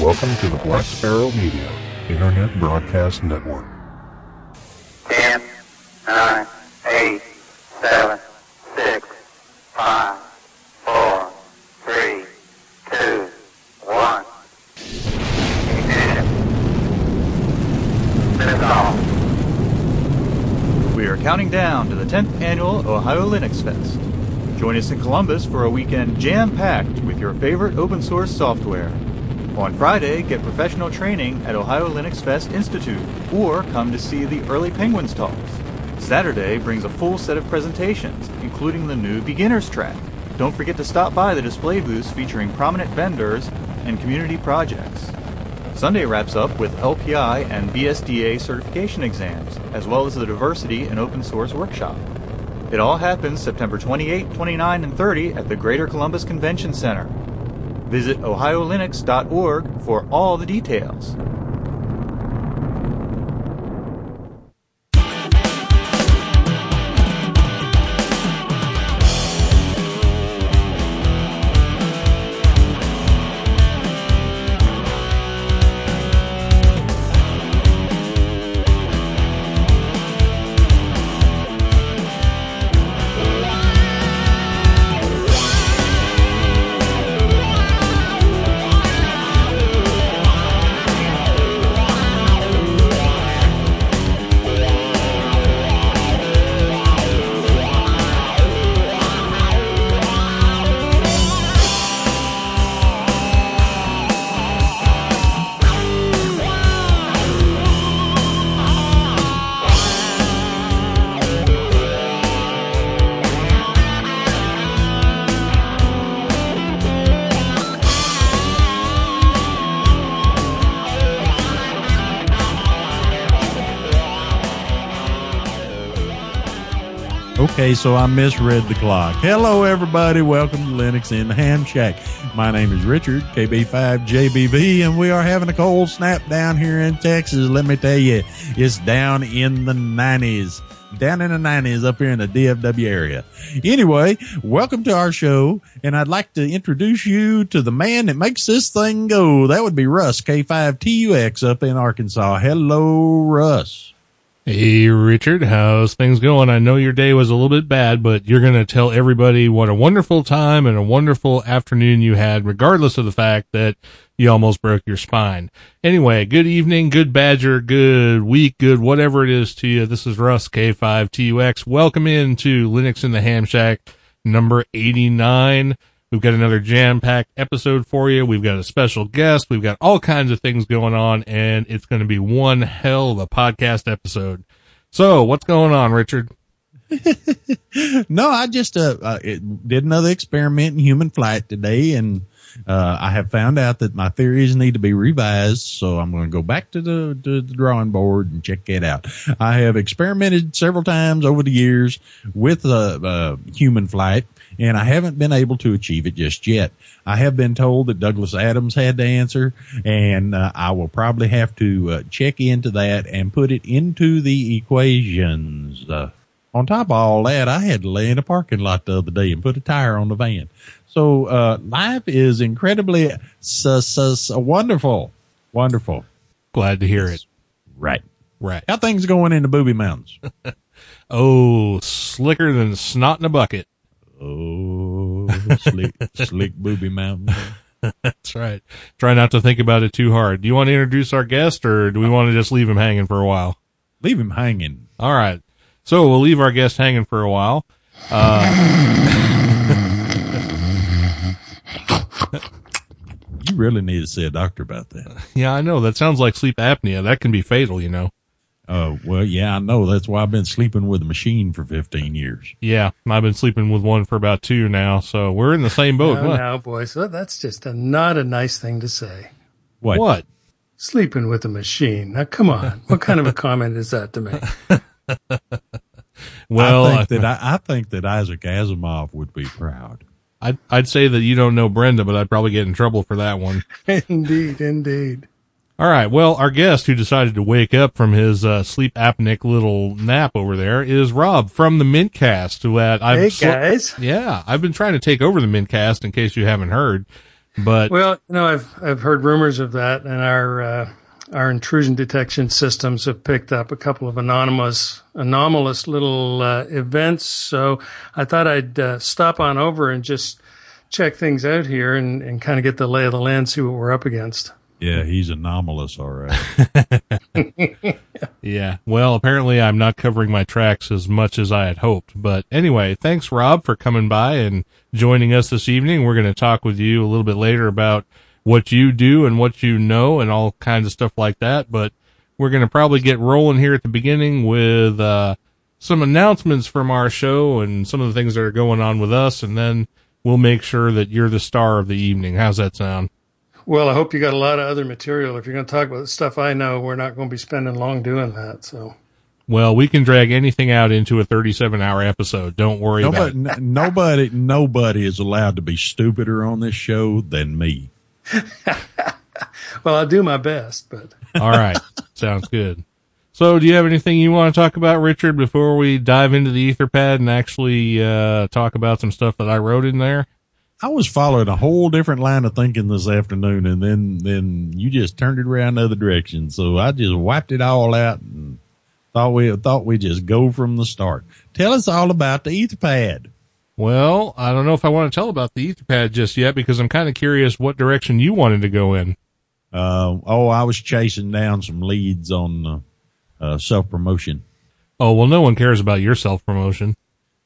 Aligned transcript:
Welcome 0.00 0.34
to 0.36 0.48
the 0.48 0.56
Black 0.64 0.84
Sparrow 0.84 1.30
Media 1.30 1.70
Internet 2.08 2.58
Broadcast 2.58 3.22
Network. 3.22 3.64
10, 5.08 5.40
9, 6.08 6.46
8, 6.84 7.22
7, 7.80 8.18
6, 8.74 9.06
5, 9.72 10.18
4, 10.84 11.30
3, 11.84 12.24
2, 12.90 13.28
1. 13.86 14.24
Ignition. 15.78 16.26
Liftoff. 18.38 18.96
We 20.96 21.06
are 21.06 21.16
counting 21.18 21.50
down 21.50 21.88
to 21.90 21.94
the 21.94 22.04
10th 22.04 22.40
annual 22.40 22.86
Ohio 22.88 23.30
Linux 23.30 23.62
Fest. 23.62 24.00
Join 24.58 24.76
us 24.76 24.90
in 24.90 25.00
Columbus 25.00 25.46
for 25.46 25.62
a 25.62 25.70
weekend 25.70 26.18
jam 26.18 26.56
packed 26.56 26.98
with 27.04 27.20
your 27.20 27.32
favorite 27.34 27.78
open 27.78 28.02
source 28.02 28.36
software. 28.36 28.90
On 29.56 29.72
Friday, 29.74 30.22
get 30.22 30.42
professional 30.42 30.90
training 30.90 31.40
at 31.46 31.54
Ohio 31.54 31.88
Linux 31.88 32.20
Fest 32.20 32.50
Institute, 32.50 33.00
or 33.32 33.62
come 33.62 33.92
to 33.92 34.00
see 34.00 34.24
the 34.24 34.42
Early 34.48 34.72
Penguins 34.72 35.14
talks. 35.14 35.60
Saturday 36.00 36.58
brings 36.58 36.84
a 36.84 36.88
full 36.88 37.18
set 37.18 37.36
of 37.36 37.46
presentations, 37.48 38.28
including 38.42 38.88
the 38.88 38.96
new 38.96 39.22
beginners 39.22 39.70
track. 39.70 39.94
Don't 40.38 40.56
forget 40.56 40.76
to 40.78 40.84
stop 40.84 41.14
by 41.14 41.34
the 41.34 41.40
display 41.40 41.80
booths 41.80 42.10
featuring 42.10 42.52
prominent 42.54 42.90
vendors 42.90 43.48
and 43.84 44.00
community 44.00 44.36
projects. 44.38 45.12
Sunday 45.76 46.04
wraps 46.04 46.34
up 46.34 46.58
with 46.58 46.76
LPI 46.78 47.48
and 47.48 47.70
BSDA 47.70 48.40
certification 48.40 49.04
exams, 49.04 49.56
as 49.72 49.86
well 49.86 50.04
as 50.04 50.16
the 50.16 50.26
Diversity 50.26 50.82
and 50.82 50.98
Open 50.98 51.22
Source 51.22 51.54
Workshop. 51.54 51.96
It 52.72 52.80
all 52.80 52.96
happens 52.96 53.40
September 53.40 53.78
28, 53.78 54.34
29, 54.34 54.82
and 54.82 54.98
30 54.98 55.34
at 55.34 55.48
the 55.48 55.54
Greater 55.54 55.86
Columbus 55.86 56.24
Convention 56.24 56.74
Center. 56.74 57.08
Visit 57.86 58.18
ohiolinux.org 58.18 59.82
for 59.82 60.06
all 60.10 60.36
the 60.36 60.46
details. 60.46 61.14
Okay, 127.64 127.74
so 127.74 127.94
I 127.96 128.04
misread 128.06 128.64
the 128.64 128.74
clock. 128.74 129.16
Hello, 129.22 129.62
everybody. 129.62 130.20
Welcome 130.20 130.58
to 130.58 130.70
Linux 130.72 131.18
in 131.18 131.28
the 131.28 131.34
Ham 131.34 131.64
Shack. 131.64 131.96
My 132.34 132.50
name 132.50 132.70
is 132.72 132.84
Richard, 132.84 133.22
KB5JBB, 133.32 134.80
and 134.80 134.98
we 134.98 135.08
are 135.10 135.22
having 135.22 135.48
a 135.48 135.54
cold 135.54 135.88
snap 135.88 136.20
down 136.28 136.58
here 136.58 136.80
in 136.80 136.98
Texas. 136.98 137.48
Let 137.48 137.64
me 137.64 137.76
tell 137.76 137.96
you, 137.96 138.22
it's 138.58 138.76
down 138.80 139.22
in 139.22 139.64
the 139.64 139.72
90s. 139.72 140.60
Down 140.98 141.22
in 141.22 141.30
the 141.30 141.38
90s 141.38 141.86
up 141.86 141.96
here 141.96 142.10
in 142.10 142.18
the 142.18 142.28
DFW 142.28 142.86
area. 142.86 143.24
Anyway, 143.64 144.18
welcome 144.42 144.84
to 144.84 144.92
our 144.92 145.10
show, 145.10 145.62
and 145.82 145.96
I'd 145.96 146.06
like 146.06 146.34
to 146.34 146.46
introduce 146.46 147.06
you 147.06 147.46
to 147.46 147.62
the 147.62 147.72
man 147.72 148.06
that 148.06 148.16
makes 148.16 148.44
this 148.44 148.68
thing 148.68 149.06
go. 149.06 149.46
That 149.46 149.62
would 149.62 149.74
be 149.74 149.86
Russ, 149.86 150.20
K5TUX 150.20 151.42
up 151.48 151.62
in 151.62 151.78
Arkansas. 151.78 152.40
Hello, 152.40 153.22
Russ. 153.22 153.93
Hey, 154.46 154.88
Richard, 154.88 155.44
how's 155.44 155.94
things 155.94 156.20
going? 156.20 156.50
I 156.50 156.58
know 156.58 156.76
your 156.76 156.92
day 156.92 157.14
was 157.14 157.30
a 157.30 157.34
little 157.34 157.48
bit 157.48 157.66
bad, 157.66 158.02
but 158.02 158.26
you're 158.26 158.42
going 158.42 158.52
to 158.52 158.66
tell 158.66 158.90
everybody 158.90 159.48
what 159.48 159.70
a 159.70 159.74
wonderful 159.74 160.22
time 160.22 160.66
and 160.66 160.76
a 160.76 160.82
wonderful 160.82 161.42
afternoon 161.44 162.02
you 162.02 162.16
had, 162.16 162.44
regardless 162.44 162.98
of 162.98 163.06
the 163.06 163.10
fact 163.10 163.52
that 163.52 163.76
you 164.18 164.30
almost 164.30 164.60
broke 164.60 164.82
your 164.84 164.98
spine. 164.98 165.50
Anyway, 165.82 166.26
good 166.26 166.46
evening, 166.46 166.90
good 166.90 167.10
badger, 167.10 167.58
good 167.62 168.24
week, 168.24 168.58
good 168.58 168.80
whatever 168.80 169.24
it 169.24 169.30
is 169.30 169.54
to 169.54 169.66
you. 169.66 169.86
This 169.86 170.06
is 170.06 170.18
Russ 170.18 170.46
K5TUX. 170.48 171.66
Welcome 171.66 172.06
into 172.06 172.68
Linux 172.68 173.02
in 173.02 173.12
the 173.12 173.22
Ham 173.22 173.46
Shack 173.46 173.80
number 174.26 174.66
89. 174.74 175.74
We've 176.14 176.20
got 176.20 176.34
another 176.34 176.60
jam 176.60 177.00
packed 177.00 177.32
episode 177.36 177.88
for 177.88 178.08
you. 178.08 178.24
We've 178.24 178.40
got 178.40 178.56
a 178.56 178.62
special 178.62 179.04
guest. 179.04 179.50
We've 179.50 179.60
got 179.60 179.78
all 179.80 179.98
kinds 179.98 180.30
of 180.30 180.38
things 180.38 180.64
going 180.64 180.94
on 180.94 181.24
and 181.24 181.66
it's 181.68 181.86
going 181.86 182.02
to 182.02 182.06
be 182.06 182.20
one 182.20 182.62
hell 182.62 183.10
of 183.10 183.18
a 183.18 183.26
podcast 183.26 183.90
episode. 183.90 184.44
So 184.92 185.24
what's 185.24 185.44
going 185.44 185.72
on, 185.72 185.90
Richard? 185.90 186.30
no, 188.08 188.28
I 188.28 188.46
just 188.46 188.76
uh, 188.76 188.96
uh, 189.02 189.18
did 189.18 189.84
another 189.84 190.10
experiment 190.10 190.74
in 190.74 190.78
human 190.78 191.10
flight 191.10 191.48
today, 191.48 191.94
and 191.94 192.22
uh, 192.66 192.98
I 193.00 193.10
have 193.10 193.30
found 193.30 193.58
out 193.58 193.80
that 193.80 193.94
my 193.94 194.10
theories 194.10 194.54
need 194.54 194.74
to 194.74 194.80
be 194.80 194.92
revised. 194.92 195.62
So 195.62 195.98
I'm 195.98 196.12
going 196.12 196.24
to 196.24 196.30
go 196.30 196.42
back 196.42 196.70
to 196.72 196.80
the, 196.80 197.18
to 197.24 197.40
the 197.40 197.54
drawing 197.54 197.90
board 197.90 198.30
and 198.32 198.44
check 198.44 198.68
it 198.68 198.84
out. 198.84 199.06
I 199.40 199.58
have 199.58 199.76
experimented 199.76 200.54
several 200.54 200.84
times 200.84 201.24
over 201.24 201.42
the 201.42 201.50
years 201.50 201.98
with 202.34 202.64
uh, 202.64 203.00
uh, 203.02 203.36
human 203.54 203.88
flight, 203.88 204.26
and 204.58 204.76
I 204.76 204.84
haven't 204.84 205.18
been 205.18 205.32
able 205.32 205.56
to 205.58 205.74
achieve 205.74 206.06
it 206.06 206.14
just 206.14 206.46
yet. 206.46 206.72
I 207.06 207.16
have 207.16 207.36
been 207.36 207.54
told 207.54 207.86
that 207.88 208.00
Douglas 208.00 208.34
Adams 208.34 208.74
had 208.74 208.96
the 208.96 209.04
answer, 209.04 209.52
and 209.84 210.34
uh, 210.34 210.52
I 210.54 210.70
will 210.72 210.88
probably 210.88 211.28
have 211.28 211.54
to 211.56 211.90
uh, 211.90 212.02
check 212.10 212.40
into 212.40 212.70
that 212.72 213.06
and 213.06 213.32
put 213.32 213.50
it 213.52 213.64
into 213.64 214.20
the 214.20 214.56
equations. 214.56 215.88
Uh, 215.88 216.10
on 216.52 216.66
top 216.66 216.86
of 216.86 216.92
all 216.92 217.22
that, 217.24 217.48
I 217.48 217.60
had 217.60 217.82
to 217.82 217.90
lay 217.90 218.10
in 218.10 218.18
a 218.18 218.22
parking 218.22 218.60
lot 218.60 218.84
the 218.84 218.98
other 218.98 219.10
day 219.10 219.32
and 219.32 219.42
put 219.42 219.56
a 219.56 219.60
tire 219.60 219.96
on 219.96 220.08
the 220.08 220.14
van. 220.14 220.48
So 220.86 221.26
uh, 221.26 221.58
life 221.66 222.04
is 222.06 222.40
incredibly 222.40 223.10
su- 223.40 223.80
su- 223.80 224.14
su- 224.16 224.38
wonderful, 224.38 225.12
wonderful. 225.52 226.04
Glad 226.52 226.80
to 226.80 226.86
hear 226.86 227.06
it. 227.06 227.24
Right. 227.76 228.02
Right. 228.40 228.62
How 228.68 228.76
things 228.76 229.06
going 229.06 229.32
in 229.32 229.42
the 229.42 229.48
Booby 229.48 229.72
Mountains? 229.72 230.18
Oh, 231.10 231.80
slicker 231.80 232.52
than 232.52 232.76
snot 232.76 233.18
in 233.20 233.24
a 233.24 233.28
bucket. 233.28 233.66
Oh, 234.20 235.28
slick, 235.58 235.94
slick 236.14 236.54
Booby 236.54 236.88
Mountain. 236.88 237.34
That's 238.02 238.34
right. 238.34 238.62
Try 238.98 239.14
not 239.14 239.30
to 239.32 239.40
think 239.40 239.58
about 239.58 239.82
it 239.82 239.92
too 239.92 240.12
hard. 240.12 240.40
Do 240.40 240.48
you 240.48 240.54
want 240.54 240.68
to 240.68 240.72
introduce 240.72 241.12
our 241.12 241.24
guest 241.24 241.64
or 241.66 241.90
do 241.90 242.00
we 242.00 242.08
want 242.08 242.28
to 242.28 242.32
just 242.32 242.50
leave 242.52 242.68
him 242.68 242.76
hanging 242.76 243.06
for 243.06 243.20
a 243.20 243.26
while? 243.26 243.58
Leave 244.02 244.18
him 244.18 244.30
hanging. 244.30 244.88
All 244.98 245.12
right. 245.14 245.42
So 245.84 246.08
we'll 246.08 246.20
leave 246.20 246.40
our 246.40 246.52
guest 246.52 246.78
hanging 246.78 247.04
for 247.04 247.22
a 247.22 247.30
while. 247.30 247.66
Uh, 248.10 248.50
you 253.50 253.56
really 253.56 253.82
need 253.82 254.00
to 254.00 254.06
see 254.06 254.24
a 254.24 254.30
doctor 254.30 254.62
about 254.62 254.90
that. 254.90 255.22
Yeah, 255.34 255.52
I 255.52 255.60
know. 255.60 255.80
That 255.80 255.96
sounds 255.96 256.20
like 256.20 256.36
sleep 256.36 256.56
apnea. 256.56 257.02
That 257.02 257.20
can 257.20 257.32
be 257.32 257.42
fatal, 257.42 257.80
you 257.80 257.88
know. 257.88 258.10
Oh, 258.68 258.98
well, 259.04 259.22
yeah, 259.24 259.56
I 259.56 259.58
know. 259.58 259.84
That's 259.84 260.08
why 260.08 260.22
I've 260.22 260.30
been 260.30 260.46
sleeping 260.46 260.88
with 260.88 261.02
a 261.02 261.04
machine 261.04 261.52
for 261.52 261.64
15 261.64 262.14
years. 262.14 262.54
Yeah, 262.60 262.92
I've 263.08 263.22
been 263.22 263.34
sleeping 263.34 263.70
with 263.70 263.82
one 263.82 264.04
for 264.06 264.16
about 264.16 264.40
two 264.42 264.68
now, 264.70 265.00
so 265.00 265.30
we're 265.32 265.52
in 265.52 265.62
the 265.62 265.68
same 265.70 265.98
boat. 265.98 266.22
No, 266.22 266.36
no, 266.36 266.58
boys, 266.58 266.94
that- 266.94 267.12
that's 267.12 267.38
just 267.38 267.66
a, 267.66 267.74
not 267.74 268.16
a 268.16 268.24
nice 268.24 268.58
thing 268.58 268.80
to 268.80 268.88
say. 268.88 269.30
What? 269.80 269.98
What? 269.98 270.26
Sleeping 270.76 271.28
with 271.28 271.44
a 271.44 271.48
machine. 271.48 272.12
Now, 272.12 272.24
come 272.24 272.48
on. 272.50 272.80
What 272.88 273.00
kind 273.00 273.20
of 273.20 273.26
a 273.26 273.32
comment 273.32 273.76
is 273.76 273.90
that 273.90 274.12
to 274.14 274.20
make? 274.20 274.42
Well, 276.48 276.86
I 276.86 277.04
think 277.04 277.20
uh, 277.20 277.22
that 277.22 277.42
I, 277.42 277.54
I 277.54 277.56
think 277.56 277.90
that 277.90 278.04
Isaac 278.04 278.40
Asimov 278.42 279.12
would 279.12 279.32
be 279.32 279.44
proud. 279.44 280.04
I'd, 280.40 280.58
I'd 280.70 280.88
say 280.88 281.08
that 281.08 281.20
you 281.20 281.34
don't 281.34 281.54
know 281.54 281.68
Brenda, 281.68 282.04
but 282.04 282.14
I'd 282.14 282.28
probably 282.28 282.50
get 282.52 282.66
in 282.66 282.74
trouble 282.74 283.02
for 283.02 283.16
that 283.16 283.40
one. 283.40 283.64
indeed, 284.08 284.60
indeed. 284.60 285.26
All 285.76 285.88
right. 285.90 286.06
Well, 286.06 286.36
our 286.36 286.50
guest 286.52 286.86
who 286.86 286.94
decided 286.94 287.34
to 287.34 287.42
wake 287.42 287.74
up 287.74 287.96
from 287.96 288.12
his 288.12 288.44
uh, 288.44 288.62
sleep 288.62 288.94
apneic 288.94 289.42
little 289.42 289.96
nap 289.96 290.30
over 290.36 290.56
there 290.56 290.82
is 290.84 291.12
Rob 291.12 291.50
from 291.50 291.78
the 291.78 291.84
Mintcast. 291.84 292.62
Who 292.62 292.78
I've 292.78 293.00
Hey, 293.00 293.28
sl- 293.30 293.44
guys. 293.44 293.94
yeah, 293.98 294.44
I've 294.46 294.62
been 294.62 294.72
trying 294.72 294.92
to 294.92 295.00
take 295.00 295.20
over 295.20 295.40
the 295.40 295.48
Mintcast 295.48 296.04
in 296.04 296.12
case 296.12 296.36
you 296.36 296.46
haven't 296.46 296.70
heard. 296.70 297.06
But 297.58 297.90
Well, 297.90 298.18
you 298.28 298.34
know, 298.34 298.46
I've 298.46 298.72
I've 298.82 299.00
heard 299.02 299.24
rumors 299.24 299.58
of 299.58 299.72
that, 299.72 300.02
and 300.04 300.22
our 300.22 300.62
uh, 300.62 300.90
our 301.32 301.50
intrusion 301.50 301.96
detection 301.96 302.50
systems 302.50 303.06
have 303.06 303.24
picked 303.24 303.52
up 303.52 303.72
a 303.72 303.76
couple 303.76 304.06
of 304.06 304.16
anonymous 304.16 305.02
anomalous 305.14 305.88
little 305.88 306.40
uh, 306.40 306.64
events. 306.68 307.24
So 307.26 307.80
I 308.14 308.24
thought 308.24 308.46
I'd 308.46 308.78
uh, 308.78 308.98
stop 309.00 309.40
on 309.40 309.58
over 309.58 309.90
and 309.90 310.04
just 310.04 310.40
check 310.90 311.16
things 311.16 311.44
out 311.44 311.66
here 311.66 311.96
and, 311.96 312.22
and 312.22 312.40
kind 312.40 312.58
of 312.60 312.62
get 312.62 312.76
the 312.76 312.86
lay 312.86 313.04
of 313.06 313.10
the 313.12 313.20
land, 313.20 313.48
see 313.48 313.60
what 313.60 313.72
we're 313.72 313.92
up 313.92 314.04
against. 314.04 314.52
Yeah, 314.80 315.04
he's 315.04 315.30
anomalous, 315.30 315.98
all 315.98 316.10
right. 316.10 317.02
yeah, 318.42 318.78
well, 318.84 319.14
apparently 319.14 319.60
I'm 319.60 319.78
not 319.78 319.96
covering 319.96 320.30
my 320.30 320.44
tracks 320.44 320.90
as 320.90 321.08
much 321.08 321.38
as 321.38 321.50
I 321.50 321.66
had 321.66 321.78
hoped. 321.78 322.12
But 322.14 322.44
anyway, 322.50 322.94
thanks 322.94 323.32
Rob 323.32 323.64
for 323.64 323.76
coming 323.76 324.08
by 324.08 324.34
and 324.36 324.64
joining 324.92 325.32
us 325.32 325.48
this 325.48 325.68
evening. 325.68 326.04
We're 326.04 326.14
going 326.14 326.26
to 326.26 326.34
talk 326.34 326.64
with 326.64 326.78
you 326.78 327.04
a 327.04 327.08
little 327.08 327.24
bit 327.24 327.36
later 327.36 327.66
about 327.66 328.04
what 328.42 328.72
you 328.72 328.92
do 328.92 329.24
and 329.24 329.38
what 329.38 329.62
you 329.62 329.78
know 329.78 330.20
and 330.20 330.30
all 330.30 330.52
kinds 330.60 330.86
of 330.86 330.92
stuff 330.92 331.12
like 331.16 331.38
that. 331.38 331.70
But 331.70 331.92
we're 332.36 332.50
going 332.50 332.60
to 332.60 332.68
probably 332.68 333.00
get 333.00 333.18
rolling 333.18 333.58
here 333.58 333.74
at 333.74 333.82
the 333.82 333.88
beginning 333.88 334.44
with, 334.44 335.00
uh, 335.00 335.36
some 335.78 336.02
announcements 336.02 336.66
from 336.66 336.90
our 336.90 337.10
show 337.10 337.60
and 337.60 337.86
some 337.86 338.00
of 338.00 338.08
the 338.08 338.14
things 338.18 338.34
that 338.34 338.40
are 338.40 338.50
going 338.50 338.80
on 338.80 338.98
with 338.98 339.12
us. 339.12 339.42
And 339.42 339.56
then 339.56 339.86
we'll 340.24 340.38
make 340.38 340.62
sure 340.62 340.90
that 340.90 341.10
you're 341.10 341.28
the 341.28 341.38
star 341.38 341.78
of 341.78 341.88
the 341.88 341.96
evening. 341.96 342.36
How's 342.36 342.56
that 342.56 342.74
sound? 342.74 343.10
Well, 343.66 343.88
I 343.88 343.94
hope 343.94 344.12
you 344.12 344.20
got 344.20 344.34
a 344.34 344.38
lot 344.38 344.58
of 344.58 344.66
other 344.66 344.84
material. 344.84 345.36
If 345.36 345.46
you're 345.46 345.54
going 345.54 345.64
to 345.66 345.70
talk 345.70 345.88
about 345.88 346.00
the 346.00 346.06
stuff 346.06 346.36
I 346.38 346.52
know, 346.54 346.80
we're 346.80 346.96
not 346.96 347.16
going 347.16 347.28
to 347.28 347.32
be 347.32 347.38
spending 347.38 347.74
long 347.74 348.02
doing 348.02 348.32
that. 348.34 348.64
So, 348.64 348.94
Well, 349.48 349.74
we 349.74 349.88
can 349.88 350.04
drag 350.04 350.30
anything 350.32 350.70
out 350.70 350.92
into 350.92 351.18
a 351.20 351.24
37 351.24 351.80
hour 351.80 352.02
episode. 352.02 352.56
Don't 352.56 352.80
worry 352.80 353.04
about 353.04 353.34
Nobody, 353.34 353.50
it. 353.50 353.58
n- 353.58 353.72
nobody, 353.72 354.30
nobody 354.30 355.06
is 355.06 355.18
allowed 355.18 355.56
to 355.56 355.62
be 355.62 355.76
stupider 355.76 356.44
on 356.44 356.60
this 356.60 356.74
show 356.74 357.20
than 357.22 357.56
me. 357.56 357.90
well, 359.84 359.96
I'll 359.96 360.06
do 360.06 360.22
my 360.22 360.36
best, 360.36 360.88
but 360.90 361.14
All 361.40 361.50
right. 361.50 361.78
Sounds 362.14 362.48
good. 362.48 362.84
So 363.32 363.58
do 363.58 363.66
you 363.66 363.74
have 363.74 363.86
anything 363.86 364.18
you 364.18 364.30
want 364.30 364.54
to 364.54 364.60
talk 364.60 364.76
about, 364.76 365.00
Richard, 365.00 365.36
before 365.36 365.76
we 365.76 365.98
dive 365.98 366.32
into 366.34 366.50
the 366.52 366.72
Etherpad 366.72 367.16
and 367.16 367.28
actually, 367.28 368.02
uh, 368.02 368.46
talk 368.48 368.74
about 368.76 369.00
some 369.00 369.10
stuff 369.10 369.36
that 369.38 369.48
I 369.50 369.58
wrote 369.58 369.84
in 369.84 369.98
there? 369.98 370.26
I 370.82 370.88
was 370.88 371.06
following 371.06 371.48
a 371.48 371.56
whole 371.56 371.88
different 371.88 372.20
line 372.20 372.44
of 372.44 372.54
thinking 372.54 372.88
this 372.88 373.08
afternoon, 373.08 373.66
and 373.66 373.82
then 373.82 374.18
then 374.18 374.72
you 374.74 374.90
just 374.90 375.16
turned 375.16 375.38
it 375.38 375.46
around 375.46 375.76
the 375.76 375.84
other 375.84 375.94
direction. 375.94 376.50
So 376.50 376.78
I 376.78 376.92
just 376.92 377.14
wiped 377.14 377.52
it 377.52 377.60
all 377.60 377.94
out 377.94 378.20
and 378.20 378.58
thought 379.12 379.30
we 379.30 379.54
thought 379.56 379.86
we 379.86 379.98
just 379.98 380.26
go 380.26 380.50
from 380.50 380.76
the 380.76 380.84
start. 380.84 381.24
Tell 381.54 381.72
us 381.72 381.88
all 381.88 382.10
about 382.10 382.44
the 382.44 382.50
Etherpad. 382.50 383.30
Well, 383.76 384.34
I 384.36 384.52
don't 384.52 384.66
know 384.66 384.74
if 384.74 384.84
I 384.84 384.88
want 384.88 385.12
to 385.12 385.14
tell 385.14 385.28
about 385.28 385.54
the 385.54 385.72
Etherpad 385.72 386.12
just 386.12 386.36
yet 386.36 386.54
because 386.54 386.78
I'm 386.78 386.88
kind 386.88 387.08
of 387.08 387.14
curious 387.14 387.58
what 387.58 387.76
direction 387.76 388.20
you 388.20 388.32
wanted 388.32 388.62
to 388.62 388.68
go 388.68 388.94
in. 388.94 389.16
Uh, 389.72 390.18
oh, 390.26 390.48
I 390.48 390.62
was 390.62 390.76
chasing 390.76 391.32
down 391.32 391.62
some 391.62 391.80
leads 391.80 392.30
on 392.30 392.66
uh, 392.66 392.80
uh, 393.40 393.58
self 393.58 393.88
promotion. 393.88 394.44
Oh, 395.00 395.12
well, 395.12 395.26
no 395.26 395.40
one 395.40 395.56
cares 395.56 395.80
about 395.80 396.00
your 396.00 396.14
self 396.14 396.44
promotion. 396.46 396.94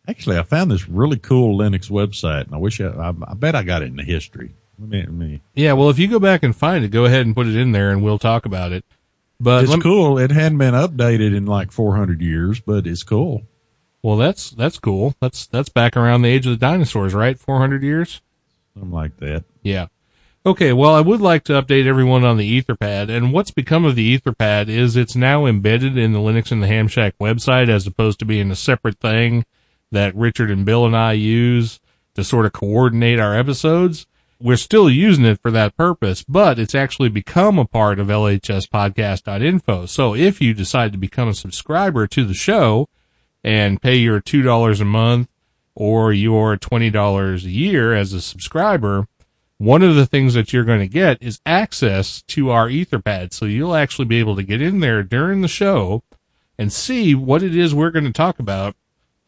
Actually, 0.09 0.39
I 0.39 0.43
found 0.43 0.71
this 0.71 0.89
really 0.89 1.19
cool 1.19 1.59
Linux 1.59 1.91
website, 1.91 2.47
and 2.47 2.55
I 2.55 2.59
wish 2.59 2.81
I, 2.81 2.87
I, 2.87 3.09
I 3.27 3.35
bet 3.35 3.55
I 3.55 3.63
got 3.63 3.83
it 3.83 3.87
in 3.87 3.97
the 3.97 4.03
history. 4.03 4.55
Let 4.79 4.89
me, 4.89 4.99
let 5.01 5.13
me. 5.13 5.41
Yeah. 5.55 5.75
Well, 5.75 5.91
if 5.91 5.99
you 5.99 6.09
go 6.09 6.19
back 6.19 6.43
and 6.43 6.57
find 6.57 6.85
it, 6.85 6.89
go 6.89 7.05
ahead 7.05 7.27
and 7.27 7.35
put 7.35 7.47
it 7.47 7.57
in 7.57 7.73
there 7.73 7.91
and 7.91 8.03
we'll 8.03 8.19
talk 8.19 8.47
about 8.47 8.73
it. 8.73 8.85
But 9.39 9.65
It's 9.65 9.71
lem- 9.71 9.83
cool. 9.83 10.19
It 10.19 10.31
hadn't 10.31 10.59
been 10.59 10.75
updated 10.75 11.37
in 11.37 11.47
like 11.47 11.71
400 11.73 12.21
years, 12.23 12.59
but 12.61 12.87
it's 12.87 13.03
cool. 13.03 13.43
well, 14.03 14.17
that's, 14.17 14.51
that's 14.51 14.79
cool. 14.79 15.15
That's, 15.21 15.47
that's 15.47 15.69
back 15.69 15.97
around 15.97 16.23
the 16.23 16.29
age 16.29 16.47
of 16.47 16.53
the 16.53 16.57
dinosaurs, 16.57 17.13
right? 17.13 17.39
400 17.39 17.83
years? 17.83 18.21
Something 18.75 18.93
like 18.93 19.17
that. 19.19 19.45
Yeah. 19.63 19.89
Okay, 20.47 20.73
well, 20.73 20.95
I 20.95 21.01
would 21.03 21.21
like 21.21 21.45
to 21.45 21.61
update 21.61 21.87
everyone 21.87 22.25
on 22.25 22.37
the 22.39 22.63
Etherpad, 22.63 23.11
and 23.11 23.33
what's 23.33 23.51
become 23.51 23.85
of 23.85 23.97
the 23.97 24.17
Etherpad 24.19 24.69
is 24.69 24.97
it's 24.97 25.17
now 25.17 25.45
embedded 25.45 25.99
in 25.99 26.13
the 26.13 26.21
Linux 26.21 26.51
and 26.51 26.63
the 26.63 26.69
Ham 26.69 26.89
Shack 26.89 27.15
website 27.21 27.69
as 27.69 27.87
opposed 27.87 28.19
to 28.21 28.25
being 28.25 28.51
a 28.51 28.57
separate 28.57 28.99
thing 28.99 29.45
that 29.91 30.15
Richard 30.15 30.51
and 30.51 30.65
Bill 30.65 30.85
and 30.85 30.97
I 30.97 31.13
use 31.13 31.81
to 32.15 32.25
sort 32.25 32.47
of 32.47 32.53
coordinate 32.53 33.19
our 33.19 33.35
episodes. 33.35 34.07
We're 34.41 34.57
still 34.57 34.89
using 34.89 35.25
it 35.25 35.41
for 35.41 35.51
that 35.51 35.77
purpose, 35.77 36.25
but 36.29 36.59
it's 36.59 36.75
actually 36.75 37.09
become 37.09 37.59
a 37.59 37.65
part 37.65 37.99
of 37.99 38.09
lhspodcast.info. 38.09 39.87
So 39.87 40.15
if 40.15 40.41
you 40.41 40.55
decide 40.55 40.93
to 40.93 40.99
become 40.99 41.29
a 41.29 41.35
subscriber 41.35 42.07
to 42.09 42.25
the 42.25 42.35
show 42.35 42.89
and 43.43 43.83
pay 43.83 43.97
your 43.97 44.21
$2 44.21 44.81
a 44.81 44.85
month 44.85 45.29
or 45.75 46.13
your 46.13 46.57
$20 46.57 47.45
a 47.45 47.51
year 47.51 47.95
as 47.95 48.13
a 48.13 48.21
subscriber, 48.21 49.09
one 49.59 49.83
of 49.83 49.97
the 49.97 50.07
things 50.07 50.35
that 50.35 50.53
you're 50.53 50.65
going 50.65 50.81
to 50.81 50.89
get 50.89 51.21
is 51.21 51.41
access 51.45 52.23
to 52.23 52.51
our 52.51 52.69
Etherpad. 52.69 53.33
So 53.33 53.45
you'll 53.45 53.75
actually 53.75 54.05
be 54.05 54.21
able 54.21 54.37
to 54.37 54.45
get 54.45 54.63
in 54.63 54.81
there 54.81 55.03
during 55.03 55.41
the 55.41 55.49
show 55.49 56.05
and 56.57 56.73
see 56.73 57.15
what 57.15 57.43
it 57.43 57.57
is 57.57 57.75
we're 57.75 57.91
going 57.91 58.05
to 58.05 58.13
talk 58.13 58.39
about 58.39 58.77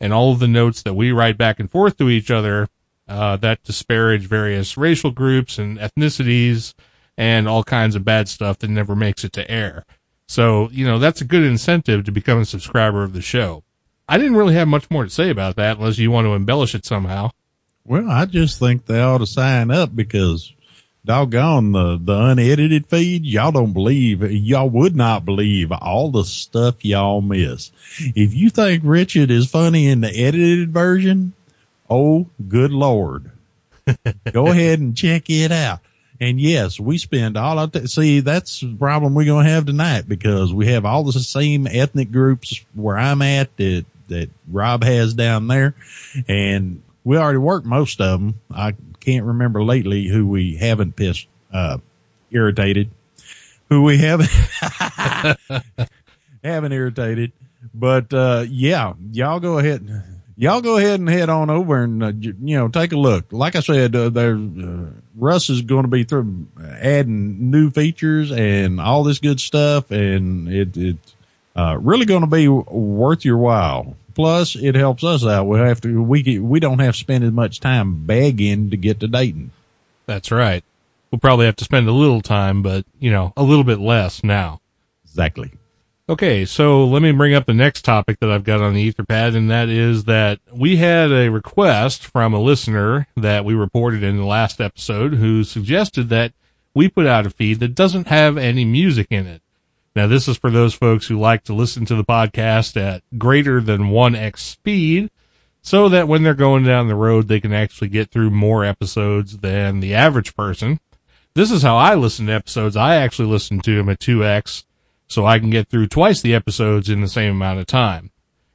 and 0.00 0.12
all 0.12 0.32
of 0.32 0.38
the 0.38 0.48
notes 0.48 0.82
that 0.82 0.94
we 0.94 1.12
write 1.12 1.36
back 1.36 1.60
and 1.60 1.70
forth 1.70 1.96
to 1.98 2.08
each 2.08 2.30
other 2.30 2.68
uh, 3.10 3.36
that 3.36 3.62
disparage 3.64 4.26
various 4.26 4.76
racial 4.76 5.10
groups 5.10 5.58
and 5.58 5.78
ethnicities 5.78 6.74
and 7.18 7.48
all 7.48 7.64
kinds 7.64 7.96
of 7.96 8.04
bad 8.04 8.28
stuff 8.28 8.58
that 8.58 8.70
never 8.70 8.94
makes 8.94 9.24
it 9.24 9.32
to 9.32 9.50
air. 9.50 9.84
So, 10.28 10.70
you 10.70 10.86
know, 10.86 11.00
that's 11.00 11.20
a 11.20 11.24
good 11.24 11.42
incentive 11.42 12.04
to 12.04 12.12
become 12.12 12.38
a 12.38 12.44
subscriber 12.44 13.02
of 13.02 13.12
the 13.12 13.20
show. 13.20 13.64
I 14.08 14.16
didn't 14.16 14.36
really 14.36 14.54
have 14.54 14.68
much 14.68 14.90
more 14.90 15.04
to 15.04 15.10
say 15.10 15.28
about 15.28 15.56
that 15.56 15.78
unless 15.78 15.98
you 15.98 16.10
want 16.10 16.26
to 16.26 16.34
embellish 16.34 16.74
it 16.74 16.86
somehow. 16.86 17.30
Well, 17.84 18.08
I 18.08 18.26
just 18.26 18.60
think 18.60 18.86
they 18.86 19.00
ought 19.00 19.18
to 19.18 19.26
sign 19.26 19.72
up 19.72 19.94
because 19.96 20.54
doggone 21.04 21.72
the, 21.72 21.98
the 22.02 22.18
unedited 22.18 22.86
feed. 22.86 23.24
Y'all 23.24 23.52
don't 23.52 23.72
believe, 23.72 24.22
y'all 24.30 24.68
would 24.68 24.94
not 24.94 25.24
believe 25.24 25.72
all 25.72 26.10
the 26.10 26.24
stuff 26.24 26.84
y'all 26.84 27.20
miss. 27.20 27.72
If 27.98 28.34
you 28.34 28.50
think 28.50 28.82
Richard 28.84 29.30
is 29.30 29.50
funny 29.50 29.86
in 29.88 30.00
the 30.00 30.10
edited 30.10 30.70
version, 30.70 31.32
oh, 31.88 32.26
good 32.48 32.72
Lord. 32.72 33.30
Go 34.32 34.48
ahead 34.48 34.78
and 34.78 34.96
check 34.96 35.28
it 35.30 35.52
out. 35.52 35.80
And 36.20 36.38
yes, 36.38 36.78
we 36.78 36.98
spend 36.98 37.38
all 37.38 37.58
our 37.58 37.68
t- 37.68 37.86
see 37.86 38.20
that's 38.20 38.60
the 38.60 38.76
problem 38.76 39.14
we're 39.14 39.24
gonna 39.24 39.48
have 39.48 39.64
tonight 39.64 40.06
because 40.06 40.52
we 40.52 40.66
have 40.66 40.84
all 40.84 41.02
the 41.02 41.12
same 41.14 41.66
ethnic 41.66 42.12
groups 42.12 42.62
where 42.74 42.98
I'm 42.98 43.22
at 43.22 43.56
that 43.56 43.86
that 44.08 44.28
Rob 44.46 44.84
has 44.84 45.14
down 45.14 45.46
there, 45.46 45.74
and 46.28 46.82
we 47.04 47.16
already 47.16 47.38
worked 47.38 47.64
most 47.64 48.02
of 48.02 48.20
them. 48.20 48.40
I 48.52 48.74
can't 49.00 49.24
remember 49.24 49.62
lately 49.62 50.06
who 50.08 50.26
we 50.26 50.56
haven't 50.56 50.96
pissed 50.96 51.26
uh, 51.52 51.78
irritated, 52.30 52.90
who 53.68 53.82
we 53.82 53.98
haven't 53.98 54.30
haven't 56.44 56.72
irritated. 56.72 57.32
But 57.74 58.12
uh, 58.12 58.44
yeah, 58.48 58.94
y'all 59.12 59.40
go 59.40 59.58
ahead. 59.58 59.86
Y'all 60.36 60.62
go 60.62 60.78
ahead 60.78 61.00
and 61.00 61.08
head 61.08 61.28
on 61.28 61.50
over 61.50 61.82
and 61.82 62.02
uh, 62.02 62.12
you 62.16 62.56
know 62.56 62.68
take 62.68 62.92
a 62.92 62.96
look. 62.96 63.26
Like 63.30 63.56
I 63.56 63.60
said, 63.60 63.94
uh, 63.94 64.08
there 64.08 64.34
uh, 64.34 64.86
Russ 65.16 65.50
is 65.50 65.62
going 65.62 65.82
to 65.82 65.88
be 65.88 66.04
through 66.04 66.46
adding 66.62 67.50
new 67.50 67.70
features 67.70 68.32
and 68.32 68.80
all 68.80 69.04
this 69.04 69.18
good 69.18 69.40
stuff, 69.40 69.90
and 69.90 70.48
it 70.48 70.76
it's 70.76 71.14
uh, 71.56 71.78
really 71.80 72.06
going 72.06 72.22
to 72.22 72.26
be 72.26 72.48
worth 72.48 73.24
your 73.24 73.36
while. 73.36 73.96
Plus, 74.14 74.56
it 74.56 74.74
helps 74.74 75.04
us 75.04 75.24
out. 75.24 75.46
We 75.46 75.58
have 75.58 75.80
to 75.82 76.02
we 76.02 76.22
get, 76.22 76.42
we 76.42 76.60
don't 76.60 76.78
have 76.78 76.94
to 76.94 77.00
spend 77.00 77.24
as 77.24 77.32
much 77.32 77.60
time 77.60 78.06
begging 78.06 78.70
to 78.70 78.76
get 78.76 79.00
to 79.00 79.08
Dayton. 79.08 79.52
That's 80.06 80.30
right. 80.30 80.64
We'll 81.10 81.18
probably 81.18 81.46
have 81.46 81.56
to 81.56 81.64
spend 81.64 81.88
a 81.88 81.92
little 81.92 82.20
time, 82.20 82.62
but 82.62 82.84
you 82.98 83.10
know, 83.10 83.32
a 83.36 83.42
little 83.42 83.64
bit 83.64 83.80
less 83.80 84.22
now. 84.22 84.60
Exactly. 85.04 85.52
Okay, 86.08 86.44
so 86.44 86.84
let 86.86 87.02
me 87.02 87.12
bring 87.12 87.34
up 87.34 87.46
the 87.46 87.54
next 87.54 87.84
topic 87.84 88.18
that 88.18 88.32
I've 88.32 88.42
got 88.42 88.60
on 88.60 88.74
the 88.74 88.92
Etherpad, 88.92 89.36
and 89.36 89.48
that 89.48 89.68
is 89.68 90.04
that 90.06 90.40
we 90.52 90.76
had 90.76 91.12
a 91.12 91.28
request 91.28 92.04
from 92.04 92.34
a 92.34 92.40
listener 92.40 93.06
that 93.16 93.44
we 93.44 93.54
reported 93.54 94.02
in 94.02 94.16
the 94.16 94.24
last 94.24 94.60
episode 94.60 95.14
who 95.14 95.44
suggested 95.44 96.08
that 96.08 96.32
we 96.74 96.88
put 96.88 97.06
out 97.06 97.26
a 97.26 97.30
feed 97.30 97.60
that 97.60 97.76
doesn't 97.76 98.08
have 98.08 98.36
any 98.36 98.64
music 98.64 99.06
in 99.10 99.28
it. 99.28 99.40
Now, 99.96 100.06
this 100.06 100.28
is 100.28 100.36
for 100.36 100.50
those 100.50 100.74
folks 100.74 101.08
who 101.08 101.18
like 101.18 101.42
to 101.44 101.54
listen 101.54 101.84
to 101.86 101.96
the 101.96 102.04
podcast 102.04 102.80
at 102.80 103.02
greater 103.18 103.60
than 103.60 103.90
1x 103.90 104.38
speed, 104.38 105.10
so 105.62 105.88
that 105.88 106.08
when 106.08 106.22
they're 106.22 106.34
going 106.34 106.64
down 106.64 106.88
the 106.88 106.94
road, 106.94 107.28
they 107.28 107.40
can 107.40 107.52
actually 107.52 107.88
get 107.88 108.10
through 108.10 108.30
more 108.30 108.64
episodes 108.64 109.38
than 109.38 109.80
the 109.80 109.94
average 109.94 110.34
person. 110.36 110.80
This 111.34 111.50
is 111.50 111.62
how 111.62 111.76
I 111.76 111.94
listen 111.94 112.26
to 112.26 112.32
episodes. 112.32 112.76
I 112.76 112.96
actually 112.96 113.28
listen 113.28 113.60
to 113.60 113.76
them 113.76 113.88
at 113.88 114.00
2x 114.00 114.64
so 115.06 115.26
I 115.26 115.38
can 115.38 115.50
get 115.50 115.68
through 115.68 115.88
twice 115.88 116.22
the 116.22 116.34
episodes 116.34 116.88
in 116.88 117.00
the 117.00 117.08
same 117.08 117.32
amount 117.32 117.58
of 117.58 117.66
time. 117.66 118.10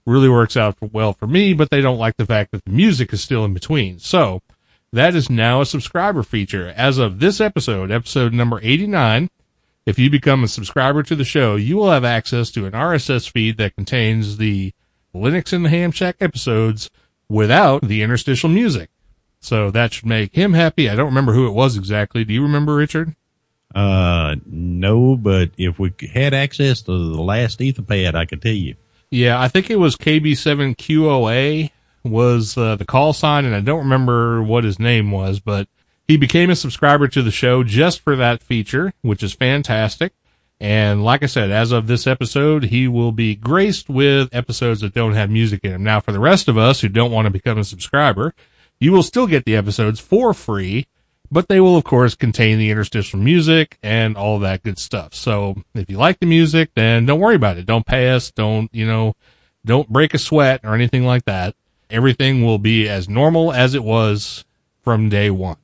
Really 0.05 0.29
works 0.29 0.55
out 0.55 0.77
well 0.81 1.13
for 1.13 1.27
me, 1.27 1.53
but 1.53 1.69
they 1.69 1.81
don't 1.81 1.97
like 1.97 2.17
the 2.17 2.25
fact 2.25 2.51
that 2.51 2.63
the 2.63 2.71
music 2.71 3.11
is 3.11 3.21
still 3.21 3.43
in 3.43 3.53
between. 3.53 3.99
So 3.99 4.41
that 4.93 5.15
is 5.15 5.29
now 5.29 5.61
a 5.61 5.65
subscriber 5.65 6.23
feature. 6.23 6.73
As 6.75 6.97
of 6.97 7.19
this 7.19 7.41
episode, 7.41 7.91
episode 7.91 8.33
number 8.33 8.59
89, 8.63 9.29
if 9.85 9.99
you 9.99 10.09
become 10.09 10.43
a 10.43 10.47
subscriber 10.47 11.03
to 11.03 11.15
the 11.15 11.23
show, 11.23 11.55
you 11.55 11.77
will 11.77 11.91
have 11.91 12.03
access 12.03 12.49
to 12.51 12.65
an 12.65 12.73
RSS 12.73 13.29
feed 13.29 13.57
that 13.57 13.75
contains 13.75 14.37
the 14.37 14.73
Linux 15.13 15.53
in 15.53 15.63
the 15.63 15.69
Ham 15.69 15.91
Shack 15.91 16.17
episodes 16.19 16.89
without 17.29 17.83
the 17.83 18.01
interstitial 18.01 18.49
music. 18.49 18.89
So 19.39 19.69
that 19.71 19.93
should 19.93 20.07
make 20.07 20.33
him 20.33 20.53
happy. 20.53 20.89
I 20.89 20.95
don't 20.95 21.05
remember 21.05 21.33
who 21.33 21.47
it 21.47 21.51
was 21.51 21.77
exactly. 21.77 22.23
Do 22.23 22.33
you 22.33 22.41
remember, 22.41 22.75
Richard? 22.75 23.15
Uh, 23.73 24.35
no, 24.45 25.15
but 25.15 25.51
if 25.57 25.77
we 25.77 25.93
had 26.13 26.33
access 26.33 26.81
to 26.83 26.91
the 26.91 27.21
last 27.21 27.59
Etherpad, 27.59 28.15
I 28.15 28.25
could 28.25 28.41
tell 28.41 28.51
you. 28.51 28.75
Yeah, 29.11 29.39
I 29.39 29.47
think 29.47 29.69
it 29.69 29.75
was 29.75 29.95
KB7QOA 29.97 31.69
was 32.03 32.57
uh, 32.57 32.75
the 32.75 32.85
call 32.85 33.13
sign, 33.13 33.45
and 33.45 33.55
I 33.55 33.59
don't 33.59 33.79
remember 33.79 34.41
what 34.41 34.63
his 34.63 34.79
name 34.79 35.11
was, 35.11 35.39
but 35.39 35.67
he 36.07 36.17
became 36.17 36.50
a 36.50 36.55
subscriber 36.55 37.07
to 37.07 37.21
the 37.21 37.31
show 37.31 37.63
just 37.63 38.00
for 38.00 38.15
that 38.15 38.43
feature, 38.43 38.93
which 39.01 39.24
is 39.24 39.33
fantastic. 39.33 40.13
And 40.59 41.03
like 41.03 41.24
I 41.24 41.25
said, 41.25 41.51
as 41.51 41.71
of 41.71 41.88
this 41.88 42.07
episode, 42.07 42.65
he 42.65 42.88
will 42.88 43.12
be 43.12 43.35
graced 43.35 43.89
with 43.89 44.33
episodes 44.33 44.81
that 44.81 44.93
don't 44.93 45.13
have 45.13 45.29
music 45.29 45.62
in 45.63 45.71
them. 45.71 45.83
Now, 45.83 46.00
for 46.00 46.12
the 46.12 46.19
rest 46.19 46.47
of 46.47 46.57
us 46.57 46.81
who 46.81 46.88
don't 46.88 47.12
want 47.12 47.25
to 47.25 47.31
become 47.31 47.57
a 47.57 47.63
subscriber, 47.63 48.33
you 48.79 48.91
will 48.91 49.03
still 49.03 49.27
get 49.27 49.45
the 49.45 49.55
episodes 49.55 50.00
for 50.00 50.33
free, 50.33 50.88
but 51.29 51.50
they 51.50 51.59
will, 51.59 51.75
of 51.75 51.83
course, 51.83 52.15
contain 52.15 52.57
the 52.57 52.69
interstitial 52.69 53.19
music 53.19 53.77
and 53.83 54.15
all 54.15 54.39
that 54.39 54.63
good 54.63 54.77
stuff. 54.77 55.13
So 55.13 55.55
if 55.74 55.89
you 55.89 55.97
like 55.97 56.19
the 56.19 56.25
music, 56.25 56.69
then 56.75 57.05
don't 57.05 57.19
worry 57.19 57.35
about 57.35 57.57
it. 57.57 57.65
Don't 57.65 57.85
pay 57.85 58.12
us. 58.12 58.31
Don't, 58.31 58.74
you 58.74 58.85
know, 58.85 59.15
don't 59.65 59.89
break 59.89 60.13
a 60.13 60.19
sweat 60.19 60.62
or 60.63 60.74
anything 60.74 61.03
like 61.03 61.25
that. 61.25 61.55
Everything 61.89 62.45
will 62.45 62.59
be 62.59 62.88
as 62.88 63.09
normal 63.09 63.51
as 63.51 63.74
it 63.74 63.83
was 63.83 64.45
from 64.83 65.09
day 65.09 65.29
one 65.29 65.57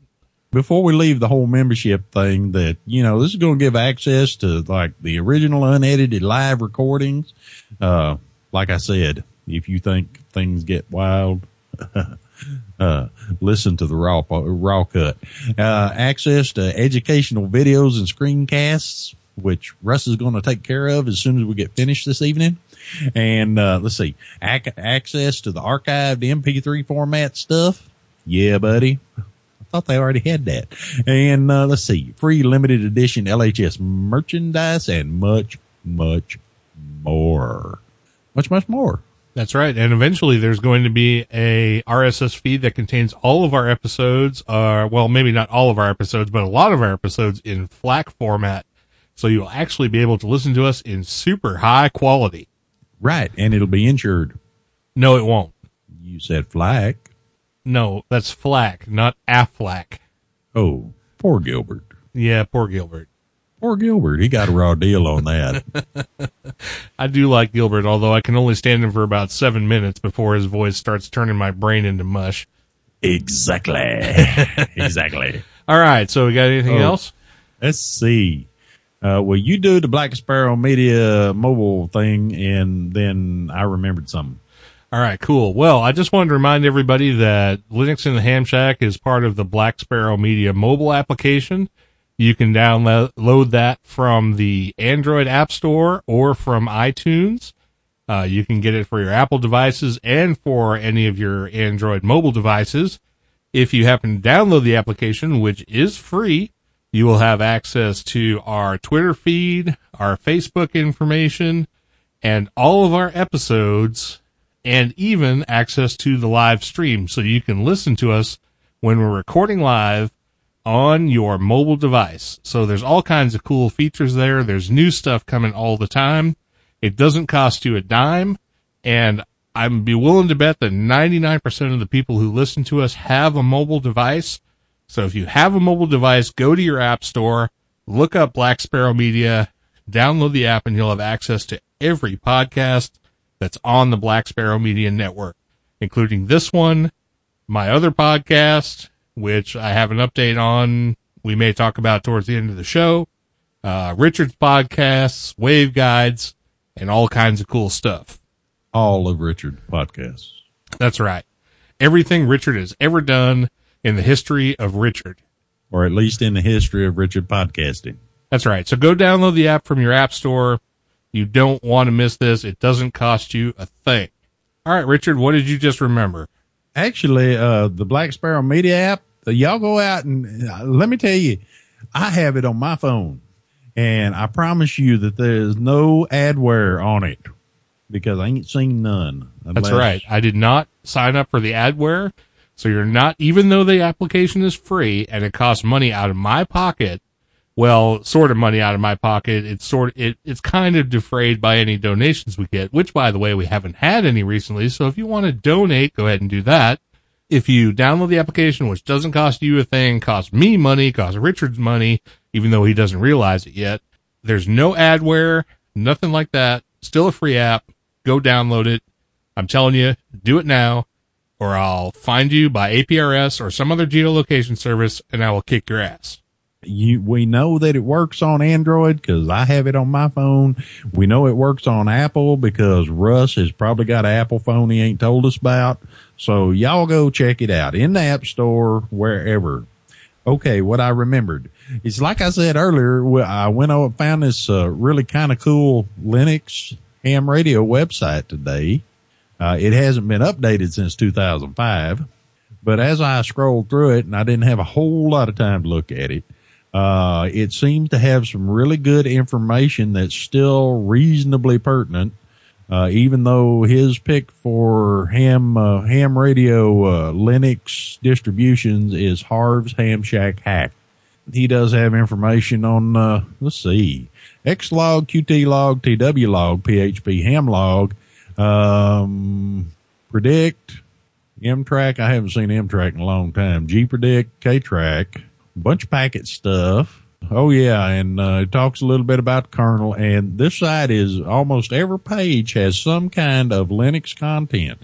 before 0.52 0.84
we 0.84 0.94
leave 0.94 1.20
the 1.20 1.28
whole 1.28 1.48
membership 1.48 2.12
thing 2.12 2.52
that, 2.52 2.78
you 2.86 3.04
know, 3.04 3.22
this 3.22 3.32
is 3.32 3.38
going 3.38 3.58
to 3.58 3.66
give 3.66 3.76
access 3.76 4.36
to 4.38 4.62
like 4.62 4.92
the 5.02 5.20
original 5.20 5.64
unedited 5.64 6.22
live 6.22 6.62
recordings. 6.62 7.34
Uh, 7.80 8.18
like 8.52 8.70
I 8.70 8.78
said, 8.78 9.24
if 9.48 9.70
you 9.70 9.80
think 9.80 10.20
things 10.30 10.64
get 10.66 10.90
wild, 10.92 11.48
uh, 12.80 13.08
listen 13.40 13.78
to 13.78 13.88
the 13.88 13.96
raw, 13.96 14.24
raw 14.30 14.84
cut, 14.84 15.18
uh, 15.58 15.92
access 15.96 16.52
to 16.54 16.78
educational 16.78 17.48
videos 17.48 17.98
and 17.98 18.08
screencasts, 18.08 19.16
which 19.42 19.74
Russ 19.82 20.06
is 20.06 20.18
going 20.18 20.34
to 20.34 20.42
take 20.42 20.64
care 20.64 20.88
of 20.88 21.08
as 21.08 21.20
soon 21.20 21.40
as 21.40 21.46
we 21.46 21.56
get 21.56 21.72
finished 21.72 22.06
this 22.06 22.22
evening. 22.22 22.58
And, 23.16 23.58
uh, 23.58 23.80
let's 23.82 23.96
see, 23.96 24.16
ac- 24.42 24.74
access 24.76 25.40
to 25.42 25.52
the 25.52 25.62
archived 25.62 26.18
MP3 26.18 26.86
format 26.86 27.38
stuff. 27.38 27.88
Yeah, 28.26 28.58
buddy 28.58 29.00
thought 29.72 29.86
they 29.86 29.98
already 29.98 30.20
had 30.20 30.46
that. 30.46 30.68
And 31.08 31.50
uh, 31.50 31.66
let's 31.66 31.84
see, 31.84 32.14
free 32.18 32.44
limited 32.44 32.84
edition 32.84 33.26
LHS 33.26 33.80
merchandise 33.80 34.90
and 34.90 35.20
much, 35.20 35.58
much 35.84 36.38
more. 37.04 37.80
Much, 38.36 38.50
much 38.52 38.68
more. 38.70 39.02
That's 39.34 39.56
right. 39.56 39.78
And 39.78 39.94
eventually 39.94 40.38
there's 40.38 40.60
going 40.60 40.84
to 40.84 40.90
be 40.90 41.26
a 41.34 41.82
RSS 41.88 42.38
feed 42.38 42.62
that 42.64 42.76
contains 42.76 43.14
all 43.14 43.46
of 43.46 43.54
our 43.54 43.70
episodes, 43.70 44.44
uh, 44.48 44.90
well, 44.92 45.08
maybe 45.08 45.32
not 45.32 45.50
all 45.50 45.70
of 45.70 45.80
our 45.80 45.90
episodes, 45.90 46.30
but 46.30 46.44
a 46.44 46.48
lot 46.48 46.74
of 46.74 46.82
our 46.82 46.92
episodes 46.92 47.42
in 47.46 47.68
FLAC 47.68 48.12
format. 48.12 48.66
So 49.16 49.28
you'll 49.28 49.50
actually 49.50 49.88
be 49.88 50.02
able 50.02 50.18
to 50.18 50.28
listen 50.28 50.54
to 50.56 50.66
us 50.66 50.82
in 50.82 51.04
super 51.04 51.58
high 51.58 51.90
quality. 51.90 52.50
Right. 53.00 53.32
And 53.38 53.54
it'll 53.54 53.68
be 53.68 53.88
insured. 53.88 54.38
No, 54.96 55.16
it 55.16 55.24
won't. 55.24 55.54
You 56.02 56.20
said 56.20 56.50
FLAC. 56.50 57.11
No, 57.64 58.04
that's 58.10 58.32
Flack, 58.32 58.90
not 58.90 59.16
Aflac. 59.28 60.00
Oh, 60.56 60.94
poor 61.18 61.40
Gilbert. 61.40 61.84
Yeah, 62.14 62.44
poor 62.44 62.68
Gilbert. 62.68 63.08
Poor 63.62 63.76
Gilbert. 63.76 64.20
He 64.20 64.28
got 64.28 64.50
a 64.50 64.52
raw 64.52 64.74
deal 64.74 65.06
on 65.06 65.26
that. 65.26 66.32
I 67.00 67.06
do 67.06 67.30
like 67.30 67.54
Gilbert, 67.54 67.86
although 67.86 68.12
I 68.12 68.22
can 68.22 68.36
only 68.36 68.56
stand 68.56 68.84
him 68.84 68.92
for 68.92 69.04
about 69.04 69.30
seven 69.30 69.68
minutes 69.68 70.00
before 70.00 70.34
his 70.34 70.46
voice 70.46 70.78
starts 70.78 71.10
turning 71.10 71.36
my 71.36 71.52
brain 71.52 71.86
into 71.86 72.04
mush. 72.04 72.48
Exactly. 73.04 73.76
exactly. 74.76 75.44
All 75.68 75.78
right. 75.78 76.10
So 76.10 76.26
we 76.26 76.34
got 76.34 76.48
anything 76.48 76.80
oh, 76.80 76.84
else? 76.84 77.14
Let's 77.62 77.80
see. 77.80 78.48
Uh, 79.04 79.22
well, 79.24 79.38
you 79.38 79.60
do 79.60 79.80
the 79.80 79.88
Black 79.88 80.16
Sparrow 80.16 80.56
Media 80.56 81.32
mobile 81.34 81.88
thing, 81.88 82.36
and 82.36 82.92
then 82.94 83.52
I 83.54 83.64
remembered 83.64 84.10
something. 84.10 84.40
All 84.94 85.00
right, 85.00 85.22
cool. 85.22 85.54
Well, 85.54 85.80
I 85.80 85.94
just 85.94 86.12
wanted 86.12 86.30
to 86.30 86.34
remind 86.34 86.66
everybody 86.66 87.14
that 87.14 87.62
Linux 87.70 88.06
in 88.06 88.14
the 88.14 88.22
Ham 88.22 88.44
Shack 88.44 88.82
is 88.82 88.98
part 88.98 89.24
of 89.24 89.38
the 89.38 89.46
Black 89.46 89.80
Sparrow 89.80 90.18
Media 90.18 90.52
mobile 90.52 90.92
application. 90.92 91.70
You 92.18 92.36
can 92.36 92.54
download 92.54 93.52
that 93.52 93.80
from 93.84 94.36
the 94.36 94.76
Android 94.78 95.28
App 95.28 95.50
Store 95.50 96.04
or 96.08 96.36
from 96.36 96.68
iTunes. 96.68 97.54
Uh, 98.10 98.24
you 98.24 98.46
can 98.46 98.60
get 98.60 98.74
it 98.74 98.86
for 98.86 99.00
your 99.00 99.12
Apple 99.14 99.38
devices 99.38 99.98
and 100.04 100.38
for 100.38 100.76
any 100.76 101.08
of 101.08 101.18
your 101.18 101.48
Android 101.54 102.04
mobile 102.04 102.34
devices. 102.34 103.00
If 103.54 103.74
you 103.74 103.86
happen 103.86 104.22
to 104.22 104.30
download 104.30 104.64
the 104.64 104.76
application, 104.76 105.40
which 105.40 105.64
is 105.70 105.98
free, 105.98 106.52
you 106.92 107.06
will 107.06 107.20
have 107.20 107.40
access 107.40 108.04
to 108.04 108.42
our 108.46 108.78
Twitter 108.78 109.14
feed, 109.14 109.78
our 109.98 110.18
Facebook 110.18 110.74
information, 110.74 111.70
and 112.22 112.50
all 112.58 112.86
of 112.86 112.94
our 112.94 113.10
episodes 113.16 114.21
and 114.64 114.94
even 114.98 115.44
access 115.48 115.96
to 115.98 116.18
the 116.18 116.28
live 116.28 116.64
stream. 116.64 117.08
So 117.08 117.22
you 117.22 117.42
can 117.42 117.64
listen 117.64 117.96
to 117.98 118.12
us 118.12 118.38
when 118.80 119.00
we're 119.00 119.16
recording 119.16 119.60
live 119.60 120.12
on 120.66 121.08
your 121.08 121.38
mobile 121.38 121.76
device. 121.76 122.40
So 122.44 122.66
there's 122.66 122.84
all 122.84 123.02
kinds 123.02 123.34
of 123.34 123.44
cool 123.44 123.70
features 123.70 124.16
there. 124.16 124.44
There's 124.44 124.70
new 124.70 124.92
stuff 124.92 125.26
coming 125.26 125.54
all 125.54 125.78
the 125.78 125.88
time. 125.88 126.36
It 126.82 126.96
doesn't 126.96 127.28
cost 127.28 127.66
you 127.66 127.76
a 127.76 127.82
dime. 127.82 128.38
And 128.84 129.24
I'm 129.56 129.84
be 129.84 129.96
willing 129.96 130.28
to 130.28 130.36
bet 130.36 130.60
that 130.60 130.72
99% 130.72 131.74
of 131.74 131.80
the 131.80 131.88
people 131.88 132.20
who 132.20 132.32
listen 132.32 132.64
to 132.66 132.82
us 132.82 132.94
have 132.96 133.36
a 133.36 133.44
mobile 133.44 133.80
device. 133.80 134.40
So 134.88 135.06
if 135.06 135.16
you 135.16 135.26
have 135.26 135.56
a 135.56 135.60
mobile 135.60 135.88
device, 135.88 136.30
go 136.30 136.56
to 136.56 136.62
your 136.62 136.80
app 136.80 137.04
store, 137.04 137.50
look 137.88 138.16
up 138.16 138.34
Black 138.34 138.62
Sparrow 138.62 138.94
Media, 138.94 139.52
download 139.90 140.32
the 140.32 140.46
app 140.46 140.66
and 140.66 140.76
you'll 140.76 140.90
have 140.90 141.00
access 141.00 141.46
to 141.48 141.62
every 141.80 142.16
podcast 142.16 142.92
that's 143.42 143.58
on 143.64 143.90
the 143.90 143.98
Black 143.98 144.28
Sparrow 144.28 144.60
Media 144.60 144.92
Network, 144.92 145.36
including 145.82 146.28
this 146.28 146.54
one, 146.54 146.92
my 147.48 147.72
other 147.72 147.90
podcast, 147.90 148.90
which 149.16 149.56
I 149.56 149.70
have 149.70 149.90
an 149.90 149.98
update 149.98 150.40
on. 150.40 150.96
We 151.24 151.34
may 151.34 151.52
talk 151.52 151.80
about 151.80 152.04
towards 152.04 152.28
the 152.28 152.36
end 152.38 152.52
of 152.52 152.56
the 152.56 152.64
show, 152.64 153.08
uh, 153.64 153.96
Richard's 153.98 154.36
podcasts, 154.36 155.34
wave 155.40 155.74
guides, 155.74 156.36
and 156.78 156.92
all 156.92 157.08
kinds 157.08 157.42
of 157.42 157.48
cool 157.48 157.72
stuff. 157.72 158.22
All 158.76 159.08
of 159.08 159.20
Richard's 159.20 159.62
podcasts. 159.72 160.32
That's 160.78 161.00
right. 161.00 161.26
Everything 161.80 162.28
Richard 162.28 162.58
has 162.58 162.76
ever 162.80 163.02
done 163.02 163.50
in 163.84 163.96
the 163.96 164.04
history 164.04 164.58
of 164.60 164.76
Richard. 164.76 165.24
Or 165.72 165.84
at 165.86 165.92
least 165.92 166.22
in 166.22 166.36
the 166.36 166.42
history 166.42 166.86
of 166.86 166.98
Richard 166.98 167.28
podcasting. 167.28 167.98
That's 168.30 168.46
right. 168.46 168.68
So 168.68 168.78
go 168.78 168.94
download 168.94 169.34
the 169.34 169.48
app 169.48 169.66
from 169.66 169.82
your 169.82 169.94
app 169.94 170.14
store 170.14 170.60
you 171.12 171.26
don't 171.26 171.64
want 171.64 171.88
to 171.88 171.92
miss 171.92 172.18
this. 172.18 172.44
It 172.44 172.60
doesn't 172.60 172.92
cost 172.92 173.34
you 173.34 173.54
a 173.58 173.66
thing. 173.66 174.10
All 174.66 174.74
right, 174.74 174.86
Richard, 174.86 175.18
what 175.18 175.32
did 175.32 175.50
you 175.50 175.58
just 175.58 175.82
remember? 175.82 176.28
Actually, 176.76 177.36
uh, 177.36 177.68
the 177.68 177.86
Black 177.86 178.14
Sparrow 178.14 178.42
Media 178.42 178.78
app, 178.78 179.02
uh, 179.28 179.32
y'all 179.32 179.60
go 179.60 179.80
out 179.80 180.06
and 180.06 180.50
uh, 180.50 180.64
let 180.64 180.88
me 180.88 180.98
tell 180.98 181.16
you, 181.16 181.40
I 181.94 182.10
have 182.10 182.38
it 182.38 182.46
on 182.46 182.58
my 182.58 182.76
phone 182.76 183.22
and 183.76 184.16
I 184.16 184.28
promise 184.28 184.78
you 184.78 184.98
that 185.00 185.18
there's 185.18 185.58
no 185.58 186.08
adware 186.12 186.84
on 186.84 187.04
it 187.04 187.20
because 187.90 188.20
I 188.20 188.28
ain't 188.28 188.48
seen 188.48 188.82
none. 188.82 189.32
That's 189.44 189.72
right. 189.72 190.02
I 190.10 190.20
did 190.20 190.36
not 190.36 190.68
sign 190.84 191.16
up 191.16 191.30
for 191.30 191.40
the 191.40 191.52
adware. 191.52 192.14
So 192.56 192.70
you're 192.70 192.86
not, 192.86 193.16
even 193.18 193.50
though 193.50 193.64
the 193.64 193.82
application 193.82 194.44
is 194.44 194.54
free 194.54 195.08
and 195.10 195.24
it 195.24 195.34
costs 195.34 195.64
money 195.64 195.92
out 195.92 196.10
of 196.10 196.16
my 196.16 196.44
pocket, 196.44 197.02
well, 197.62 198.04
sort 198.04 198.32
of 198.32 198.38
money 198.38 198.60
out 198.60 198.74
of 198.74 198.82
my 198.82 198.96
pocket. 198.96 199.46
It's 199.46 199.64
sort 199.64 199.94
it, 199.96 200.18
it's 200.26 200.42
kind 200.42 200.76
of 200.76 200.90
defrayed 200.90 201.40
by 201.40 201.58
any 201.58 201.78
donations 201.78 202.36
we 202.36 202.48
get, 202.48 202.74
which 202.74 202.92
by 202.92 203.12
the 203.12 203.20
way, 203.20 203.36
we 203.36 203.46
haven't 203.46 203.76
had 203.76 204.04
any 204.04 204.24
recently. 204.24 204.68
So 204.68 204.88
if 204.88 204.98
you 204.98 205.06
want 205.06 205.28
to 205.28 205.32
donate, 205.32 205.94
go 205.94 206.08
ahead 206.08 206.22
and 206.22 206.30
do 206.30 206.42
that. 206.42 206.80
If 207.30 207.48
you 207.48 207.72
download 207.72 208.10
the 208.10 208.18
application, 208.18 208.68
which 208.68 208.84
doesn't 208.84 209.12
cost 209.12 209.44
you 209.44 209.60
a 209.60 209.64
thing, 209.64 210.00
costs 210.00 210.34
me 210.34 210.58
money, 210.58 210.92
costs 210.92 211.18
Richard's 211.18 211.60
money, 211.60 212.02
even 212.34 212.50
though 212.50 212.64
he 212.64 212.74
doesn't 212.74 213.00
realize 213.00 213.46
it 213.46 213.54
yet. 213.54 213.82
There's 214.24 214.48
no 214.48 214.74
adware, 214.74 215.44
nothing 215.76 216.12
like 216.12 216.32
that. 216.32 216.64
Still 216.82 217.10
a 217.10 217.12
free 217.12 217.38
app. 217.38 217.72
Go 218.04 218.20
download 218.20 218.66
it. 218.66 218.82
I'm 219.38 219.46
telling 219.46 219.76
you, 219.76 219.98
do 220.24 220.40
it 220.40 220.48
now 220.48 220.88
or 221.40 221.56
I'll 221.56 221.92
find 221.92 222.32
you 222.32 222.50
by 222.50 222.74
APRS 222.74 223.40
or 223.40 223.52
some 223.52 223.72
other 223.72 223.86
geolocation 223.86 224.58
service 224.58 225.04
and 225.12 225.24
I 225.24 225.30
will 225.30 225.44
kick 225.44 225.70
your 225.70 225.80
ass 225.80 226.22
you, 226.64 227.02
we 227.02 227.26
know 227.26 227.58
that 227.58 227.76
it 227.76 227.84
works 227.84 228.22
on 228.22 228.42
Android 228.42 229.02
because 229.02 229.28
I 229.30 229.46
have 229.46 229.68
it 229.68 229.76
on 229.76 229.90
my 229.90 230.10
phone. 230.10 230.56
We 230.94 231.08
know 231.08 231.26
it 231.28 231.36
works 231.36 231.66
on 231.66 231.88
Apple 231.88 232.38
because 232.38 232.88
Russ 232.90 233.36
has 233.36 233.52
probably 233.52 233.86
got 233.86 234.06
an 234.06 234.12
Apple 234.12 234.40
phone 234.40 234.70
he 234.70 234.82
ain't 234.82 235.00
told 235.00 235.26
us 235.26 235.38
about. 235.38 235.82
So 236.18 236.52
y'all 236.52 236.86
go 236.86 237.10
check 237.10 237.42
it 237.42 237.50
out 237.50 237.74
in 237.74 237.94
the 237.94 238.02
App 238.02 238.26
Store, 238.26 238.82
wherever. 238.92 239.66
Okay, 240.28 240.62
what 240.62 240.80
I 240.80 240.90
remembered. 240.90 241.50
It's 241.84 242.00
like 242.00 242.22
I 242.22 242.30
said 242.30 242.56
earlier, 242.56 243.24
I 243.24 243.48
went 243.48 243.72
over, 243.72 243.94
found 243.96 244.22
this 244.22 244.48
uh, 244.50 244.70
really 244.70 245.04
kind 245.04 245.32
of 245.32 245.40
cool 245.40 245.88
Linux 246.04 246.78
ham 247.04 247.28
radio 247.28 247.66
website 247.66 248.28
today. 248.28 248.84
Uh, 249.40 249.58
it 249.60 249.74
hasn't 249.74 250.08
been 250.08 250.22
updated 250.22 250.72
since 250.72 250.96
2005 250.96 252.06
But 252.62 252.80
as 252.80 253.02
I 253.02 253.20
scrolled 253.24 253.70
through 253.70 253.98
it, 253.98 254.06
and 254.06 254.16
I 254.16 254.24
didn't 254.24 254.44
have 254.44 254.60
a 254.60 254.64
whole 254.64 255.10
lot 255.10 255.28
of 255.28 255.34
time 255.34 255.64
to 255.64 255.70
look 255.70 255.92
at 255.92 256.12
it, 256.12 256.24
uh, 256.74 257.30
it 257.32 257.52
seems 257.52 257.90
to 257.90 257.98
have 257.98 258.28
some 258.28 258.50
really 258.50 258.78
good 258.78 259.06
information 259.06 259.94
that's 259.94 260.16
still 260.16 260.84
reasonably 260.84 261.60
pertinent. 261.60 262.14
Uh, 262.70 262.88
even 262.90 263.26
though 263.26 263.64
his 263.64 264.00
pick 264.00 264.32
for 264.32 265.08
ham 265.08 265.58
uh, 265.58 265.82
ham 265.82 266.18
radio 266.18 266.86
uh, 266.86 267.12
Linux 267.12 268.00
distributions 268.02 268.94
is 268.94 269.22
Harv's 269.22 269.74
Ham 269.74 270.04
Shack 270.04 270.40
Hack, 270.40 270.72
he 271.34 271.48
does 271.48 271.74
have 271.74 271.94
information 271.94 272.64
on 272.64 272.96
uh, 272.96 273.26
let's 273.42 273.58
see 273.58 274.08
Xlog, 274.46 275.08
Qtlog, 275.08 275.82
Twlog, 275.82 276.62
PHP 276.62 277.26
Hamlog, 277.26 277.92
um, 278.40 279.72
Predict, 280.10 280.80
M 281.44 281.64
Track. 281.64 282.00
I 282.00 282.14
haven't 282.14 282.30
seen 282.30 282.52
M 282.52 282.68
Track 282.68 282.94
in 282.94 283.02
a 283.02 283.06
long 283.06 283.34
time. 283.34 283.68
Gpredict, 283.68 284.28
Ktrack, 284.40 285.24
bunch 285.62 285.84
of 285.84 285.90
packet 285.90 286.28
stuff. 286.28 287.02
Oh 287.30 287.52
yeah, 287.52 287.88
and 287.88 288.20
uh, 288.20 288.40
it 288.42 288.52
talks 288.52 288.82
a 288.82 288.86
little 288.86 289.06
bit 289.06 289.20
about 289.20 289.52
kernel. 289.52 289.94
And 289.94 290.38
this 290.38 290.58
site 290.58 290.90
is 290.92 291.22
almost 291.22 291.72
every 291.72 292.00
page 292.00 292.54
has 292.54 292.80
some 292.80 293.10
kind 293.10 293.54
of 293.54 293.70
Linux 293.70 294.18
content. 294.18 294.80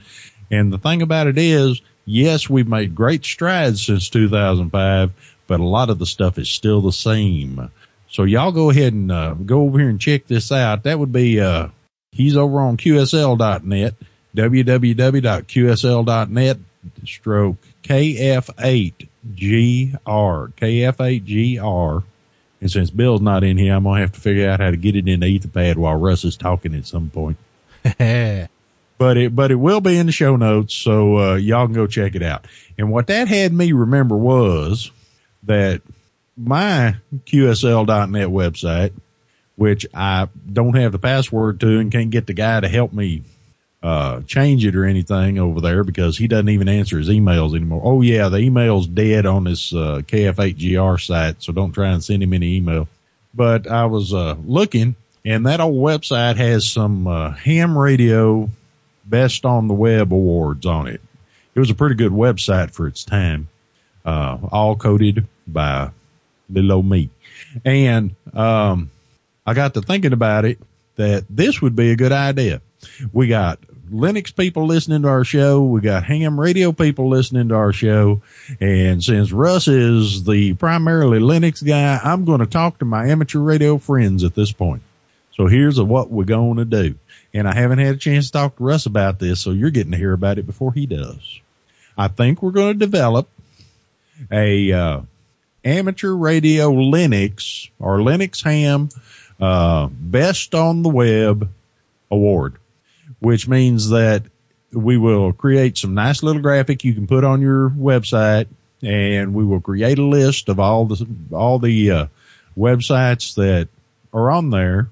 And 0.52 0.72
the 0.72 0.78
thing 0.78 1.02
about 1.02 1.28
it 1.28 1.38
is, 1.38 1.82
yes, 2.06 2.50
we've 2.50 2.68
made 2.68 2.96
great 2.96 3.26
strides 3.26 3.86
since 3.86 4.10
2005, 4.10 5.12
but 5.48 5.60
a 5.60 5.66
lot 5.66 5.90
of 5.90 6.00
the 6.00 6.06
stuff 6.06 6.38
is 6.38 6.50
still 6.50 6.82
the 6.82 6.92
same. 6.92 7.70
So 8.10 8.24
y'all 8.24 8.52
go 8.54 8.70
ahead 8.70 8.94
and 8.94 9.12
uh, 9.12 9.34
go 9.34 9.64
over 9.64 9.80
here 9.80 9.90
and 9.90 10.00
check 10.00 10.28
this 10.28 10.52
out. 10.52 10.84
That 10.84 11.00
would 11.00 11.12
be 11.12 11.42
uh, 11.42 11.70
he's 12.12 12.38
over 12.38 12.60
on 12.60 12.78
QSL.net, 12.78 13.96
www.qsl.net, 14.36 14.98
stroke 17.06 17.58
KF8GR, 19.36 20.54
KF8GR. 20.54 22.04
And 22.60 22.72
since 22.72 22.90
Bill's 22.90 23.22
not 23.22 23.44
in 23.44 23.58
here, 23.58 23.76
I'm 23.76 23.84
gonna 23.84 24.02
have 24.02 24.14
to 24.14 24.20
figure 24.20 24.50
out 24.50 24.60
how 24.60 24.72
to 24.72 24.78
get 24.78 24.96
it 24.96 25.08
in 25.08 25.20
the 25.20 25.40
Etherpad 25.40 25.76
while 25.76 25.96
Russ 25.96 26.24
is 26.24 26.36
talking 26.36 26.74
at 26.74 26.88
some 26.88 27.10
point. 27.10 27.38
but 28.98 29.18
it 29.18 29.36
but 29.36 29.52
it 29.52 29.56
will 29.56 29.82
be 29.82 29.98
in 29.98 30.08
the 30.08 30.12
show 30.12 30.36
notes, 30.36 30.74
so 30.74 31.18
uh, 31.18 31.36
y'all 31.36 31.68
can 31.68 31.76
go 31.76 31.86
check 31.88 32.16
it 32.16 32.24
out. 32.24 32.48
And 32.78 32.92
what 32.92 33.08
that 33.08 33.28
had 33.28 33.54
me 33.54 33.72
remember 33.74 34.18
was 34.18 34.92
that 35.44 35.82
my 36.36 36.98
QSL.net 37.26 38.28
website, 38.30 38.94
which 39.56 39.86
I 39.94 40.28
don't 40.52 40.76
have 40.76 40.92
the 40.92 41.00
password 41.00 41.60
to 41.60 41.80
and 41.80 41.92
can't 41.92 42.10
get 42.10 42.28
the 42.28 42.34
guy 42.34 42.60
to 42.60 42.68
help 42.68 42.92
me 42.94 43.24
uh, 43.84 44.22
change 44.22 44.66
it 44.66 44.76
or 44.76 44.86
anything 44.86 45.38
over 45.38 45.62
there 45.62 45.84
because 45.84 46.18
he 46.18 46.28
doesn't 46.28 46.50
even 46.50 46.68
answer 46.68 46.98
his 46.98 47.10
emails 47.10 47.56
anymore. 47.56 47.82
Oh 47.84 48.02
yeah, 48.02 48.30
the 48.30 48.38
email's 48.38 48.88
dead 48.88 49.26
on 49.26 49.44
this 49.44 49.74
uh, 49.74 50.02
KF8GR 50.06 51.00
site, 51.00 51.44
so 51.44 51.54
don't 51.54 51.72
try 51.72 51.90
and 51.90 52.04
send 52.04 52.24
him 52.24 52.34
any 52.34 52.58
email. 52.58 52.88
But 53.34 53.68
I 53.70 53.86
was 53.86 54.14
uh, 54.14 54.36
looking, 54.44 54.96
and 55.24 55.46
that 55.46 55.62
old 55.62 55.76
website 55.76 56.38
has 56.38 56.68
some 56.68 57.08
uh, 57.08 57.32
ham 57.32 57.78
radio 57.78 58.50
best 59.06 59.46
on 59.46 59.68
the 59.68 59.74
web 59.74 60.12
awards 60.12 60.66
on 60.66 60.88
it. 60.88 61.02
It 61.54 61.60
was 61.60 61.70
a 61.70 61.76
pretty 61.76 61.96
good 61.96 62.12
website 62.12 62.72
for 62.72 62.88
its 62.88 63.04
time, 63.04 63.48
uh, 64.06 64.38
all 64.52 64.76
coded 64.76 65.28
by 65.48 65.92
little 66.50 66.74
old 66.74 66.90
me. 66.90 67.10
And 67.64 68.16
um, 68.34 68.92
I 69.46 69.54
got 69.54 69.74
to 69.76 69.82
thinking 69.82 70.14
about 70.14 70.46
it 70.46 70.60
that 70.96 71.26
this 71.30 71.62
would 71.62 71.76
be 71.76 71.92
a 71.92 71.96
good 71.96 72.12
idea. 72.12 72.62
We 73.12 73.28
got 73.28 73.60
Linux 73.92 74.36
people 74.36 74.66
listening 74.66 75.04
to 75.04 75.08
our 75.08 75.24
show. 75.24 75.64
We 75.64 75.82
got 75.82 76.04
ham 76.04 76.40
radio 76.40 76.72
people 76.72 77.10
listening 77.10 77.50
to 77.50 77.56
our 77.56 77.74
show. 77.74 78.22
And 78.60 79.04
since 79.04 79.32
Russ 79.32 79.68
is 79.68 80.26
the 80.26 80.54
primarily 80.56 81.20
Linux 81.20 81.66
guy, 81.66 82.00
I'm 82.04 82.26
going 82.26 82.40
to 82.40 82.46
talk 82.46 82.80
to 82.80 82.86
my 82.86 83.08
amateur 83.08 83.40
radio 83.40 83.78
friends 83.78 84.24
at 84.24 84.36
this 84.36 84.52
point. 84.52 84.82
So 85.36 85.48
here's 85.48 85.80
what 85.80 86.10
we're 86.10 86.26
going 86.26 86.58
to 86.58 86.66
do. 86.66 86.96
And 87.34 87.48
I 87.48 87.54
haven't 87.54 87.80
had 87.80 87.96
a 87.96 88.00
chance 88.00 88.28
to 88.28 88.32
talk 88.32 88.58
to 88.58 88.64
Russ 88.64 88.86
about 88.86 89.20
this, 89.20 89.40
so 89.40 89.52
you're 89.52 89.70
getting 89.70 89.92
to 89.92 89.98
hear 89.98 90.14
about 90.14 90.40
it 90.40 90.48
before 90.48 90.74
he 90.74 90.86
does. 90.86 91.40
I 91.98 92.08
think 92.08 92.42
we're 92.42 92.52
going 92.52 92.74
to 92.74 92.86
develop 92.86 93.30
a 94.32 94.72
uh, 94.72 95.02
amateur 95.64 96.14
radio 96.14 96.72
Linux 96.72 97.70
or 97.80 97.98
Linux 98.00 98.44
ham 98.44 98.90
uh, 99.40 99.88
best 99.92 100.56
on 100.56 100.82
the 100.82 100.90
web 100.90 101.50
award 102.10 102.58
which 103.20 103.48
means 103.48 103.90
that 103.90 104.24
we 104.72 104.98
will 104.98 105.34
create 105.34 105.78
some 105.78 105.94
nice 105.94 106.22
little 106.24 106.42
graphic 106.42 106.84
you 106.84 106.94
can 106.94 107.08
put 107.08 107.24
on 107.24 107.42
your 107.42 107.70
website 107.72 108.48
and 108.84 109.34
we 109.34 109.44
will 109.44 109.62
create 109.62 109.98
a 109.98 110.04
list 110.04 110.50
of 110.50 110.60
all 110.60 110.86
the 110.86 111.08
all 111.32 111.58
the 111.58 111.92
uh, 111.92 112.08
websites 112.58 113.36
that 113.36 113.68
are 114.14 114.30
on 114.30 114.50
there 114.50 114.90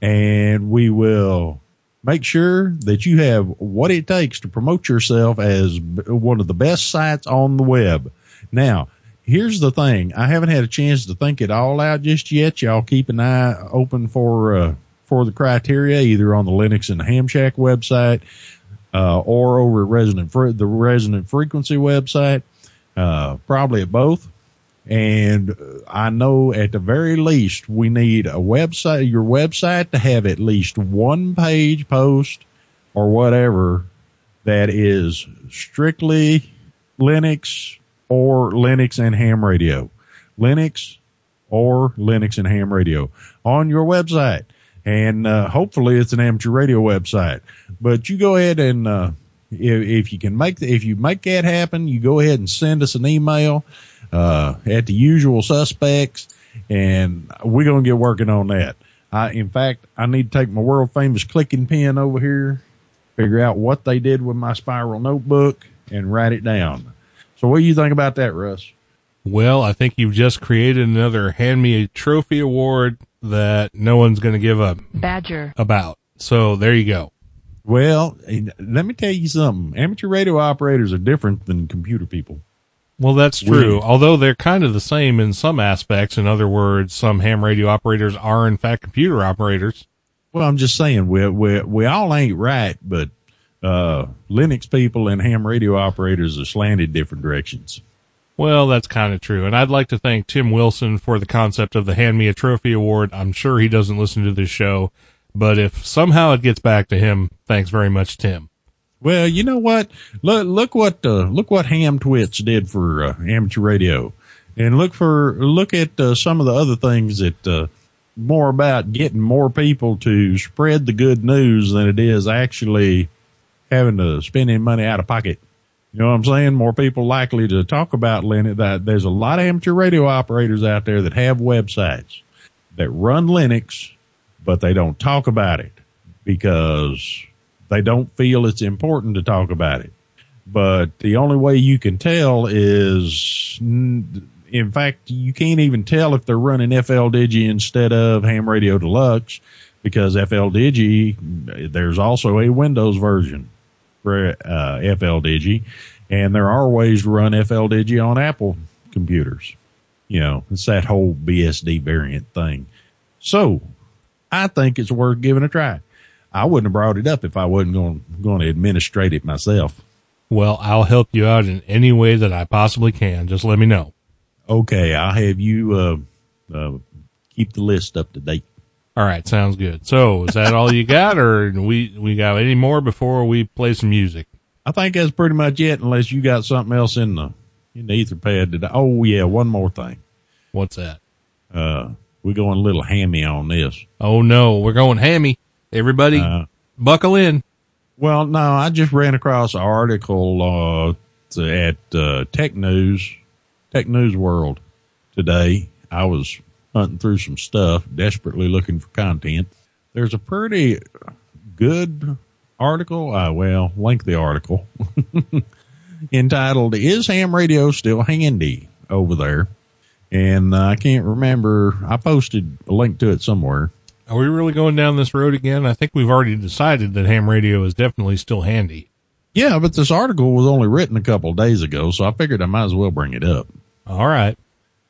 and 0.00 0.70
we 0.70 0.90
will 0.90 1.60
make 2.04 2.24
sure 2.24 2.70
that 2.80 3.06
you 3.06 3.18
have 3.22 3.46
what 3.58 3.90
it 3.90 4.06
takes 4.06 4.40
to 4.40 4.48
promote 4.48 4.88
yourself 4.88 5.38
as 5.38 5.78
one 5.80 6.40
of 6.40 6.48
the 6.48 6.54
best 6.54 6.90
sites 6.90 7.26
on 7.26 7.56
the 7.56 7.62
web. 7.62 8.10
Now, 8.50 8.88
here's 9.22 9.60
the 9.60 9.70
thing. 9.70 10.12
I 10.14 10.26
haven't 10.26 10.48
had 10.48 10.64
a 10.64 10.68
chance 10.68 11.06
to 11.06 11.14
think 11.14 11.40
it 11.40 11.50
all 11.50 11.80
out 11.80 12.02
just 12.02 12.32
yet. 12.32 12.60
Y'all 12.60 12.82
keep 12.82 13.08
an 13.08 13.20
eye 13.20 13.54
open 13.70 14.08
for 14.08 14.56
uh, 14.56 14.74
for 15.12 15.26
the 15.26 15.30
criteria, 15.30 16.00
either 16.00 16.34
on 16.34 16.46
the 16.46 16.50
Linux 16.50 16.88
and 16.88 17.02
Ham 17.02 17.28
Shack 17.28 17.56
website, 17.56 18.22
uh, 18.94 19.20
or 19.20 19.58
over 19.58 19.82
at 19.82 19.90
Resonant 19.90 20.32
the 20.32 20.64
Resonant 20.64 21.28
Frequency 21.28 21.76
website, 21.76 22.40
uh, 22.96 23.36
probably 23.46 23.82
at 23.82 23.92
both. 23.92 24.26
And 24.86 25.54
I 25.86 26.08
know 26.08 26.54
at 26.54 26.72
the 26.72 26.78
very 26.78 27.16
least 27.16 27.68
we 27.68 27.90
need 27.90 28.24
a 28.24 28.36
website, 28.36 29.10
your 29.10 29.22
website 29.22 29.90
to 29.90 29.98
have 29.98 30.24
at 30.24 30.38
least 30.38 30.78
one 30.78 31.34
page 31.34 31.86
post 31.88 32.46
or 32.94 33.10
whatever 33.10 33.84
that 34.44 34.70
is 34.70 35.26
strictly 35.50 36.50
Linux 36.98 37.78
or 38.08 38.50
Linux 38.52 38.98
and 38.98 39.14
ham 39.14 39.44
radio. 39.44 39.90
Linux 40.38 40.96
or 41.50 41.90
Linux 41.98 42.38
and 42.38 42.48
ham 42.48 42.72
radio 42.72 43.10
on 43.44 43.68
your 43.68 43.84
website 43.84 44.44
and 44.84 45.26
uh, 45.26 45.48
hopefully 45.48 45.96
it's 45.98 46.12
an 46.12 46.20
amateur 46.20 46.50
radio 46.50 46.80
website. 46.80 47.40
But 47.80 48.08
you 48.08 48.16
go 48.16 48.36
ahead 48.36 48.58
and 48.58 48.86
uh, 48.86 49.12
if, 49.50 50.06
if, 50.06 50.12
you 50.12 50.18
can 50.18 50.36
make 50.36 50.58
the, 50.58 50.72
if 50.72 50.84
you 50.84 50.96
make 50.96 51.22
that 51.22 51.44
happen, 51.44 51.88
you 51.88 52.00
go 52.00 52.20
ahead 52.20 52.38
and 52.38 52.48
send 52.48 52.82
us 52.82 52.94
an 52.94 53.06
email 53.06 53.64
uh, 54.12 54.54
at 54.66 54.86
the 54.86 54.92
usual 54.92 55.42
suspects, 55.42 56.28
and 56.68 57.30
we're 57.44 57.64
gonna 57.64 57.82
get 57.82 57.96
working 57.96 58.28
on 58.28 58.48
that. 58.48 58.76
I, 59.10 59.32
in 59.32 59.50
fact, 59.50 59.86
I 59.96 60.06
need 60.06 60.32
to 60.32 60.38
take 60.38 60.48
my 60.48 60.60
world 60.60 60.92
famous 60.92 61.24
clicking 61.24 61.66
pen 61.66 61.98
over 61.98 62.18
here, 62.18 62.62
figure 63.16 63.40
out 63.40 63.58
what 63.58 63.84
they 63.84 63.98
did 63.98 64.22
with 64.22 64.36
my 64.36 64.54
spiral 64.54 65.00
notebook, 65.00 65.66
and 65.90 66.12
write 66.12 66.32
it 66.32 66.42
down. 66.42 66.92
So, 67.36 67.48
what 67.48 67.58
do 67.58 67.64
you 67.64 67.74
think 67.74 67.92
about 67.92 68.14
that, 68.16 68.32
Russ? 68.32 68.70
Well, 69.24 69.62
I 69.62 69.72
think 69.72 69.94
you've 69.96 70.14
just 70.14 70.40
created 70.40 70.88
another 70.88 71.32
hand 71.32 71.62
me 71.62 71.82
a 71.82 71.88
trophy 71.88 72.40
award 72.40 72.98
that 73.22 73.74
no 73.74 73.96
one's 73.96 74.20
going 74.20 74.34
to 74.34 74.38
give 74.38 74.60
a 74.60 74.76
badger 74.94 75.52
about. 75.56 75.98
So 76.16 76.56
there 76.56 76.74
you 76.74 76.84
go. 76.84 77.12
Well, 77.64 78.18
let 78.58 78.84
me 78.84 78.94
tell 78.94 79.12
you 79.12 79.28
something. 79.28 79.78
Amateur 79.78 80.08
radio 80.08 80.38
operators 80.38 80.92
are 80.92 80.98
different 80.98 81.46
than 81.46 81.68
computer 81.68 82.06
people. 82.06 82.40
Well, 82.98 83.14
that's 83.14 83.40
true. 83.40 83.80
Although 83.80 84.16
they're 84.16 84.34
kind 84.34 84.62
of 84.62 84.74
the 84.74 84.80
same 84.80 85.18
in 85.18 85.32
some 85.32 85.58
aspects. 85.58 86.18
In 86.18 86.26
other 86.26 86.46
words, 86.46 86.94
some 86.94 87.20
ham 87.20 87.44
radio 87.44 87.68
operators 87.68 88.16
are 88.16 88.46
in 88.46 88.56
fact 88.56 88.82
computer 88.82 89.24
operators. 89.24 89.86
Well, 90.32 90.48
I'm 90.48 90.56
just 90.56 90.76
saying 90.76 91.08
we 91.08 91.28
we 91.28 91.62
we 91.62 91.84
all 91.86 92.14
ain't 92.14 92.36
right, 92.36 92.76
but 92.82 93.10
uh, 93.62 94.06
Linux 94.30 94.70
people 94.70 95.08
and 95.08 95.20
ham 95.20 95.46
radio 95.46 95.76
operators 95.76 96.38
are 96.38 96.44
slanted 96.44 96.92
different 96.92 97.22
directions. 97.22 97.80
Well, 98.42 98.66
that's 98.66 98.88
kind 98.88 99.14
of 99.14 99.20
true. 99.20 99.46
And 99.46 99.54
I'd 99.54 99.70
like 99.70 99.86
to 99.90 100.00
thank 100.00 100.26
Tim 100.26 100.50
Wilson 100.50 100.98
for 100.98 101.20
the 101.20 101.26
concept 101.26 101.76
of 101.76 101.86
the 101.86 101.94
Hand 101.94 102.18
Me 102.18 102.26
a 102.26 102.34
Trophy 102.34 102.72
Award. 102.72 103.10
I'm 103.12 103.30
sure 103.30 103.60
he 103.60 103.68
doesn't 103.68 103.96
listen 103.96 104.24
to 104.24 104.32
this 104.32 104.50
show, 104.50 104.90
but 105.32 105.60
if 105.60 105.86
somehow 105.86 106.32
it 106.32 106.42
gets 106.42 106.58
back 106.58 106.88
to 106.88 106.98
him, 106.98 107.30
thanks 107.46 107.70
very 107.70 107.88
much, 107.88 108.18
Tim. 108.18 108.50
Well, 109.00 109.28
you 109.28 109.44
know 109.44 109.58
what? 109.58 109.92
Look, 110.22 110.44
look 110.48 110.74
what, 110.74 111.06
uh, 111.06 111.28
look 111.28 111.52
what 111.52 111.66
Ham 111.66 112.00
Twits 112.00 112.38
did 112.38 112.68
for 112.68 113.04
uh, 113.04 113.14
amateur 113.28 113.60
radio. 113.60 114.12
And 114.56 114.76
look 114.76 114.92
for, 114.92 115.36
look 115.38 115.72
at 115.72 116.00
uh, 116.00 116.16
some 116.16 116.40
of 116.40 116.46
the 116.46 116.54
other 116.54 116.74
things 116.74 117.18
that, 117.18 117.46
uh, 117.46 117.68
more 118.16 118.48
about 118.48 118.92
getting 118.92 119.20
more 119.20 119.50
people 119.50 119.98
to 119.98 120.36
spread 120.36 120.86
the 120.86 120.92
good 120.92 121.24
news 121.24 121.70
than 121.70 121.88
it 121.88 122.00
is 122.00 122.26
actually 122.26 123.08
having 123.70 123.98
to 123.98 124.20
spend 124.20 124.50
any 124.50 124.58
money 124.58 124.84
out 124.84 124.98
of 124.98 125.06
pocket. 125.06 125.38
You 125.92 126.00
know 126.00 126.08
what 126.08 126.14
I'm 126.14 126.24
saying? 126.24 126.54
More 126.54 126.72
people 126.72 127.06
likely 127.06 127.46
to 127.48 127.64
talk 127.64 127.92
about 127.92 128.24
Linux. 128.24 128.56
That 128.56 128.84
there's 128.86 129.04
a 129.04 129.10
lot 129.10 129.38
of 129.38 129.44
amateur 129.44 129.72
radio 129.74 130.06
operators 130.06 130.64
out 130.64 130.86
there 130.86 131.02
that 131.02 131.12
have 131.12 131.38
websites 131.38 132.22
that 132.76 132.88
run 132.90 133.26
Linux, 133.26 133.92
but 134.42 134.60
they 134.60 134.72
don't 134.72 134.98
talk 134.98 135.26
about 135.26 135.60
it 135.60 135.72
because 136.24 137.26
they 137.68 137.82
don't 137.82 138.14
feel 138.16 138.46
it's 138.46 138.62
important 138.62 139.16
to 139.16 139.22
talk 139.22 139.50
about 139.50 139.82
it. 139.82 139.92
but 140.46 140.98
the 140.98 141.16
only 141.16 141.36
way 141.36 141.56
you 141.56 141.78
can 141.78 141.98
tell 141.98 142.46
is, 142.46 143.58
in 143.60 144.72
fact, 144.72 145.10
you 145.10 145.32
can't 145.32 145.60
even 145.60 145.84
tell 145.84 146.14
if 146.14 146.24
they're 146.24 146.38
running 146.38 146.70
FL 146.82 147.08
Digi 147.08 147.48
instead 147.48 147.92
of 147.92 148.24
Ham 148.24 148.48
Radio 148.48 148.78
Deluxe 148.78 149.40
because 149.82 150.14
FL 150.14 150.50
Digi, 150.50 151.16
there's 151.72 151.98
also 151.98 152.38
a 152.38 152.48
Windows 152.50 152.96
version 152.96 153.50
for 154.02 154.36
uh, 154.44 154.80
FL 154.96 155.20
Digi, 155.20 155.62
and 156.10 156.34
there 156.34 156.50
are 156.50 156.68
ways 156.68 157.02
to 157.02 157.10
run 157.10 157.32
FL 157.44 157.68
Digi 157.68 158.04
on 158.04 158.18
Apple 158.18 158.56
computers. 158.92 159.56
You 160.08 160.20
know, 160.20 160.44
it's 160.50 160.66
that 160.66 160.84
whole 160.84 161.14
BSD 161.14 161.80
variant 161.82 162.32
thing. 162.34 162.66
So 163.18 163.62
I 164.30 164.46
think 164.48 164.78
it's 164.78 164.90
worth 164.90 165.20
giving 165.20 165.42
a 165.42 165.48
try. 165.48 165.80
I 166.32 166.44
wouldn't 166.44 166.66
have 166.66 166.72
brought 166.72 166.98
it 166.98 167.06
up 167.06 167.24
if 167.24 167.36
I 167.36 167.44
wasn't 167.44 167.74
going, 167.74 168.04
going 168.20 168.40
to 168.40 168.48
administrate 168.48 169.12
it 169.12 169.24
myself. 169.24 169.80
Well, 170.28 170.58
I'll 170.60 170.84
help 170.84 171.08
you 171.12 171.26
out 171.26 171.44
in 171.44 171.62
any 171.68 171.92
way 171.92 172.16
that 172.16 172.32
I 172.32 172.44
possibly 172.44 172.90
can. 172.90 173.28
Just 173.28 173.44
let 173.44 173.58
me 173.58 173.66
know. 173.66 173.92
Okay. 174.48 174.94
I'll 174.94 175.12
have 175.12 175.38
you, 175.38 175.74
uh, 175.74 175.96
uh, 176.54 176.78
keep 177.34 177.52
the 177.52 177.62
list 177.62 177.96
up 177.96 178.12
to 178.14 178.20
date. 178.20 178.44
All 178.96 179.04
right. 179.04 179.26
Sounds 179.26 179.56
good. 179.56 179.86
So 179.86 180.24
is 180.24 180.34
that 180.34 180.54
all 180.54 180.72
you 180.72 180.84
got 180.84 181.18
or 181.18 181.50
we, 181.50 181.96
we 181.98 182.14
got 182.16 182.36
any 182.36 182.54
more 182.54 182.80
before 182.80 183.24
we 183.24 183.44
play 183.44 183.74
some 183.74 183.90
music? 183.90 184.26
I 184.66 184.72
think 184.72 184.94
that's 184.94 185.10
pretty 185.10 185.34
much 185.34 185.60
it 185.60 185.80
unless 185.80 186.12
you 186.12 186.20
got 186.20 186.44
something 186.44 186.76
else 186.76 186.96
in 186.96 187.14
the, 187.14 187.32
in 187.74 187.86
the 187.86 188.04
etherpad 188.04 188.52
today. 188.52 188.68
Oh 188.70 189.02
yeah. 189.04 189.24
One 189.24 189.48
more 189.48 189.70
thing. 189.70 190.02
What's 190.52 190.76
that? 190.76 191.00
Uh, 191.52 191.90
we're 192.22 192.34
going 192.34 192.58
a 192.58 192.62
little 192.62 192.82
hammy 192.82 193.24
on 193.24 193.48
this. 193.48 193.84
Oh 194.00 194.22
no, 194.22 194.58
we're 194.58 194.72
going 194.72 194.98
hammy. 194.98 195.38
Everybody 195.72 196.20
uh, 196.20 196.44
buckle 196.78 197.16
in. 197.16 197.42
Well, 197.96 198.26
no, 198.26 198.38
I 198.38 198.70
just 198.70 198.92
ran 198.92 199.14
across 199.14 199.54
an 199.54 199.60
article 199.60 200.96
uh, 201.36 201.40
at 201.40 201.76
uh, 201.94 202.24
Tech 202.32 202.54
News, 202.54 203.16
Tech 203.72 203.86
News 203.88 204.16
World 204.16 204.60
today. 205.14 205.68
I 205.90 206.04
was 206.04 206.40
hunting 206.74 206.98
through 206.98 207.18
some 207.18 207.36
stuff, 207.36 207.84
desperately 207.94 208.48
looking 208.48 208.80
for 208.80 208.88
content. 208.88 209.48
There's 209.92 210.14
a 210.14 210.18
pretty 210.18 210.80
good 211.56 212.16
article, 212.58 213.14
uh, 213.14 213.32
well, 213.32 213.72
lengthy 213.76 214.14
article, 214.14 214.66
entitled 216.12 216.74
"Is 216.74 217.06
Ham 217.06 217.34
Radio 217.34 217.70
Still 217.70 218.02
Handy?" 218.02 218.68
over 218.88 219.14
there, 219.14 219.48
and 220.10 220.54
uh, 220.54 220.66
I 220.66 220.76
can't 220.76 221.04
remember. 221.04 221.78
I 221.86 221.96
posted 221.96 222.58
a 222.68 222.72
link 222.72 222.98
to 222.98 223.10
it 223.10 223.22
somewhere 223.22 223.70
are 224.12 224.18
we 224.18 224.26
really 224.26 224.52
going 224.52 224.76
down 224.76 224.96
this 224.96 225.14
road 225.14 225.32
again? 225.32 225.64
I 225.64 225.72
think 225.72 225.92
we've 225.94 226.10
already 226.10 226.36
decided 226.36 226.92
that 226.94 227.06
ham 227.06 227.30
radio 227.30 227.64
is 227.64 227.72
definitely 227.72 228.18
still 228.18 228.42
handy. 228.42 228.90
Yeah, 229.32 229.58
but 229.58 229.74
this 229.74 229.90
article 229.90 230.34
was 230.34 230.46
only 230.46 230.68
written 230.68 230.98
a 230.98 231.02
couple 231.02 231.30
of 231.30 231.36
days 231.36 231.62
ago, 231.62 231.90
so 231.90 232.04
I 232.04 232.12
figured 232.12 232.42
I 232.42 232.46
might 232.46 232.64
as 232.64 232.74
well 232.74 232.90
bring 232.90 233.14
it 233.14 233.24
up. 233.24 233.46
All 233.86 234.06
right. 234.06 234.36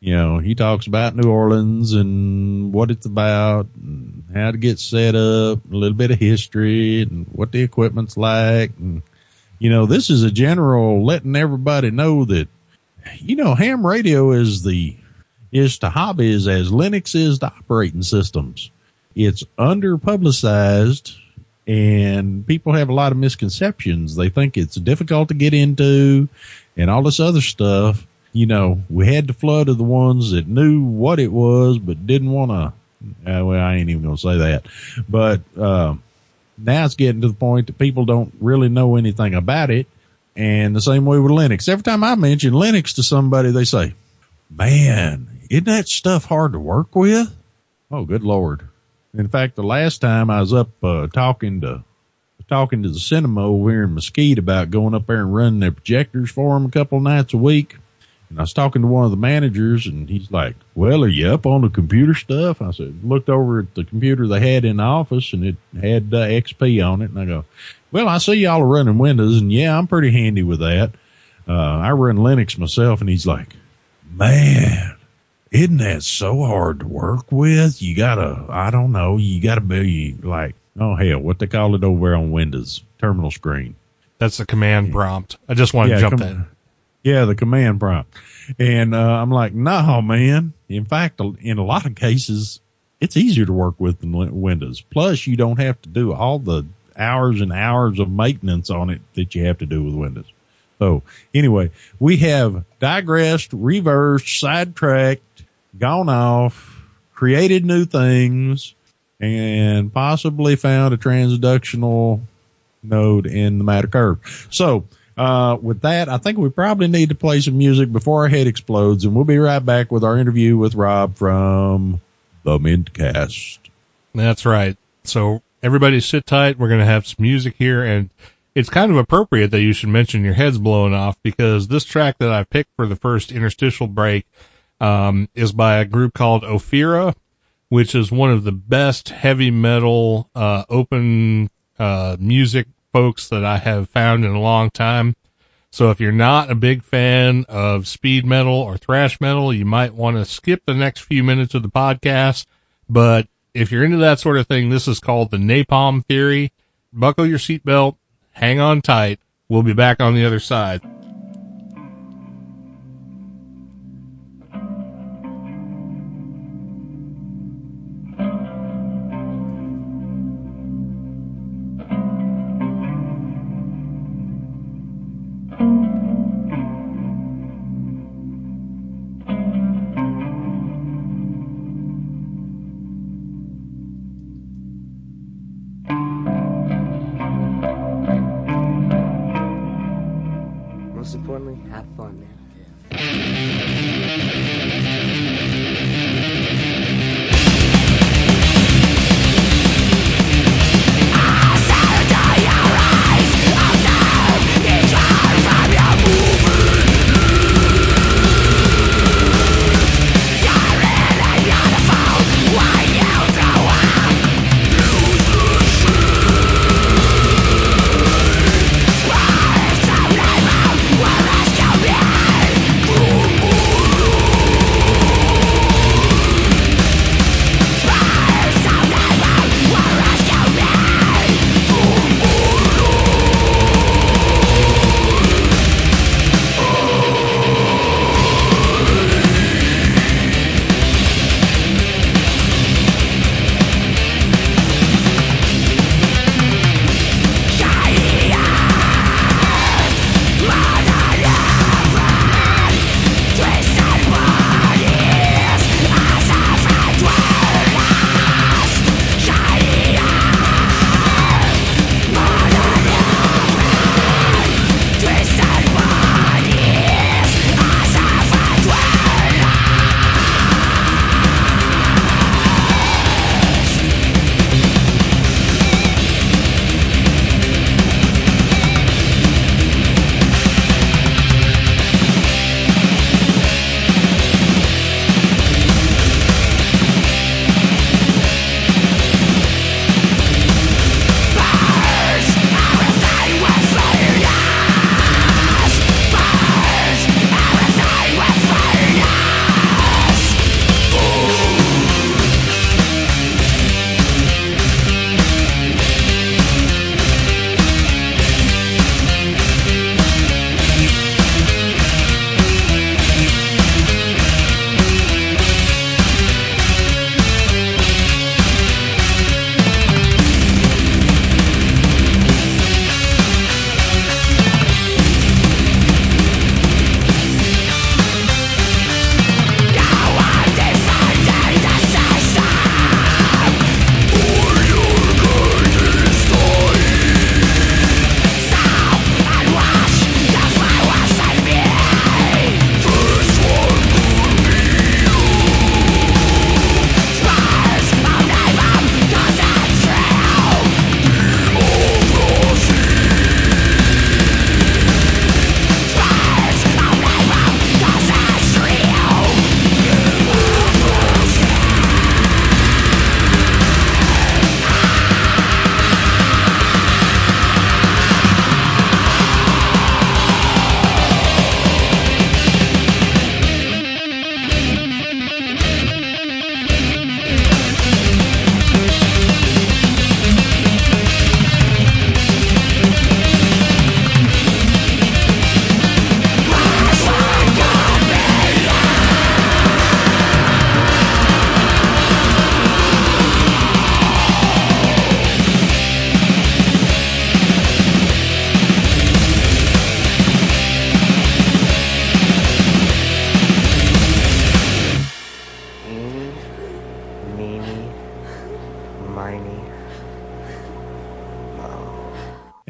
You 0.02 0.16
know, 0.16 0.38
he 0.38 0.54
talks 0.56 0.88
about 0.88 1.14
New 1.14 1.30
Orleans 1.30 1.92
and 1.92 2.72
what 2.72 2.90
it's 2.90 3.06
about 3.06 3.68
and 3.80 4.24
how 4.34 4.50
to 4.50 4.58
get 4.58 4.80
set 4.80 5.14
up, 5.14 5.60
a 5.64 5.76
little 5.76 5.96
bit 5.96 6.10
of 6.10 6.18
history 6.18 7.02
and 7.02 7.26
what 7.28 7.52
the 7.52 7.62
equipment's 7.62 8.16
like. 8.16 8.72
And, 8.78 9.02
you 9.60 9.70
know, 9.70 9.86
this 9.86 10.10
is 10.10 10.24
a 10.24 10.30
general 10.30 11.04
letting 11.04 11.36
everybody 11.36 11.92
know 11.92 12.24
that, 12.24 12.48
you 13.18 13.36
know, 13.36 13.54
ham 13.54 13.86
radio 13.86 14.32
is 14.32 14.64
the, 14.64 14.96
is 15.52 15.78
to 15.78 15.90
hobbies 15.90 16.48
as 16.48 16.70
Linux 16.72 17.14
is 17.14 17.38
to 17.38 17.46
operating 17.46 18.02
systems 18.02 18.72
it's 19.14 19.44
under 19.58 19.98
publicized 19.98 21.14
and 21.66 22.46
people 22.46 22.72
have 22.72 22.88
a 22.88 22.94
lot 22.94 23.12
of 23.12 23.18
misconceptions. 23.18 24.16
They 24.16 24.28
think 24.28 24.56
it's 24.56 24.74
difficult 24.76 25.28
to 25.28 25.34
get 25.34 25.54
into 25.54 26.28
and 26.76 26.90
all 26.90 27.02
this 27.02 27.20
other 27.20 27.40
stuff. 27.40 28.06
You 28.32 28.46
know, 28.46 28.82
we 28.88 29.12
had 29.12 29.26
the 29.26 29.34
flood 29.34 29.68
of 29.68 29.78
the 29.78 29.84
ones 29.84 30.30
that 30.30 30.46
knew 30.46 30.82
what 30.82 31.18
it 31.18 31.32
was, 31.32 31.78
but 31.78 32.06
didn't 32.06 32.30
want 32.30 32.50
to. 32.50 32.72
Uh, 33.30 33.44
well, 33.44 33.60
I 33.60 33.74
ain't 33.74 33.90
even 33.90 34.02
going 34.02 34.16
to 34.16 34.22
say 34.22 34.38
that, 34.38 34.64
but, 35.08 35.40
uh, 35.58 35.94
now 36.56 36.84
it's 36.84 36.94
getting 36.94 37.20
to 37.22 37.28
the 37.28 37.34
point 37.34 37.66
that 37.66 37.78
people 37.78 38.04
don't 38.04 38.32
really 38.40 38.68
know 38.68 38.96
anything 38.96 39.34
about 39.34 39.70
it. 39.70 39.86
And 40.36 40.74
the 40.74 40.80
same 40.80 41.04
way 41.04 41.18
with 41.18 41.32
Linux. 41.32 41.68
Every 41.68 41.82
time 41.82 42.04
I 42.04 42.14
mention 42.14 42.54
Linux 42.54 42.94
to 42.94 43.02
somebody, 43.02 43.50
they 43.50 43.64
say, 43.64 43.94
man, 44.48 45.40
isn't 45.50 45.64
that 45.64 45.88
stuff 45.88 46.26
hard 46.26 46.52
to 46.52 46.58
work 46.58 46.94
with? 46.94 47.34
Oh, 47.90 48.04
good 48.04 48.22
Lord. 48.22 48.68
In 49.12 49.28
fact, 49.28 49.56
the 49.56 49.62
last 49.62 50.00
time 50.00 50.30
I 50.30 50.40
was 50.40 50.54
up 50.54 50.70
uh, 50.82 51.06
talking 51.08 51.60
to 51.60 51.84
talking 52.48 52.82
to 52.82 52.88
the 52.88 52.98
cinema 52.98 53.46
over 53.46 53.70
here 53.70 53.84
in 53.84 53.94
Mesquite 53.94 54.38
about 54.38 54.70
going 54.70 54.94
up 54.94 55.06
there 55.06 55.20
and 55.20 55.34
running 55.34 55.60
their 55.60 55.72
projectors 55.72 56.30
for 56.30 56.54
them 56.54 56.66
a 56.66 56.70
couple 56.70 57.00
nights 57.00 57.34
a 57.34 57.38
week. 57.38 57.76
And 58.32 58.40
I 58.40 58.44
was 58.44 58.54
talking 58.54 58.80
to 58.80 58.88
one 58.88 59.04
of 59.04 59.10
the 59.10 59.18
managers 59.18 59.86
and 59.86 60.08
he's 60.08 60.30
like, 60.30 60.56
well, 60.74 61.04
are 61.04 61.08
you 61.08 61.28
up 61.28 61.44
on 61.44 61.60
the 61.60 61.68
computer 61.68 62.14
stuff? 62.14 62.62
I 62.62 62.70
said, 62.70 63.04
looked 63.04 63.28
over 63.28 63.58
at 63.58 63.74
the 63.74 63.84
computer 63.84 64.26
they 64.26 64.40
had 64.40 64.64
in 64.64 64.78
the 64.78 64.82
office 64.82 65.34
and 65.34 65.44
it 65.44 65.56
had 65.78 66.04
uh, 66.14 66.24
XP 66.24 66.82
on 66.82 67.02
it. 67.02 67.10
And 67.10 67.18
I 67.18 67.26
go, 67.26 67.44
well, 67.90 68.08
I 68.08 68.16
see 68.16 68.32
y'all 68.32 68.62
are 68.62 68.66
running 68.66 68.96
Windows 68.96 69.38
and 69.38 69.52
yeah, 69.52 69.76
I'm 69.76 69.86
pretty 69.86 70.12
handy 70.12 70.42
with 70.42 70.60
that. 70.60 70.92
Uh, 71.46 71.52
I 71.52 71.90
run 71.90 72.16
Linux 72.16 72.56
myself 72.56 73.02
and 73.02 73.10
he's 73.10 73.26
like, 73.26 73.54
man, 74.10 74.96
isn't 75.50 75.76
that 75.76 76.02
so 76.02 76.42
hard 76.42 76.80
to 76.80 76.86
work 76.86 77.30
with? 77.30 77.82
You 77.82 77.94
gotta, 77.94 78.46
I 78.48 78.70
don't 78.70 78.92
know, 78.92 79.18
you 79.18 79.42
gotta 79.42 79.60
be 79.60 80.16
like, 80.22 80.54
oh 80.80 80.94
hell, 80.94 81.18
what 81.18 81.38
they 81.38 81.46
call 81.46 81.74
it 81.74 81.84
over 81.84 82.14
on 82.14 82.30
Windows 82.30 82.82
terminal 82.98 83.30
screen. 83.30 83.74
That's 84.16 84.38
the 84.38 84.46
command 84.46 84.90
prompt. 84.90 85.36
I 85.50 85.54
just 85.54 85.74
want 85.74 85.88
to 85.88 85.96
yeah, 85.96 86.00
jump 86.00 86.18
com- 86.18 86.28
that. 86.28 86.46
Yeah, 87.02 87.24
the 87.24 87.34
command 87.34 87.80
prompt. 87.80 88.14
And, 88.58 88.94
uh, 88.94 89.20
I'm 89.20 89.30
like, 89.30 89.54
no, 89.54 90.00
man. 90.02 90.52
In 90.68 90.84
fact, 90.84 91.20
in 91.40 91.58
a 91.58 91.64
lot 91.64 91.86
of 91.86 91.94
cases, 91.94 92.60
it's 93.00 93.16
easier 93.16 93.44
to 93.44 93.52
work 93.52 93.74
with 93.78 94.00
than 94.00 94.40
Windows. 94.40 94.80
Plus, 94.80 95.26
you 95.26 95.36
don't 95.36 95.58
have 95.58 95.80
to 95.82 95.88
do 95.88 96.12
all 96.12 96.38
the 96.38 96.64
hours 96.96 97.40
and 97.40 97.52
hours 97.52 97.98
of 97.98 98.10
maintenance 98.10 98.70
on 98.70 98.90
it 98.90 99.00
that 99.14 99.34
you 99.34 99.44
have 99.44 99.58
to 99.58 99.66
do 99.66 99.82
with 99.82 99.94
Windows. 99.94 100.26
So 100.78 101.02
anyway, 101.34 101.70
we 101.98 102.16
have 102.18 102.64
digressed, 102.80 103.52
reversed, 103.52 104.40
sidetracked, 104.40 105.44
gone 105.78 106.08
off, 106.08 106.82
created 107.14 107.64
new 107.64 107.84
things, 107.84 108.74
and 109.20 109.92
possibly 109.92 110.56
found 110.56 110.92
a 110.92 110.96
transductional 110.96 112.20
node 112.82 113.26
in 113.26 113.58
the 113.58 113.64
matter 113.64 113.86
curve. 113.86 114.48
So, 114.50 114.84
uh, 115.16 115.58
with 115.60 115.82
that, 115.82 116.08
I 116.08 116.18
think 116.18 116.38
we 116.38 116.48
probably 116.48 116.88
need 116.88 117.08
to 117.10 117.14
play 117.14 117.40
some 117.40 117.58
music 117.58 117.92
before 117.92 118.22
our 118.22 118.28
head 118.28 118.46
explodes, 118.46 119.04
and 119.04 119.14
we'll 119.14 119.24
be 119.24 119.38
right 119.38 119.64
back 119.64 119.92
with 119.92 120.04
our 120.04 120.18
interview 120.18 120.56
with 120.56 120.74
Rob 120.74 121.16
from 121.16 122.00
the 122.44 122.58
Mintcast. 122.58 123.58
That's 124.14 124.44
right. 124.44 124.76
So 125.04 125.42
everybody 125.62 126.00
sit 126.00 126.26
tight. 126.26 126.58
We're 126.58 126.68
going 126.68 126.80
to 126.80 126.86
have 126.86 127.06
some 127.06 127.22
music 127.22 127.54
here 127.58 127.82
and 127.82 128.10
it's 128.54 128.68
kind 128.68 128.90
of 128.90 128.98
appropriate 128.98 129.50
that 129.50 129.62
you 129.62 129.72
should 129.72 129.88
mention 129.88 130.24
your 130.24 130.34
head's 130.34 130.58
blowing 130.58 130.94
off 130.94 131.16
because 131.22 131.68
this 131.68 131.84
track 131.84 132.18
that 132.18 132.30
I 132.30 132.44
picked 132.44 132.74
for 132.76 132.86
the 132.86 132.96
first 132.96 133.32
interstitial 133.32 133.86
break 133.86 134.26
um, 134.80 135.28
is 135.34 135.52
by 135.52 135.76
a 135.76 135.84
group 135.84 136.12
called 136.12 136.42
Ophira, 136.42 137.14
which 137.68 137.94
is 137.94 138.12
one 138.12 138.30
of 138.30 138.44
the 138.44 138.52
best 138.52 139.08
heavy 139.10 139.50
metal, 139.50 140.28
uh, 140.34 140.64
open, 140.68 141.50
uh, 141.78 142.16
music 142.20 142.66
folks 142.92 143.28
that 143.28 143.44
I 143.44 143.58
have 143.58 143.88
found 143.88 144.24
in 144.24 144.32
a 144.32 144.40
long 144.40 144.70
time. 144.70 145.16
So 145.70 145.90
if 145.90 146.00
you're 146.00 146.12
not 146.12 146.50
a 146.50 146.54
big 146.54 146.82
fan 146.82 147.46
of 147.48 147.88
speed 147.88 148.26
metal 148.26 148.54
or 148.54 148.76
thrash 148.76 149.20
metal, 149.20 149.54
you 149.54 149.64
might 149.64 149.94
want 149.94 150.18
to 150.18 150.24
skip 150.26 150.62
the 150.66 150.74
next 150.74 151.00
few 151.00 151.24
minutes 151.24 151.54
of 151.54 151.62
the 151.62 151.70
podcast. 151.70 152.44
But 152.88 153.26
if 153.54 153.72
you're 153.72 153.84
into 153.84 153.96
that 153.96 154.20
sort 154.20 154.36
of 154.36 154.46
thing, 154.46 154.68
this 154.68 154.86
is 154.86 155.00
called 155.00 155.30
the 155.30 155.38
Napalm 155.38 156.04
Theory. 156.04 156.52
Buckle 156.92 157.26
your 157.26 157.38
seatbelt, 157.38 157.96
hang 158.32 158.60
on 158.60 158.82
tight. 158.82 159.18
We'll 159.48 159.62
be 159.62 159.72
back 159.72 160.00
on 160.00 160.14
the 160.14 160.26
other 160.26 160.40
side. 160.40 160.82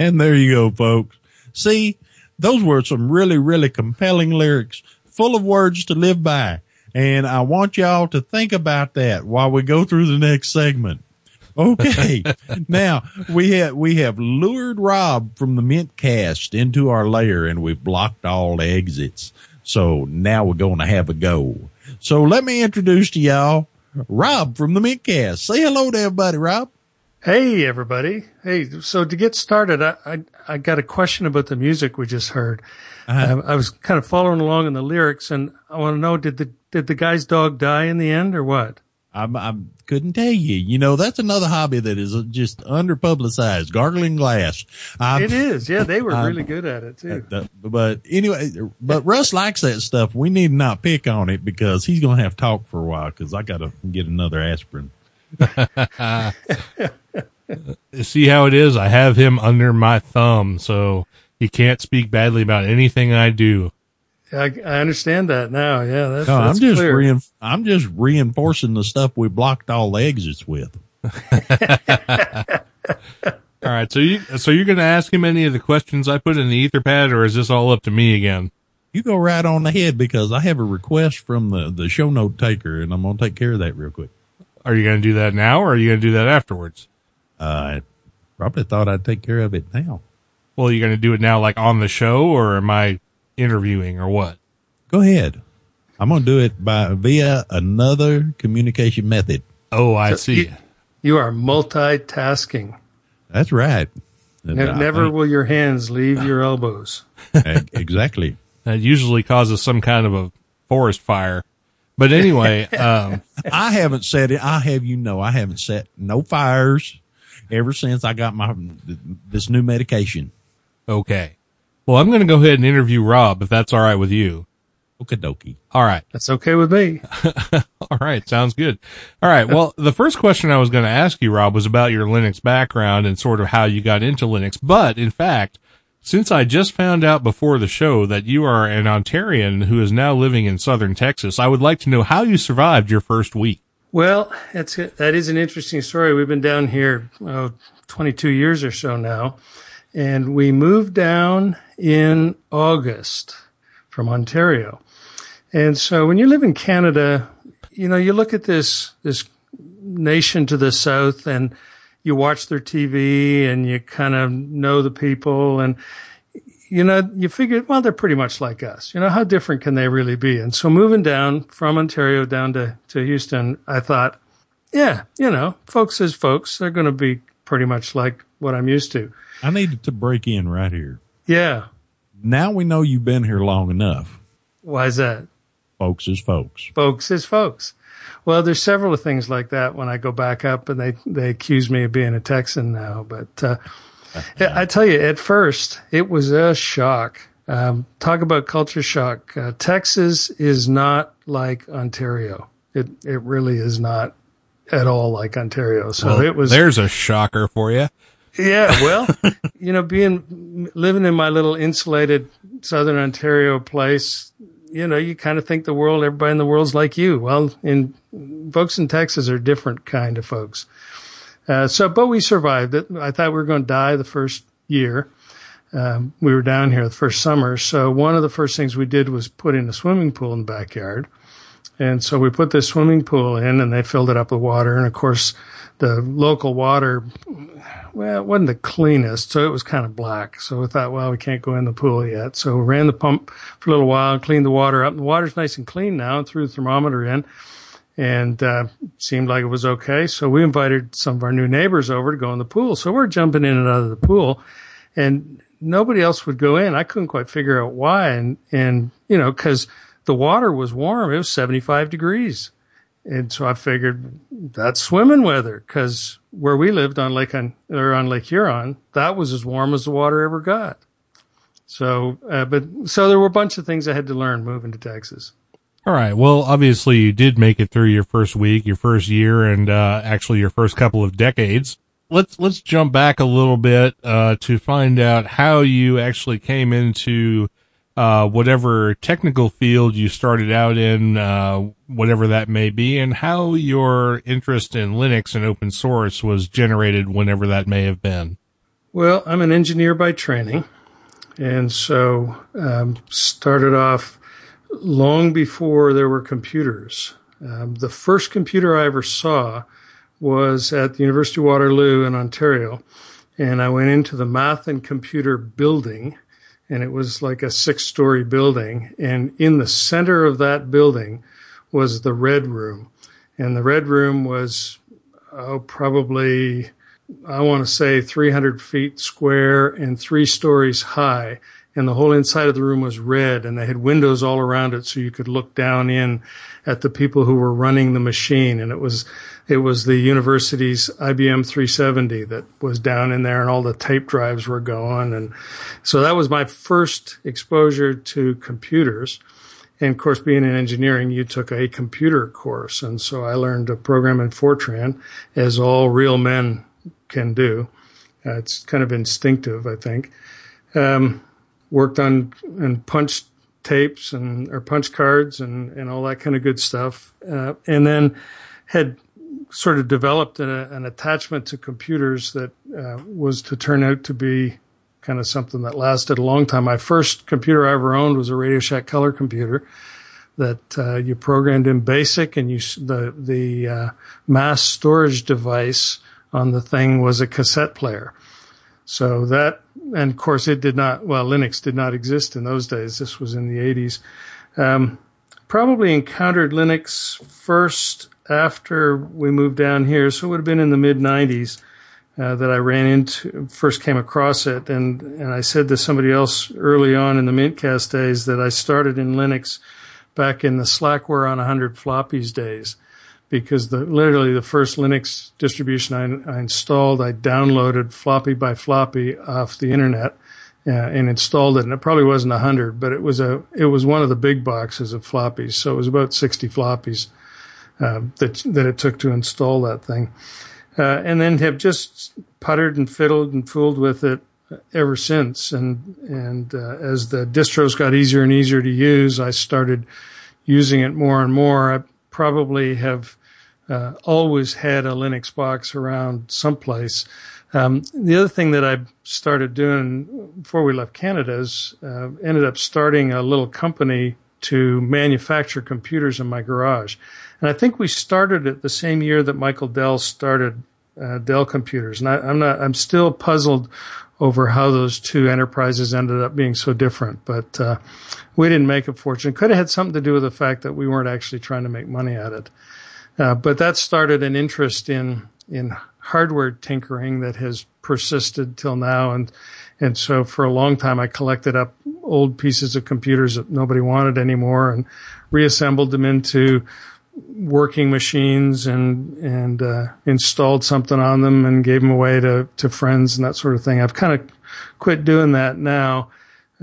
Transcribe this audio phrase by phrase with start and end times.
[0.03, 1.17] And there you go, folks.
[1.53, 1.97] See,
[2.37, 6.61] those were some really, really compelling lyrics, full of words to live by.
[6.93, 11.05] And I want y'all to think about that while we go through the next segment.
[11.57, 12.25] Okay.
[12.69, 17.85] now we have, we have lured Rob from the Mintcast into our lair and we've
[17.85, 19.33] blocked all the exits.
[19.63, 21.57] So now we're going to have a go.
[22.01, 23.69] So let me introduce to y'all
[24.09, 25.39] Rob from the Mintcast.
[25.39, 26.71] Say hello to everybody, Rob.
[27.25, 28.25] Hey, everybody.
[28.43, 32.05] Hey, so to get started, I, I, I got a question about the music we
[32.05, 32.63] just heard.
[33.07, 33.35] Uh-huh.
[33.35, 36.17] Um, I was kind of following along in the lyrics and I want to know,
[36.17, 38.81] did the, did the guy's dog die in the end or what?
[39.15, 39.55] I, I
[39.87, 40.57] couldn't tell you.
[40.57, 43.73] You know, that's another hobby that is just under publicized.
[43.73, 44.65] Gargling glass.
[44.99, 45.69] I, It is.
[45.69, 47.25] Yeah, they were Um, really good at it too.
[47.31, 50.13] Uh, But anyway, but Russ likes that stuff.
[50.13, 52.85] We need not pick on it because he's going to have to talk for a
[52.85, 54.91] while because I got to get another aspirin.
[58.03, 58.77] See how it is?
[58.77, 61.07] I have him under my thumb, so
[61.39, 63.73] he can't speak badly about anything I do.
[64.33, 65.83] I, I understand that now.
[65.83, 66.97] Yeah, that's, No, I'm just clear.
[66.97, 70.79] rein, I'm just reinforcing the stuff we blocked all the exits with.
[73.65, 76.19] All right, so you so you're going to ask him any of the questions I
[76.19, 78.51] put in the Etherpad, or is this all up to me again?
[78.93, 82.39] You go right on ahead because I have a request from the, the show note
[82.39, 84.11] taker and I'm going to take care of that real quick.
[84.65, 86.89] Are you going to do that now, or are you going to do that afterwards?
[87.41, 87.83] Uh, I
[88.39, 90.01] probably thought I'd take care of it now.
[90.57, 93.01] Well, you're going to do it now, like on the show, or am I
[93.37, 94.37] interviewing, or what?
[94.89, 95.41] Go ahead.
[95.99, 99.43] I'm going to do it by via another communication method.
[99.73, 100.35] Oh, I So see.
[100.47, 100.53] you-
[101.03, 102.79] You are multitasking.
[103.31, 103.89] That's right.
[104.45, 107.05] Ne- And I never think- will your hands leave your elbows.
[107.35, 108.37] exactly.
[108.65, 110.33] That usually causes some kind of a
[110.69, 111.43] forest fire.
[111.99, 114.43] But anyway, um, I haven't set it.
[114.43, 116.99] I have you know I haven't set no fires
[117.51, 118.55] ever since I got my
[119.29, 120.33] this new medication.
[120.89, 121.37] okay.
[121.85, 124.47] Well, I'm going to go ahead and interview Rob if that's all right with you.
[125.01, 125.57] Okie dokie.
[125.73, 126.05] All right.
[126.13, 127.01] That's okay with me.
[127.91, 128.27] All right.
[128.29, 128.79] Sounds good.
[129.21, 129.49] All right.
[129.49, 132.41] Well, the first question I was going to ask you, Rob, was about your Linux
[132.41, 134.61] background and sort of how you got into Linux.
[134.63, 135.59] But in fact,
[136.03, 139.93] since I just found out before the show that you are an Ontarian who is
[139.93, 143.37] now living in southern Texas, I would like to know how you survived your first
[143.37, 143.61] week.
[143.93, 146.13] Well, that's that is an interesting story.
[146.13, 147.53] We've been down here oh,
[147.87, 149.37] 22 years or so now,
[149.95, 153.37] and we moved down in August
[153.89, 154.81] from Ontario.
[155.53, 157.29] And so when you live in Canada,
[157.71, 159.25] you know, you look at this this
[159.83, 161.55] nation to the south and
[162.03, 165.77] you watch their TV and you kind of know the people and
[166.73, 168.95] you know, you figure, well, they're pretty much like us.
[168.95, 170.39] You know, how different can they really be?
[170.41, 174.19] And so moving down from Ontario down to, to Houston, I thought,
[174.73, 176.57] yeah, you know, folks is folks.
[176.57, 179.13] They're going to be pretty much like what I'm used to.
[179.43, 180.99] I needed to break in right here.
[181.27, 181.67] Yeah.
[182.23, 184.19] Now we know you've been here long enough.
[184.63, 185.27] Why is that?
[185.79, 186.71] Folks is folks.
[186.75, 187.75] Folks is folks.
[188.25, 191.69] Well, there's several things like that when I go back up and they, they accuse
[191.69, 193.05] me of being a Texan now.
[193.09, 193.57] But, uh,
[194.39, 197.21] I tell you, at first, it was a shock.
[197.49, 199.37] Um, talk about culture shock.
[199.37, 202.49] Uh, Texas is not like Ontario.
[202.75, 204.15] It, it really is not
[204.71, 205.93] at all like Ontario.
[205.93, 207.89] So Well, it was, there's a shocker for you.
[208.39, 209.07] yeah, well,
[209.59, 212.29] you know, being living in my little insulated
[212.63, 214.33] southern Ontario place,
[214.73, 217.21] you know, you kind of think the world, everybody in the world's like you.
[217.21, 217.95] Well, in
[218.51, 220.67] folks in Texas are different kind of folks.
[221.47, 222.87] Uh, so, but we survived it.
[222.99, 225.11] I thought we were going to die the first year.
[225.75, 227.57] Um, we were down here the first summer.
[227.57, 230.41] So one of the first things we did was put in a swimming pool in
[230.41, 231.07] the backyard.
[231.79, 234.77] And so we put this swimming pool in and they filled it up with water.
[234.77, 235.35] And of course,
[235.79, 237.05] the local water
[237.95, 240.41] well, it wasn't the cleanest, so it was kind of black.
[240.41, 242.37] So we thought, well, we can't go in the pool yet.
[242.37, 243.31] So we ran the pump
[243.61, 244.97] for a little while and cleaned the water up.
[244.97, 247.25] The water's nice and clean now and threw the thermometer in
[247.99, 250.07] and uh, seemed like it was okay.
[250.07, 252.77] So we invited some of our new neighbors over to go in the pool.
[252.77, 254.41] So we're jumping in and out of the pool
[254.97, 256.75] and nobody else would go in.
[256.75, 258.11] I couldn't quite figure out why.
[258.11, 259.67] And, and, you know, cause
[260.05, 261.13] the water was warm.
[261.13, 262.51] It was 75 degrees.
[263.05, 267.93] And so I figured that's swimming weather because where we lived on Lake on, or
[267.93, 270.79] on Lake Huron, that was as warm as the water ever got.
[271.67, 274.73] So, uh, but so there were a bunch of things I had to learn moving
[274.73, 275.33] to Texas.
[275.85, 276.13] All right.
[276.13, 280.01] Well, obviously you did make it through your first week, your first year, and uh,
[280.05, 281.79] actually your first couple of decades.
[282.09, 286.73] Let's let's jump back a little bit uh, to find out how you actually came
[286.73, 287.49] into
[287.97, 293.55] uh, whatever technical field you started out in, uh, whatever that may be, and how
[293.55, 298.39] your interest in Linux and open source was generated, whenever that may have been.
[298.93, 300.65] Well, I'm an engineer by training,
[301.39, 304.19] and so um, started off
[304.71, 307.15] long before there were computers.
[307.41, 309.65] Um, the first computer I ever saw
[310.21, 312.83] was at the University of Waterloo in Ontario,
[313.37, 316.17] and I went into the math and computer building,
[316.73, 321.23] and it was like a six-story building, and in the center of that building
[321.71, 322.91] was the red room,
[323.37, 324.79] and the red room was
[325.33, 326.71] oh probably
[327.27, 331.41] I want to say 300 feet square and three stories high.
[331.75, 334.75] And the whole inside of the room was red and they had windows all around
[334.75, 336.23] it so you could look down in
[336.67, 338.61] at the people who were running the machine.
[338.61, 339.05] And it was,
[339.53, 344.07] it was the university's IBM 370 that was down in there and all the tape
[344.07, 345.13] drives were going.
[345.13, 345.35] And
[345.83, 349.21] so that was my first exposure to computers.
[349.79, 352.83] And of course, being in engineering, you took a computer course.
[352.83, 354.99] And so I learned to program in Fortran
[355.37, 356.65] as all real men
[357.09, 357.69] can do.
[358.25, 360.11] Uh, it's kind of instinctive, I think.
[360.75, 361.23] Um,
[361.71, 363.27] worked on and punched
[363.63, 367.87] tapes and or punch cards and and all that kind of good stuff, uh, and
[367.87, 368.17] then
[368.67, 368.97] had
[369.53, 374.15] sort of developed a, an attachment to computers that uh, was to turn out to
[374.15, 374.59] be
[375.03, 376.65] kind of something that lasted a long time.
[376.65, 379.67] My first computer I ever owned was a Radio Shack color computer
[380.39, 383.91] that uh, you programmed in BASIC, and you the the uh,
[384.27, 385.99] mass storage device
[386.33, 388.15] on the thing was a cassette player.
[388.87, 389.61] So that,
[389.95, 392.99] and of course it did not, well, Linux did not exist in those days.
[392.99, 393.99] This was in the 80s.
[394.57, 394.99] Um,
[395.47, 400.11] probably encountered Linux first after we moved down here.
[400.11, 401.61] So it would have been in the mid 90s.
[402.19, 406.13] Uh, that I ran into, first came across it, and and I said to somebody
[406.13, 409.61] else early on in the Mintcast days that I started in Linux
[410.15, 412.77] back in the Slackware on 100 floppies days,
[413.31, 419.17] because the literally the first Linux distribution I, I installed, I downloaded floppy by floppy
[419.17, 420.15] off the internet
[420.67, 421.65] uh, and installed it.
[421.65, 424.17] And it probably wasn't a hundred, but it was a it was one of the
[424.17, 425.55] big boxes of floppies.
[425.55, 427.07] So it was about sixty floppies
[427.81, 430.13] uh, that that it took to install that thing.
[430.79, 434.21] Uh, and then have just puttered and fiddled and fooled with it
[434.73, 435.53] ever since.
[435.53, 439.87] And and uh, as the distros got easier and easier to use, I started
[440.45, 441.73] using it more and more.
[441.73, 443.17] I probably have
[443.69, 447.05] uh, always had a Linux box around someplace.
[447.55, 452.45] Um, the other thing that I started doing before we left Canada is uh, ended
[452.45, 456.97] up starting a little company to manufacture computers in my garage.
[457.43, 460.63] And I think we started it the same year that Michael Dell started
[461.01, 462.01] uh, Dell Computers.
[462.01, 463.69] And I, am not, I'm still puzzled
[464.21, 467.25] over how those two enterprises ended up being so different.
[467.25, 467.79] But uh,
[468.37, 469.33] we didn't make a fortune.
[469.35, 471.69] Could have had something to do with the fact that we weren't actually trying to
[471.69, 472.51] make money at it.
[473.19, 479.11] Uh, but that started an interest in in hardware tinkering that has persisted till now,
[479.11, 479.31] and
[479.81, 483.81] and so for a long time I collected up old pieces of computers that nobody
[483.81, 484.87] wanted anymore and
[485.31, 486.65] reassembled them into
[487.15, 492.69] working machines and and uh, installed something on them and gave them away to to
[492.69, 493.81] friends and that sort of thing.
[493.81, 494.31] I've kind of
[494.79, 496.11] quit doing that now,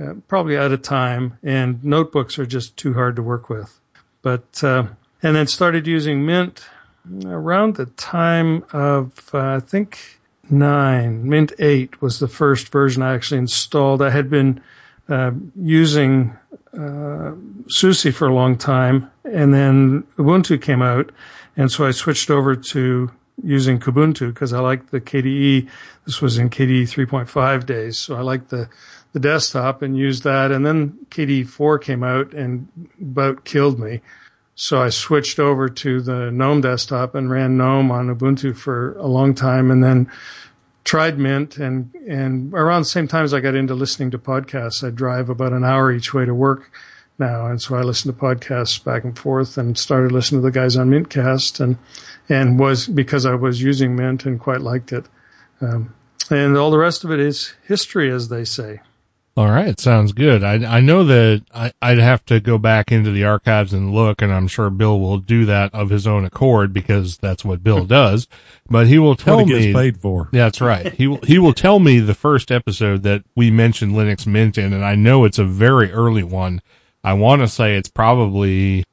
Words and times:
uh, 0.01 0.13
probably 0.27 0.57
out 0.57 0.71
of 0.71 0.81
time, 0.81 1.37
and 1.43 1.83
notebooks 1.83 2.39
are 2.39 2.45
just 2.45 2.77
too 2.77 2.93
hard 2.93 3.15
to 3.15 3.23
work 3.23 3.49
with. 3.49 3.79
But 4.21 4.63
uh, 4.63 4.87
and 5.21 5.35
then 5.35 5.47
started 5.47 5.87
using 5.87 6.25
Mint 6.25 6.65
around 7.25 7.75
the 7.75 7.85
time 7.85 8.63
of 8.71 9.29
uh, 9.33 9.55
I 9.55 9.59
think 9.59 10.19
nine. 10.49 11.27
Mint 11.27 11.53
eight 11.59 12.01
was 12.01 12.19
the 12.19 12.27
first 12.27 12.69
version 12.69 13.03
I 13.03 13.13
actually 13.13 13.39
installed. 13.39 14.01
I 14.01 14.09
had 14.09 14.29
been 14.29 14.61
uh, 15.07 15.31
using 15.55 16.37
uh, 16.77 17.33
SUSE 17.67 18.13
for 18.13 18.27
a 18.27 18.33
long 18.33 18.57
time, 18.57 19.09
and 19.23 19.53
then 19.53 20.03
Ubuntu 20.17 20.61
came 20.61 20.81
out, 20.81 21.11
and 21.57 21.71
so 21.71 21.85
I 21.85 21.91
switched 21.91 22.29
over 22.29 22.55
to 22.55 23.11
using 23.43 23.79
Kubuntu 23.79 24.33
because 24.33 24.53
I 24.53 24.59
liked 24.59 24.91
the 24.91 25.01
KDE. 25.01 25.67
This 26.05 26.21
was 26.21 26.37
in 26.37 26.49
KDE 26.49 26.83
3.5 26.83 27.65
days, 27.65 27.97
so 27.97 28.15
I 28.15 28.21
liked 28.21 28.49
the 28.49 28.69
the 29.11 29.19
desktop 29.19 29.81
and 29.81 29.97
used 29.97 30.23
that. 30.23 30.51
And 30.51 30.65
then 30.65 30.97
KDE 31.09 31.47
4 31.47 31.79
came 31.79 32.03
out 32.03 32.33
and 32.33 32.67
about 33.01 33.45
killed 33.45 33.79
me. 33.79 34.01
So 34.55 34.81
I 34.81 34.89
switched 34.89 35.39
over 35.39 35.69
to 35.69 36.01
the 36.01 36.31
GNOME 36.31 36.61
desktop 36.61 37.15
and 37.15 37.31
ran 37.31 37.57
GNOME 37.57 37.91
on 37.91 38.13
Ubuntu 38.13 38.55
for 38.55 38.93
a 38.97 39.07
long 39.07 39.33
time 39.33 39.71
and 39.71 39.83
then 39.83 40.11
tried 40.83 41.19
Mint 41.19 41.57
and, 41.57 41.93
and 42.07 42.53
around 42.53 42.81
the 42.81 42.85
same 42.85 43.07
time 43.07 43.23
as 43.23 43.33
I 43.33 43.39
got 43.39 43.55
into 43.55 43.75
listening 43.75 44.11
to 44.11 44.17
podcasts, 44.17 44.85
I 44.85 44.89
drive 44.89 45.29
about 45.29 45.53
an 45.53 45.63
hour 45.63 45.91
each 45.91 46.13
way 46.13 46.25
to 46.25 46.33
work 46.33 46.71
now. 47.17 47.47
And 47.47 47.61
so 47.61 47.75
I 47.75 47.81
listen 47.81 48.11
to 48.11 48.17
podcasts 48.19 48.83
back 48.83 49.03
and 49.03 49.17
forth 49.17 49.57
and 49.57 49.77
started 49.77 50.11
listening 50.11 50.41
to 50.41 50.45
the 50.47 50.51
guys 50.51 50.75
on 50.75 50.89
Mintcast 50.89 51.59
and, 51.59 51.77
and 52.27 52.59
was 52.59 52.87
because 52.87 53.25
I 53.25 53.35
was 53.35 53.61
using 53.61 53.95
Mint 53.95 54.25
and 54.25 54.39
quite 54.39 54.61
liked 54.61 54.91
it. 54.91 55.05
Um, 55.61 55.93
and 56.29 56.57
all 56.57 56.71
the 56.71 56.77
rest 56.77 57.03
of 57.03 57.11
it 57.11 57.19
is 57.19 57.53
history, 57.67 58.11
as 58.11 58.29
they 58.29 58.45
say. 58.45 58.81
All 59.39 59.47
right, 59.47 59.79
sounds 59.79 60.11
good. 60.11 60.43
I 60.43 60.55
I 60.79 60.81
know 60.81 61.05
that 61.05 61.45
I, 61.55 61.71
I'd 61.81 61.97
have 61.97 62.25
to 62.25 62.41
go 62.41 62.57
back 62.57 62.91
into 62.91 63.09
the 63.09 63.23
archives 63.23 63.71
and 63.71 63.93
look, 63.93 64.21
and 64.21 64.33
I'm 64.33 64.49
sure 64.49 64.69
Bill 64.69 64.99
will 64.99 65.19
do 65.19 65.45
that 65.45 65.73
of 65.73 65.91
his 65.91 66.05
own 66.05 66.25
accord 66.25 66.73
because 66.73 67.15
that's 67.19 67.45
what 67.45 67.63
Bill 67.63 67.85
does. 68.01 68.27
But 68.69 68.87
he 68.87 68.99
will 68.99 69.15
tell 69.15 69.37
what 69.37 69.47
he 69.47 69.67
me 69.67 69.73
paid 69.73 70.01
for. 70.01 70.27
That's 70.33 70.59
right. 70.59 70.91
He 70.91 71.07
will 71.07 71.21
he 71.23 71.39
will 71.39 71.53
tell 71.53 71.79
me 71.79 72.01
the 72.01 72.13
first 72.13 72.51
episode 72.51 73.03
that 73.03 73.23
we 73.33 73.49
mentioned 73.49 73.93
Linux 73.93 74.27
Mint 74.27 74.57
in, 74.57 74.73
and 74.73 74.83
I 74.83 74.95
know 74.95 75.23
it's 75.23 75.39
a 75.39 75.45
very 75.45 75.89
early 75.89 76.23
one. 76.23 76.61
I 77.01 77.13
want 77.13 77.41
to 77.41 77.47
say 77.47 77.77
it's 77.77 77.87
probably 77.87 78.83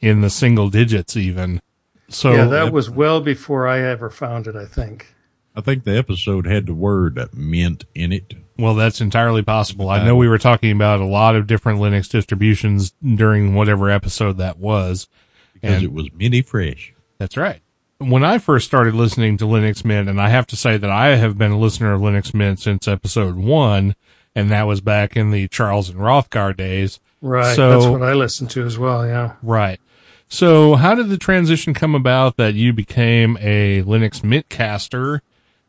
in 0.00 0.22
the 0.22 0.30
single 0.30 0.70
digits 0.70 1.14
even. 1.14 1.60
So 2.08 2.32
yeah, 2.32 2.46
that 2.46 2.72
was 2.72 2.88
well 2.88 3.20
before 3.20 3.68
I 3.68 3.80
ever 3.80 4.08
found 4.08 4.46
it. 4.46 4.56
I 4.56 4.64
think. 4.64 5.14
I 5.54 5.60
think 5.60 5.84
the 5.84 5.98
episode 5.98 6.46
had 6.46 6.64
the 6.64 6.74
word 6.74 7.20
mint 7.34 7.84
in 7.94 8.12
it. 8.12 8.32
Well, 8.60 8.74
that's 8.74 9.00
entirely 9.00 9.42
possible. 9.42 9.88
I 9.88 10.04
know 10.04 10.14
we 10.16 10.28
were 10.28 10.38
talking 10.38 10.70
about 10.72 11.00
a 11.00 11.06
lot 11.06 11.34
of 11.36 11.46
different 11.46 11.80
Linux 11.80 12.08
distributions 12.08 12.92
during 13.02 13.54
whatever 13.54 13.90
episode 13.90 14.36
that 14.38 14.58
was. 14.58 15.08
Because 15.54 15.76
And- 15.76 15.84
it 15.84 15.92
was 15.92 16.08
mini 16.14 16.42
fresh. 16.42 16.92
That's 17.18 17.36
right. 17.36 17.60
when 17.98 18.24
I 18.24 18.38
first 18.38 18.66
started 18.66 18.94
listening 18.94 19.36
to 19.38 19.44
Linux 19.44 19.84
Mint, 19.84 20.08
and 20.08 20.18
I 20.20 20.30
have 20.30 20.46
to 20.48 20.56
say 20.56 20.78
that 20.78 20.88
I 20.88 21.16
have 21.16 21.36
been 21.36 21.50
a 21.52 21.58
listener 21.58 21.92
of 21.92 22.00
Linux 22.00 22.32
Mint 22.32 22.58
since 22.58 22.88
episode 22.88 23.36
one, 23.36 23.94
and 24.34 24.50
that 24.50 24.66
was 24.66 24.80
back 24.80 25.16
in 25.18 25.30
the 25.32 25.48
Charles 25.48 25.90
and 25.90 25.98
Rothgar 25.98 26.56
days. 26.56 26.98
Right. 27.20 27.54
So- 27.54 27.70
that's 27.70 27.86
what 27.90 28.02
I 28.02 28.14
listened 28.14 28.48
to 28.50 28.64
as 28.64 28.78
well. 28.78 29.06
Yeah. 29.06 29.32
Right. 29.42 29.80
So 30.28 30.76
how 30.76 30.94
did 30.94 31.10
the 31.10 31.18
transition 31.18 31.74
come 31.74 31.94
about 31.94 32.36
that 32.38 32.54
you 32.54 32.72
became 32.72 33.36
a 33.40 33.82
Linux 33.82 34.24
Mint 34.24 34.48
caster? 34.48 35.20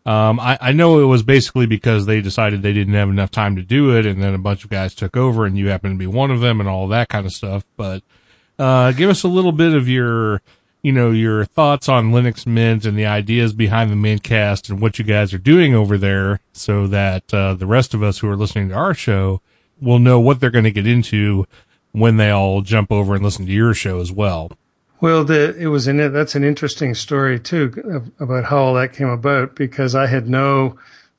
Um, 0.06 0.40
I, 0.40 0.58
I 0.60 0.72
know 0.72 1.00
it 1.00 1.06
was 1.06 1.22
basically 1.22 1.68
because 1.68 2.06
they 2.06 2.22
decided 2.22 2.62
they 2.62 2.74
didn't 2.74 2.96
have 2.96 3.10
enough 3.10 3.30
time 3.30 3.56
to 3.56 3.62
do 3.62 3.96
it, 3.96 4.06
and 4.06 4.22
then 4.22 4.34
a 4.34 4.40
bunch 4.40 4.64
of 4.64 4.70
guys 4.70 4.96
took 4.96 5.16
over, 5.16 5.46
and 5.46 5.58
you 5.58 5.68
happened 5.68 5.94
to 5.94 6.00
be 6.00 6.08
one 6.08 6.32
of 6.32 6.40
them, 6.40 6.60
and 6.60 6.68
all 6.68 6.88
that 6.88 7.10
kind 7.10 7.26
of 7.26 7.32
stuff. 7.32 7.66
But 7.78 8.02
uh, 8.58 8.94
give 8.94 9.10
us 9.10 9.24
a 9.24 9.28
little 9.28 9.52
bit 9.52 9.74
of 9.74 9.88
your, 9.88 10.42
you 10.82 10.92
know, 10.92 11.12
your 11.12 11.46
thoughts 11.46 11.88
on 11.88 12.12
Linux 12.12 12.48
Mint 12.48 12.84
and 12.86 12.98
the 12.98 13.06
ideas 13.06 13.54
behind 13.54 13.92
the 13.92 13.96
Mintcast 13.96 14.70
and 14.70 14.82
what 14.82 14.98
you 14.98 15.06
guys 15.06 15.34
are 15.36 15.38
doing 15.38 15.76
over 15.76 16.00
there, 16.00 16.40
so 16.52 16.88
that 16.88 17.32
uh, 17.32 17.54
the 17.54 17.68
rest 17.68 17.94
of 17.94 18.02
us 18.02 18.20
who 18.20 18.30
are 18.30 18.36
listening 18.36 18.70
to 18.70 18.76
our 18.76 18.96
show 18.96 19.42
will 19.80 20.00
know 20.00 20.20
what 20.20 20.40
they're 20.40 20.50
going 20.50 20.64
to 20.64 20.72
get 20.72 20.88
into 20.88 21.46
when 21.92 22.18
they 22.18 22.32
all 22.32 22.62
jump 22.62 22.92
over 22.92 23.14
and 23.14 23.24
listen 23.24 23.46
to 23.46 23.52
your 23.52 23.74
show 23.74 24.00
as 24.00 24.12
well. 24.12 24.52
Well, 25.02 25.24
the, 25.24 25.58
it 25.58 25.66
was 25.68 25.88
an, 25.88 25.98
that's 26.14 26.36
an 26.36 26.44
interesting 26.44 26.94
story 26.94 27.40
too 27.40 28.12
about 28.20 28.46
how 28.46 28.58
all 28.58 28.74
that 28.76 28.94
came 28.94 29.10
about 29.10 29.56
because 29.56 29.96
I 29.96 30.06
had 30.06 30.30
no 30.30 30.78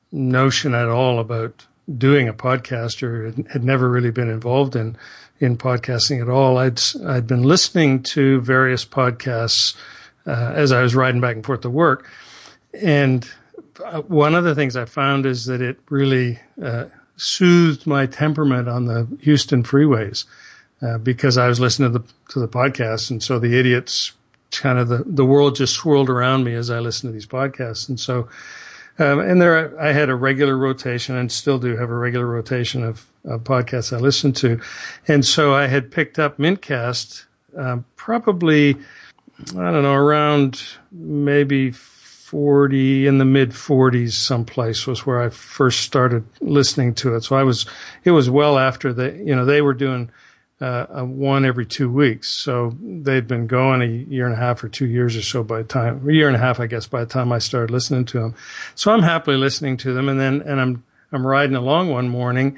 notion 0.09 0.73
at 0.73 0.87
all 0.87 1.19
about 1.19 1.65
doing 1.97 2.29
a 2.29 2.33
podcast 2.33 3.03
or 3.03 3.31
had- 3.49 3.63
never 3.63 3.89
really 3.89 4.09
been 4.09 4.29
involved 4.29 4.77
in, 4.77 4.95
in 5.41 5.57
podcasting 5.57 6.21
at 6.21 6.29
all. 6.29 6.57
I'd, 6.57 6.79
I'd 7.05 7.27
been 7.27 7.43
listening 7.43 8.03
to 8.03 8.39
various 8.39 8.85
podcasts, 8.85 9.75
uh, 10.25 10.53
as 10.55 10.71
I 10.71 10.81
was 10.81 10.95
riding 10.95 11.19
back 11.19 11.35
and 11.35 11.45
forth 11.45 11.61
to 11.61 11.69
work. 11.69 12.09
And 12.81 13.29
uh, 13.83 14.01
one 14.03 14.33
of 14.33 14.45
the 14.45 14.55
things 14.55 14.77
I 14.77 14.85
found 14.85 15.25
is 15.25 15.45
that 15.47 15.61
it 15.61 15.77
really, 15.89 16.39
uh, 16.63 16.85
soothed 17.15 17.85
my 17.85 18.05
temperament 18.05 18.67
on 18.67 18.85
the 18.85 19.07
Houston 19.21 19.61
freeways 19.61 20.25
uh, 20.83 20.97
because 20.97 21.37
I 21.37 21.47
was 21.47 21.59
listening 21.59 21.93
to 21.93 21.99
the 21.99 22.05
to 22.29 22.39
the 22.39 22.47
podcast, 22.47 23.09
and 23.09 23.23
so 23.23 23.39
the 23.39 23.57
idiots 23.57 24.11
kind 24.51 24.77
of 24.77 24.89
the 24.89 25.03
the 25.05 25.25
world 25.25 25.55
just 25.55 25.73
swirled 25.73 26.09
around 26.09 26.43
me 26.43 26.53
as 26.53 26.69
I 26.69 26.79
listened 26.79 27.09
to 27.09 27.13
these 27.13 27.27
podcasts, 27.27 27.87
and 27.87 27.99
so 27.99 28.27
um, 28.99 29.19
and 29.19 29.41
there 29.41 29.79
I 29.79 29.93
had 29.93 30.09
a 30.09 30.15
regular 30.15 30.57
rotation, 30.57 31.15
and 31.15 31.31
still 31.31 31.57
do 31.57 31.77
have 31.77 31.89
a 31.89 31.95
regular 31.95 32.27
rotation 32.27 32.83
of, 32.83 33.07
of 33.23 33.43
podcasts 33.43 33.95
I 33.95 33.99
listen 33.99 34.33
to, 34.33 34.59
and 35.07 35.25
so 35.25 35.53
I 35.53 35.67
had 35.67 35.91
picked 35.91 36.19
up 36.19 36.37
Mintcast 36.37 37.25
um, 37.57 37.85
probably 37.95 38.75
I 39.51 39.71
don't 39.71 39.83
know 39.83 39.95
around 39.95 40.61
maybe. 40.91 41.73
40 42.33 43.05
in 43.05 43.19
the 43.19 43.25
mid 43.25 43.51
40s 43.51 44.13
someplace 44.13 44.87
was 44.87 45.05
where 45.05 45.21
I 45.21 45.29
first 45.29 45.81
started 45.81 46.25
listening 46.41 46.95
to 46.95 47.13
it. 47.13 47.23
So 47.23 47.35
I 47.35 47.43
was, 47.43 47.67
it 48.05 48.09
was 48.09 48.27
well 48.27 48.57
after 48.57 48.91
the, 48.91 49.11
you 49.23 49.35
know, 49.35 49.45
they 49.45 49.61
were 49.61 49.75
doing 49.75 50.09
uh, 50.61 50.85
a 50.89 51.05
one 51.05 51.45
every 51.45 51.65
two 51.65 51.91
weeks. 51.91 52.29
So 52.29 52.75
they'd 52.81 53.27
been 53.27 53.47
going 53.47 53.81
a 53.81 53.85
year 53.85 54.25
and 54.25 54.33
a 54.33 54.37
half 54.37 54.63
or 54.63 54.69
two 54.69 54.85
years 54.85 55.15
or 55.15 55.21
so 55.21 55.43
by 55.43 55.59
the 55.59 55.63
time, 55.65 56.07
a 56.07 56.13
year 56.13 56.27
and 56.27 56.35
a 56.35 56.39
half, 56.39 56.59
I 56.59 56.67
guess, 56.67 56.87
by 56.87 57.01
the 57.01 57.09
time 57.09 57.31
I 57.31 57.39
started 57.39 57.71
listening 57.71 58.05
to 58.05 58.19
them. 58.19 58.35
So 58.75 58.91
I'm 58.91 59.01
happily 59.01 59.37
listening 59.37 59.77
to 59.77 59.93
them. 59.93 60.07
And 60.07 60.19
then, 60.19 60.41
and 60.41 60.61
I'm, 60.61 60.83
I'm 61.11 61.27
riding 61.27 61.55
along 61.55 61.89
one 61.89 62.09
morning 62.09 62.57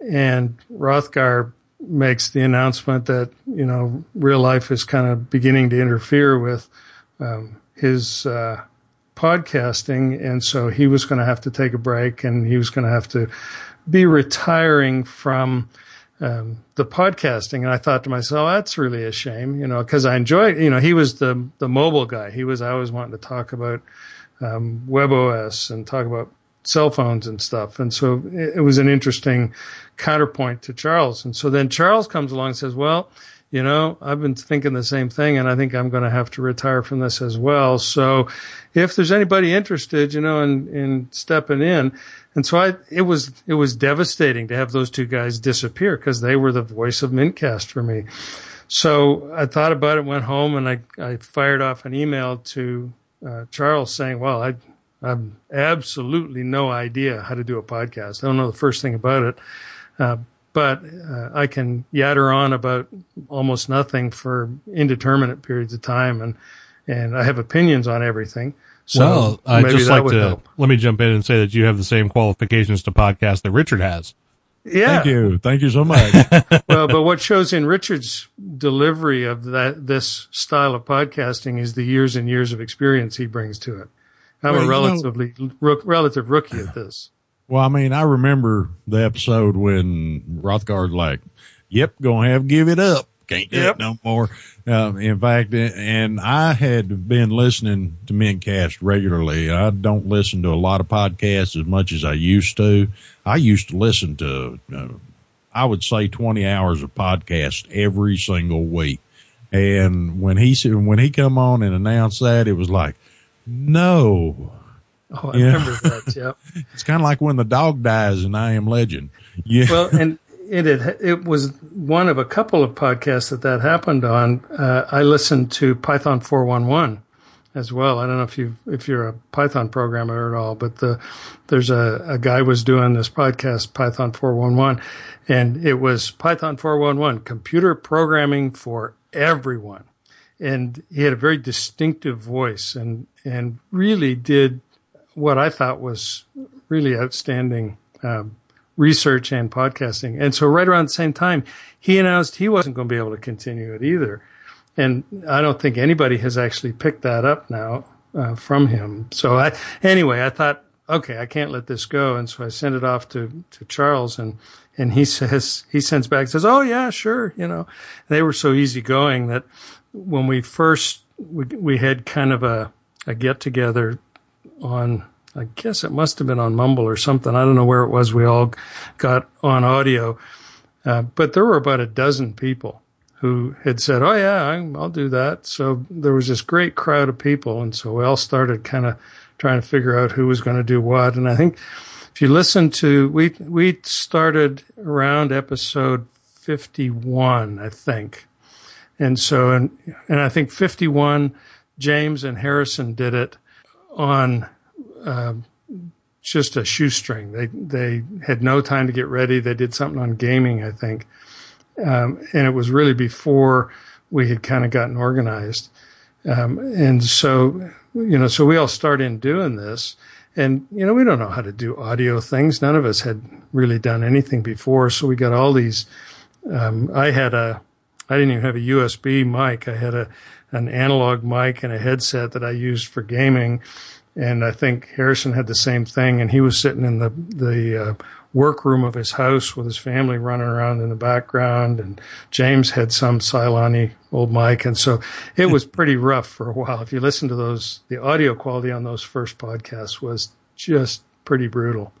and 0.00 0.56
Rothgar 0.72 1.52
makes 1.80 2.30
the 2.30 2.40
announcement 2.40 3.06
that, 3.06 3.30
you 3.46 3.66
know, 3.66 4.04
real 4.14 4.40
life 4.40 4.70
is 4.70 4.84
kind 4.84 5.06
of 5.06 5.30
beginning 5.30 5.70
to 5.70 5.80
interfere 5.80 6.38
with, 6.38 6.68
um, 7.20 7.60
his, 7.74 8.24
uh, 8.24 8.62
podcasting. 9.14 10.24
And 10.24 10.42
so 10.42 10.68
he 10.68 10.86
was 10.86 11.04
going 11.04 11.18
to 11.18 11.24
have 11.24 11.40
to 11.42 11.50
take 11.50 11.74
a 11.74 11.78
break 11.78 12.24
and 12.24 12.46
he 12.46 12.56
was 12.56 12.70
going 12.70 12.84
to 12.84 12.90
have 12.90 13.08
to 13.08 13.28
be 13.88 14.06
retiring 14.06 15.04
from, 15.04 15.68
um, 16.22 16.64
the 16.76 16.86
podcasting. 16.86 17.58
And 17.58 17.68
I 17.68 17.76
thought 17.76 18.04
to 18.04 18.10
myself, 18.10 18.48
that's 18.48 18.78
really 18.78 19.04
a 19.04 19.12
shame, 19.12 19.60
you 19.60 19.66
know, 19.66 19.84
cause 19.84 20.06
I 20.06 20.16
enjoy, 20.16 20.54
you 20.54 20.70
know, 20.70 20.78
he 20.78 20.94
was 20.94 21.18
the, 21.18 21.48
the 21.58 21.68
mobile 21.68 22.06
guy. 22.06 22.30
He 22.30 22.44
was, 22.44 22.62
I 22.62 22.74
was 22.74 22.92
wanting 22.92 23.12
to 23.12 23.18
talk 23.18 23.52
about, 23.52 23.82
um, 24.40 24.82
WebOS 24.88 25.70
and 25.70 25.86
talk 25.86 26.06
about 26.06 26.32
cell 26.62 26.90
phones 26.90 27.26
and 27.26 27.42
stuff. 27.42 27.80
And 27.80 27.92
so 27.92 28.22
it, 28.32 28.58
it 28.58 28.60
was 28.60 28.78
an 28.78 28.88
interesting 28.88 29.52
counterpoint 29.96 30.62
to 30.62 30.72
Charles. 30.72 31.24
And 31.24 31.34
so 31.34 31.50
then 31.50 31.68
Charles 31.68 32.06
comes 32.06 32.30
along 32.30 32.48
and 32.48 32.56
says, 32.56 32.76
well, 32.76 33.10
you 33.50 33.62
know, 33.62 33.98
I've 34.00 34.20
been 34.20 34.36
thinking 34.36 34.72
the 34.72 34.84
same 34.84 35.10
thing 35.10 35.36
and 35.36 35.48
I 35.48 35.56
think 35.56 35.74
I'm 35.74 35.90
going 35.90 36.04
to 36.04 36.10
have 36.10 36.30
to 36.32 36.42
retire 36.42 36.82
from 36.82 37.00
this 37.00 37.20
as 37.20 37.36
well. 37.36 37.78
So 37.80 38.28
if 38.74 38.94
there's 38.94 39.12
anybody 39.12 39.52
interested, 39.52 40.14
you 40.14 40.20
know, 40.20 40.40
in, 40.40 40.68
in 40.68 41.08
stepping 41.10 41.62
in, 41.62 41.98
and 42.34 42.46
so 42.46 42.58
I, 42.58 42.74
it 42.90 43.02
was, 43.02 43.32
it 43.46 43.54
was 43.54 43.76
devastating 43.76 44.48
to 44.48 44.56
have 44.56 44.72
those 44.72 44.90
two 44.90 45.06
guys 45.06 45.38
disappear 45.38 45.96
because 45.96 46.20
they 46.20 46.36
were 46.36 46.52
the 46.52 46.62
voice 46.62 47.02
of 47.02 47.10
Mintcast 47.10 47.66
for 47.66 47.82
me. 47.82 48.04
So 48.68 49.30
I 49.34 49.46
thought 49.46 49.72
about 49.72 49.98
it, 49.98 50.04
went 50.04 50.24
home 50.24 50.56
and 50.56 50.68
I, 50.68 50.80
I 50.98 51.16
fired 51.16 51.60
off 51.60 51.84
an 51.84 51.94
email 51.94 52.38
to 52.38 52.92
uh, 53.26 53.44
Charles 53.50 53.94
saying, 53.94 54.18
well, 54.18 54.42
I, 54.42 54.54
I've 55.02 55.30
absolutely 55.52 56.42
no 56.42 56.70
idea 56.70 57.22
how 57.22 57.34
to 57.34 57.44
do 57.44 57.58
a 57.58 57.62
podcast. 57.62 58.22
I 58.22 58.28
don't 58.28 58.36
know 58.36 58.50
the 58.50 58.56
first 58.56 58.80
thing 58.80 58.94
about 58.94 59.22
it. 59.24 59.38
Uh, 59.98 60.16
but 60.52 60.82
uh, 60.84 61.30
I 61.34 61.46
can 61.46 61.84
yatter 61.92 62.34
on 62.34 62.52
about 62.52 62.88
almost 63.28 63.68
nothing 63.68 64.10
for 64.10 64.50
indeterminate 64.72 65.42
periods 65.42 65.72
of 65.72 65.82
time, 65.82 66.20
and 66.20 66.36
and 66.86 67.16
I 67.16 67.22
have 67.22 67.38
opinions 67.38 67.86
on 67.88 68.02
everything. 68.02 68.54
So 68.86 69.00
well, 69.00 69.40
uh, 69.46 69.52
I'd 69.64 69.70
just 69.70 69.88
like 69.88 70.04
to 70.06 70.18
help. 70.20 70.48
let 70.58 70.68
me 70.68 70.76
jump 70.76 71.00
in 71.00 71.08
and 71.08 71.24
say 71.24 71.38
that 71.40 71.54
you 71.54 71.64
have 71.64 71.76
the 71.78 71.84
same 71.84 72.08
qualifications 72.08 72.82
to 72.84 72.92
podcast 72.92 73.42
that 73.42 73.50
Richard 73.52 73.80
has. 73.80 74.14
Yeah. 74.64 75.02
Thank 75.02 75.06
you. 75.06 75.38
Thank 75.38 75.62
you 75.62 75.70
so 75.70 75.84
much. 75.84 76.12
well, 76.68 76.86
but 76.88 77.02
what 77.02 77.20
shows 77.20 77.52
in 77.52 77.66
Richard's 77.66 78.28
delivery 78.58 79.24
of 79.24 79.44
that 79.44 79.86
this 79.86 80.28
style 80.30 80.74
of 80.74 80.84
podcasting 80.84 81.58
is 81.58 81.74
the 81.74 81.84
years 81.84 82.14
and 82.16 82.28
years 82.28 82.52
of 82.52 82.60
experience 82.60 83.16
he 83.16 83.26
brings 83.26 83.58
to 83.60 83.80
it. 83.80 83.88
I'm 84.42 84.52
Well, 84.52 84.54
a 84.54 84.64
you 84.64 84.70
know- 84.70 84.88
relatively 84.88 85.34
rook, 85.60 85.82
relative 85.84 86.30
rookie 86.30 86.58
at 86.58 86.74
this. 86.74 87.10
Well, 87.48 87.64
I 87.64 87.68
mean, 87.68 87.92
I 87.92 88.02
remember 88.02 88.70
the 88.86 89.04
episode 89.04 89.56
when 89.56 90.40
Rothgard 90.42 90.92
like, 90.94 91.20
"Yep, 91.68 91.94
gonna 92.00 92.30
have 92.30 92.46
give 92.48 92.68
it 92.68 92.78
up. 92.78 93.08
Can't 93.26 93.50
do 93.50 93.58
Yep. 93.58 93.74
it 93.76 93.78
no 93.78 93.98
more." 94.04 94.30
Um, 94.66 94.98
in 94.98 95.18
fact, 95.18 95.52
and 95.54 96.20
I 96.20 96.52
had 96.52 97.08
been 97.08 97.30
listening 97.30 97.96
to 98.06 98.12
Mintcast 98.12 98.78
regularly. 98.80 99.50
I 99.50 99.70
don't 99.70 100.06
listen 100.08 100.42
to 100.44 100.50
a 100.50 100.54
lot 100.54 100.80
of 100.80 100.86
podcasts 100.88 101.58
as 101.60 101.66
much 101.66 101.90
as 101.92 102.04
I 102.04 102.12
used 102.12 102.56
to. 102.58 102.86
I 103.26 103.36
used 103.36 103.70
to 103.70 103.76
listen 103.76 104.14
to, 104.18 104.60
uh, 104.72 104.88
I 105.52 105.64
would 105.64 105.82
say, 105.82 106.06
twenty 106.06 106.46
hours 106.46 106.82
of 106.82 106.94
podcast 106.94 107.70
every 107.72 108.16
single 108.16 108.64
week. 108.64 109.00
And 109.50 110.20
when 110.20 110.36
he 110.36 110.54
said 110.54 110.74
when 110.76 110.98
he 111.00 111.10
come 111.10 111.38
on 111.38 111.62
and 111.64 111.74
announced 111.74 112.20
that, 112.20 112.46
it 112.46 112.52
was 112.54 112.70
like, 112.70 112.94
no, 113.46 114.52
Oh, 115.14 115.30
I 115.30 115.36
Yeah. 115.36 115.44
remember 115.46 115.72
that. 115.82 116.14
Yep. 116.16 116.38
it's 116.72 116.82
kind 116.84 117.02
of 117.02 117.04
like 117.04 117.20
when 117.20 117.36
the 117.36 117.44
dog 117.44 117.82
dies 117.82 118.24
in 118.24 118.34
I 118.34 118.52
Am 118.52 118.66
Legend. 118.66 119.10
Yeah. 119.44 119.66
well, 119.70 119.88
and 119.94 120.18
it 120.52 120.66
had, 120.66 120.98
it 121.00 121.24
was 121.24 121.50
one 121.72 122.08
of 122.08 122.18
a 122.18 122.26
couple 122.26 122.62
of 122.62 122.74
podcasts 122.74 123.30
that 123.30 123.40
that 123.40 123.62
happened 123.62 124.04
on. 124.04 124.44
Uh, 124.50 124.84
I 124.92 125.00
listened 125.02 125.50
to 125.52 125.74
Python 125.74 126.20
411 126.20 127.02
as 127.54 127.72
well. 127.72 127.98
I 127.98 128.06
don't 128.06 128.18
know 128.18 128.22
if 128.24 128.36
you 128.36 128.56
if 128.66 128.86
you're 128.86 129.08
a 129.08 129.14
Python 129.32 129.70
programmer 129.70 130.34
at 130.34 130.38
all, 130.38 130.54
but 130.54 130.76
the 130.76 131.00
there's 131.46 131.70
a, 131.70 132.04
a 132.06 132.18
guy 132.18 132.42
was 132.42 132.64
doing 132.64 132.92
this 132.92 133.08
podcast 133.08 133.72
Python 133.72 134.12
411, 134.12 134.82
and 135.26 135.64
it 135.64 135.74
was 135.74 136.10
Python 136.10 136.58
411 136.58 137.22
computer 137.22 137.74
programming 137.74 138.50
for 138.50 138.92
everyone, 139.14 139.84
and 140.38 140.82
he 140.92 141.02
had 141.02 141.14
a 141.14 141.16
very 141.16 141.38
distinctive 141.38 142.18
voice 142.18 142.74
and 142.74 143.06
and 143.24 143.58
really 143.70 144.14
did 144.14 144.60
what 145.14 145.38
I 145.38 145.48
thought 145.48 145.80
was 145.80 146.24
really 146.68 146.94
outstanding 146.94 147.78
um, 148.02 148.36
research 148.82 149.30
and 149.30 149.48
podcasting. 149.48 150.20
And 150.20 150.34
so 150.34 150.46
right 150.48 150.66
around 150.66 150.86
the 150.86 150.92
same 150.92 151.12
time, 151.12 151.44
he 151.78 152.00
announced 152.00 152.36
he 152.36 152.48
wasn't 152.48 152.74
going 152.74 152.88
to 152.88 152.92
be 152.92 152.98
able 152.98 153.12
to 153.12 153.16
continue 153.16 153.72
it 153.74 153.82
either. 153.84 154.20
And 154.76 155.04
I 155.28 155.40
don't 155.40 155.60
think 155.60 155.78
anybody 155.78 156.18
has 156.18 156.36
actually 156.36 156.72
picked 156.72 157.02
that 157.02 157.24
up 157.24 157.48
now 157.48 157.84
uh, 158.12 158.34
from 158.34 158.66
him. 158.66 159.06
So 159.12 159.38
I, 159.38 159.56
anyway, 159.84 160.24
I 160.24 160.30
thought, 160.30 160.64
okay, 160.88 161.18
I 161.18 161.26
can't 161.26 161.52
let 161.52 161.68
this 161.68 161.86
go. 161.86 162.16
And 162.16 162.28
so 162.28 162.44
I 162.44 162.48
sent 162.48 162.74
it 162.74 162.82
off 162.82 163.08
to, 163.10 163.44
to 163.52 163.64
Charles 163.66 164.18
and, 164.18 164.38
and 164.76 164.94
he 164.94 165.04
says, 165.18 165.64
he 165.70 165.80
sends 165.80 166.08
back, 166.08 166.26
says, 166.26 166.44
Oh 166.44 166.62
yeah, 166.62 166.90
sure. 166.90 167.34
You 167.36 167.46
know, 167.46 167.68
they 168.08 168.20
were 168.20 168.32
so 168.32 168.52
easygoing 168.52 169.28
that 169.28 169.44
when 169.92 170.26
we 170.26 170.42
first, 170.42 171.02
we, 171.18 171.44
we 171.44 171.78
had 171.78 172.04
kind 172.04 172.32
of 172.32 172.42
a, 172.42 172.72
a 173.06 173.14
get 173.14 173.38
together 173.38 174.00
on 174.60 175.04
I 175.34 175.44
guess 175.54 175.82
it 175.82 175.92
must 175.92 176.18
have 176.18 176.26
been 176.26 176.38
on 176.38 176.54
Mumble 176.54 176.84
or 176.84 176.96
something. 176.96 177.34
I 177.34 177.40
don't 177.40 177.54
know 177.54 177.64
where 177.64 177.84
it 177.84 177.88
was. 177.88 178.12
We 178.12 178.24
all 178.24 178.52
got 178.98 179.28
on 179.42 179.64
audio, 179.64 180.18
uh, 180.84 181.02
but 181.02 181.32
there 181.32 181.44
were 181.44 181.56
about 181.56 181.80
a 181.80 181.86
dozen 181.86 182.34
people 182.34 182.82
who 183.20 183.54
had 183.62 183.80
said, 183.80 184.02
"Oh 184.02 184.14
yeah, 184.14 184.62
I'll 184.76 184.90
do 184.90 185.08
that." 185.08 185.46
So 185.46 185.86
there 185.88 186.12
was 186.12 186.28
this 186.28 186.42
great 186.42 186.74
crowd 186.74 187.08
of 187.08 187.18
people, 187.18 187.62
and 187.62 187.74
so 187.74 187.92
we 187.94 188.04
all 188.04 188.16
started 188.16 188.64
kind 188.64 188.84
of 188.84 188.98
trying 189.38 189.60
to 189.60 189.66
figure 189.66 189.98
out 189.98 190.12
who 190.12 190.26
was 190.26 190.40
going 190.40 190.56
to 190.56 190.62
do 190.62 190.80
what. 190.80 191.14
And 191.14 191.28
I 191.28 191.34
think 191.34 191.56
if 192.12 192.20
you 192.20 192.28
listen 192.28 192.68
to 192.70 193.08
we 193.08 193.34
we 193.38 193.78
started 193.84 194.64
around 194.76 195.32
episode 195.32 196.06
fifty 196.34 196.90
one, 196.90 197.58
I 197.58 197.70
think, 197.70 198.26
and 198.98 199.18
so 199.18 199.50
and 199.50 199.70
and 200.08 200.20
I 200.20 200.28
think 200.28 200.50
fifty 200.50 200.88
one, 200.88 201.34
James 201.78 202.22
and 202.22 202.38
Harrison 202.38 202.92
did 202.92 203.14
it 203.14 203.38
on 203.96 204.46
um, 205.04 205.44
just 206.22 206.56
a 206.56 206.64
shoestring. 206.64 207.32
They 207.32 207.46
they 207.46 208.04
had 208.26 208.42
no 208.42 208.60
time 208.60 208.86
to 208.86 208.92
get 208.92 209.08
ready. 209.08 209.40
They 209.40 209.54
did 209.54 209.74
something 209.74 210.00
on 210.00 210.14
gaming, 210.14 210.62
I 210.62 210.70
think, 210.70 211.06
um, 211.84 212.26
and 212.32 212.46
it 212.46 212.52
was 212.52 212.70
really 212.70 212.94
before 212.94 213.72
we 214.10 214.28
had 214.28 214.42
kind 214.42 214.64
of 214.64 214.70
gotten 214.70 214.96
organized. 214.96 215.70
Um, 216.24 216.58
and 216.58 217.02
so 217.02 217.70
you 217.94 218.18
know, 218.18 218.28
so 218.28 218.46
we 218.46 218.56
all 218.56 218.68
started 218.68 219.04
in 219.04 219.18
doing 219.18 219.56
this, 219.56 219.96
and 220.36 220.66
you 220.70 220.86
know, 220.86 220.94
we 220.94 221.04
don't 221.04 221.18
know 221.18 221.28
how 221.28 221.42
to 221.42 221.52
do 221.52 221.76
audio 221.76 222.20
things. 222.20 222.62
None 222.62 222.76
of 222.76 222.84
us 222.84 223.00
had 223.00 223.22
really 223.52 223.78
done 223.78 224.04
anything 224.04 224.42
before, 224.42 224.88
so 224.90 225.06
we 225.06 225.16
got 225.16 225.32
all 225.32 225.52
these. 225.52 225.86
Um, 226.50 226.90
I 226.94 227.10
had 227.10 227.34
a, 227.34 227.60
I 228.08 228.14
didn't 228.14 228.30
even 228.32 228.44
have 228.44 228.56
a 228.56 228.60
USB 228.60 229.26
mic. 229.26 229.66
I 229.68 229.76
had 229.76 229.94
a 229.94 230.08
an 230.52 230.68
analog 230.68 231.24
mic 231.24 231.62
and 231.62 231.72
a 231.72 231.78
headset 231.78 232.32
that 232.32 232.44
I 232.44 232.50
used 232.50 232.86
for 232.86 233.02
gaming 233.02 233.60
and 234.16 234.44
I 234.44 234.50
think 234.50 234.88
Harrison 234.96 235.32
had 235.32 235.46
the 235.46 235.54
same 235.54 235.84
thing. 235.84 236.20
And 236.20 236.30
he 236.30 236.40
was 236.40 236.58
sitting 236.58 236.84
in 236.84 236.98
the 236.98 237.10
the 237.10 237.82
uh, 237.82 237.94
workroom 238.34 238.84
of 238.84 238.94
his 238.94 239.12
house 239.12 239.56
with 239.56 239.66
his 239.66 239.76
family 239.76 240.18
running 240.18 240.46
around 240.46 240.80
in 240.80 240.88
the 240.88 240.96
background, 240.96 241.80
and 241.80 242.00
James 242.30 242.70
had 242.70 242.92
some 242.92 243.18
Cylon 243.18 243.90
old 244.10 244.32
mic, 244.32 244.64
and 244.64 244.76
so 244.76 245.00
it 245.36 245.46
was 245.46 245.64
pretty 245.64 245.96
rough 245.96 246.26
for 246.26 246.50
a 246.50 246.52
while. 246.52 246.80
If 246.80 246.92
you 246.92 247.00
listen 247.00 247.28
to 247.28 247.34
those, 247.34 247.80
the 247.88 248.02
audio 248.02 248.34
quality 248.34 248.70
on 248.70 248.84
those 248.84 249.02
first 249.02 249.38
podcasts 249.38 250.00
was 250.00 250.30
just 250.56 251.02
pretty 251.24 251.48
brutal. 251.48 251.92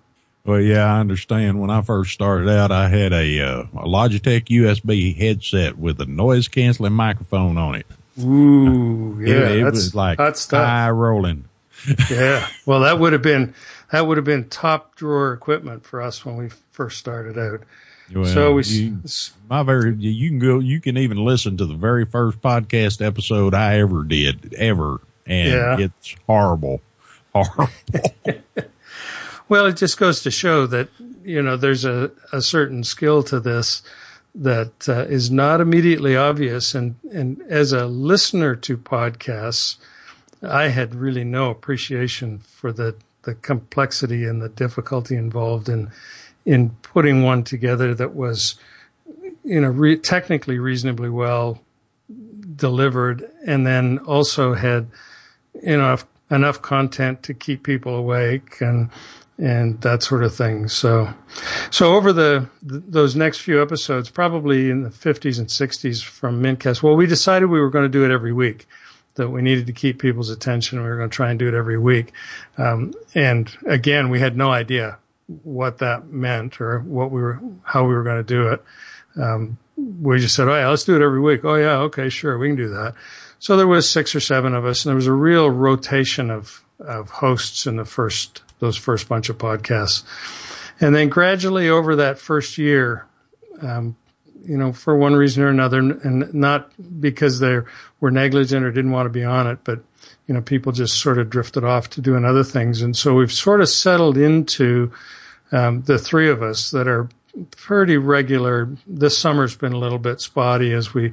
Well, 0.44 0.60
yeah, 0.60 0.92
I 0.92 0.98
understand. 0.98 1.60
When 1.60 1.70
I 1.70 1.82
first 1.82 2.12
started 2.12 2.48
out, 2.48 2.72
I 2.72 2.88
had 2.88 3.12
a, 3.12 3.40
uh, 3.40 3.62
a 3.74 3.86
Logitech 3.86 4.46
USB 4.46 5.16
headset 5.16 5.78
with 5.78 6.00
a 6.00 6.06
noise 6.06 6.48
canceling 6.48 6.94
microphone 6.94 7.56
on 7.56 7.76
it. 7.76 7.86
Ooh, 8.20 9.18
yeah, 9.20 9.48
it, 9.48 9.60
it 9.60 9.64
that's 9.64 9.74
was 9.74 9.94
like 9.94 10.18
eye 10.52 10.90
rolling. 10.90 11.44
Yeah. 12.10 12.46
Well, 12.66 12.80
that 12.80 12.98
would 12.98 13.12
have 13.12 13.22
been 13.22 13.54
that 13.90 14.06
would 14.06 14.16
have 14.16 14.24
been 14.24 14.48
top 14.48 14.94
drawer 14.96 15.32
equipment 15.32 15.84
for 15.84 16.00
us 16.00 16.24
when 16.24 16.36
we 16.36 16.48
first 16.70 16.98
started 16.98 17.38
out. 17.38 17.60
Well, 18.14 18.24
so 18.26 18.52
we 18.54 18.62
you, 18.64 18.98
my 19.48 19.62
very 19.62 19.94
you 19.96 20.28
can 20.28 20.38
go 20.38 20.58
you 20.58 20.80
can 20.80 20.96
even 20.98 21.24
listen 21.24 21.56
to 21.58 21.66
the 21.66 21.74
very 21.74 22.04
first 22.04 22.40
podcast 22.40 23.04
episode 23.04 23.54
I 23.54 23.78
ever 23.78 24.02
did 24.04 24.52
ever, 24.54 25.00
and 25.26 25.52
Yeah. 25.52 25.76
it's 25.78 26.14
horrible, 26.26 26.80
horrible. 27.34 27.68
Well, 29.48 29.66
it 29.66 29.76
just 29.76 29.98
goes 29.98 30.22
to 30.22 30.30
show 30.30 30.66
that 30.68 30.88
you 31.24 31.42
know 31.42 31.56
there's 31.58 31.84
a, 31.84 32.10
a 32.32 32.40
certain 32.40 32.84
skill 32.84 33.22
to 33.24 33.38
this 33.38 33.82
that 34.34 34.88
uh, 34.88 35.02
is 35.10 35.30
not 35.30 35.60
immediately 35.60 36.16
obvious, 36.16 36.74
and 36.74 36.94
and 37.12 37.42
as 37.50 37.72
a 37.72 37.84
listener 37.86 38.56
to 38.56 38.78
podcasts, 38.78 39.76
I 40.42 40.68
had 40.68 40.94
really 40.94 41.24
no 41.24 41.50
appreciation 41.50 42.38
for 42.38 42.72
the 42.72 42.96
the 43.22 43.34
complexity 43.34 44.24
and 44.24 44.42
the 44.42 44.48
difficulty 44.48 45.14
involved 45.16 45.68
in 45.68 45.90
in 46.44 46.70
putting 46.82 47.22
one 47.22 47.44
together 47.44 47.94
that 47.94 48.14
was 48.14 48.56
you 49.44 49.60
know 49.60 49.68
re- 49.68 49.96
technically 49.96 50.58
reasonably 50.58 51.10
well 51.10 51.60
delivered, 52.56 53.30
and 53.46 53.66
then 53.66 53.98
also 53.98 54.54
had 54.54 54.88
enough 55.62 56.06
enough 56.30 56.62
content 56.62 57.22
to 57.22 57.34
keep 57.34 57.62
people 57.62 57.94
awake 57.94 58.60
and 58.60 58.90
and 59.38 59.80
that 59.80 60.02
sort 60.02 60.22
of 60.22 60.34
thing. 60.34 60.68
So, 60.68 61.12
so 61.70 61.94
over 61.94 62.12
the 62.12 62.48
th- 62.68 62.82
those 62.86 63.16
next 63.16 63.38
few 63.38 63.60
episodes, 63.60 64.10
probably 64.10 64.70
in 64.70 64.82
the 64.82 64.90
50s 64.90 65.38
and 65.38 65.48
60s 65.48 66.04
from 66.04 66.42
Mintcast, 66.42 66.82
well, 66.82 66.94
we 66.94 67.06
decided 67.06 67.46
we 67.46 67.58
were 67.58 67.70
going 67.70 67.84
to 67.84 67.88
do 67.88 68.04
it 68.04 68.10
every 68.10 68.32
week. 68.32 68.66
That 69.16 69.28
we 69.28 69.42
needed 69.42 69.66
to 69.66 69.72
keep 69.72 70.00
people's 70.00 70.30
attention. 70.30 70.82
We 70.82 70.88
were 70.88 70.96
going 70.96 71.10
to 71.10 71.14
try 71.14 71.30
and 71.30 71.38
do 71.38 71.48
it 71.48 71.54
every 71.54 71.78
week. 71.78 72.12
Um, 72.56 72.94
and 73.14 73.54
again, 73.66 74.08
we 74.08 74.20
had 74.20 74.36
no 74.36 74.50
idea 74.50 74.98
what 75.42 75.78
that 75.78 76.06
meant 76.08 76.60
or 76.60 76.80
what 76.80 77.10
we 77.10 77.20
were, 77.20 77.40
how 77.62 77.86
we 77.86 77.94
were 77.94 78.02
going 78.02 78.24
to 78.24 78.34
do 78.34 78.48
it. 78.48 78.62
Um, 79.20 79.58
we 79.76 80.18
just 80.18 80.34
said, 80.34 80.48
"Oh 80.48 80.54
yeah, 80.54 80.68
let's 80.68 80.84
do 80.84 80.96
it 80.96 81.02
every 81.02 81.20
week." 81.20 81.44
Oh 81.44 81.54
yeah, 81.54 81.76
okay, 81.78 82.08
sure, 82.08 82.38
we 82.38 82.48
can 82.48 82.56
do 82.56 82.68
that. 82.68 82.94
So 83.38 83.56
there 83.56 83.66
was 83.66 83.88
six 83.88 84.14
or 84.14 84.20
seven 84.20 84.54
of 84.54 84.64
us, 84.64 84.84
and 84.84 84.90
there 84.90 84.96
was 84.96 85.06
a 85.06 85.12
real 85.12 85.50
rotation 85.50 86.30
of 86.30 86.64
of 86.78 87.10
hosts 87.10 87.66
in 87.66 87.76
the 87.76 87.84
first 87.84 88.42
those 88.60 88.76
first 88.76 89.08
bunch 89.08 89.28
of 89.28 89.38
podcasts, 89.38 90.04
and 90.80 90.94
then 90.94 91.08
gradually 91.08 91.68
over 91.68 91.96
that 91.96 92.18
first 92.18 92.58
year, 92.58 93.06
um, 93.60 93.96
you 94.44 94.56
know, 94.56 94.72
for 94.72 94.96
one 94.96 95.14
reason 95.14 95.42
or 95.42 95.48
another, 95.48 95.78
and 95.78 96.32
not 96.34 96.70
because 97.00 97.40
they 97.40 97.60
were 98.00 98.10
negligent 98.10 98.64
or 98.64 98.72
didn't 98.72 98.90
want 98.90 99.06
to 99.06 99.10
be 99.10 99.24
on 99.24 99.46
it, 99.46 99.58
but 99.64 99.80
you 100.26 100.34
know, 100.34 100.40
people 100.40 100.72
just 100.72 101.00
sort 101.00 101.18
of 101.18 101.30
drifted 101.30 101.64
off 101.64 101.90
to 101.90 102.00
doing 102.00 102.24
other 102.24 102.44
things, 102.44 102.82
and 102.82 102.96
so 102.96 103.14
we've 103.14 103.32
sort 103.32 103.60
of 103.60 103.68
settled 103.68 104.16
into 104.16 104.92
um, 105.52 105.82
the 105.82 105.98
three 105.98 106.28
of 106.28 106.42
us 106.42 106.70
that 106.70 106.88
are 106.88 107.08
pretty 107.50 107.96
regular. 107.96 108.68
This 108.86 109.16
summer's 109.16 109.56
been 109.56 109.72
a 109.72 109.78
little 109.78 109.98
bit 109.98 110.20
spotty 110.20 110.72
as 110.72 110.92
we, 110.92 111.12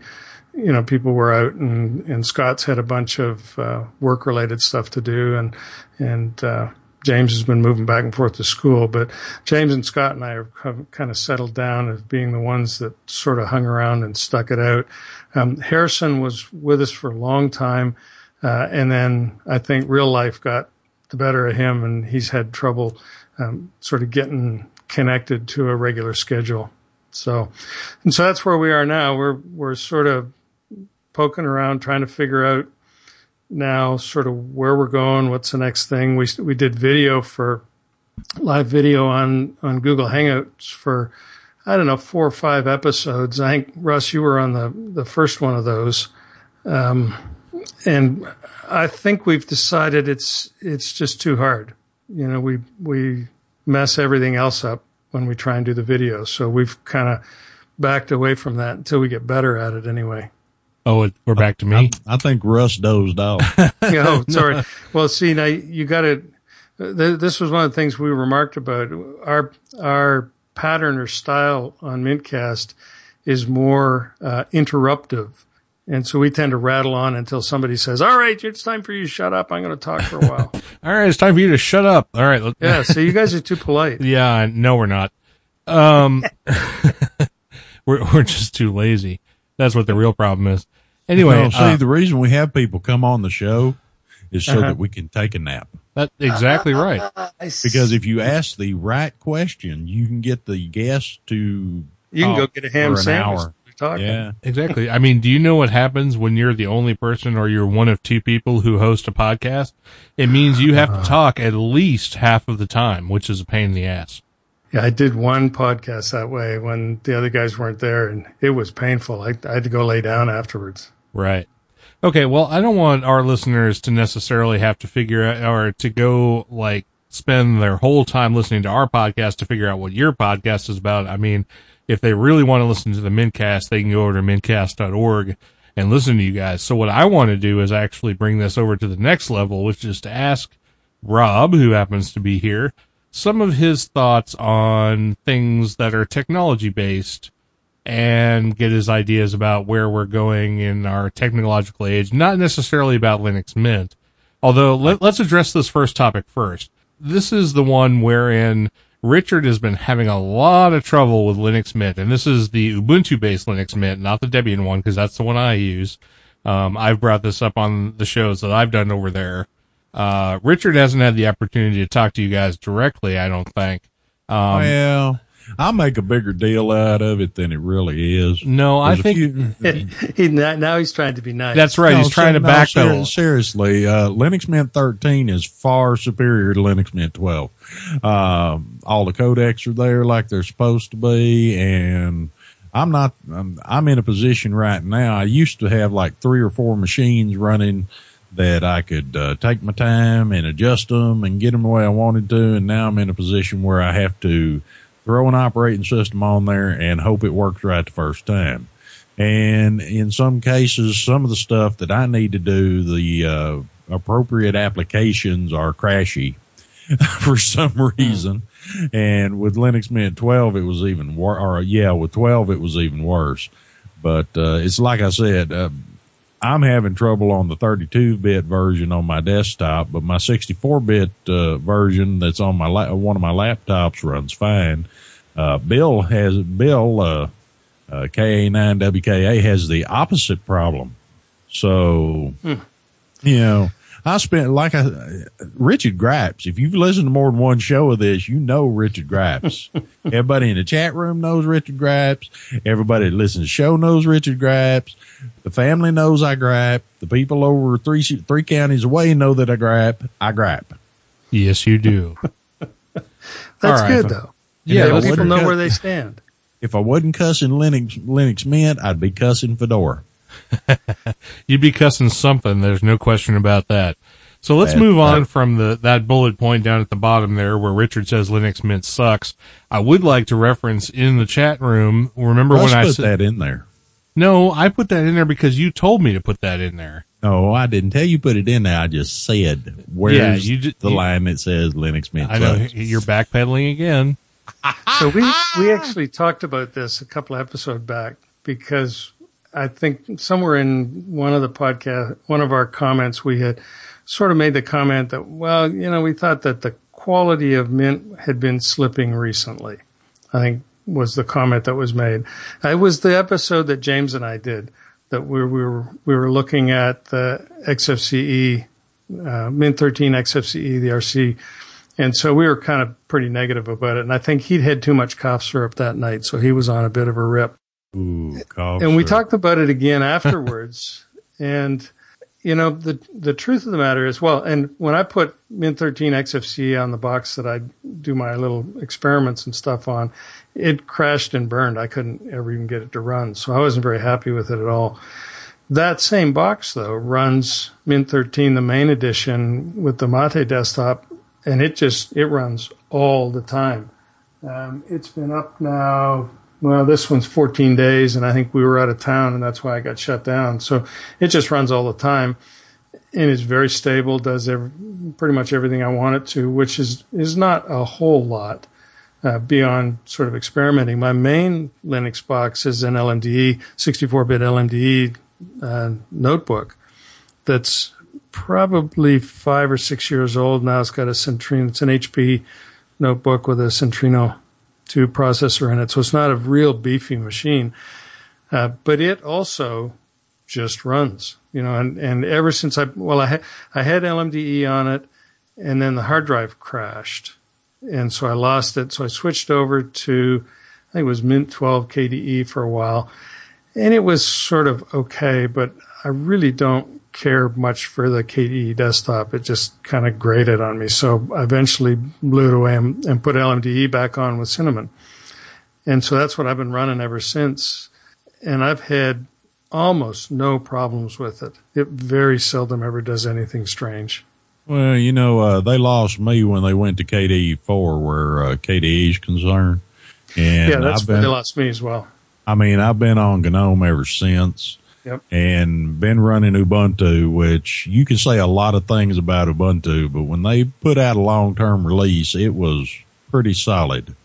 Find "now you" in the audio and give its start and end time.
65.35-65.85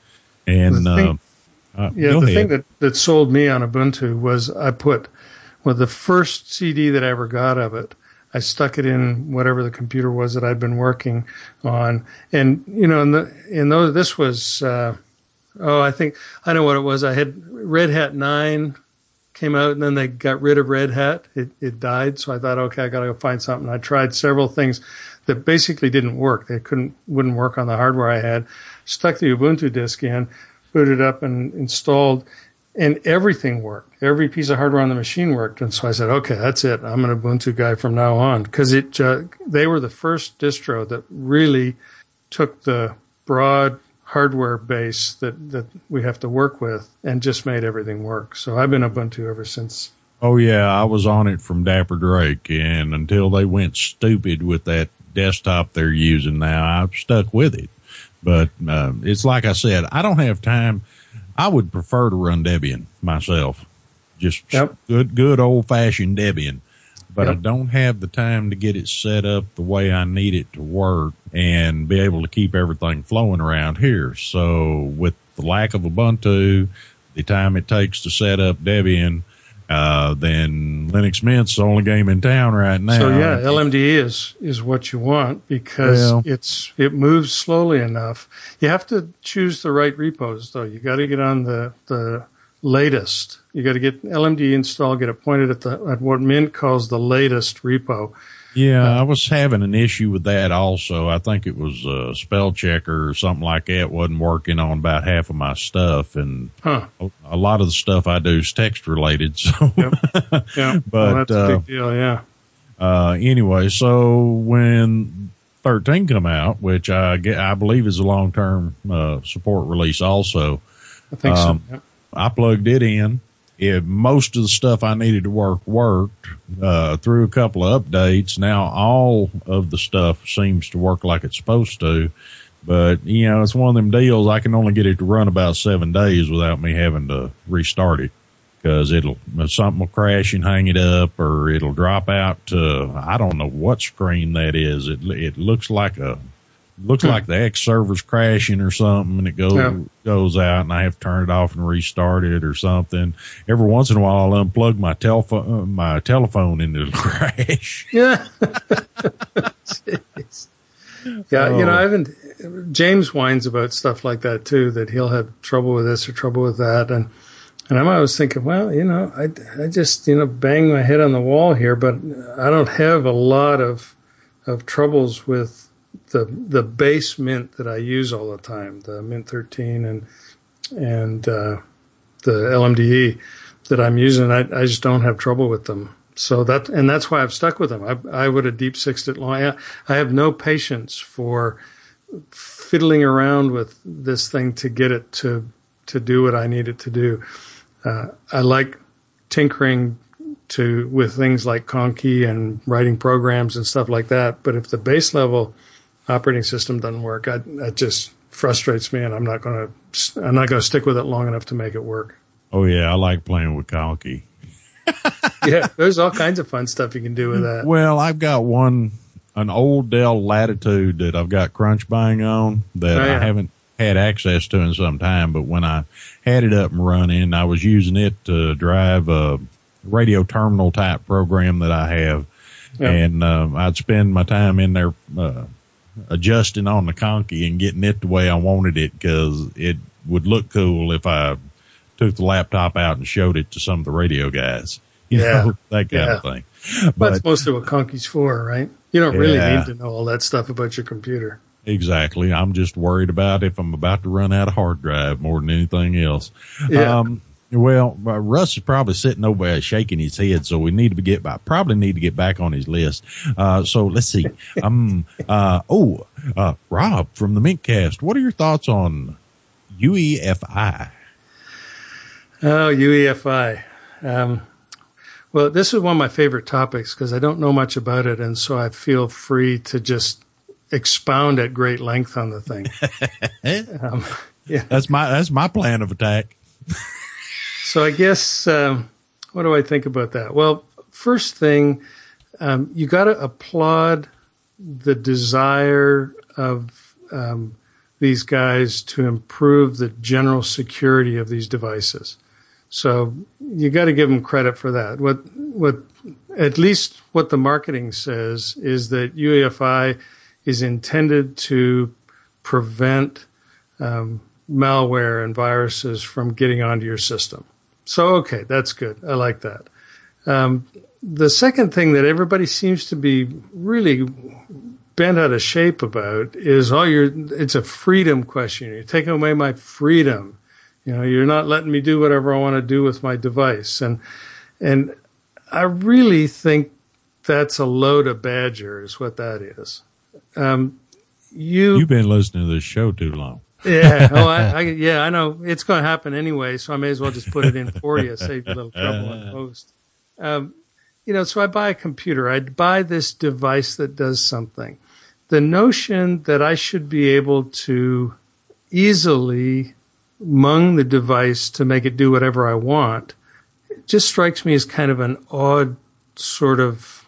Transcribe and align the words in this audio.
And 0.47 0.85
The 0.87 0.97
thing- 0.97 1.19
uh, 1.77 1.81
uh, 1.81 1.91
Yeah, 1.97 2.11
the 2.13 2.19
ahead. 2.19 2.35
thing 2.35 2.49
that, 2.49 2.65
that 2.81 2.97
sold 2.97 3.33
me 3.33 3.49
on 3.49 3.63
Ubuntu 3.63 4.21
was 4.21 4.51
I 4.51 4.71
put, 4.73 5.09
well, 5.65 5.75
the 5.75 5.87
first 5.87 6.53
CD 6.53 6.91
that 6.91 7.03
I 7.03 7.09
ever 7.09 7.27
got 7.27 7.57
of 7.57 7.75
it, 7.75 7.95
I 8.35 8.41
stuck 8.41 8.77
it 8.79 8.85
in 8.85 9.33
whatever 9.33 9.63
the 9.63 9.71
computer 9.71 10.11
was 10.11 10.35
that 10.35 10.45
I'd 10.45 10.61
been 10.61 10.77
working 10.77 11.25
on. 11.63 12.05
And, 12.33 12.65
you 12.67 12.87
know, 12.87 13.01
in 13.01 13.13
the, 13.13 13.33
in 13.49 13.69
those, 13.71 13.95
this 13.95 14.19
was, 14.19 14.61
uh, 14.63 14.97
oh, 15.61 15.81
I 15.81 15.91
think, 15.93 16.17
I 16.45 16.53
know 16.53 16.65
what 16.65 16.77
it 16.77 16.81
was. 16.81 17.05
I 17.05 17.15
had 17.15 17.35
Red 17.49 17.91
Hat 17.91 18.15
9 18.15 18.75
came 19.35 19.55
out 19.55 19.73
and 19.73 19.83
then 19.83 19.95
they 19.95 20.09
got 20.09 20.41
rid 20.41 20.59
of 20.59 20.69
Red 20.69 20.93
Hat. 20.93 21.27
It, 21.35 21.51
it 21.61 21.81
died. 21.81 22.19
So 22.19 22.33
I 22.33 22.39
thought, 22.39 22.59
okay, 22.59 22.85
I 22.85 22.89
got 22.89 23.01
to 23.01 23.07
go 23.07 23.15
find 23.15 23.43
something. 23.43 23.69
I 23.69 23.79
tried 23.79 24.15
several 24.15 24.49
things 24.49 24.81
that 25.27 25.45
basically 25.45 25.91
didn't 25.91 26.17
work. 26.17 26.47
They 26.47 26.61
couldn't, 26.61 26.95
wouldn't 27.07 27.37
work 27.37 27.59
on 27.59 27.67
the 27.67 27.77
hardware 27.77 28.11
I 28.11 28.21
had. 28.21 28.47
Stuck 28.85 29.19
the 29.19 29.27
Ubuntu 29.27 29.73
disk 29.73 30.03
in, 30.03 30.29
booted 30.73 31.01
up 31.01 31.23
and 31.23 31.53
installed 31.55 32.25
and 32.77 32.99
everything 33.07 33.63
worked. 33.63 34.03
Every 34.03 34.29
piece 34.29 34.49
of 34.49 34.59
hardware 34.59 34.83
on 34.83 34.89
the 34.89 34.95
machine 34.95 35.35
worked. 35.35 35.61
And 35.61 35.73
so 35.73 35.89
I 35.89 35.93
said, 35.93 36.11
okay, 36.11 36.35
that's 36.35 36.65
it. 36.65 36.83
I'm 36.83 37.05
an 37.05 37.21
Ubuntu 37.21 37.55
guy 37.55 37.75
from 37.75 37.95
now 37.95 38.17
on 38.17 38.43
because 38.43 38.73
it, 38.73 39.01
uh, 39.01 39.23
they 39.47 39.67
were 39.67 39.81
the 39.81 39.91
first 39.91 40.39
distro 40.39 40.89
that 40.89 41.05
really 41.09 41.77
took 42.31 42.65
the 42.65 42.97
broad 43.25 43.79
hardware 44.05 44.59
base 44.59 45.13
that, 45.15 45.51
that 45.51 45.67
we 45.89 46.03
have 46.03 46.21
to 46.21 46.29
work 46.29 46.61
with 46.61 46.89
and 47.03 47.23
just 47.23 47.47
made 47.47 47.65
everything 47.65 48.03
work. 48.05 48.37
So 48.37 48.59
I've 48.59 48.71
been 48.71 48.83
Ubuntu 48.83 49.29
ever 49.29 49.45
since. 49.45 49.93
Oh 50.23 50.37
yeah, 50.37 50.67
I 50.67 50.85
was 50.85 51.07
on 51.07 51.27
it 51.27 51.41
from 51.41 51.65
Dapper 51.65 51.97
Drake, 51.97 52.49
and 52.51 52.95
until 52.95 53.29
they 53.31 53.45
went 53.45 53.77
stupid 53.77 54.43
with 54.43 54.65
that 54.65 54.89
desktop 55.15 55.73
they're 55.73 55.93
using 55.93 56.39
now, 56.39 56.83
I've 56.83 56.95
stuck 56.95 57.33
with 57.35 57.55
it. 57.55 57.69
But 58.23 58.49
uh, 58.67 58.93
it's 59.03 59.25
like 59.25 59.45
I 59.45 59.53
said, 59.53 59.85
I 59.93 60.01
don't 60.01 60.19
have 60.19 60.41
time. 60.41 60.83
I 61.37 61.49
would 61.49 61.71
prefer 61.73 62.11
to 62.11 62.17
run 62.17 62.43
Debian 62.45 62.85
myself, 63.03 63.67
just 64.19 64.51
Yep. 64.53 64.77
good, 64.89 65.15
good 65.15 65.41
old 65.41 65.69
fashioned 65.69 66.17
Debian. 66.17 66.61
But 67.15 67.29
I 67.29 67.35
don't 67.35 67.69
have 67.69 68.01
the 68.01 68.07
time 68.09 68.51
to 68.51 68.57
get 68.57 68.75
it 68.75 68.89
set 68.89 69.25
up 69.25 69.45
the 69.55 69.63
way 69.63 69.93
I 69.93 70.05
need 70.05 70.35
it 70.35 70.53
to 70.55 70.61
work 70.63 71.13
and 71.33 71.87
be 71.87 72.01
able 72.01 72.23
to 72.23 72.29
keep 72.29 72.55
everything 72.55 73.03
flowing 73.05 73.41
around 73.41 73.79
here. 73.79 74.15
So 74.17 74.81
with 74.97 75.15
the 75.37 75.43
lack 75.43 75.75
of 75.75 75.83
Ubuntu, 75.83 76.69
the 77.15 77.23
time 77.23 77.57
it 77.57 77.69
takes 77.69 78.03
to 78.03 78.11
set 78.11 78.41
up 78.41 78.59
Debian, 78.65 79.23
uh, 79.71 80.15
then 80.15 80.91
Linux 80.91 81.23
Mint's 81.23 81.57
the 81.57 81.63
only 81.63 81.85
game 81.85 82.09
in 82.09 82.21
town 82.21 82.53
right 82.53 82.81
now. 82.81 82.99
So 82.99 83.09
yeah, 83.11 83.39
LMDE 83.39 83.95
is 83.95 84.35
is 84.41 84.63
what 84.63 84.93
you 84.93 84.99
want 84.99 85.47
because 85.49 86.01
Well- 86.13 86.23
it's 86.27 86.73
it 86.77 86.93
moves 86.93 87.33
slowly 87.33 87.81
enough. 87.81 88.29
You 88.61 88.69
have 88.69 88.87
to 88.89 89.09
choose 89.23 89.63
the 89.63 89.71
right 89.73 89.97
repos 89.97 90.53
though. 90.53 90.65
You 90.65 90.81
got 90.81 90.97
to 90.97 91.07
get 91.07 91.21
on 91.21 91.45
the 91.45 91.73
the 91.87 92.25
latest. 92.65 93.39
You 93.53 93.63
got 93.63 93.75
to 93.75 93.79
get 93.79 94.03
LMD 94.05 94.53
installed, 94.53 94.99
get 94.99 95.09
it 95.09 95.23
pointed 95.23 95.51
at 95.51 95.61
the 95.61 95.73
at 95.85 96.01
what 96.01 96.21
Mint 96.21 96.53
calls 96.53 96.89
the 96.89 96.99
latest 96.99 97.63
repo. 97.63 98.13
Yeah, 98.57 98.99
I 99.01 99.03
was 99.03 99.27
having 99.29 99.63
an 99.63 99.75
issue 99.75 100.11
with 100.13 100.25
that 100.25 100.53
also. 100.53 101.09
I 101.09 101.19
think 101.19 101.45
it 101.47 101.57
was 101.57 101.85
a 101.85 102.15
spell 102.15 102.53
checker 102.53 103.09
or 103.09 103.15
something 103.15 103.43
like 103.45 103.67
that 103.67 103.91
wasn't 103.91 104.21
working 104.21 104.61
on 104.61 104.79
about 104.79 105.03
half 105.05 105.29
of 105.29 105.35
my 105.37 105.55
stuff, 105.55 106.15
and 106.15 106.51
Huh. 106.63 106.87
a- 107.29 107.37
lot 107.37 107.61
of 107.61 107.67
the 107.67 107.73
stuff 107.73 108.07
I 108.07 108.21
do 108.21 108.39
is 108.39 108.53
text 108.53 108.87
related. 108.87 109.37
So, 109.39 109.73
Yeah, 109.77 109.91
But, 110.55 110.93
well, 110.93 111.15
that's 111.17 111.31
a 111.33 111.39
uh, 111.39 111.49
big 111.59 111.67
deal. 111.67 111.95
Yeah, 111.95 112.21
uh, 112.79 113.17
anyway, 113.21 113.69
so 113.71 114.23
when 114.25 115.31
13 115.65 116.07
come 116.07 116.27
out, 116.27 116.63
which 116.63 116.89
I 116.91 117.17
get, 117.17 117.39
I 117.39 117.55
believe 117.55 117.89
is 117.89 117.99
a 117.99 118.05
long 118.05 118.31
term 118.31 118.77
uh, 118.89 119.21
support 119.25 119.67
release 119.69 120.01
also, 120.01 120.61
I 121.13 121.17
think 121.17 121.37
um, 121.37 121.63
so. 121.69 121.75
Yeah. 121.75 121.81
I 122.15 122.29
plugged 122.29 122.69
it 122.69 122.83
in. 122.83 123.21
It, 123.57 123.85
most 123.85 124.37
of 124.37 124.43
the 124.43 124.49
stuff 124.49 124.83
I 124.83 124.95
needed 124.95 125.25
to 125.25 125.31
work 125.31 125.65
worked 125.67 126.27
uh, 126.61 126.97
through 126.97 127.25
a 127.25 127.29
couple 127.29 127.65
of 127.65 127.85
updates. 127.85 128.39
Now 128.39 128.65
all 128.65 129.31
of 129.47 129.71
the 129.71 129.79
stuff 129.79 130.27
seems 130.27 130.69
to 130.71 130.79
work 130.79 131.05
like 131.05 131.23
it's 131.23 131.37
supposed 131.37 131.79
to, 131.81 132.11
but 132.65 133.05
you 133.05 133.29
know 133.29 133.43
it's 133.43 133.55
one 133.55 133.69
of 133.69 133.75
them 133.77 133.93
deals. 133.93 134.27
I 134.27 134.41
can 134.41 134.55
only 134.55 134.73
get 134.73 134.87
it 134.87 134.99
to 134.99 135.05
run 135.05 135.29
about 135.29 135.57
seven 135.57 135.93
days 135.93 136.29
without 136.29 136.61
me 136.61 136.75
having 136.75 137.07
to 137.09 137.31
restart 137.47 138.01
it 138.01 138.11
because 138.65 138.93
it'll 138.93 139.19
something 139.47 139.79
will 139.79 139.87
crash 139.87 140.33
and 140.33 140.43
hang 140.43 140.67
it 140.67 140.77
up, 140.77 141.19
or 141.21 141.49
it'll 141.51 141.75
drop 141.75 142.09
out 142.09 142.45
to 142.47 142.93
I 142.97 143.19
don't 143.19 143.37
know 143.37 143.49
what 143.49 143.83
screen 143.83 144.33
that 144.33 144.57
is. 144.57 144.89
It 144.89 145.05
it 145.05 145.39
looks 145.39 145.71
like 145.71 145.97
a 145.99 146.19
looks 146.83 147.05
like 147.05 147.27
the 147.27 147.37
X 147.37 147.61
server's 147.61 148.03
crashing 148.03 148.61
or 148.61 148.71
something, 148.71 149.19
and 149.19 149.29
it 149.29 149.37
goes 149.37 149.53
Yeah. 149.55 149.77
goes 150.05 150.37
out, 150.37 150.63
and 150.63 150.73
I 150.73 150.83
have 150.83 150.95
to 150.95 151.01
turn 151.01 151.23
it 151.25 151.31
off 151.31 151.55
and 151.55 151.67
restart 151.67 152.25
it 152.25 152.43
or 152.45 152.55
something. 152.55 153.15
Every 153.49 153.67
once 153.67 153.91
in 153.91 153.97
a 153.97 154.01
while, 154.01 154.33
I'll 154.33 154.45
unplug 154.45 154.79
my 154.79 154.95
telephone 154.95 155.61
uh, 155.63 155.67
my 155.67 156.01
telephone 156.01 156.61
and 156.61 156.77
it'll 156.77 156.93
crash. 156.93 157.87
Yeah. 157.93 158.27
Yeah, 161.31 161.59
you 161.59 161.67
know, 161.67 161.73
I 161.77 161.83
haven't. 161.83 162.09
James 162.73 163.13
whines 163.13 163.45
about 163.45 163.75
stuff 163.75 164.05
like 164.07 164.23
that 164.23 164.47
too. 164.47 164.71
That 164.71 164.89
he'll 164.89 165.11
have 165.11 165.29
trouble 165.43 165.75
with 165.75 165.85
this 165.85 166.09
or 166.09 166.13
trouble 166.13 166.43
with 166.43 166.57
that, 166.57 166.91
and 166.91 167.11
and 167.69 167.79
I'm 167.79 167.87
always 167.89 168.17
thinking, 168.17 168.43
well, 168.43 168.73
you 168.73 168.85
know, 168.85 169.13
I 169.15 169.25
I 169.63 169.67
just 169.69 170.07
you 170.09 170.17
know 170.17 170.27
bang 170.27 170.73
my 170.73 170.81
head 170.81 171.03
on 171.03 171.13
the 171.13 171.21
wall 171.21 171.53
here, 171.53 171.77
but 171.77 171.97
I 172.39 172.49
don't 172.49 172.71
have 172.71 173.05
a 173.05 173.13
lot 173.13 173.61
of 173.61 173.95
of 174.47 174.65
troubles 174.65 175.27
with 175.27 175.64
the 176.15 176.25
the 176.27 176.63
base 176.63 177.19
mint 177.19 177.57
that 177.57 177.67
I 177.67 177.77
use 177.77 178.13
all 178.13 178.31
the 178.31 178.39
time, 178.39 178.81
the 178.83 179.03
Mint 179.03 179.29
13 179.29 179.85
and 179.85 180.07
and 180.71 181.29
uh, 181.29 181.57
the 182.23 182.33
LMDE 182.55 183.19
that 183.69 183.81
I'm 183.81 183.99
using. 183.99 184.31
I 184.31 184.41
I 184.57 184.65
just 184.65 184.81
don't 184.81 185.03
have 185.03 185.19
trouble 185.19 185.49
with 185.49 185.65
them. 185.65 185.95
So 186.15 186.45
that 186.45 186.69
and 186.69 186.89
that's 186.89 187.11
why 187.11 187.21
I've 187.21 187.35
stuck 187.35 187.59
with 187.59 187.71
them. 187.71 187.83
I 187.83 188.25
I 188.27 188.29
would 188.29 188.45
have 188.45 188.57
deep 188.57 188.77
sixed 188.77 189.09
it 189.09 189.19
long. 189.19 189.43
I, 189.43 189.57
I 189.89 189.97
have 189.97 190.13
no 190.13 190.31
patience 190.31 190.99
for 190.99 191.59
fiddling 192.31 193.03
around 193.03 193.51
with 193.51 193.81
this 193.85 194.31
thing 194.31 194.53
to 194.55 194.69
get 194.69 194.93
it 194.93 195.11
to 195.21 195.51
to 195.87 195.99
do 195.99 196.23
what 196.23 196.37
I 196.37 196.47
need 196.47 196.69
it 196.69 196.79
to 196.79 196.91
do. 196.91 197.25
Uh, 197.85 198.07
I 198.31 198.41
like 198.41 198.79
tinkering 199.31 199.99
to 200.51 200.87
with 200.91 201.17
things 201.17 201.45
like 201.45 201.67
Conky 201.67 202.23
and 202.25 202.61
writing 202.67 202.97
programs 202.97 203.57
and 203.57 203.67
stuff 203.67 203.89
like 203.89 204.07
that. 204.09 204.45
But 204.45 204.55
if 204.55 204.69
the 204.69 204.79
base 204.79 205.13
level 205.13 205.53
operating 206.09 206.43
system 206.43 206.81
doesn't 206.81 207.03
work, 207.03 207.29
I, 207.29 207.39
that 207.39 207.77
just 207.77 208.13
frustrates 208.31 208.93
me, 208.93 209.03
and 209.03 209.15
I'm 209.15 209.25
not 209.25 209.41
going 209.41 209.73
to 209.93 210.21
I'm 210.23 210.35
not 210.35 210.49
going 210.49 210.61
to 210.61 210.67
stick 210.67 210.87
with 210.87 210.97
it 210.99 211.05
long 211.05 211.29
enough 211.29 211.45
to 211.47 211.55
make 211.55 211.75
it 211.75 211.85
work. 211.85 212.17
Oh 212.53 212.65
yeah, 212.65 212.91
I 212.91 212.95
like 212.95 213.25
playing 213.25 213.55
with 213.55 213.67
Conky. 213.67 214.25
Yeah, 215.47 215.67
there's 215.77 215.99
all 215.99 216.11
kinds 216.11 216.39
of 216.39 216.49
fun 216.49 216.67
stuff 216.67 216.95
you 216.95 217.03
can 217.03 217.15
do 217.15 217.29
with 217.29 217.43
that. 217.43 217.65
Well, 217.67 217.99
I've 217.99 218.19
got 218.19 218.45
one, 218.45 218.93
an 219.37 219.51
old 219.51 219.91
Dell 219.91 220.25
Latitude 220.25 220.99
that 221.01 221.15
I've 221.15 221.29
got 221.29 221.53
CrunchBang 221.53 222.27
on 222.27 222.65
that 222.77 222.97
Oh, 222.99 223.05
yeah. 223.05 223.17
I 223.17 223.19
haven't 223.23 223.51
had 223.79 223.99
access 223.99 224.47
to 224.49 224.61
in 224.61 224.73
some 224.73 224.99
time. 224.99 225.35
But 225.35 225.43
when 225.43 225.63
I 225.63 225.85
had 226.25 226.45
it 226.45 226.55
up 226.55 226.73
and 226.73 226.85
running, 226.85 227.35
I 227.35 227.45
was 227.45 227.63
using 227.63 227.97
it 227.97 228.15
to 228.25 228.55
drive 228.55 229.11
a 229.11 229.39
radio 229.83 230.23
terminal 230.23 230.73
type 230.73 231.05
program 231.07 231.59
that 231.59 231.71
I 231.73 231.89
have. 231.89 232.27
Yeah. 232.79 232.89
And 232.91 233.23
um, 233.23 233.55
I'd 233.55 233.77
spend 233.77 234.15
my 234.15 234.23
time 234.23 234.59
in 234.59 234.73
there 234.73 234.95
uh, 235.19 235.45
adjusting 236.09 236.67
on 236.67 236.87
the 236.87 236.93
Conky 236.93 237.47
and 237.47 237.59
getting 237.59 237.85
it 237.85 238.01
the 238.01 238.07
way 238.07 238.29
I 238.29 238.35
wanted 238.37 238.77
it 238.77 238.93
because 238.93 239.49
it 239.57 239.77
would 240.07 240.27
look 240.27 240.51
cool 240.51 240.93
if 240.93 241.07
I 241.07 241.37
took 241.97 242.17
the 242.17 242.25
laptop 242.25 242.77
out 242.77 242.97
and 242.97 243.07
showed 243.07 243.37
it 243.37 243.51
to 243.53 243.61
some 243.61 243.79
of 243.81 243.85
the 243.85 243.91
radio 243.91 244.31
guys. 244.31 244.81
You 245.11 245.21
Yeah. 245.21 245.45
know, 245.45 245.57
that 245.69 245.91
kind 245.91 245.93
Yeah. 245.93 246.17
of 246.17 246.23
thing. 246.23 246.45
But 246.97 247.11
that's 247.13 247.25
mostly 247.25 247.53
what 247.53 247.67
Conky's 247.67 248.07
for, 248.07 248.43
right? 248.43 248.71
You 248.91 249.01
don't 249.01 249.17
really 249.17 249.35
Yeah. 249.35 249.59
need 249.59 249.67
to 249.67 249.75
know 249.75 249.91
all 249.91 250.05
that 250.07 250.23
stuff 250.23 250.49
about 250.49 250.77
your 250.79 250.85
computer. 250.87 251.41
Exactly. 251.67 252.33
I'm 252.33 252.53
just 252.55 252.77
worried 252.77 253.11
about 253.11 253.43
if 253.45 253.59
I'm 253.59 253.75
about 253.75 254.03
to 254.05 254.09
run 254.09 254.33
out 254.33 254.49
of 254.49 254.55
hard 254.55 254.81
drive 254.83 255.21
more 255.21 255.41
than 255.41 255.51
anything 255.51 255.97
else. 256.03 256.31
Yeah. 256.71 256.99
Um, 257.01 257.21
Well, 257.53 257.99
uh, 258.07 258.19
Russ 258.19 258.57
is 258.57 258.63
probably 258.63 258.95
sitting 258.95 259.25
over 259.25 259.45
there 259.45 259.61
shaking 259.61 260.01
his 260.01 260.17
head, 260.17 260.45
so 260.45 260.59
we 260.59 260.71
need 260.71 260.97
to 260.97 261.03
get 261.03 261.23
back. 261.23 261.45
Probably 261.45 261.77
need 261.77 261.95
to 261.95 262.01
get 262.01 262.17
back 262.17 262.41
on 262.41 262.53
his 262.53 262.67
list. 262.67 263.05
Uh, 263.37 263.65
so 263.65 263.87
let's 263.87 264.09
see. 264.09 264.27
Um. 264.63 265.07
Uh. 265.29 265.61
Oh. 265.69 266.07
Uh. 266.37 266.55
Rob 266.71 267.09
from 267.15 267.35
the 267.35 267.41
Mintcast. 267.41 268.03
What 268.03 268.17
are 268.17 268.21
your 268.21 268.33
thoughts 268.33 268.69
on 268.69 269.17
UEFI? 269.81 270.91
Oh, 272.43 272.75
UEFI. 272.75 273.63
Um, 274.03 274.43
well, 275.33 275.51
this 275.51 275.73
is 275.73 275.81
one 275.81 275.97
of 275.97 275.99
my 275.99 276.09
favorite 276.09 276.47
topics 276.47 276.95
because 276.95 277.13
I 277.13 277.19
don't 277.19 277.39
know 277.39 277.53
much 277.53 277.77
about 277.77 278.07
it, 278.07 278.21
and 278.21 278.37
so 278.37 278.59
I 278.59 278.69
feel 278.69 279.09
free 279.09 279.59
to 279.61 279.81
just 279.81 280.23
expound 280.71 281.39
at 281.39 281.55
great 281.55 281.81
length 281.81 282.17
on 282.17 282.31
the 282.31 282.41
thing. 282.41 282.67
um, 283.81 284.05
yeah, 284.47 284.65
that's 284.69 284.91
my 284.91 285.11
that's 285.11 285.31
my 285.31 285.49
plan 285.49 285.83
of 285.83 285.91
attack. 285.91 286.37
So 287.65 287.83
I 287.83 287.91
guess 287.91 288.47
um, 288.47 288.91
what 289.33 289.45
do 289.45 289.55
I 289.55 289.63
think 289.63 289.87
about 289.87 290.13
that? 290.13 290.35
Well, 290.35 290.65
first 290.91 291.35
thing, 291.35 291.83
um, 292.39 292.71
you 292.75 292.87
got 292.87 293.05
to 293.05 293.19
applaud 293.19 294.09
the 294.59 294.95
desire 294.95 296.15
of 296.37 296.95
um, 297.11 297.57
these 298.01 298.23
guys 298.23 298.83
to 298.83 299.07
improve 299.07 299.79
the 299.79 299.89
general 299.89 300.43
security 300.43 301.17
of 301.17 301.31
these 301.31 301.49
devices. 301.49 302.19
So 302.69 303.15
you 303.41 303.71
got 303.71 303.87
to 303.87 303.95
give 303.95 304.11
them 304.11 304.23
credit 304.23 304.59
for 304.59 304.71
that. 304.73 305.01
What 305.01 305.35
what 305.35 305.77
at 306.37 306.59
least 306.59 307.01
what 307.13 307.31
the 307.31 307.39
marketing 307.39 307.93
says 307.93 308.59
is 308.59 308.91
that 308.91 309.17
UEFI 309.17 309.99
is 310.45 310.61
intended 310.61 311.39
to 311.39 311.95
prevent 312.43 313.25
um, 313.81 314.21
malware 314.51 315.25
and 315.25 315.35
viruses 315.35 316.03
from 316.03 316.35
getting 316.35 316.61
onto 316.61 316.85
your 316.85 316.99
system. 316.99 317.45
So 317.85 318.17
okay, 318.17 318.45
that's 318.45 318.73
good. 318.73 318.99
I 319.07 319.15
like 319.15 319.41
that. 319.41 319.69
Um, 320.27 320.67
the 321.03 321.29
second 321.29 321.75
thing 321.75 321.93
that 321.93 322.05
everybody 322.05 322.47
seems 322.47 322.87
to 322.87 322.97
be 322.97 323.25
really 323.53 324.09
bent 324.97 325.19
out 325.19 325.33
of 325.33 325.43
shape 325.43 325.83
about 325.83 326.35
is 326.37 326.73
all 326.73 326.89
your 326.89 327.13
it's 327.39 327.55
a 327.55 327.63
freedom 327.63 328.25
question. 328.25 328.69
You're 328.73 328.85
taking 328.85 329.13
away 329.13 329.35
my 329.35 329.53
freedom. 329.53 330.39
You 330.85 330.97
know, 330.97 331.03
you're 331.03 331.27
not 331.27 331.47
letting 331.47 331.71
me 331.71 331.81
do 331.81 331.99
whatever 331.99 332.35
I 332.35 332.39
want 332.39 332.57
to 332.57 332.63
do 332.63 332.83
with 332.83 333.03
my 333.03 333.17
device. 333.17 333.81
And, 333.81 334.01
and 334.61 334.95
I 335.51 335.63
really 335.63 336.27
think 336.27 336.73
that's 337.25 337.59
a 337.59 337.65
load 337.65 338.07
of 338.07 338.21
badger 338.21 338.83
is 338.83 339.01
what 339.01 339.17
that 339.17 339.41
is. 339.41 339.83
Um, 340.37 340.81
you, 341.33 341.79
you've 341.79 341.89
been 341.89 342.09
listening 342.09 342.47
to 342.47 342.55
this 342.55 342.65
show 342.65 342.93
too 342.93 343.13
long. 343.13 343.41
Yeah. 343.65 344.09
Oh, 344.13 344.29
I, 344.29 344.43
I, 344.57 344.61
yeah, 344.61 345.01
I 345.01 345.11
know 345.11 345.41
it's 345.43 345.65
going 345.65 345.83
to 345.83 345.89
happen 345.89 346.15
anyway. 346.15 346.57
So 346.57 346.73
I 346.75 346.77
may 346.77 346.91
as 346.91 347.01
well 347.01 347.11
just 347.11 347.31
put 347.31 347.45
it 347.45 347.57
in 347.57 347.71
for 347.71 347.99
you, 347.99 348.17
save 348.17 348.47
you 348.47 348.53
a 348.53 348.55
little 348.55 348.71
trouble 348.71 349.13
on 349.13 349.31
post. 349.31 349.73
Um, 350.17 350.55
you 351.05 351.13
know, 351.13 351.25
so 351.25 351.41
I 351.41 351.49
buy 351.49 351.71
a 351.71 351.75
computer. 351.75 352.31
I 352.31 352.39
buy 352.39 352.85
this 352.85 353.13
device 353.13 353.75
that 353.75 353.97
does 353.97 354.25
something. 354.25 354.79
The 355.27 355.41
notion 355.41 356.23
that 356.23 356.41
I 356.41 356.55
should 356.55 356.89
be 356.89 357.09
able 357.09 357.43
to 357.43 358.15
easily 358.71 359.75
mung 360.21 360.77
the 360.77 360.85
device 360.85 361.51
to 361.51 361.65
make 361.65 361.85
it 361.85 361.97
do 361.97 362.13
whatever 362.13 362.49
I 362.49 362.55
want 362.55 363.15
it 363.69 363.87
just 363.87 364.09
strikes 364.09 364.45
me 364.45 364.55
as 364.55 364.65
kind 364.65 364.91
of 364.91 365.01
an 365.01 365.25
odd 365.31 365.77
sort 366.17 366.61
of 366.61 367.07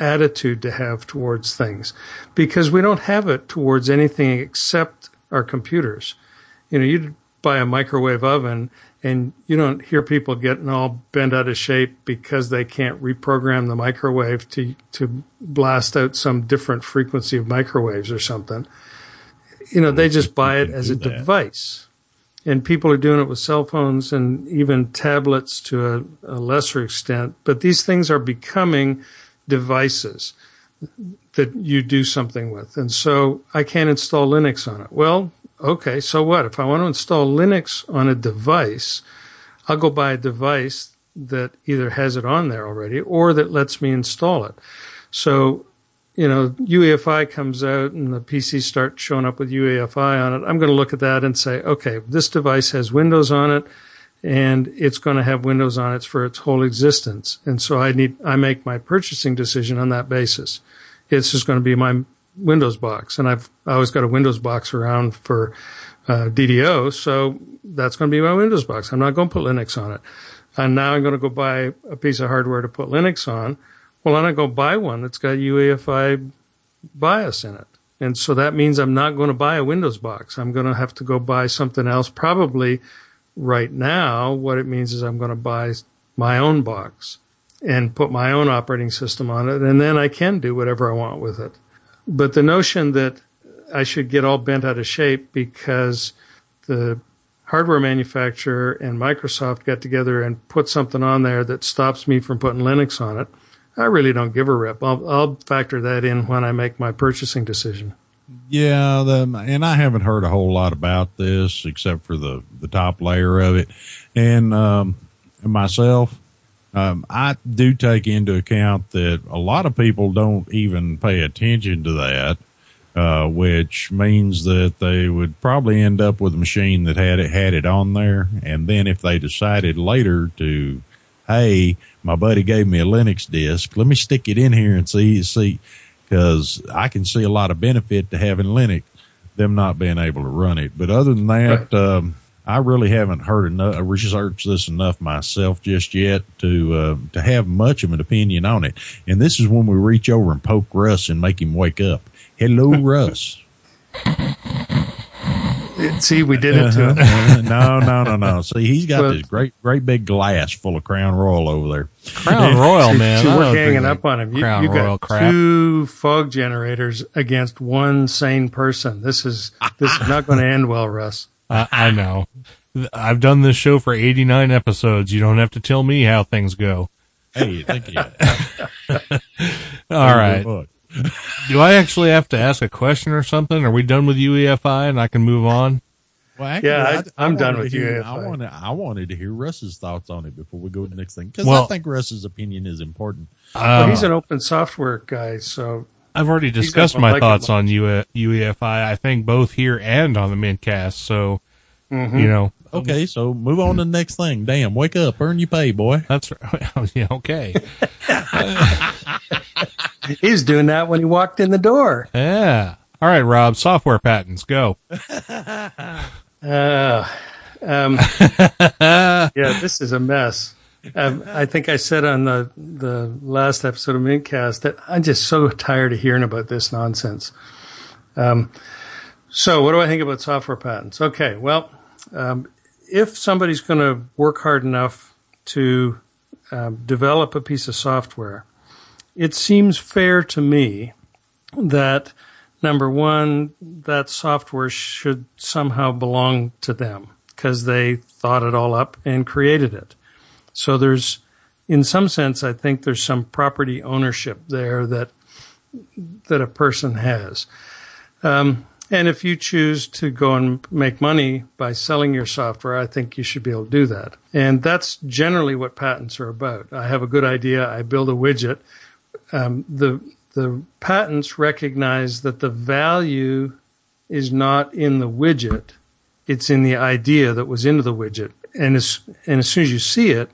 attitude 0.00 0.60
to 0.62 0.72
have 0.72 1.06
towards 1.06 1.56
things 1.56 1.92
because 2.34 2.70
we 2.70 2.80
don't 2.80 3.00
have 3.00 3.28
it 3.28 3.48
towards 3.48 3.88
anything 3.88 4.38
except 4.40 5.08
our 5.30 5.42
computers. 5.42 6.14
You 6.70 6.78
know, 6.78 6.84
you 6.84 7.14
buy 7.42 7.58
a 7.58 7.66
microwave 7.66 8.24
oven 8.24 8.70
and 9.02 9.32
you 9.46 9.56
don't 9.56 9.84
hear 9.84 10.02
people 10.02 10.34
getting 10.34 10.68
all 10.68 11.02
bent 11.12 11.34
out 11.34 11.46
of 11.46 11.58
shape 11.58 11.96
because 12.04 12.48
they 12.48 12.64
can't 12.64 13.02
reprogram 13.02 13.68
the 13.68 13.76
microwave 13.76 14.48
to 14.50 14.74
to 14.92 15.22
blast 15.40 15.96
out 15.96 16.16
some 16.16 16.42
different 16.42 16.82
frequency 16.82 17.36
of 17.36 17.46
microwaves 17.46 18.10
or 18.10 18.18
something. 18.18 18.66
You 19.70 19.80
know, 19.80 19.92
they 19.92 20.08
just 20.08 20.34
buy 20.34 20.58
it 20.58 20.70
as 20.70 20.90
a 20.90 20.96
device 20.96 21.88
and 22.46 22.64
people 22.64 22.90
are 22.90 22.96
doing 22.96 23.20
it 23.20 23.28
with 23.28 23.38
cell 23.38 23.64
phones 23.64 24.12
and 24.12 24.46
even 24.48 24.92
tablets 24.92 25.60
to 25.62 25.86
a, 25.86 26.34
a, 26.34 26.38
lesser 26.38 26.82
extent. 26.82 27.34
But 27.44 27.60
these 27.60 27.82
things 27.84 28.10
are 28.10 28.18
becoming 28.18 29.02
devices 29.48 30.34
that 31.36 31.54
you 31.54 31.82
do 31.82 32.04
something 32.04 32.50
with. 32.50 32.76
And 32.76 32.90
so 32.92 33.42
I 33.52 33.62
can't 33.62 33.90
install 33.90 34.28
Linux 34.28 34.72
on 34.72 34.80
it. 34.80 34.92
Well, 34.92 35.32
okay, 35.60 36.00
so 36.00 36.22
what? 36.22 36.44
If 36.44 36.60
I 36.60 36.64
want 36.64 36.82
to 36.82 36.86
install 36.86 37.26
Linux 37.26 37.84
on 37.92 38.08
a 38.08 38.14
device, 38.14 39.02
I'll 39.68 39.76
go 39.76 39.90
buy 39.90 40.12
a 40.12 40.16
device 40.16 40.96
that 41.16 41.52
either 41.66 41.90
has 41.90 42.16
it 42.16 42.24
on 42.24 42.48
there 42.48 42.66
already 42.66 43.00
or 43.00 43.32
that 43.32 43.52
lets 43.52 43.80
me 43.80 43.90
install 43.90 44.44
it. 44.44 44.54
So 45.10 45.66
you 46.16 46.28
know, 46.28 46.50
UEFI 46.50 47.28
comes 47.30 47.64
out 47.64 47.92
and 47.92 48.14
the 48.14 48.20
PC 48.20 48.62
starts 48.62 49.02
showing 49.02 49.24
up 49.24 49.38
with 49.38 49.50
UEFI 49.50 50.24
on 50.24 50.32
it, 50.32 50.46
I'm 50.46 50.58
going 50.58 50.68
to 50.68 50.74
look 50.74 50.92
at 50.92 51.00
that 51.00 51.24
and 51.24 51.36
say, 51.36 51.60
okay, 51.62 51.98
this 52.06 52.28
device 52.28 52.70
has 52.70 52.92
Windows 52.92 53.32
on 53.32 53.50
it 53.50 53.66
and 54.22 54.68
it's 54.76 54.98
going 54.98 55.16
to 55.16 55.24
have 55.24 55.44
Windows 55.44 55.76
on 55.76 55.94
it 55.94 56.04
for 56.04 56.24
its 56.24 56.38
whole 56.38 56.62
existence. 56.62 57.38
And 57.44 57.60
so 57.60 57.80
I 57.80 57.92
need, 57.92 58.16
I 58.24 58.36
make 58.36 58.64
my 58.64 58.78
purchasing 58.78 59.34
decision 59.34 59.76
on 59.76 59.88
that 59.88 60.08
basis. 60.08 60.60
It's 61.16 61.30
just 61.30 61.46
going 61.46 61.58
to 61.58 61.64
be 61.64 61.74
my 61.74 62.02
Windows 62.36 62.76
box. 62.76 63.18
And 63.18 63.28
I've 63.28 63.48
always 63.66 63.90
got 63.90 64.04
a 64.04 64.08
Windows 64.08 64.38
box 64.38 64.74
around 64.74 65.14
for 65.14 65.54
uh, 66.08 66.28
DDO. 66.28 66.92
So 66.92 67.38
that's 67.62 67.96
going 67.96 68.10
to 68.10 68.14
be 68.14 68.20
my 68.20 68.34
Windows 68.34 68.64
box. 68.64 68.92
I'm 68.92 68.98
not 68.98 69.12
going 69.12 69.28
to 69.28 69.32
put 69.32 69.42
Linux 69.42 69.80
on 69.80 69.92
it. 69.92 70.00
And 70.56 70.74
now 70.74 70.94
I'm 70.94 71.02
going 71.02 71.12
to 71.12 71.18
go 71.18 71.28
buy 71.28 71.72
a 71.88 71.96
piece 71.96 72.20
of 72.20 72.28
hardware 72.28 72.62
to 72.62 72.68
put 72.68 72.88
Linux 72.88 73.26
on 73.26 73.58
well, 74.04 74.14
then 74.14 74.26
I 74.26 74.32
go 74.32 74.46
buy 74.46 74.76
one 74.76 75.00
that's 75.00 75.18
got 75.18 75.38
UEFI 75.38 76.30
BIOS 76.94 77.44
in 77.44 77.56
it. 77.56 77.66
And 77.98 78.18
so 78.18 78.34
that 78.34 78.52
means 78.52 78.78
I'm 78.78 78.92
not 78.92 79.12
going 79.12 79.28
to 79.28 79.34
buy 79.34 79.56
a 79.56 79.64
Windows 79.64 79.96
box. 79.96 80.36
I'm 80.36 80.52
going 80.52 80.66
to 80.66 80.74
have 80.74 80.94
to 80.96 81.04
go 81.04 81.18
buy 81.18 81.46
something 81.46 81.88
else. 81.88 82.10
Probably 82.10 82.80
right 83.34 83.72
now, 83.72 84.32
what 84.32 84.58
it 84.58 84.66
means 84.66 84.92
is 84.92 85.02
I'm 85.02 85.16
going 85.16 85.30
to 85.30 85.36
buy 85.36 85.72
my 86.16 86.36
own 86.36 86.62
box 86.62 87.18
and 87.66 87.94
put 87.94 88.10
my 88.10 88.30
own 88.30 88.48
operating 88.48 88.90
system 88.90 89.30
on 89.30 89.48
it. 89.48 89.62
And 89.62 89.80
then 89.80 89.96
I 89.96 90.08
can 90.08 90.38
do 90.38 90.54
whatever 90.54 90.90
I 90.90 90.94
want 90.94 91.20
with 91.20 91.40
it. 91.40 91.52
But 92.06 92.34
the 92.34 92.42
notion 92.42 92.92
that 92.92 93.22
I 93.72 93.82
should 93.82 94.10
get 94.10 94.24
all 94.24 94.38
bent 94.38 94.64
out 94.64 94.78
of 94.78 94.86
shape 94.86 95.32
because 95.32 96.12
the 96.66 97.00
hardware 97.44 97.80
manufacturer 97.80 98.72
and 98.72 98.98
Microsoft 98.98 99.64
got 99.64 99.80
together 99.80 100.22
and 100.22 100.46
put 100.48 100.68
something 100.68 101.02
on 101.02 101.22
there 101.22 101.44
that 101.44 101.64
stops 101.64 102.06
me 102.06 102.20
from 102.20 102.38
putting 102.38 102.62
Linux 102.62 103.00
on 103.00 103.18
it 103.18 103.28
I 103.76 103.84
really 103.84 104.12
don't 104.12 104.32
give 104.32 104.48
a 104.48 104.54
rip. 104.54 104.82
I'll, 104.82 105.08
I'll 105.08 105.34
factor 105.46 105.80
that 105.80 106.04
in 106.04 106.26
when 106.26 106.44
I 106.44 106.52
make 106.52 106.78
my 106.78 106.92
purchasing 106.92 107.44
decision. 107.44 107.94
Yeah, 108.48 109.02
the, 109.04 109.44
and 109.46 109.64
I 109.64 109.74
haven't 109.74 110.02
heard 110.02 110.24
a 110.24 110.28
whole 110.28 110.52
lot 110.52 110.72
about 110.72 111.16
this 111.16 111.64
except 111.66 112.04
for 112.06 112.16
the 112.16 112.42
the 112.58 112.68
top 112.68 113.00
layer 113.02 113.40
of 113.40 113.56
it, 113.56 113.68
and 114.14 114.54
um, 114.54 114.96
myself, 115.42 116.18
um, 116.74 117.06
I 117.08 117.36
do 117.48 117.72
take 117.72 118.06
into 118.06 118.34
account 118.34 118.90
that 118.90 119.22
a 119.30 119.38
lot 119.38 119.64
of 119.64 119.76
people 119.76 120.12
don't 120.12 120.52
even 120.52 120.98
pay 120.98 121.20
attention 121.20 121.84
to 121.84 121.92
that, 121.92 122.38
uh, 122.96 123.28
which 123.28 123.92
means 123.92 124.44
that 124.44 124.74
they 124.80 125.08
would 125.08 125.40
probably 125.40 125.80
end 125.80 126.00
up 126.00 126.20
with 126.20 126.34
a 126.34 126.36
machine 126.36 126.82
that 126.84 126.96
had 126.96 127.20
it 127.20 127.30
had 127.30 127.54
it 127.54 127.64
on 127.64 127.92
there, 127.92 128.28
and 128.42 128.66
then 128.66 128.88
if 128.88 129.00
they 129.00 129.20
decided 129.20 129.78
later 129.78 130.32
to, 130.36 130.82
hey, 131.28 131.76
my 132.02 132.16
buddy 132.16 132.42
gave 132.42 132.66
me 132.66 132.80
a 132.80 132.84
Linux 132.84 133.30
disk. 133.30 133.76
Let 133.76 133.86
me 133.86 133.94
stick 133.94 134.28
it 134.28 134.36
in 134.36 134.52
here 134.52 134.76
and 134.76 134.88
see, 134.88 135.22
see, 135.22 135.60
cause 136.10 136.60
I 136.72 136.88
can 136.88 137.04
see 137.04 137.22
a 137.22 137.28
lot 137.28 137.52
of 137.52 137.60
benefit 137.60 138.10
to 138.10 138.18
having 138.18 138.46
Linux, 138.46 138.82
them 139.36 139.54
not 139.54 139.78
being 139.78 139.98
able 139.98 140.22
to 140.22 140.28
run 140.28 140.58
it. 140.58 140.76
But 140.76 140.90
other 140.90 141.14
than 141.14 141.28
that, 141.28 141.72
right. 141.72 141.74
um, 141.74 142.16
I 142.46 142.58
really 142.58 142.90
haven't 142.90 143.20
heard 143.20 143.46
enough, 143.46 143.76
researched 143.82 144.46
this 144.46 144.68
enough 144.68 145.00
myself 145.00 145.62
just 145.62 145.94
yet 145.94 146.22
to, 146.38 146.74
uh, 146.74 146.96
to 147.12 147.22
have 147.22 147.46
much 147.46 147.84
of 147.84 147.92
an 147.92 148.00
opinion 148.00 148.44
on 148.44 148.64
it. 148.64 148.74
And 149.08 149.20
this 149.20 149.40
is 149.40 149.48
when 149.48 149.66
we 149.66 149.76
reach 149.76 150.10
over 150.10 150.30
and 150.30 150.42
poke 150.42 150.66
Russ 150.74 151.08
and 151.08 151.20
make 151.20 151.40
him 151.40 151.54
wake 151.54 151.80
up. 151.80 152.02
Hello, 152.36 152.70
Russ. 152.80 153.40
See, 155.98 156.22
we 156.22 156.36
did 156.36 156.56
it 156.56 156.72
to 156.72 156.94
him. 156.94 157.44
no, 157.46 157.80
no, 157.80 158.04
no, 158.04 158.16
no. 158.16 158.42
See, 158.42 158.64
he's 158.66 158.86
got 158.86 159.10
this 159.10 159.22
great, 159.22 159.52
great 159.62 159.84
big 159.84 160.04
glass 160.04 160.52
full 160.52 160.76
of 160.76 160.84
Crown 160.84 161.14
Royal 161.14 161.48
over 161.48 161.68
there. 161.68 161.88
Crown 162.14 162.56
Royal, 162.58 162.94
man. 162.94 163.22
So 163.22 163.36
we're 163.36 163.54
hanging 163.54 163.84
up 163.84 164.04
on 164.04 164.20
him. 164.20 164.32
You, 164.34 164.40
Crown 164.40 164.62
you 164.62 164.68
Royal 164.70 164.98
got 164.98 165.00
crap. 165.00 165.30
two 165.30 165.86
fog 165.86 166.30
generators 166.30 167.04
against 167.14 167.60
one 167.60 168.06
sane 168.06 168.48
person. 168.50 169.02
This 169.02 169.26
is 169.26 169.50
this 169.78 169.90
is 170.00 170.08
not 170.08 170.26
going 170.26 170.38
to 170.38 170.46
end 170.46 170.68
well, 170.68 170.88
Russ. 170.88 171.28
I, 171.54 171.68
I 171.72 171.90
know. 171.90 172.26
I've 172.92 173.20
done 173.20 173.42
this 173.42 173.56
show 173.56 173.78
for 173.78 173.94
89 173.94 174.50
episodes. 174.50 175.12
You 175.12 175.20
don't 175.20 175.38
have 175.38 175.50
to 175.50 175.60
tell 175.60 175.82
me 175.82 176.02
how 176.04 176.22
things 176.24 176.54
go. 176.54 176.90
Hey, 177.34 177.62
thank 177.62 177.92
you. 177.92 178.00
All 179.90 180.16
right. 180.16 180.42
Do 181.48 181.60
I 181.60 181.74
actually 181.74 182.10
have 182.10 182.28
to 182.30 182.38
ask 182.38 182.62
a 182.62 182.68
question 182.68 183.12
or 183.12 183.22
something? 183.22 183.64
Are 183.64 183.70
we 183.70 183.82
done 183.82 184.06
with 184.06 184.16
UEFI 184.16 184.88
and 184.88 185.00
I 185.00 185.08
can 185.08 185.22
move 185.22 185.44
on? 185.46 185.82
Well, 186.38 186.48
actually, 186.48 186.68
Yeah, 186.70 187.02
I- 187.16 187.24
I'm 187.24 187.36
done 187.36 187.58
with 187.58 187.72
to 187.72 187.78
hear- 187.78 188.02
UEFI. 188.02 188.04
I 188.04 188.26
wanted, 188.26 188.48
I 188.52 188.70
wanted 188.70 189.08
to 189.10 189.16
hear 189.16 189.32
Russ's 189.32 189.76
thoughts 189.78 190.10
on 190.10 190.26
it 190.26 190.34
before 190.36 190.58
we 190.60 190.70
go 190.70 190.82
to 190.84 190.88
the 190.90 190.96
next 190.96 191.14
thing 191.14 191.28
because 191.28 191.46
Well- 191.46 191.64
I 191.64 191.66
think 191.66 191.86
Russ's 191.86 192.24
opinion 192.24 192.66
is 192.66 192.80
important. 192.80 193.28
Well, 193.54 193.84
Um, 193.84 193.90
he's 193.90 194.02
an 194.02 194.12
open 194.12 194.40
software 194.40 195.02
guy, 195.06 195.38
so 195.38 195.86
I've 196.14 196.28
already 196.28 196.50
discussed 196.50 196.96
my 196.98 197.12
like 197.12 197.20
thoughts 197.20 197.48
on 197.48 197.66
UE 197.68 198.04
UEFI. 198.14 198.84
I 198.84 198.94
think 198.96 199.26
both 199.26 199.52
here 199.52 199.78
and 199.82 200.16
on 200.16 200.30
the 200.30 200.36
Mintcast. 200.36 200.92
So 200.94 201.40
Mm-hmm. 201.94 202.18
you 202.18 202.28
know, 202.28 202.52
Okay, 202.74 203.06
so 203.06 203.32
move 203.32 203.60
on 203.60 203.76
to 203.76 203.84
the 203.84 203.90
next 203.90 204.16
thing. 204.16 204.44
Damn, 204.44 204.74
wake 204.74 204.96
up, 204.96 205.20
earn 205.20 205.38
your 205.38 205.46
pay, 205.46 205.70
boy. 205.70 206.04
that's 206.08 206.32
right. 206.32 206.90
yeah. 206.94 207.06
Okay. 207.08 207.54
he's 210.20 210.42
doing 210.42 210.66
that 210.66 210.88
when 210.88 210.98
he 210.98 211.04
walked 211.04 211.38
in 211.38 211.50
the 211.50 211.58
door. 211.58 212.08
Yeah. 212.12 212.74
All 213.00 213.08
right, 213.08 213.20
Rob. 213.20 213.56
Software 213.56 213.98
patents. 213.98 214.44
Go. 214.44 214.76
Uh, 216.44 217.08
um, 217.62 217.98
yeah, 218.82 219.30
this 219.62 219.80
is 219.80 219.92
a 219.92 219.98
mess. 219.98 220.54
Um, 220.94 221.24
I 221.26 221.46
think 221.46 221.70
I 221.70 221.76
said 221.76 222.04
on 222.04 222.26
the 222.26 222.50
the 222.54 223.10
last 223.22 223.64
episode 223.64 223.96
of 223.96 224.02
Mintcast 224.02 224.60
that 224.60 224.76
I'm 224.86 225.02
just 225.02 225.26
so 225.26 225.48
tired 225.48 225.94
of 225.94 226.00
hearing 226.00 226.22
about 226.22 226.48
this 226.48 226.70
nonsense. 226.70 227.32
Um, 228.14 228.52
so, 229.30 229.62
what 229.62 229.72
do 229.72 229.80
I 229.80 229.86
think 229.86 230.02
about 230.02 230.20
software 230.20 230.58
patents? 230.58 231.00
Okay, 231.00 231.36
well, 231.36 231.70
um, 232.12 232.48
if 232.90 233.16
somebody's 233.16 233.60
going 233.60 233.80
to 233.80 234.06
work 234.16 234.38
hard 234.38 234.64
enough 234.64 235.14
to 235.46 236.00
um, 236.50 236.82
develop 236.84 237.34
a 237.34 237.40
piece 237.40 237.68
of 237.68 237.74
software, 237.74 238.44
it 239.14 239.34
seems 239.34 239.78
fair 239.78 240.22
to 240.22 240.40
me 240.40 240.92
that 241.56 242.12
number 242.62 242.90
one, 242.90 243.54
that 243.60 244.08
software 244.08 244.70
should 244.70 245.24
somehow 245.36 245.92
belong 245.92 246.52
to 246.62 246.72
them 246.72 247.08
because 247.28 247.64
they 247.64 247.96
thought 247.96 248.42
it 248.42 248.54
all 248.54 248.74
up 248.74 248.96
and 249.04 249.26
created 249.26 249.74
it. 249.74 249.94
So 250.52 250.78
there's, 250.78 251.18
in 251.68 251.84
some 251.84 252.08
sense, 252.08 252.42
I 252.42 252.52
think 252.52 252.82
there's 252.82 253.02
some 253.02 253.24
property 253.24 253.82
ownership 253.82 254.40
there 254.48 254.86
that 254.86 255.10
that 256.28 256.40
a 256.40 256.46
person 256.46 256.94
has. 256.94 257.46
Um, 258.22 258.66
and 258.94 259.08
if 259.08 259.24
you 259.24 259.34
choose 259.34 259.88
to 259.88 260.08
go 260.08 260.36
and 260.36 260.64
make 260.70 261.00
money 261.00 261.42
by 261.56 261.72
selling 261.72 262.14
your 262.14 262.26
software, 262.26 262.78
I 262.78 262.86
think 262.86 263.18
you 263.18 263.24
should 263.24 263.42
be 263.42 263.50
able 263.50 263.64
to 263.64 263.70
do 263.70 263.86
that. 263.86 264.14
And 264.32 264.62
that's 264.62 264.98
generally 264.98 265.56
what 265.56 265.74
patents 265.74 266.20
are 266.20 266.28
about. 266.28 266.72
I 266.72 266.86
have 266.86 267.02
a 267.02 267.08
good 267.08 267.24
idea. 267.24 267.68
I 267.68 267.82
build 267.82 268.08
a 268.08 268.12
widget. 268.12 268.60
Um, 269.32 269.64
the 269.68 270.00
the 270.34 270.62
patents 270.78 271.38
recognize 271.38 272.22
that 272.22 272.38
the 272.38 272.48
value 272.48 273.54
is 274.08 274.32
not 274.32 274.72
in 274.72 275.00
the 275.00 275.10
widget; 275.10 275.70
it's 276.28 276.48
in 276.48 276.62
the 276.62 276.76
idea 276.76 277.32
that 277.32 277.46
was 277.46 277.66
into 277.66 277.82
the 277.82 277.94
widget. 277.94 278.30
And 278.54 278.76
as 278.76 279.00
and 279.26 279.40
as 279.40 279.48
soon 279.48 279.64
as 279.64 279.72
you 279.72 279.80
see 279.80 280.10
it, 280.12 280.30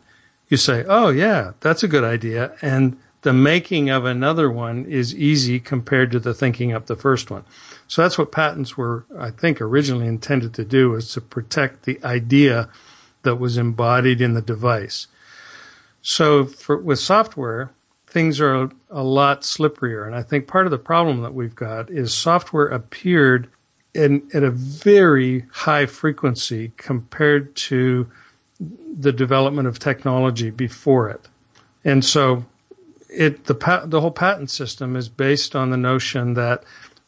you 0.49 0.59
say, 0.59 0.85
"Oh 0.87 1.09
yeah, 1.09 1.53
that's 1.61 1.83
a 1.83 1.89
good 1.89 2.05
idea." 2.05 2.53
And 2.61 2.99
the 3.23 3.33
making 3.33 3.91
of 3.91 4.05
another 4.05 4.51
one 4.51 4.85
is 4.87 5.15
easy 5.15 5.61
compared 5.61 6.11
to 6.13 6.19
the 6.19 6.35
thinking 6.35 6.73
up 6.73 6.87
the 6.87 6.97
first 6.97 7.31
one. 7.31 7.45
So 7.87 8.03
that's 8.03 8.17
what 8.17 8.33
patents 8.33 8.77
were, 8.77 9.05
I 9.19 9.31
think, 9.31 9.61
originally 9.61 10.07
intended 10.07 10.55
to 10.55 10.65
do, 10.65 10.95
is 10.95 11.13
to 11.13 11.21
protect 11.21 11.85
the 11.85 11.99
idea 12.05 12.69
that 13.23 13.37
was 13.37 13.59
embodied 13.59 14.21
in 14.21 14.35
the 14.35 14.43
device. 14.43 15.07
So 16.01 16.47
for, 16.47 16.79
with 16.79 16.99
software, 16.99 17.71
things 18.07 18.41
are 18.41 18.55
a, 18.55 18.71
a 18.91 19.03
lot 19.03 19.43
slipperier. 19.43 20.07
And 20.07 20.15
I 20.15 20.23
think 20.23 20.47
part 20.47 20.67
of 20.67 20.71
the 20.71 20.79
problem 20.79 21.23
that 21.23 21.35
we've 21.35 21.55
got 21.55 21.91
is 21.91 22.15
software 22.15 22.67
appeared 22.67 23.51
in, 23.93 24.29
at 24.33 24.43
a 24.43 24.51
very 24.51 25.47
high 25.53 25.87
frequency 25.87 26.73
compared 26.77 27.55
to 27.57 28.11
the 28.59 29.13
development 29.13 29.69
of 29.69 29.79
technology 29.79 30.51
before 30.51 31.09
it. 31.11 31.29
And 31.85 32.05
so 32.05 32.45
it 33.13 33.45
the 33.45 33.83
the 33.87 34.01
whole 34.01 34.11
patent 34.11 34.51
system 34.51 34.97
is 34.97 35.09
based 35.09 35.57
on 35.57 35.71
the 35.71 35.77
notion 35.77 36.35
that 36.35 36.65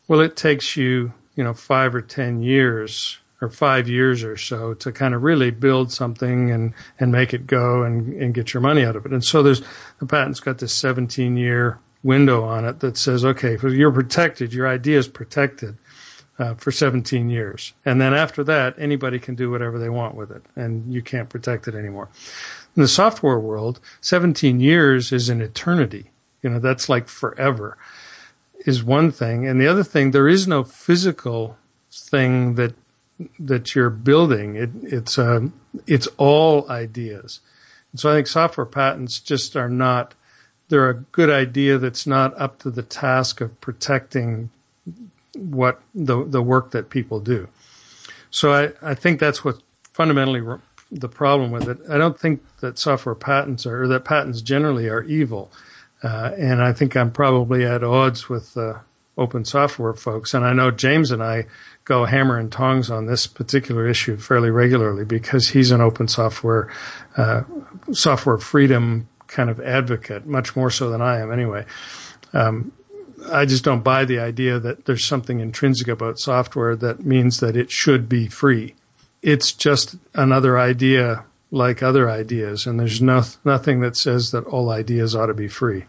well 0.08 0.20
it 0.20 0.36
takes 0.36 0.76
you 0.76 1.12
you 1.34 1.44
know 1.44 1.54
5 1.54 1.94
or 1.94 2.02
10 2.02 2.42
years 2.42 3.18
or 3.40 3.48
5 3.48 3.88
years 3.88 4.22
or 4.22 4.36
so 4.36 4.74
to 4.74 4.92
kind 4.92 5.14
of 5.14 5.22
really 5.22 5.50
build 5.50 5.92
something 5.92 6.50
and 6.50 6.74
and 6.98 7.12
make 7.12 7.32
it 7.32 7.46
go 7.46 7.82
and 7.82 8.12
and 8.14 8.34
get 8.34 8.52
your 8.54 8.60
money 8.60 8.84
out 8.84 8.96
of 8.96 9.06
it. 9.06 9.12
And 9.12 9.24
so 9.24 9.42
there's 9.42 9.62
the 9.98 10.06
patent's 10.06 10.40
got 10.40 10.58
this 10.58 10.74
17 10.74 11.36
year 11.36 11.78
window 12.02 12.44
on 12.44 12.64
it 12.64 12.80
that 12.80 12.96
says 12.96 13.24
okay, 13.24 13.56
so 13.56 13.68
you're 13.68 13.92
protected, 13.92 14.52
your 14.52 14.68
idea 14.68 14.98
is 14.98 15.08
protected. 15.08 15.76
Uh, 16.38 16.54
for 16.54 16.72
17 16.72 17.28
years. 17.28 17.74
And 17.84 18.00
then 18.00 18.14
after 18.14 18.42
that, 18.44 18.74
anybody 18.78 19.18
can 19.18 19.34
do 19.34 19.50
whatever 19.50 19.78
they 19.78 19.90
want 19.90 20.14
with 20.14 20.30
it, 20.30 20.42
and 20.56 20.92
you 20.92 21.02
can't 21.02 21.28
protect 21.28 21.68
it 21.68 21.74
anymore. 21.74 22.08
In 22.74 22.82
the 22.82 22.88
software 22.88 23.38
world, 23.38 23.80
17 24.00 24.60
years 24.60 25.12
is 25.12 25.28
an 25.28 25.40
eternity. 25.40 26.10
You 26.42 26.50
know, 26.50 26.58
that's 26.58 26.88
like 26.88 27.08
forever 27.08 27.76
is 28.64 28.82
one 28.82 29.10
thing. 29.10 29.46
And 29.46 29.60
the 29.60 29.66
other 29.66 29.84
thing, 29.84 30.10
there 30.10 30.28
is 30.28 30.46
no 30.46 30.64
physical 30.64 31.56
thing 31.90 32.54
that, 32.54 32.74
that 33.38 33.74
you're 33.74 33.90
building. 33.90 34.56
It, 34.56 34.70
it's, 34.82 35.18
uh, 35.18 35.48
it's 35.86 36.08
all 36.16 36.68
ideas. 36.70 37.40
And 37.92 38.00
so 38.00 38.10
I 38.10 38.14
think 38.14 38.26
software 38.26 38.66
patents 38.66 39.20
just 39.20 39.56
are 39.56 39.68
not, 39.68 40.14
they're 40.68 40.90
a 40.90 40.94
good 40.94 41.30
idea 41.30 41.78
that's 41.78 42.06
not 42.06 42.38
up 42.40 42.58
to 42.60 42.70
the 42.70 42.82
task 42.82 43.40
of 43.40 43.60
protecting 43.60 44.50
what 45.34 45.80
the, 45.94 46.24
the 46.24 46.42
work 46.42 46.70
that 46.70 46.90
people 46.90 47.20
do. 47.20 47.48
So 48.30 48.52
I, 48.52 48.90
I 48.90 48.94
think 48.94 49.20
that's 49.20 49.44
what 49.44 49.60
fundamentally 49.92 50.40
the 50.92 51.08
problem 51.08 51.50
with 51.50 51.68
it. 51.68 51.78
I 51.88 51.96
don't 51.96 52.18
think 52.18 52.42
that 52.60 52.78
software 52.78 53.14
patents 53.14 53.66
are, 53.66 53.84
or 53.84 53.88
that 53.88 54.04
patents 54.04 54.42
generally 54.42 54.88
are 54.88 55.02
evil. 55.02 55.50
Uh, 56.02 56.32
and 56.36 56.62
I 56.62 56.72
think 56.72 56.96
I'm 56.96 57.10
probably 57.10 57.64
at 57.64 57.82
odds 57.82 58.28
with 58.28 58.56
uh, 58.56 58.80
open 59.16 59.44
software 59.44 59.94
folks. 59.94 60.34
And 60.34 60.44
I 60.44 60.52
know 60.52 60.70
James 60.70 61.10
and 61.10 61.22
I 61.22 61.46
go 61.84 62.04
hammer 62.04 62.38
and 62.38 62.52
tongs 62.52 62.90
on 62.90 63.06
this 63.06 63.26
particular 63.26 63.88
issue 63.88 64.16
fairly 64.16 64.50
regularly 64.50 65.04
because 65.04 65.48
he's 65.48 65.70
an 65.70 65.80
open 65.80 66.08
software, 66.08 66.70
uh, 67.16 67.42
software 67.92 68.38
freedom 68.38 69.08
kind 69.28 69.48
of 69.48 69.60
advocate, 69.60 70.26
much 70.26 70.54
more 70.54 70.70
so 70.70 70.90
than 70.90 71.00
I 71.00 71.20
am 71.20 71.32
anyway. 71.32 71.64
Um, 72.34 72.72
I 73.30 73.46
just 73.46 73.64
don't 73.64 73.84
buy 73.84 74.04
the 74.04 74.18
idea 74.18 74.58
that 74.58 74.84
there's 74.84 75.04
something 75.04 75.40
intrinsic 75.40 75.88
about 75.88 76.18
software 76.18 76.76
that 76.76 77.06
means 77.06 77.40
that 77.40 77.56
it 77.56 77.70
should 77.70 78.08
be 78.08 78.26
free 78.26 78.74
it's 79.22 79.52
just 79.52 79.96
another 80.14 80.58
idea 80.58 81.24
like 81.50 81.82
other 81.82 82.10
ideas, 82.10 82.66
and 82.66 82.80
there's 82.80 83.02
no, 83.02 83.22
nothing 83.44 83.80
that 83.80 83.96
says 83.96 84.30
that 84.30 84.44
all 84.46 84.70
ideas 84.70 85.14
ought 85.14 85.26
to 85.26 85.34
be 85.34 85.48
free. 85.48 85.84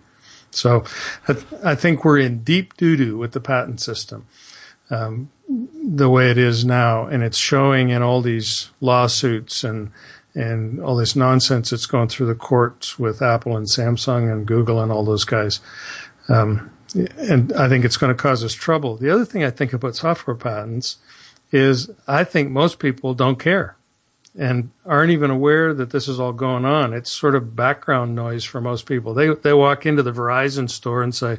So 0.51 0.83
I, 1.27 1.33
th- 1.33 1.45
I 1.63 1.73
think 1.73 2.03
we're 2.03 2.19
in 2.19 2.43
deep 2.43 2.75
doo 2.77 2.95
doo 2.95 3.17
with 3.17 3.31
the 3.31 3.39
patent 3.39 3.81
system 3.81 4.27
um, 4.89 5.31
the 5.47 6.09
way 6.09 6.29
it 6.29 6.37
is 6.37 6.63
now, 6.63 7.05
and 7.05 7.23
it's 7.23 7.37
showing 7.37 7.89
in 7.89 8.01
all 8.01 8.21
these 8.21 8.69
lawsuits 8.81 9.63
and 9.63 9.91
and 10.35 10.81
all 10.81 10.95
this 10.95 11.15
nonsense 11.15 11.69
that's 11.69 11.85
going 11.85 12.07
through 12.07 12.25
the 12.25 12.35
courts 12.35 12.97
with 12.97 13.21
Apple 13.21 13.55
and 13.55 13.67
Samsung 13.67 14.31
and 14.31 14.47
Google 14.47 14.81
and 14.81 14.91
all 14.91 15.05
those 15.05 15.25
guys. 15.25 15.59
Um, 16.27 16.71
and 17.19 17.53
I 17.53 17.69
think 17.69 17.85
it's 17.85 17.97
going 17.97 18.15
to 18.15 18.19
cause 18.19 18.43
us 18.43 18.53
trouble. 18.53 18.97
The 18.97 19.11
other 19.11 19.25
thing 19.25 19.43
I 19.43 19.51
think 19.51 19.73
about 19.73 19.95
software 19.95 20.35
patents 20.35 20.97
is 21.53 21.91
I 22.07 22.23
think 22.25 22.49
most 22.49 22.79
people 22.79 23.13
don't 23.13 23.39
care 23.39 23.77
and 24.37 24.71
aren't 24.85 25.11
even 25.11 25.29
aware 25.29 25.73
that 25.73 25.91
this 25.91 26.07
is 26.07 26.19
all 26.19 26.33
going 26.33 26.65
on. 26.65 26.91
It's 26.91 27.11
sort 27.11 27.35
of 27.35 27.55
background 27.55 28.15
noise 28.15 28.43
for 28.43 28.59
most 28.59 28.87
people. 28.87 29.13
They 29.13 29.33
they 29.35 29.53
walk 29.53 29.85
into 29.85 30.03
the 30.03 30.11
Verizon 30.11 30.69
store 30.69 31.03
and 31.03 31.13
say, 31.13 31.37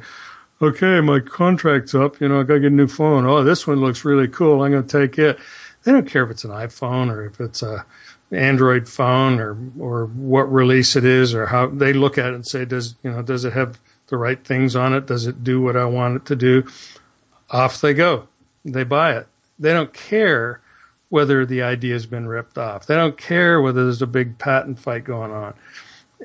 "Okay, 0.63 1.01
my 1.01 1.19
contract's 1.19 1.95
up. 1.95 2.21
You 2.21 2.29
know, 2.29 2.41
I 2.41 2.45
got 2.45 2.55
to 2.55 2.61
get 2.61 2.73
a 2.73 2.75
new 2.75 2.87
phone. 2.87 3.27
Oh, 3.27 3.43
this 3.43 3.67
one 3.67 3.81
looks 3.81 4.05
really 4.05 4.29
cool. 4.29 4.63
I'm 4.63 4.71
going 4.71 4.87
to 4.87 5.01
take 5.01 5.19
it." 5.19 5.39
They 5.83 5.93
don't 5.93 6.09
care 6.09 6.25
if 6.25 6.31
it's 6.31 6.45
an 6.45 6.51
iPhone 6.51 7.11
or 7.11 7.27
if 7.27 7.41
it's 7.41 7.63
a 7.63 7.85
Android 8.31 8.89
phone 8.89 9.41
or 9.41 9.59
or 9.79 10.07
what 10.07 10.51
release 10.53 10.95
it 10.95 11.05
is 11.05 11.35
or 11.35 11.47
how 11.47 11.67
they 11.67 11.93
look 11.93 12.17
at 12.17 12.29
it 12.29 12.35
and 12.35 12.47
say, 12.47 12.65
"Does 12.65 12.95
you 13.03 13.11
know 13.11 13.23
does 13.23 13.45
it 13.45 13.53
have 13.53 13.81
the 14.07 14.17
right 14.17 14.43
things 14.45 14.77
on 14.77 14.95
it? 14.95 15.07
Does 15.07 15.27
it 15.27 15.43
do 15.43 15.61
what 15.61 15.77
I 15.77 15.87
want 15.87 16.17
it 16.17 16.25
to 16.27 16.37
do?" 16.37 16.65
Off 17.51 17.81
they 17.81 17.93
go. 17.93 18.29
They 18.65 18.85
buy 18.85 19.17
it. 19.17 19.27
They 19.59 19.73
don't 19.73 19.93
care 19.93 20.61
whether 21.09 21.47
the 21.47 21.63
idea 21.63 21.93
has 21.93 22.07
been 22.07 22.27
ripped 22.27 22.59
off. 22.59 22.87
They 22.87 22.97
don't 22.97 23.17
care 23.17 23.61
whether 23.61 23.85
there's 23.85 24.03
a 24.03 24.07
big 24.07 24.39
patent 24.39 24.79
fight 24.79 25.05
going 25.05 25.31
on. 25.31 25.55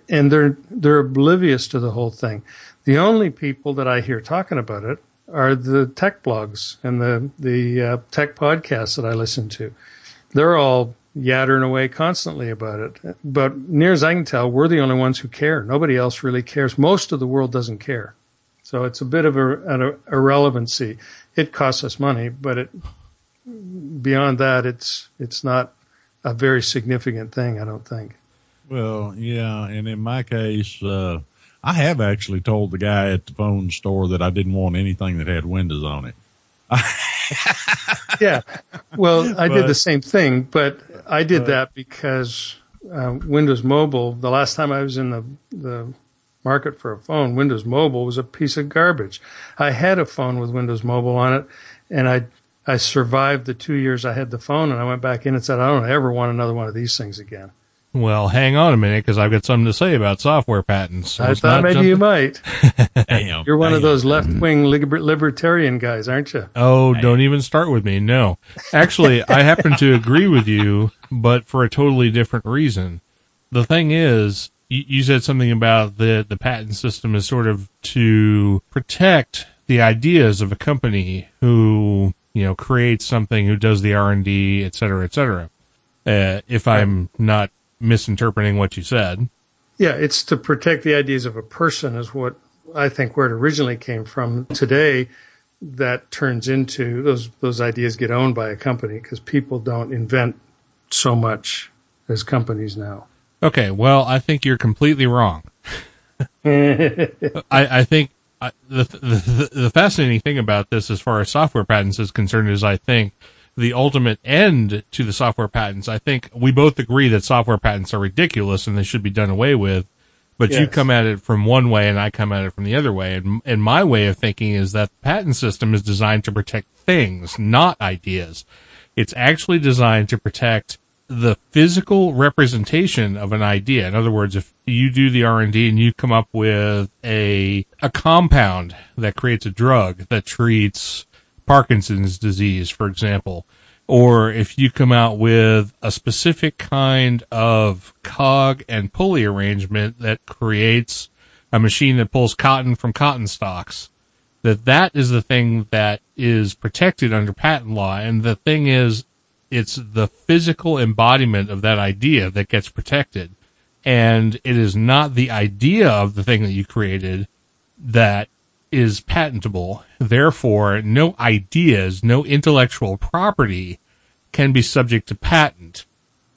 And 0.07 0.31
they're 0.31 0.57
they're 0.69 0.99
oblivious 0.99 1.67
to 1.69 1.79
the 1.79 1.91
whole 1.91 2.11
thing. 2.11 2.43
The 2.85 2.97
only 2.97 3.29
people 3.29 3.73
that 3.73 3.87
I 3.87 4.01
hear 4.01 4.21
talking 4.21 4.57
about 4.57 4.83
it 4.83 4.99
are 5.31 5.53
the 5.55 5.85
tech 5.85 6.23
blogs 6.23 6.77
and 6.83 7.01
the 7.01 7.29
the 7.37 7.81
uh, 7.81 7.97
tech 8.11 8.35
podcasts 8.35 8.95
that 8.95 9.05
I 9.05 9.13
listen 9.13 9.49
to. 9.49 9.73
They're 10.33 10.57
all 10.57 10.95
yattering 11.15 11.63
away 11.63 11.87
constantly 11.87 12.49
about 12.49 12.79
it. 12.79 13.17
But 13.23 13.57
near 13.57 13.91
as 13.91 14.03
I 14.03 14.13
can 14.13 14.25
tell, 14.25 14.49
we're 14.49 14.67
the 14.67 14.79
only 14.79 14.95
ones 14.95 15.19
who 15.19 15.27
care. 15.27 15.63
Nobody 15.63 15.97
else 15.97 16.23
really 16.23 16.43
cares. 16.43 16.77
Most 16.77 17.11
of 17.11 17.19
the 17.19 17.27
world 17.27 17.51
doesn't 17.51 17.79
care. 17.79 18.15
So 18.63 18.83
it's 18.83 19.01
a 19.01 19.05
bit 19.05 19.25
of 19.25 19.35
a, 19.35 19.61
an 19.63 19.99
irrelevancy. 20.11 20.97
It 21.35 21.51
costs 21.51 21.83
us 21.83 21.99
money, 21.99 22.29
but 22.29 22.57
it 22.57 22.69
beyond 24.01 24.37
that, 24.39 24.65
it's 24.65 25.09
it's 25.19 25.43
not 25.43 25.73
a 26.23 26.33
very 26.33 26.61
significant 26.61 27.33
thing. 27.33 27.59
I 27.59 27.65
don't 27.65 27.87
think. 27.87 28.15
Well, 28.69 29.13
yeah, 29.17 29.67
and 29.67 29.87
in 29.87 29.99
my 29.99 30.23
case, 30.23 30.81
uh, 30.83 31.19
I 31.63 31.73
have 31.73 31.99
actually 32.01 32.41
told 32.41 32.71
the 32.71 32.77
guy 32.77 33.11
at 33.11 33.25
the 33.25 33.33
phone 33.33 33.71
store 33.71 34.07
that 34.09 34.21
I 34.21 34.29
didn't 34.29 34.53
want 34.53 34.75
anything 34.75 35.17
that 35.17 35.27
had 35.27 35.45
windows 35.45 35.83
on 35.83 36.05
it. 36.05 36.15
yeah. 38.21 38.41
Well, 38.95 39.39
I 39.39 39.47
But- 39.47 39.55
did 39.55 39.67
the 39.67 39.75
same 39.75 40.01
thing, 40.01 40.43
but 40.43 40.79
I 41.07 41.23
did 41.23 41.45
that 41.47 41.73
because 41.73 42.57
uh, 42.91 43.17
Windows 43.25 43.63
Mobile. 43.63 44.13
The 44.13 44.29
last 44.29 44.55
time 44.55 44.71
I 44.71 44.81
was 44.81 44.97
in 44.97 45.09
the 45.09 45.23
the 45.51 45.93
market 46.43 46.79
for 46.79 46.91
a 46.93 46.97
phone, 46.99 47.35
Windows 47.35 47.65
Mobile 47.65 48.05
was 48.05 48.17
a 48.17 48.23
piece 48.23 48.55
of 48.57 48.69
garbage. 48.69 49.21
I 49.57 49.71
had 49.71 49.99
a 49.99 50.05
phone 50.05 50.39
with 50.39 50.51
Windows 50.51 50.83
Mobile 50.83 51.15
on 51.17 51.33
it, 51.33 51.45
and 51.89 52.07
I 52.07 52.25
I 52.69 52.77
survived 52.77 53.45
the 53.45 53.53
two 53.53 53.73
years 53.73 54.05
I 54.05 54.13
had 54.13 54.29
the 54.29 54.37
phone, 54.37 54.71
and 54.71 54.79
I 54.79 54.83
went 54.83 55.01
back 55.01 55.25
in 55.25 55.33
and 55.33 55.43
said, 55.43 55.59
I 55.59 55.67
don't 55.67 55.89
ever 55.89 56.11
want 56.11 56.31
another 56.31 56.53
one 56.53 56.67
of 56.67 56.75
these 56.75 56.95
things 56.97 57.17
again. 57.17 57.51
Well, 57.91 58.27
hang 58.27 58.55
on 58.55 58.71
a 58.73 58.77
minute 58.77 59.03
because 59.03 59.17
I've 59.17 59.31
got 59.31 59.43
something 59.43 59.65
to 59.65 59.73
say 59.73 59.95
about 59.95 60.21
software 60.21 60.61
patents. 60.61 61.13
So 61.13 61.23
I 61.23 61.33
thought 61.33 61.63
maybe 61.63 61.73
jumping- 61.73 61.89
you 61.89 61.97
might. 61.97 62.39
Damn. 63.07 63.43
You're 63.47 63.57
one 63.57 63.73
of 63.73 63.81
damn. 63.81 63.89
those 63.89 64.05
left 64.05 64.29
wing 64.29 64.65
liber- 64.65 65.01
libertarian 65.01 65.79
guys, 65.79 66.07
aren't 66.07 66.31
you? 66.33 66.47
Oh, 66.55 66.93
don't 66.93 67.21
even 67.21 67.41
start 67.41 67.71
with 67.71 67.83
me. 67.83 67.99
No. 67.99 68.37
Actually, 68.71 69.23
I 69.27 69.41
happen 69.41 69.75
to 69.77 69.95
agree 69.95 70.27
with 70.27 70.47
you, 70.47 70.91
but 71.09 71.45
for 71.45 71.63
a 71.63 71.69
totally 71.69 72.11
different 72.11 72.45
reason. 72.45 73.01
The 73.51 73.65
thing 73.65 73.89
is, 73.89 74.51
you, 74.67 74.83
you 74.85 75.01
said 75.01 75.23
something 75.23 75.51
about 75.51 75.97
the, 75.97 76.23
the 76.29 76.37
patent 76.37 76.75
system 76.75 77.15
is 77.15 77.25
sort 77.25 77.47
of 77.47 77.69
to 77.81 78.61
protect 78.69 79.47
the 79.65 79.81
ideas 79.81 80.41
of 80.41 80.51
a 80.51 80.55
company 80.55 81.29
who, 81.41 82.13
you 82.33 82.43
know, 82.43 82.55
creates 82.55 83.05
something, 83.05 83.47
who 83.47 83.55
does 83.55 83.81
the 83.81 83.93
R&D, 83.93 84.63
et 84.63 84.75
cetera, 84.75 85.03
et 85.03 85.13
cetera. 85.13 85.49
Uh, 86.05 86.41
if 86.47 86.67
I'm 86.67 87.09
not 87.17 87.51
misinterpreting 87.79 88.57
what 88.57 88.77
you 88.77 88.83
said. 88.83 89.29
Yeah, 89.77 89.93
it's 89.93 90.23
to 90.25 90.37
protect 90.37 90.83
the 90.83 90.93
ideas 90.93 91.25
of 91.25 91.35
a 91.35 91.43
person 91.43 91.95
is 91.95 92.13
what 92.13 92.35
I 92.75 92.89
think 92.89 93.15
where 93.15 93.27
it 93.27 93.31
originally 93.31 93.77
came 93.77 94.05
from. 94.05 94.45
Today, 94.47 95.07
that 95.61 96.11
turns 96.11 96.47
into 96.47 97.01
those 97.03 97.29
those 97.41 97.61
ideas 97.61 97.95
get 97.95 98.11
owned 98.11 98.35
by 98.35 98.49
a 98.49 98.55
company 98.55 98.99
because 98.99 99.19
people 99.19 99.59
don't 99.59 99.93
invent 99.93 100.39
so 100.89 101.15
much 101.15 101.71
as 102.07 102.23
companies 102.23 102.75
now. 102.75 103.07
Okay, 103.41 103.71
well, 103.71 104.03
I 104.03 104.19
think 104.19 104.43
you're 104.43 104.57
completely 104.57 105.05
wrong. 105.07 105.43
I, 106.45 107.09
I 107.51 107.83
think 107.85 108.11
I, 108.41 108.51
the, 108.69 108.83
the 108.83 109.49
the 109.51 109.69
fascinating 109.69 110.21
thing 110.21 110.37
about 110.37 110.69
this, 110.69 110.89
as 110.89 111.01
far 111.01 111.19
as 111.19 111.29
software 111.29 111.65
patents 111.65 111.99
is 111.99 112.11
concerned, 112.11 112.49
is 112.49 112.63
I 112.63 112.77
think 112.77 113.13
the 113.57 113.73
ultimate 113.73 114.19
end 114.23 114.83
to 114.91 115.03
the 115.03 115.11
software 115.11 115.49
patents. 115.49 115.87
I 115.89 115.97
think 115.97 116.29
we 116.33 116.51
both 116.51 116.79
agree 116.79 117.09
that 117.09 117.23
software 117.23 117.57
patents 117.57 117.93
are 117.93 117.99
ridiculous 117.99 118.67
and 118.67 118.77
they 118.77 118.83
should 118.83 119.03
be 119.03 119.09
done 119.09 119.29
away 119.29 119.55
with. 119.55 119.85
But 120.37 120.51
you 120.51 120.67
come 120.67 120.89
at 120.89 121.05
it 121.05 121.19
from 121.19 121.43
one 121.43 121.69
way, 121.69 121.89
and 121.89 121.99
I 121.99 122.09
come 122.09 122.31
at 122.31 122.45
it 122.45 122.53
from 122.53 122.63
the 122.63 122.73
other 122.73 122.93
way. 122.93 123.15
And, 123.15 123.41
and 123.43 123.61
my 123.61 123.83
way 123.83 124.07
of 124.07 124.15
thinking 124.15 124.53
is 124.53 124.71
that 124.71 124.89
the 124.89 124.95
patent 125.03 125.35
system 125.35 125.73
is 125.73 125.83
designed 125.83 126.23
to 126.23 126.31
protect 126.31 126.73
things, 126.77 127.37
not 127.37 127.79
ideas. 127.81 128.45
It's 128.95 129.13
actually 129.17 129.59
designed 129.59 130.07
to 130.09 130.17
protect 130.17 130.77
the 131.09 131.35
physical 131.49 132.13
representation 132.13 133.17
of 133.17 133.33
an 133.33 133.41
idea. 133.41 133.87
In 133.87 133.95
other 133.95 134.11
words, 134.11 134.35
if 134.35 134.53
you 134.65 134.91
do 134.91 135.09
the 135.09 135.23
R&D 135.23 135.67
and 135.67 135.79
you 135.79 135.91
come 135.91 136.11
up 136.11 136.29
with 136.31 136.91
a 137.03 137.65
a 137.81 137.89
compound 137.89 138.75
that 138.95 139.15
creates 139.15 139.45
a 139.45 139.51
drug 139.51 140.05
that 140.09 140.25
treats 140.25 141.07
Parkinson's 141.47 142.19
disease, 142.19 142.69
for 142.69 142.85
example, 142.85 143.47
or 143.87 144.31
if 144.31 144.59
you 144.59 144.69
come 144.69 144.91
out 144.91 145.17
with 145.17 145.73
a 145.81 145.91
specific 145.91 146.59
kind 146.59 147.23
of 147.31 147.91
cog 148.03 148.63
and 148.69 148.93
pulley 148.93 149.25
arrangement 149.25 149.97
that 149.99 150.23
creates 150.27 151.09
a 151.51 151.59
machine 151.59 151.97
that 151.97 152.11
pulls 152.11 152.35
cotton 152.35 152.75
from 152.75 152.93
cotton 152.93 153.25
stalks, 153.25 153.89
that 154.43 154.65
that 154.65 154.95
is 154.95 155.09
the 155.09 155.23
thing 155.23 155.65
that 155.71 156.01
is 156.15 156.53
protected 156.53 157.11
under 157.11 157.33
patent 157.33 157.71
law. 157.71 157.97
And 157.97 158.21
the 158.21 158.35
thing 158.35 158.67
is, 158.67 159.05
it's 159.51 159.75
the 159.75 160.07
physical 160.07 160.77
embodiment 160.77 161.49
of 161.49 161.61
that 161.61 161.79
idea 161.79 162.29
that 162.29 162.49
gets 162.49 162.69
protected. 162.69 163.35
And 163.83 164.35
it 164.43 164.57
is 164.57 164.75
not 164.75 165.15
the 165.15 165.31
idea 165.31 165.89
of 165.89 166.15
the 166.15 166.23
thing 166.23 166.43
that 166.43 166.51
you 166.51 166.65
created 166.65 167.27
that 167.77 168.27
is 168.71 168.99
patentable. 168.99 169.83
Therefore, 169.99 170.81
no 170.81 171.15
ideas, 171.19 172.03
no 172.03 172.25
intellectual 172.25 172.97
property 172.97 173.79
can 174.31 174.51
be 174.51 174.61
subject 174.61 175.07
to 175.07 175.15
patent. 175.15 175.85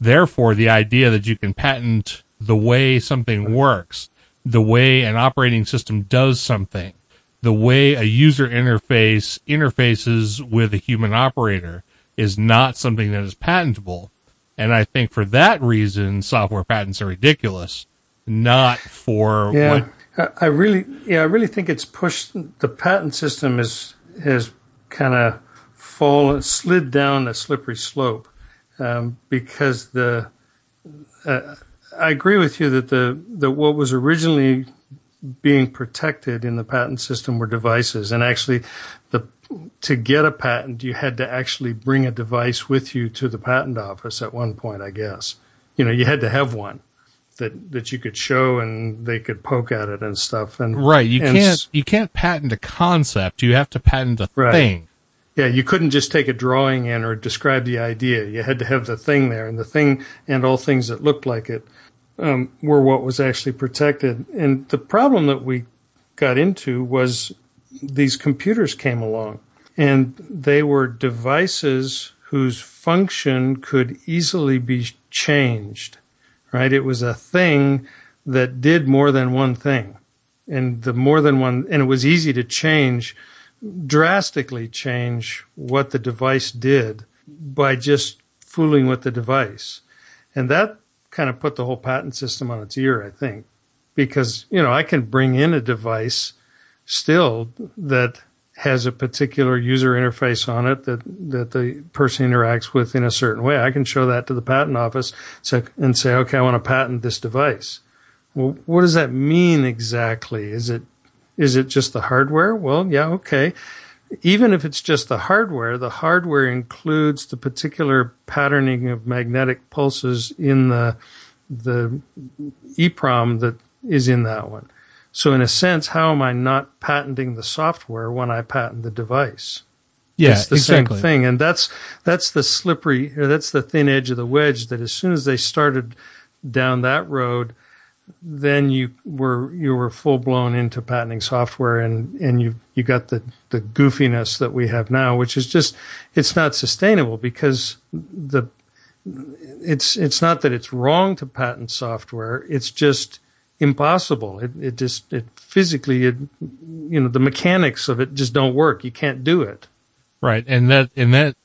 Therefore, 0.01 0.55
the 0.55 0.69
idea 0.69 1.11
that 1.11 1.27
you 1.27 1.37
can 1.37 1.53
patent 1.53 2.23
the 2.41 2.57
way 2.57 2.99
something 2.99 3.55
works, 3.55 4.09
the 4.45 4.63
way 4.63 5.03
an 5.03 5.17
operating 5.17 5.65
system 5.65 6.03
does 6.03 6.41
something, 6.41 6.95
the 7.43 7.53
way 7.53 7.95
a 7.95 8.03
user 8.03 8.49
interface 8.49 9.39
interfaces 9.47 10.41
with 10.41 10.73
a 10.73 10.79
human 10.79 11.13
operator 11.13 11.85
is 12.17 12.39
not 12.39 12.77
something 12.77 13.11
that 13.13 13.23
is 13.23 13.35
patentable. 13.35 14.11
And 14.59 14.73
I 14.75 14.85
think 14.85 15.13
for 15.13 15.25
that 15.27 15.63
reason, 15.63 16.23
software 16.23 16.65
patents 16.65 17.01
are 17.01 17.07
ridiculous, 17.07 17.87
not 18.27 18.79
for 18.79 19.51
Yeah, 19.55 19.71
what 19.71 19.89
I 20.41 20.47
really, 20.47 20.85
yeah, 21.07 21.21
I 21.21 21.25
really 21.25 21.47
think 21.47 21.69
it's 21.69 21.87
pushed. 21.87 22.33
The 22.61 22.69
patent 22.69 23.15
system 23.15 23.59
is 23.59 23.95
has 24.23 24.53
kind 24.91 25.15
of 25.15 25.41
fallen, 25.73 26.43
slid 26.43 26.91
down 26.91 27.27
a 27.29 27.35
slippery 27.35 27.77
slope 27.77 28.29
um, 28.79 29.19
because 29.29 29.91
the. 29.91 30.31
Uh, 31.25 31.55
I 31.99 32.11
agree 32.11 32.39
with 32.39 32.61
you 32.61 32.69
that 32.71 32.89
the 32.89 33.19
that 33.29 33.53
what 33.53 33.75
was 33.75 33.93
originally 33.93 34.67
being 35.41 35.71
protected 35.71 36.45
in 36.45 36.57
the 36.57 36.65
patent 36.65 37.01
system 37.01 37.39
were 37.39 37.47
devices, 37.47 38.13
and 38.13 38.23
actually, 38.23 38.63
the 39.13 39.21
to 39.83 39.97
get 39.97 40.24
a 40.24 40.31
patent, 40.33 40.83
you 40.83 40.95
had 40.95 41.16
to 41.19 41.31
actually 41.31 41.73
bring 41.73 42.07
a 42.07 42.11
device 42.11 42.69
with 42.69 42.95
you 42.95 43.09
to 43.11 43.29
the 43.29 43.39
patent 43.39 43.79
office 43.79 44.23
at 44.23 44.33
one 44.35 44.55
point. 44.55 44.83
I 44.83 44.91
guess 44.91 45.37
you 45.77 45.85
know 45.85 45.91
you 45.91 46.05
had 46.05 46.20
to 46.20 46.29
have 46.29 46.55
one 46.55 46.81
that 47.39 47.73
that 47.73 47.93
you 47.93 47.99
could 47.99 48.16
show 48.16 48.59
and 48.59 49.07
they 49.07 49.19
could 49.19 49.43
poke 49.43 49.73
at 49.73 49.89
it 49.89 50.03
and 50.03 50.16
stuff. 50.19 50.61
And 50.61 50.85
Right. 50.85 51.07
You 51.07 51.23
and 51.23 51.37
can't 51.37 51.69
you 51.73 51.85
can't 51.85 52.12
patent 52.12 52.53
a 52.53 52.57
concept. 52.57 53.43
You 53.43 53.55
have 53.55 53.70
to 53.70 53.81
patent 53.81 54.20
a 54.20 54.29
Right. 54.35 54.53
thing. 54.53 54.89
Yeah, 55.35 55.47
you 55.47 55.65
couldn't 55.65 55.91
just 55.91 56.12
take 56.12 56.29
a 56.29 56.35
drawing 56.35 56.85
in 56.85 57.05
or 57.05 57.15
describe 57.15 57.65
the 57.65 57.79
idea. 57.79 58.27
You 58.27 58.43
had 58.43 58.59
to 58.59 58.66
have 58.66 58.85
the 58.85 58.99
thing 58.99 59.31
there, 59.31 59.47
and 59.47 59.59
the 59.59 59.65
thing 59.65 60.05
and 60.29 60.45
all 60.45 60.59
things 60.59 60.89
that 60.89 61.03
looked 61.03 61.24
like 61.24 61.49
it 61.49 61.66
um, 62.19 62.53
were 62.62 62.83
what 62.83 63.03
was 63.03 63.19
actually 63.19 63.53
protected. 63.53 64.27
And 64.37 64.69
the 64.69 64.77
problem 64.77 65.27
that 65.29 65.43
we 65.43 65.65
got 66.16 66.37
into 66.37 66.85
was 66.85 67.33
these 67.82 68.16
computers 68.16 68.74
came 68.74 69.01
along, 69.01 69.40
and 69.77 70.16
they 70.28 70.62
were 70.62 70.86
devices 70.86 72.12
whose 72.24 72.61
function 72.61 73.57
could 73.57 73.99
easily 74.07 74.59
be 74.59 74.89
changed. 75.11 75.99
Right? 76.51 76.73
It 76.73 76.85
was 76.85 77.01
a 77.03 77.15
thing 77.15 77.86
that 78.27 78.61
did 78.61 78.86
more 78.86 79.11
than 79.11 79.32
one 79.32 79.55
thing, 79.55 79.97
and 80.47 80.82
the 80.82 80.93
more 80.93 81.20
than 81.20 81.40
one, 81.40 81.66
and 81.70 81.82
it 81.82 81.86
was 81.86 82.05
easy 82.05 82.32
to 82.32 82.44
change 82.44 83.16
drastically 83.86 84.66
change 84.69 85.44
what 85.55 85.90
the 85.90 85.99
device 85.99 86.51
did 86.51 87.05
by 87.28 87.77
just 87.77 88.20
fooling 88.40 88.86
with 88.86 89.03
the 89.03 89.11
device. 89.11 89.82
And 90.35 90.49
that 90.51 90.78
kind 91.11 91.31
of 91.31 91.39
put 91.39 91.57
the 91.57 91.65
whole 91.65 91.77
patent 91.77 92.16
system 92.16 92.51
on 92.51 92.61
its 92.62 92.77
ear, 92.77 93.03
I 93.03 93.11
think, 93.11 93.47
because, 93.94 94.47
you 94.51 94.62
know, 94.62 94.73
I 94.73 94.82
can 94.82 95.03
bring 95.03 95.35
in 95.35 95.55
a 95.55 95.61
device 95.61 96.32
still 96.85 97.49
that 97.77 98.23
has 98.57 98.87
a 98.87 98.93
particular 98.93 99.57
user 99.57 99.95
interface 99.95 100.49
on 100.49 100.67
it 100.67 100.85
that, 100.85 101.03
that 101.05 101.51
the 101.53 101.83
person 101.93 102.31
interacts 102.31 102.75
with 102.75 102.95
in 102.95 103.03
a 103.03 103.11
certain 103.11 103.43
way. 103.43 103.61
I 103.61 103.71
can 103.71 103.85
show 103.85 104.07
that 104.07 104.27
to 104.27 104.35
the 104.35 104.43
patent 104.43 104.77
office 104.77 105.13
and 105.77 105.97
say, 105.97 106.15
okay, 106.15 106.39
I 106.39 106.43
want 106.43 106.63
to 106.63 106.69
patent 106.69 107.03
this 107.03 107.19
device. 107.19 107.81
Well, 108.35 108.57
what 108.67 108.83
does 108.83 108.95
that 108.95 109.13
mean 109.13 109.65
exactly? 109.65 110.51
Is 110.51 110.71
it 110.71 110.83
is 111.37 111.57
it 111.57 111.69
just 111.69 111.93
the 111.93 112.03
hardware? 112.03 112.55
Well, 112.55 112.87
yeah, 112.87 113.07
okay. 113.09 113.55
Even 114.21 114.53
if 114.53 114.65
it's 114.65 114.83
just 114.83 115.09
the 115.09 115.19
hardware, 115.19 115.79
the 115.79 115.89
hardware 115.89 116.47
includes 116.47 117.27
the 117.27 117.39
particular 117.39 118.13
patterning 118.27 118.89
of 118.89 119.07
magnetic 119.07 119.71
pulses 119.71 120.33
in 120.39 120.69
the 120.69 120.97
the 121.49 122.01
EEPROM 122.79 123.41
that 123.41 123.57
is 123.87 124.09
in 124.09 124.23
that 124.23 124.51
one. 124.51 124.71
So 125.13 125.35
in 125.35 125.43
a 125.43 125.49
sense, 125.49 125.89
how 125.89 126.13
am 126.13 126.23
I 126.23 126.33
not 126.33 126.81
patenting 126.81 127.35
the 127.35 127.43
software 127.43 128.11
when 128.11 128.31
I 128.31 128.43
patent 128.43 128.83
the 128.83 128.91
device? 128.91 129.63
Yeah, 130.17 130.33
it's 130.33 130.47
the 130.47 130.57
exactly. 130.57 130.97
same 130.97 131.03
thing, 131.03 131.25
and 131.25 131.39
that's 131.39 131.71
that's 132.05 132.31
the 132.31 132.43
slippery, 132.43 133.09
that's 133.09 133.51
the 133.51 133.63
thin 133.63 133.89
edge 133.89 134.11
of 134.11 134.17
the 134.17 134.27
wedge. 134.27 134.67
That 134.69 134.81
as 134.81 134.93
soon 134.93 135.13
as 135.13 135.25
they 135.25 135.37
started 135.37 135.97
down 136.49 136.83
that 136.83 137.09
road, 137.09 137.55
then 138.21 138.71
you 138.71 138.93
were 139.05 139.53
you 139.55 139.75
were 139.75 139.91
full 139.91 140.19
blown 140.19 140.55
into 140.55 140.83
patenting 140.83 141.21
software 141.21 141.81
and 141.81 142.15
and 142.21 142.41
you 142.41 142.55
you 142.75 142.83
got 142.83 143.09
the 143.09 143.23
the 143.51 143.61
goofiness 143.61 144.39
that 144.39 144.53
we 144.53 144.69
have 144.69 144.91
now 144.91 145.17
which 145.17 145.37
is 145.37 145.47
just 145.47 145.77
it's 146.15 146.37
not 146.37 146.55
sustainable 146.55 147.17
because 147.17 147.77
the 147.93 148.45
it's 149.05 149.97
it's 149.97 150.21
not 150.21 150.41
that 150.41 150.53
it's 150.53 150.73
wrong 150.73 151.17
to 151.17 151.27
patent 151.27 151.71
software 151.71 152.45
it's 152.49 152.71
just 152.71 153.21
impossible. 153.63 154.41
It 154.41 154.51
it 154.61 154.77
just 154.77 155.13
it 155.13 155.25
physically 155.37 156.05
it 156.05 156.17
you 156.41 157.01
know 157.01 157.09
the 157.09 157.21
mechanics 157.21 157.89
of 157.89 158.01
it 158.01 158.15
just 158.15 158.33
don't 158.33 158.55
work. 158.55 158.85
You 158.85 158.91
can't 158.91 159.25
do 159.25 159.43
it. 159.43 159.69
Right. 160.23 160.45
And 160.47 160.71
that, 160.71 160.91
and 160.97 161.13
that 161.13 161.37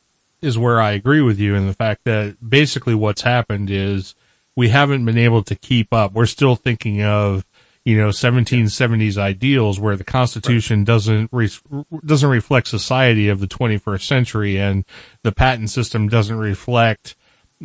is 0.42 0.58
where 0.58 0.80
I 0.80 0.92
agree 0.92 1.22
with 1.22 1.40
you 1.40 1.56
in 1.56 1.66
the 1.66 1.74
fact 1.74 2.04
that 2.06 2.38
basically 2.48 2.94
what's 2.94 3.24
happened 3.24 3.72
is 3.72 4.14
we 4.56 4.70
haven't 4.70 5.04
been 5.04 5.18
able 5.18 5.44
to 5.44 5.56
keep 5.56 5.92
up. 5.92 6.14
We're 6.14 6.28
still 6.28 6.56
thinking 6.56 7.02
of, 7.02 7.44
you 7.84 7.98
know, 7.98 8.10
1770s 8.10 9.18
ideals 9.18 9.80
where 9.80 9.96
the 9.96 10.04
Constitution 10.04 10.84
doesn't 10.84 11.30
re- 11.32 11.50
doesn't 12.06 12.30
reflect 12.30 12.68
society 12.68 13.30
of 13.30 13.40
the 13.40 13.48
21st 13.48 14.02
century, 14.04 14.60
and 14.60 14.86
the 15.24 15.32
patent 15.32 15.70
system 15.70 16.08
doesn't 16.10 16.38
reflect 16.38 17.16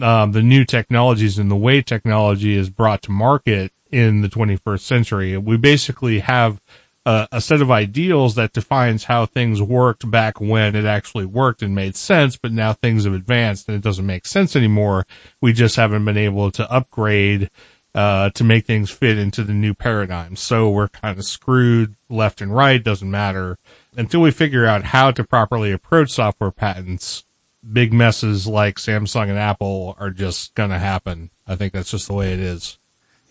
um, 0.01 0.33
the 0.33 0.43
new 0.43 0.65
technologies 0.65 1.39
and 1.39 1.51
the 1.51 1.57
way 1.57 1.83
technology 1.83 2.57
is 2.57 2.71
brought 2.71 3.03
to 3.03 3.11
market 3.11 3.73
in 3.93 4.23
the 4.23 4.29
21st 4.29 4.81
century. 4.81 5.37
We 5.37 5.57
basically 5.57 6.21
have 6.21 6.61
a, 7.05 7.29
a 7.33 7.41
set 7.41 7.61
of 7.61 7.71
ideals 7.71 8.35
that 8.37 8.53
defines 8.53 9.05
how 9.05 9.27
things 9.27 9.61
worked 9.61 10.11
back 10.11 10.41
when 10.41 10.75
it 10.75 10.85
actually 10.85 11.27
worked 11.27 11.63
and 11.63 11.75
made 11.75 11.95
sense, 11.95 12.37
but 12.37 12.53
now 12.53 12.73
things 12.73 13.05
have 13.05 13.15
advanced 13.15 13.69
and 13.69 13.77
it 13.77 13.83
doesn't 13.83 14.07
make 14.07 14.27
sense 14.27 14.57
anymore. 14.57 15.05
We 15.41 15.53
just 15.53 15.77
haven't 15.77 16.05
been 16.05 16.17
able 16.17 16.51
to 16.53 16.71
upgrade 16.73 17.51
uh, 17.95 18.31
to 18.31 18.45
make 18.45 18.65
things 18.65 18.91
fit 18.91 19.19
into 19.19 19.45
the 19.45 19.53
new 19.53 19.75
paradigm. 19.75 20.37
So 20.37 20.71
we're 20.71 20.89
kind 20.89 21.19
of 21.19 21.25
screwed 21.25 21.95
left 22.09 22.41
and 22.41 22.55
right, 22.55 22.83
doesn't 22.83 23.11
matter. 23.11 23.59
Until 23.97 24.23
we 24.23 24.31
figure 24.31 24.65
out 24.65 24.85
how 24.85 25.11
to 25.11 25.25
properly 25.25 25.73
approach 25.73 26.13
software 26.13 26.51
patents, 26.51 27.25
big 27.71 27.93
messes 27.93 28.47
like 28.47 28.77
Samsung 28.77 29.29
and 29.29 29.39
Apple 29.39 29.95
are 29.99 30.11
just 30.11 30.55
going 30.55 30.71
to 30.71 30.79
happen. 30.79 31.31
I 31.47 31.57
think 31.57 31.73
that's 31.73 31.91
just 31.91 32.09
the 32.09 32.15
way 32.15 32.33
it 32.33 32.41
is. 32.41 32.79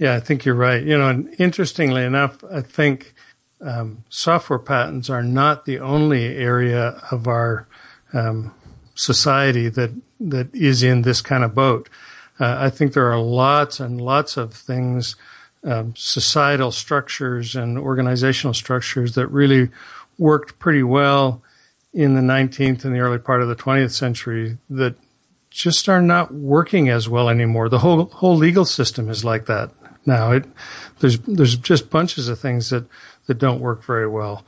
Yeah, 0.02 0.16
I 0.16 0.20
think 0.20 0.46
you're 0.46 0.56
right. 0.56 0.82
You 0.84 0.98
know, 0.98 1.10
and 1.10 1.36
interestingly 1.38 2.04
enough, 2.04 2.44
I 2.52 2.62
think 2.62 3.14
um, 3.62 4.04
software 4.10 4.58
patents 4.58 5.12
are 5.12 5.22
not 5.22 5.66
the 5.66 5.78
only 5.78 6.38
area 6.38 7.00
of 7.12 7.28
our 7.28 7.68
um, 8.12 8.52
society 8.96 9.70
that 9.70 9.92
that 10.20 10.56
is 10.56 10.82
in 10.82 11.04
this 11.04 11.22
kind 11.22 11.44
of 11.44 11.54
boat. 11.54 11.88
Uh, 12.40 12.58
I 12.62 12.72
think 12.72 12.94
there 12.94 13.12
are 13.12 13.20
lots 13.20 13.80
and 13.80 14.02
lots 14.02 14.38
of 14.38 14.56
things, 14.56 15.18
um, 15.64 15.94
societal 15.96 16.72
structures 16.72 17.56
and 17.56 17.78
organizational 17.78 18.56
structures 18.56 19.14
that 19.14 19.28
really 19.28 19.70
worked 20.18 20.58
pretty 20.58 20.82
well 20.82 21.44
in 21.94 22.16
the 22.16 22.22
19th 22.22 22.86
and 22.86 22.96
the 22.96 23.02
early 23.02 23.20
part 23.20 23.44
of 23.44 23.50
the 23.50 23.56
20th 23.56 23.92
century 23.92 24.58
that 24.68 24.96
just 25.52 25.88
are 25.88 26.02
not 26.02 26.34
working 26.34 26.90
as 26.90 27.08
well 27.08 27.30
anymore. 27.30 27.70
The 27.70 27.80
whole 27.80 28.06
whole 28.06 28.36
legal 28.36 28.66
system 28.66 29.08
is 29.08 29.24
like 29.24 29.46
that 29.46 29.70
now. 30.06 30.32
It, 30.32 30.46
there's 31.00 31.20
there's 31.20 31.56
just 31.56 31.90
bunches 31.90 32.28
of 32.28 32.40
things 32.40 32.70
that 32.70 32.86
that 33.28 33.40
don't 33.40 33.62
work 33.62 33.84
very 33.84 34.08
well. 34.08 34.46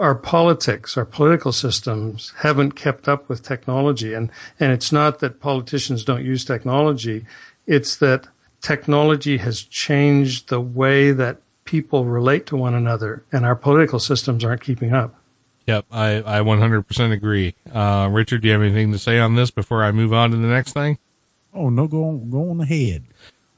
Our 0.00 0.14
politics, 0.14 0.96
our 0.96 1.04
political 1.04 1.52
systems 1.52 2.32
haven't 2.38 2.72
kept 2.72 3.08
up 3.08 3.28
with 3.28 3.42
technology. 3.42 4.12
And, 4.12 4.30
and 4.58 4.72
it's 4.72 4.90
not 4.90 5.20
that 5.20 5.40
politicians 5.40 6.04
don't 6.04 6.24
use 6.24 6.44
technology. 6.44 7.24
It's 7.66 7.96
that 7.96 8.26
technology 8.60 9.36
has 9.38 9.62
changed 9.62 10.48
the 10.48 10.60
way 10.60 11.12
that 11.12 11.38
people 11.64 12.06
relate 12.06 12.44
to 12.46 12.56
one 12.56 12.74
another 12.74 13.24
and 13.30 13.44
our 13.44 13.54
political 13.54 14.00
systems 14.00 14.44
aren't 14.44 14.62
keeping 14.62 14.92
up. 14.92 15.14
Yep, 15.66 15.84
I, 15.90 16.16
I 16.16 16.40
100% 16.40 17.12
agree. 17.12 17.54
Uh, 17.72 18.08
Richard, 18.10 18.40
do 18.40 18.48
you 18.48 18.52
have 18.52 18.62
anything 18.62 18.90
to 18.92 18.98
say 18.98 19.18
on 19.18 19.36
this 19.36 19.50
before 19.50 19.84
I 19.84 19.92
move 19.92 20.14
on 20.14 20.30
to 20.30 20.36
the 20.38 20.48
next 20.48 20.72
thing? 20.72 20.98
Oh 21.52 21.68
no, 21.68 21.86
go 21.86 22.08
on, 22.08 22.30
go 22.30 22.50
on 22.50 22.60
ahead. 22.60 23.04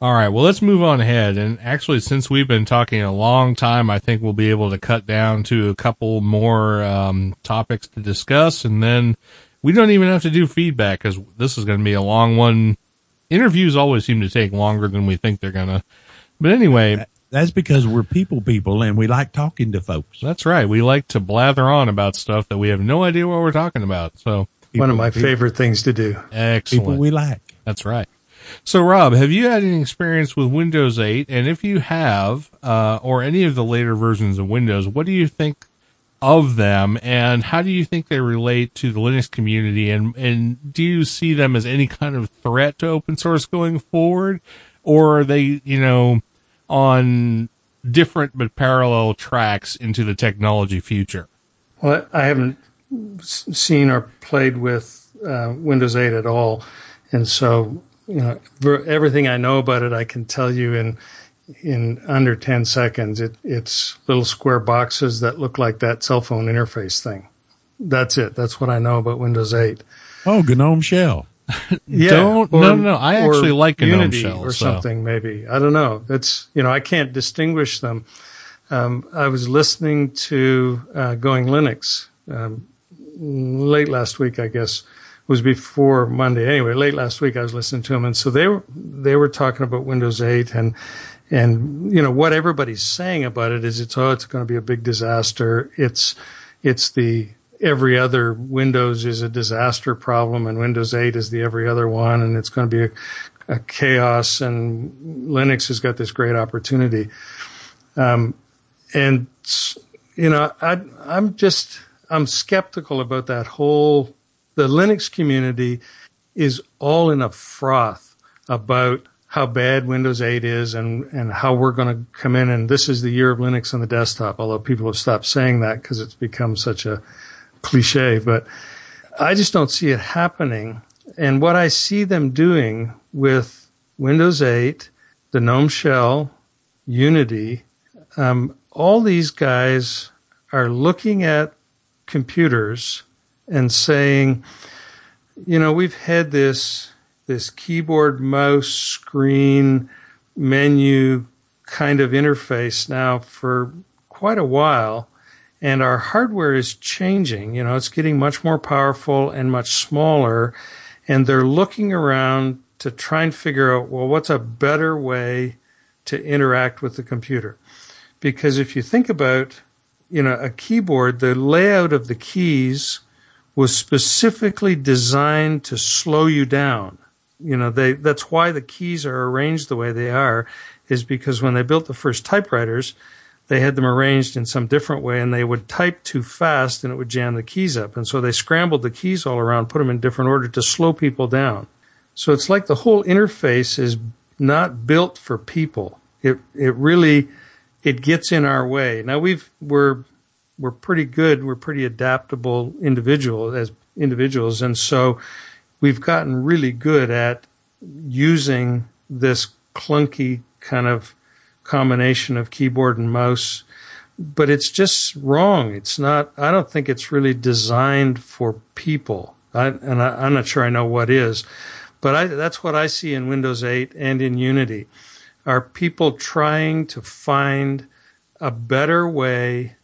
All 0.03 0.15
right. 0.15 0.29
Well, 0.29 0.45
let's 0.45 0.63
move 0.63 0.83
on 0.83 1.03
ahead. 1.03 1.37
And 1.37 1.59
actually, 1.61 2.01
since 2.01 2.31
we've 2.31 2.49
been 2.49 2.65
talking 2.65 3.03
a 3.03 3.13
long 3.13 3.55
time, 3.55 3.91
I 3.91 3.99
think 3.99 4.23
we'll 4.23 4.33
be 4.33 4.49
able 4.49 4.71
to 4.71 4.79
cut 4.79 5.05
down 5.05 5.43
to 5.45 5.69
a 5.69 5.75
couple 5.75 6.23
more 6.23 6.83
um, 6.83 7.35
topics 7.43 7.87
to 7.89 8.01
discuss. 8.01 8.65
And 8.65 8.83
then 8.83 9.19
we 9.61 9.73
don't 9.73 9.91
even 9.91 10.09
have 10.09 10.23
to 10.23 10.31
do 10.31 10.47
feedback 10.47 11.01
because 11.01 11.19
this 11.37 11.59
is 11.59 11.67
going 11.67 11.81
to 11.81 11.85
be 11.85 11.93
a 11.93 12.01
long 12.01 12.39
one. 12.39 12.79
Interviews 13.29 13.77
always 13.77 14.07
seem 14.07 14.23
to 14.23 14.31
take 14.31 14.53
longer 14.53 14.89
than 14.89 15.07
we 15.07 15.17
think 15.17 15.41
they're 15.41 15.53
going 15.53 15.69
to. 15.69 15.83
But 16.41 16.53
anyway. 16.53 17.05
That's 17.29 17.53
because 17.53 17.87
we're 17.87 18.03
people 18.03 18.41
people 18.41 18.83
and 18.83 18.99
we 18.99 19.07
like 19.07 19.31
talking 19.31 19.71
to 19.71 19.81
folks. 19.81 20.19
That's 20.21 20.45
right. 20.45 20.69
We 20.69 20.83
like 20.83 21.07
to 21.09 21.21
blather 21.21 21.71
on 21.71 21.89
about 21.89 22.17
stuff 22.17 22.49
that 22.49 22.59
we 22.59 22.71
have 22.71 22.81
no 22.81 23.05
idea 23.05 23.29
what 23.29 23.39
we're 23.39 23.53
talking 23.53 23.85
about. 23.85 24.19
So. 24.19 24.49
People, 24.73 24.83
one 24.85 24.91
of 24.91 24.97
my 24.97 25.11
favorite 25.11 25.57
things 25.57 25.83
to 25.85 25.93
do. 25.93 26.17
Excellent. 26.33 26.65
People 26.67 26.97
we 26.97 27.13
like. 27.13 27.41
That's 27.65 27.85
right. 27.85 28.09
So, 28.65 28.83
Rob, 28.83 29.13
have 29.13 29.31
you 29.31 29.49
had 29.49 29.63
any 29.63 29.81
experience 29.81 30.37
with 30.37 30.49
Windows 30.49 30.99
8? 30.99 31.27
And 31.29 31.49
if 31.49 31.65
you 31.65 31.81
have, 31.81 32.51
uh, 32.63 32.99
or 33.03 33.23
any 33.23 33.45
of 33.45 33.55
the 33.55 33.65
later 33.65 33.95
versions 33.95 34.39
of 34.39 34.49
Windows, 34.49 34.87
what 34.89 35.07
do 35.07 35.13
you 35.13 35.27
think 35.27 35.67
of 36.23 36.57
them, 36.57 36.99
and 37.03 37.45
how 37.45 37.63
do 37.63 37.71
you 37.71 37.85
think 37.85 38.09
they 38.09 38.21
relate 38.21 38.75
to 38.75 38.93
the 38.93 39.01
Linux 39.01 39.31
community? 39.31 39.91
And 39.91 40.15
and 40.17 40.73
do 40.73 40.83
you 40.83 41.05
see 41.05 41.33
them 41.35 41.57
as 41.57 41.65
any 41.65 41.87
kind 41.87 42.15
of 42.15 42.29
threat 42.29 42.79
to 42.81 42.89
open 42.89 43.17
source 43.17 43.47
going 43.47 43.79
forward, 43.79 44.41
or 44.83 45.21
are 45.21 45.25
they, 45.25 45.61
you 45.65 45.81
know, 45.81 46.21
on 46.69 47.49
different 47.89 48.37
but 48.37 48.55
parallel 48.55 49.15
tracks 49.15 49.77
into 49.77 50.05
the 50.05 50.15
technology 50.15 50.81
future? 50.81 51.29
Well, 51.81 52.07
I 52.13 52.25
haven't 52.25 52.59
seen 53.23 53.89
or 53.89 54.03
played 54.21 54.59
with 54.59 55.11
uh, 55.27 55.55
Windows 55.57 55.97
8 55.97 56.13
at 56.13 56.27
all, 56.27 56.63
and 57.13 57.27
so 57.27 57.83
you 58.11 58.21
know, 58.21 58.75
everything 58.83 59.29
I 59.29 59.37
know 59.37 59.59
about 59.59 59.83
it, 59.83 59.93
I 59.93 60.05
can 60.05 60.25
tell 60.25 60.53
you 60.53 60.75
in 60.75 60.99
in 61.63 62.01
under 62.07 62.37
10 62.37 62.65
seconds. 62.65 63.21
It, 63.21 63.37
it's 63.43 63.99
little 64.07 64.25
square 64.25 64.61
boxes 64.61 65.21
that 65.21 65.39
look 65.39 65.59
like 65.59 65.79
that 65.81 66.03
cell 66.03 66.21
phone 66.21 66.47
interface 66.47 67.03
thing. 67.03 67.29
That's 67.79 68.19
it. 68.19 68.35
That's 68.35 68.61
what 68.61 68.71
I 68.71 68.79
know 68.79 68.99
about 68.99 69.19
Windows 69.19 69.55
8. 69.55 69.83
Oh, 70.27 70.43
GNOME 70.43 70.81
Shell. 70.83 71.27
yeah. 71.87 72.11
Don't, 72.11 72.53
or, 72.53 72.61
no, 72.61 72.75
no, 72.77 72.95
I 72.95 73.15
actually 73.17 73.53
like 73.53 73.81
GNOME 73.81 73.91
Unity 73.91 74.23
Shell. 74.23 74.41
Or 74.41 74.53
so. 74.53 74.67
something, 74.67 75.03
maybe. 75.03 75.47
I 75.49 75.59
don't 75.59 75.73
know. 75.73 76.05
It's, 76.09 76.49
you 76.55 76.63
know, 76.63 76.71
I 76.71 76.81
can't 76.81 77.13
distinguish 77.13 77.81
them. 77.81 78.05
Um, 78.71 79.09
I 79.13 79.29
was 79.29 79.49
listening 79.49 80.13
to 80.13 80.83
uh, 80.95 81.15
Going 81.17 81.47
Linux 81.47 82.07
um, 82.31 82.69
late 83.19 83.89
last 83.89 84.19
week, 84.19 84.39
I 84.39 84.49
guess, 84.49 84.83
was 85.31 85.43
before 85.43 86.07
Monday. 86.07 86.45
Anyway, 86.45 86.75
late 86.75 86.93
last 86.93 87.21
week 87.21 87.37
I 87.37 87.43
was 87.43 87.55
listening 87.55 87.83
to 87.83 87.93
them, 87.93 88.05
and 88.05 88.17
so 88.17 88.31
they 88.31 88.49
were 88.49 88.65
they 88.75 89.15
were 89.15 89.29
talking 89.29 89.63
about 89.63 89.85
Windows 89.85 90.21
8 90.21 90.57
and 90.57 90.75
and 91.31 91.93
you 91.95 92.03
know 92.03 92.11
what 92.11 92.33
everybody's 92.33 92.83
saying 92.83 93.25
about 93.25 93.53
it 93.53 93.65
is 93.65 93.79
it's 93.79 93.97
oh 93.97 94.11
it's 94.11 94.25
going 94.25 94.43
to 94.43 94.53
be 94.53 94.57
a 94.57 94.61
big 94.61 94.83
disaster. 94.83 95.71
It's 95.77 96.17
it's 96.65 96.91
the 96.91 97.29
every 97.61 97.97
other 97.97 98.33
Windows 98.33 99.05
is 99.05 99.23
a 99.23 99.29
disaster 99.29 99.95
problem, 99.95 100.49
and 100.49 100.59
Windows 100.59 100.93
8 100.93 101.15
is 101.15 101.31
the 101.31 101.43
every 101.43 101.69
other 101.69 101.87
one, 101.87 102.23
and 102.23 102.37
it's 102.37 102.49
going 102.49 102.69
to 102.69 102.77
be 102.77 102.93
a, 103.49 103.55
a 103.55 103.61
chaos. 103.61 104.41
And 104.41 105.29
Linux 105.29 105.69
has 105.69 105.79
got 105.79 105.97
this 105.97 106.11
great 106.11 106.35
opportunity. 106.35 107.09
Um, 107.95 108.35
and 108.93 109.29
you 110.17 110.29
know, 110.29 110.51
I 110.61 110.81
I'm 111.05 111.37
just 111.37 111.79
I'm 112.11 112.27
skeptical 112.27 113.01
about 113.01 113.29
that 113.29 113.47
whole 113.47 114.17
the 114.61 114.69
Linux 114.69 115.11
community 115.11 115.81
is 116.35 116.61
all 116.79 117.11
in 117.11 117.23
a 117.23 117.31
froth 117.31 118.15
about 118.47 119.07
how 119.29 119.47
bad 119.47 119.87
Windows 119.87 120.21
8 120.21 120.45
is 120.45 120.75
and, 120.75 121.05
and 121.13 121.33
how 121.33 121.55
we're 121.55 121.73
going 121.73 121.89
to 121.89 122.05
come 122.13 122.37
in 122.37 122.51
and 122.51 122.69
this 122.69 122.87
is 122.87 123.01
the 123.01 123.09
year 123.11 123.31
of 123.31 123.39
Linux 123.39 123.73
on 123.73 123.81
the 123.81 123.87
desktop, 123.87 124.39
although 124.39 124.59
people 124.59 124.87
have 124.87 124.99
stopped 124.99 125.25
saying 125.25 125.61
that 125.61 125.81
because 125.81 125.99
it's 125.99 126.15
become 126.15 126.57
such 126.57 126.85
a 126.85 127.01
cliche. 127.63 128.19
But 128.19 128.47
I 129.19 129.35
just 129.35 129.55
don't 129.55 129.71
see 129.71 129.93
it 129.93 130.01
happening. 130.01 130.83
And 131.17 131.41
what 131.41 131.57
I 131.57 131.69
see 131.69 132.05
them 132.05 132.31
doing 132.31 132.93
with 133.15 133.71
Windows 133.97 134.43
8, 134.43 134.91
the 135.31 135.41
GNOME 135.41 135.69
Shell, 135.69 136.31
Unity, 136.87 137.63
um, 138.19 138.59
all 138.73 139.01
these 139.01 139.31
guys 139.31 140.11
are 140.53 140.69
looking 140.69 141.23
at 141.23 141.55
computers 142.05 143.05
and 143.51 143.71
saying, 143.71 144.45
you 145.47 145.59
know, 145.59 145.73
we've 145.73 145.97
had 145.97 146.31
this 146.31 146.93
this 147.27 147.51
keyboard, 147.51 148.21
mouse, 148.21 148.69
screen, 148.69 149.89
menu 150.37 151.27
kind 151.67 152.01
of 152.01 152.11
interface 152.11 152.89
now 152.89 153.19
for 153.19 153.73
quite 154.09 154.39
a 154.39 154.45
while, 154.45 155.09
and 155.61 155.83
our 155.83 155.99
hardware 155.99 156.55
is 156.55 156.75
changing. 156.75 157.55
You 157.55 157.65
know, 157.65 157.77
it's 157.77 157.89
getting 157.89 158.19
much 158.19 158.43
more 158.43 158.59
powerful 158.59 159.31
and 159.31 159.53
much 159.53 159.71
smaller, 159.71 160.53
and 161.07 161.27
they're 161.27 161.45
looking 161.45 161.93
around 161.93 162.63
to 162.81 162.91
try 162.91 163.23
and 163.23 163.35
figure 163.35 163.77
out, 163.77 163.89
well, 163.89 164.09
what's 164.09 164.31
a 164.31 164.39
better 164.39 164.97
way 164.97 165.57
to 166.07 166.25
interact 166.25 166.83
with 166.83 166.97
the 166.97 167.03
computer. 167.03 167.59
Because 168.19 168.59
if 168.59 168.75
you 168.75 168.83
think 168.83 169.09
about, 169.09 169.61
you 170.11 170.23
know, 170.23 170.35
a 170.35 170.51
keyboard, 170.51 171.21
the 171.21 171.35
layout 171.35 171.93
of 171.93 172.09
the 172.09 172.15
keys 172.15 173.01
was 173.61 173.77
specifically 173.77 174.75
designed 174.75 175.63
to 175.63 175.77
slow 175.77 176.25
you 176.25 176.47
down. 176.47 176.97
You 177.39 177.59
know, 177.59 177.69
they, 177.69 177.93
that's 177.93 178.31
why 178.31 178.53
the 178.53 178.63
keys 178.63 179.05
are 179.05 179.25
arranged 179.25 179.69
the 179.69 179.77
way 179.77 179.93
they 179.93 180.09
are, 180.09 180.47
is 180.89 181.05
because 181.05 181.43
when 181.43 181.53
they 181.53 181.63
built 181.63 181.85
the 181.85 181.93
first 181.93 182.25
typewriters, 182.25 182.95
they 183.49 183.61
had 183.61 183.77
them 183.77 183.85
arranged 183.85 184.35
in 184.35 184.47
some 184.47 184.67
different 184.67 185.03
way 185.03 185.21
and 185.21 185.35
they 185.35 185.45
would 185.45 185.69
type 185.69 186.03
too 186.05 186.23
fast 186.23 186.85
and 186.85 186.91
it 186.91 186.97
would 186.97 187.11
jam 187.11 187.35
the 187.35 187.43
keys 187.43 187.77
up. 187.77 187.99
And 187.99 188.09
so 188.09 188.19
they 188.19 188.33
scrambled 188.33 188.81
the 188.81 188.91
keys 188.91 189.27
all 189.27 189.39
around, 189.39 189.67
put 189.69 189.81
them 189.81 189.91
in 189.91 190.01
different 190.01 190.31
order 190.31 190.49
to 190.49 190.63
slow 190.63 190.95
people 190.95 191.27
down. 191.27 191.67
So 192.15 192.33
it's 192.33 192.49
like 192.49 192.65
the 192.65 192.77
whole 192.77 193.05
interface 193.05 193.79
is 193.79 193.99
not 194.39 194.87
built 194.87 195.19
for 195.19 195.37
people. 195.37 196.01
It, 196.23 196.39
it 196.55 196.75
really, 196.77 197.29
it 197.83 198.01
gets 198.01 198.33
in 198.33 198.47
our 198.47 198.67
way. 198.67 199.03
Now 199.03 199.19
we've, 199.19 199.51
we're, 199.61 200.05
we're 200.61 200.71
pretty 200.71 201.07
good. 201.07 201.43
We're 201.43 201.57
pretty 201.57 201.85
adaptable 201.85 202.75
individuals 202.81 203.55
as 203.55 203.73
individuals. 203.97 204.61
And 204.63 204.77
so 204.77 205.19
we've 205.81 206.01
gotten 206.01 206.45
really 206.45 206.71
good 206.71 207.11
at 207.11 207.47
using 208.07 208.89
this 209.09 209.49
clunky 209.75 210.43
kind 210.61 210.87
of 210.87 211.15
combination 211.65 212.37
of 212.37 212.51
keyboard 212.51 212.99
and 212.99 213.11
mouse, 213.11 213.65
but 214.19 214.51
it's 214.51 214.71
just 214.71 215.17
wrong. 215.17 215.75
It's 215.75 215.99
not, 215.99 216.33
I 216.37 216.51
don't 216.51 216.71
think 216.71 216.89
it's 216.89 217.11
really 217.11 217.33
designed 217.33 218.23
for 218.23 218.61
people. 218.75 219.35
I, 219.55 219.69
and 219.69 220.03
I, 220.03 220.27
am 220.27 220.35
not 220.35 220.47
sure 220.47 220.65
I 220.65 220.69
know 220.69 220.85
what 220.85 221.09
is, 221.09 221.45
but 222.01 222.15
I, 222.15 222.27
that's 222.27 222.63
what 222.63 222.75
I 222.75 222.87
see 222.87 223.15
in 223.15 223.29
Windows 223.29 223.65
8 223.65 223.93
and 223.97 224.21
in 224.21 224.37
Unity. 224.37 224.87
Are 225.47 225.61
people 225.61 226.13
trying 226.13 226.87
to 226.89 227.01
find 227.01 227.87
a 228.41 228.51
better 228.51 229.09
way 229.09 229.77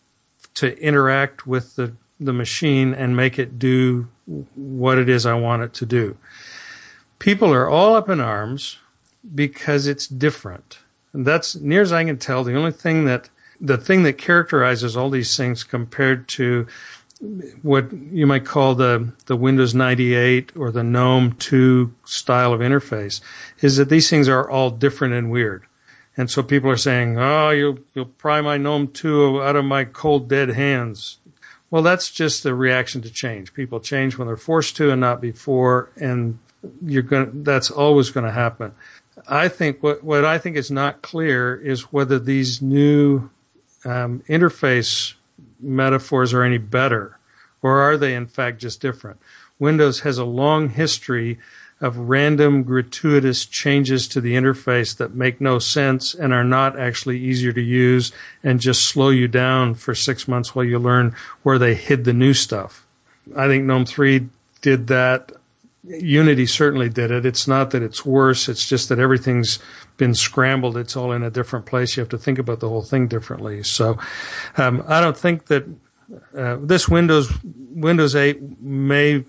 to 0.56 0.78
interact 0.80 1.46
with 1.46 1.76
the, 1.76 1.94
the 2.20 2.32
machine 2.32 2.92
and 2.92 3.16
make 3.16 3.38
it 3.38 3.58
do 3.58 4.08
what 4.54 4.98
it 4.98 5.08
is 5.08 5.24
I 5.24 5.34
want 5.34 5.62
it 5.62 5.72
to 5.74 5.86
do? 5.86 6.16
People 7.18 7.52
are 7.52 7.68
all 7.68 7.94
up 7.94 8.08
in 8.08 8.20
arms 8.20 8.78
because 9.34 9.86
it's 9.86 10.06
different. 10.06 10.78
And 11.12 11.26
that's 11.26 11.56
near 11.56 11.82
as 11.82 11.92
I 11.92 12.04
can 12.04 12.18
tell, 12.18 12.44
the 12.44 12.56
only 12.56 12.72
thing 12.72 13.06
that 13.06 13.30
the 13.60 13.78
thing 13.78 14.02
that 14.02 14.18
characterizes 14.18 14.96
all 14.96 15.08
these 15.08 15.34
things 15.34 15.64
compared 15.64 16.28
to 16.28 16.66
what 17.62 17.90
you 17.92 18.26
might 18.26 18.44
call 18.44 18.74
the, 18.74 19.12
the 19.26 19.36
Windows 19.36 19.74
98 19.74 20.52
or 20.54 20.70
the 20.70 20.82
GNOME 20.82 21.32
2 21.32 21.94
style 22.04 22.52
of 22.52 22.60
interface 22.60 23.20
is 23.60 23.76
that 23.76 23.88
these 23.88 24.10
things 24.10 24.28
are 24.28 24.48
all 24.48 24.70
different 24.70 25.14
and 25.14 25.30
weird. 25.30 25.64
And 26.16 26.30
so 26.30 26.42
people 26.42 26.70
are 26.70 26.76
saying, 26.76 27.18
oh, 27.18 27.50
you'll, 27.50 27.78
you'll 27.94 28.06
pry 28.06 28.40
my 28.40 28.56
GNOME 28.56 28.88
2 28.88 29.42
out 29.42 29.56
of 29.56 29.64
my 29.64 29.84
cold 29.84 30.28
dead 30.28 30.50
hands. 30.50 31.18
Well, 31.70 31.82
that's 31.82 32.10
just 32.10 32.46
a 32.46 32.54
reaction 32.54 33.02
to 33.02 33.10
change. 33.10 33.52
People 33.52 33.80
change 33.80 34.16
when 34.16 34.26
they're 34.26 34.36
forced 34.36 34.76
to 34.76 34.90
and 34.90 35.00
not 35.00 35.20
before. 35.20 35.90
And 35.96 36.38
you're 36.84 37.02
going. 37.02 37.42
That's 37.42 37.70
always 37.70 38.10
going 38.10 38.24
to 38.24 38.32
happen. 38.32 38.74
I 39.28 39.48
think 39.48 39.82
what, 39.82 40.04
what 40.04 40.24
I 40.24 40.38
think 40.38 40.56
is 40.56 40.70
not 40.70 41.02
clear 41.02 41.54
is 41.54 41.92
whether 41.92 42.18
these 42.18 42.60
new 42.60 43.30
um, 43.84 44.22
interface 44.28 45.14
metaphors 45.60 46.34
are 46.34 46.42
any 46.42 46.58
better, 46.58 47.18
or 47.62 47.80
are 47.80 47.96
they 47.96 48.14
in 48.14 48.26
fact 48.26 48.60
just 48.60 48.80
different? 48.80 49.18
Windows 49.58 50.00
has 50.00 50.18
a 50.18 50.24
long 50.24 50.68
history 50.68 51.38
of 51.80 51.98
random 51.98 52.62
gratuitous 52.62 53.44
changes 53.44 54.08
to 54.08 54.20
the 54.20 54.34
interface 54.34 54.96
that 54.96 55.14
make 55.14 55.40
no 55.40 55.58
sense 55.58 56.14
and 56.14 56.32
are 56.32 56.44
not 56.44 56.78
actually 56.78 57.18
easier 57.18 57.52
to 57.52 57.60
use 57.60 58.12
and 58.42 58.60
just 58.60 58.84
slow 58.84 59.10
you 59.10 59.28
down 59.28 59.74
for 59.74 59.94
six 59.94 60.26
months 60.26 60.54
while 60.54 60.64
you 60.64 60.78
learn 60.78 61.14
where 61.42 61.58
they 61.58 61.74
hid 61.74 62.04
the 62.04 62.14
new 62.14 62.32
stuff. 62.32 62.86
I 63.36 63.46
think 63.46 63.64
GNOME 63.64 63.84
3 63.84 64.28
did 64.62 64.86
that 64.86 65.32
Unity 65.88 66.46
certainly 66.46 66.88
did 66.88 67.10
it. 67.10 67.24
It's 67.24 67.46
not 67.46 67.70
that 67.70 67.82
it's 67.82 68.04
worse. 68.04 68.48
It's 68.48 68.68
just 68.68 68.88
that 68.88 68.98
everything's 68.98 69.60
been 69.96 70.14
scrambled. 70.14 70.76
It's 70.76 70.96
all 70.96 71.12
in 71.12 71.22
a 71.22 71.30
different 71.30 71.66
place. 71.66 71.96
You 71.96 72.00
have 72.00 72.08
to 72.10 72.18
think 72.18 72.38
about 72.38 72.60
the 72.60 72.68
whole 72.68 72.82
thing 72.82 73.06
differently. 73.06 73.62
So, 73.62 73.98
um, 74.56 74.82
I 74.88 75.00
don't 75.00 75.16
think 75.16 75.46
that 75.46 75.64
uh, 76.36 76.56
this 76.60 76.88
Windows 76.88 77.32
Windows 77.44 78.16
8 78.16 78.60
may 78.60 79.24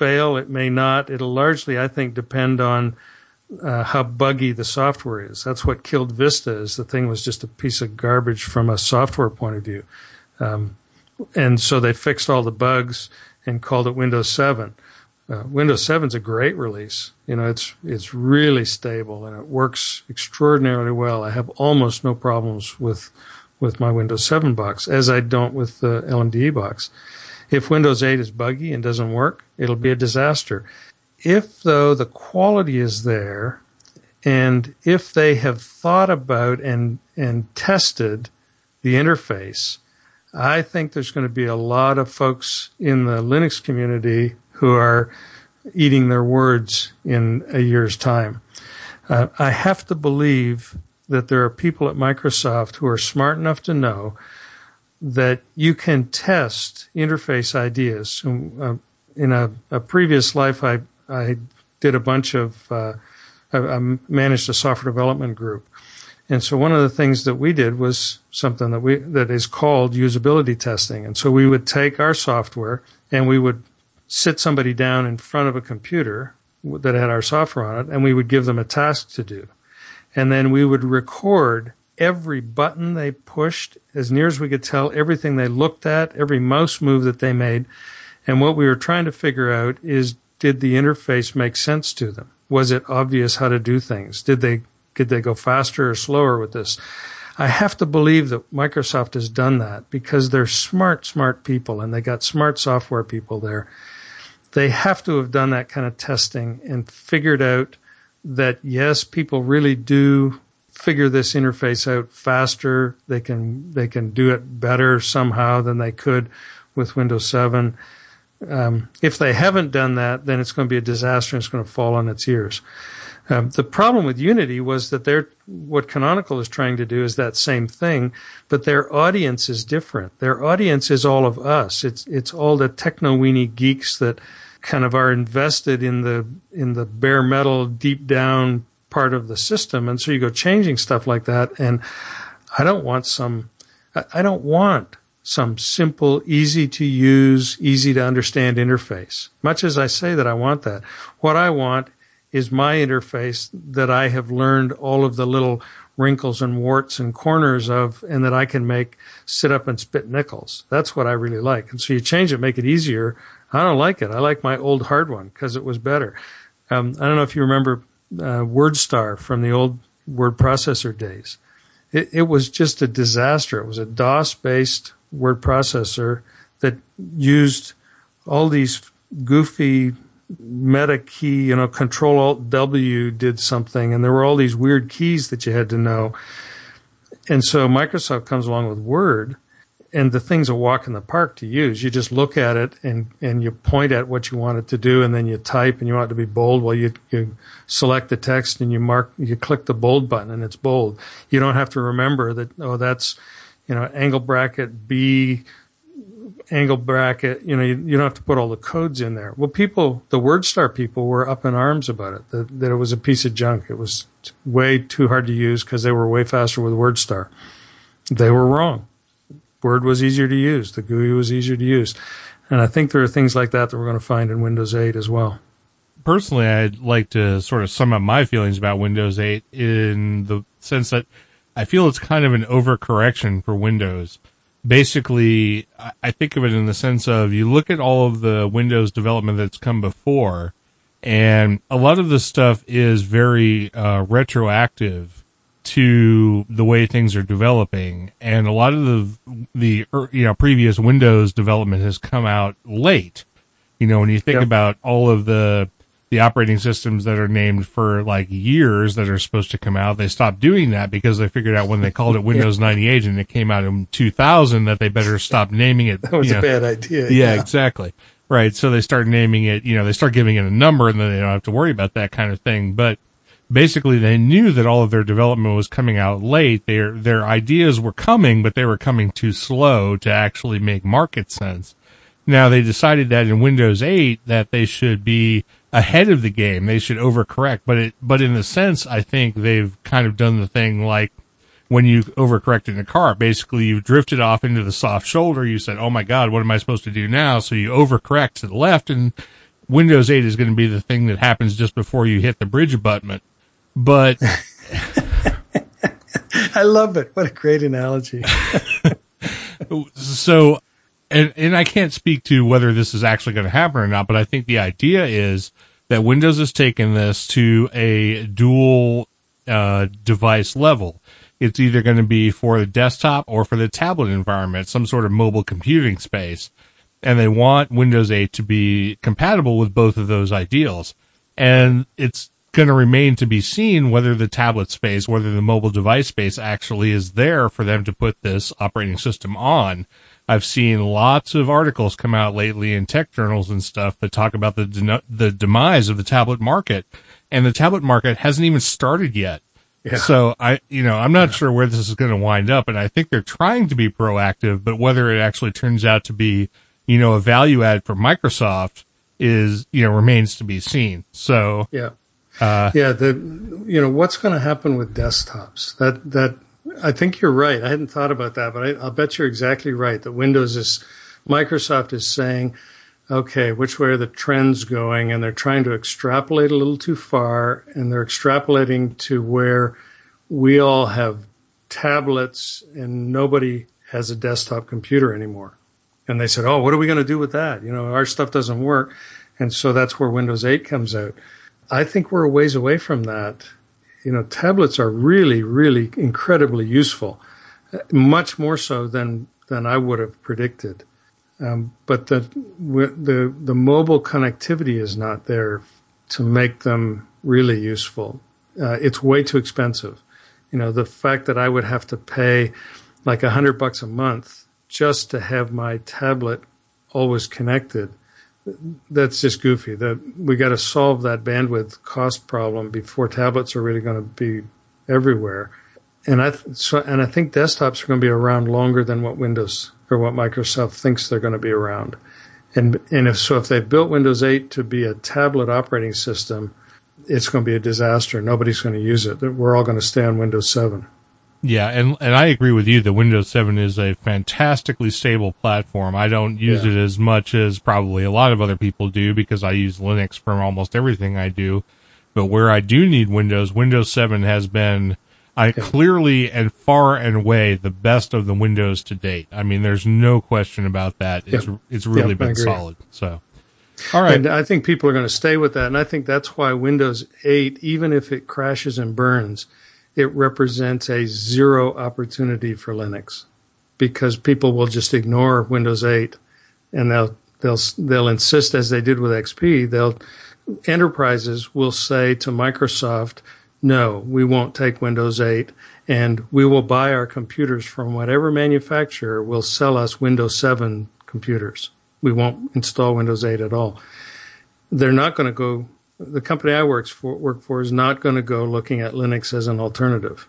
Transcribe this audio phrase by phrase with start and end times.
[0.00, 0.36] fail.
[0.36, 1.10] It may not.
[1.10, 2.96] It'll largely, I think, depend on
[3.62, 5.44] uh, how buggy the software is.
[5.44, 6.52] That's what killed Vista.
[6.52, 9.84] Is the thing was just a piece of garbage from a software point of view,
[10.38, 10.76] um,
[11.34, 13.10] and so they fixed all the bugs
[13.46, 14.74] and called it Windows 7
[15.30, 17.12] uh, Windows 7 is a great release.
[17.26, 21.22] You know, it's it's really stable and it works extraordinarily well.
[21.22, 23.10] I have almost no problems with
[23.60, 26.90] with my Windows 7 box, as I don't with the LMDE box.
[27.50, 30.64] If Windows 8 is buggy and doesn't work, it'll be a disaster.
[31.18, 33.60] If though the quality is there,
[34.24, 38.30] and if they have thought about and and tested
[38.82, 39.78] the interface,
[40.32, 44.72] I think there's going to be a lot of folks in the Linux community who
[44.72, 45.10] are
[45.74, 48.40] eating their words in a year's time.
[49.08, 50.78] Uh, I have to believe
[51.08, 54.16] that there are people at Microsoft who are smart enough to know
[55.00, 58.22] that you can test interface ideas.
[58.24, 58.76] Uh,
[59.16, 61.36] in a, a, previous life, I, I
[61.80, 62.94] did a bunch of, uh,
[63.52, 63.78] I, I
[64.08, 65.66] managed a software development group.
[66.28, 69.46] And so one of the things that we did was something that we, that is
[69.46, 71.04] called usability testing.
[71.04, 73.64] And so we would take our software and we would
[74.06, 78.04] sit somebody down in front of a computer that had our software on it, and
[78.04, 79.48] we would give them a task to do.
[80.14, 84.90] And then we would record every button they pushed, as near as we could tell,
[84.92, 87.66] everything they looked at, every mouse move that they made.
[88.26, 92.10] And what we were trying to figure out is did the interface make sense to
[92.10, 92.30] them?
[92.48, 94.22] Was it obvious how to do things?
[94.22, 94.62] Did they
[94.94, 96.78] did they go faster or slower with this?
[97.38, 101.94] I have to believe that Microsoft has done that because they're smart, smart people and
[101.94, 103.68] they got smart software people there
[104.52, 107.76] they have to have done that kind of testing and figured out
[108.24, 110.40] that yes, people really do
[110.80, 112.96] figure this interface out faster.
[113.06, 116.30] They can they can do it better somehow than they could
[116.74, 117.76] with Windows 7.
[118.48, 121.48] Um, if they haven't done that, then it's going to be a disaster and it's
[121.48, 122.62] going to fall on its ears.
[123.28, 127.16] Um, the problem with Unity was that they're, what Canonical is trying to do is
[127.16, 128.12] that same thing,
[128.48, 130.18] but their audience is different.
[130.18, 131.84] Their audience is all of us.
[131.84, 134.20] It's, it's all the techno weenie geeks that
[134.62, 139.36] kind of are invested in the, in the bare metal deep down part of the
[139.36, 139.88] system.
[139.88, 141.58] And so you go changing stuff like that.
[141.58, 141.80] And
[142.58, 143.50] I don't want some,
[144.12, 149.28] I don't want some simple, easy to use, easy to understand interface.
[149.42, 150.82] Much as I say that I want that,
[151.20, 151.88] what I want
[152.32, 155.62] is my interface that I have learned all of the little
[155.96, 158.96] wrinkles and warts and corners of, and that I can make
[159.26, 160.64] sit up and spit nickels.
[160.70, 161.70] That's what I really like.
[161.70, 163.16] And so you change it, make it easier.
[163.52, 164.10] I don't like it.
[164.10, 166.18] I like my old hard one because it was better.
[166.70, 167.82] Um, I don't know if you remember
[168.18, 171.38] uh, WordStar from the old word processor days.
[171.92, 173.60] It, it was just a disaster.
[173.60, 176.22] It was a DOS based word processor
[176.60, 176.76] that
[177.16, 177.72] used
[178.26, 178.80] all these
[179.24, 179.92] goofy
[180.38, 184.88] meta key, you know, control alt W did something and there were all these weird
[184.88, 186.12] keys that you had to know.
[187.28, 189.36] And so Microsoft comes along with Word
[189.92, 191.82] and the thing's a walk in the park to use.
[191.82, 194.78] You just look at it and, and you point at what you want it to
[194.78, 196.62] do and then you type and you want it to be bold.
[196.62, 197.36] Well, you, you
[197.70, 200.98] select the text and you mark, you click the bold button and it's bold.
[201.30, 203.14] You don't have to remember that, oh, that's,
[203.68, 205.44] you know, angle bracket B
[206.50, 207.42] angle bracket.
[207.42, 209.34] You know, you, you, don't have to put all the codes in there.
[209.36, 212.90] Well, people, the WordStar people were up in arms about it, that, that it was
[212.90, 213.64] a piece of junk.
[213.68, 214.06] It was
[214.44, 217.28] way too hard to use because they were way faster with WordStar.
[218.10, 218.88] They were wrong.
[219.62, 220.72] Word was easier to use.
[220.72, 221.94] The GUI was easier to use.
[222.48, 224.74] And I think there are things like that that we're going to find in Windows
[224.74, 225.38] 8 as well.
[226.04, 230.44] Personally, I'd like to sort of sum up my feelings about Windows 8 in the
[230.58, 231.06] sense that
[231.54, 234.18] I feel it's kind of an overcorrection for Windows
[234.66, 235.66] basically,
[236.02, 238.90] I think of it in the sense of you look at all of the Windows
[238.90, 240.54] development that's come before,
[241.02, 245.24] and a lot of the stuff is very uh, retroactive
[245.62, 250.78] to the way things are developing, and a lot of the the you know previous
[250.78, 253.24] Windows development has come out late.
[253.78, 254.42] You know, when you think yep.
[254.42, 255.70] about all of the
[256.10, 259.96] the operating systems that are named for like years that are supposed to come out.
[259.96, 263.18] They stopped doing that because they figured out when they called it Windows 98 and
[263.18, 266.02] it came out in 2000 that they better stop naming it.
[266.02, 266.42] That was a know.
[266.42, 267.08] bad idea.
[267.10, 267.94] Yeah, yeah, exactly.
[268.28, 268.54] Right.
[268.54, 271.12] So they start naming it, you know, they start giving it a number and then
[271.12, 272.72] they don't have to worry about that kind of thing.
[272.72, 272.98] But
[273.50, 276.66] basically they knew that all of their development was coming out late.
[276.66, 281.30] Their, their ideas were coming, but they were coming too slow to actually make market
[281.30, 281.76] sense.
[282.26, 286.66] Now they decided that in Windows 8 that they should be ahead of the game.
[286.66, 290.40] They should overcorrect, but it, but in a sense, I think they've kind of done
[290.40, 291.12] the thing like
[291.68, 293.14] when you overcorrect in a car.
[293.14, 295.46] Basically, you've drifted off into the soft shoulder.
[295.46, 298.34] You said, "Oh my God, what am I supposed to do now?" So you overcorrect
[298.34, 299.12] to the left, and
[299.68, 302.46] Windows 8 is going to be the thing that happens just before you hit the
[302.46, 303.22] bridge abutment.
[303.76, 304.18] But
[306.54, 307.12] I love it.
[307.14, 308.24] What a great analogy.
[309.94, 310.58] so
[311.10, 314.06] and, and I can't speak to whether this is actually going to happen or not,
[314.06, 315.52] but I think the idea is
[315.88, 319.08] that Windows has taken this to a dual
[319.46, 321.02] uh, device level.
[321.40, 325.04] It's either going to be for the desktop or for the tablet environment, some sort
[325.04, 326.50] of mobile computing space.
[327.02, 330.94] And they want Windows 8 to be compatible with both of those ideals.
[331.36, 335.70] And it's going to remain to be seen whether the tablet space, whether the mobile
[335.70, 339.86] device space actually is there for them to put this operating system on.
[340.30, 344.32] I've seen lots of articles come out lately in tech journals and stuff that talk
[344.32, 346.86] about the de- the demise of the tablet market,
[347.32, 349.42] and the tablet market hasn't even started yet.
[349.82, 349.96] Yeah.
[349.96, 351.34] So I, you know, I'm not yeah.
[351.34, 353.90] sure where this is going to wind up, and I think they're trying to be
[353.90, 356.48] proactive, but whether it actually turns out to be,
[356.86, 358.84] you know, a value add for Microsoft
[359.18, 361.02] is, you know, remains to be seen.
[361.10, 361.90] So yeah,
[362.40, 363.08] uh, yeah, the,
[363.66, 365.76] you know, what's going to happen with desktops?
[365.78, 366.38] That that
[366.82, 367.62] I think you're right.
[367.62, 370.00] I hadn't thought about that, but I, will bet you're exactly right.
[370.02, 370.84] That Windows is,
[371.28, 372.54] Microsoft is saying,
[373.10, 375.10] okay, which way are the trends going?
[375.10, 379.76] And they're trying to extrapolate a little too far, and they're extrapolating to where
[380.28, 381.26] we all have
[381.68, 385.56] tablets and nobody has a desktop computer anymore.
[386.06, 387.62] And they said, oh, what are we going to do with that?
[387.62, 388.94] You know, our stuff doesn't work.
[389.38, 391.14] And so that's where Windows 8 comes out.
[391.70, 393.48] I think we're a ways away from that
[394.04, 397.20] you know, tablets are really, really incredibly useful,
[397.92, 400.84] much more so than than I would have predicted.
[401.40, 402.20] Um, but the
[402.58, 405.62] the the mobile connectivity is not there
[406.10, 408.20] to make them really useful.
[408.60, 410.02] Uh, it's way too expensive.
[410.50, 412.52] You know, the fact that I would have to pay
[413.04, 416.42] like a hundred bucks a month just to have my tablet
[416.92, 417.92] always connected
[418.90, 419.74] that's just goofy.
[419.74, 424.02] That we got to solve that bandwidth cost problem before tablets are really going to
[424.02, 424.46] be
[424.88, 425.50] everywhere.
[426.06, 429.16] And I so and I think desktops are going to be around longer than what
[429.16, 431.96] Windows or what Microsoft thinks they're going to be around.
[432.54, 436.54] And and if so, if they built Windows 8 to be a tablet operating system,
[437.06, 438.20] it's going to be a disaster.
[438.20, 439.20] Nobody's going to use it.
[439.20, 440.86] We're all going to stay on Windows 7.
[441.42, 445.96] Yeah, and and I agree with you that Windows 7 is a fantastically stable platform.
[445.96, 446.72] I don't use yeah.
[446.72, 450.18] it as much as probably a lot of other people do because I use Linux
[450.18, 451.64] for almost everything I do.
[452.12, 454.96] But where I do need Windows, Windows 7 has been
[455.36, 459.28] I clearly and far and away the best of the Windows to date.
[459.32, 461.22] I mean, there's no question about that.
[461.26, 461.58] It's Yep.
[461.70, 462.76] it's really Yep, been solid.
[462.90, 463.22] So,
[463.94, 465.68] all right, And I think people are going to stay with that.
[465.68, 469.46] And I think that's why Windows 8, even if it crashes and burns,
[469.96, 473.24] it represents a zero opportunity for Linux
[473.78, 476.16] because people will just ignore Windows 8
[476.72, 479.70] and they'll, they'll, they'll insist as they did with XP.
[479.70, 479.96] They'll,
[480.66, 483.18] enterprises will say to Microsoft,
[483.62, 485.52] no, we won't take Windows 8
[485.88, 491.70] and we will buy our computers from whatever manufacturer will sell us Windows 7 computers.
[492.00, 493.80] We won't install Windows 8 at all.
[494.70, 495.68] They're not going to go,
[496.00, 499.34] the company I works for, work for is not going to go looking at Linux
[499.34, 500.26] as an alternative.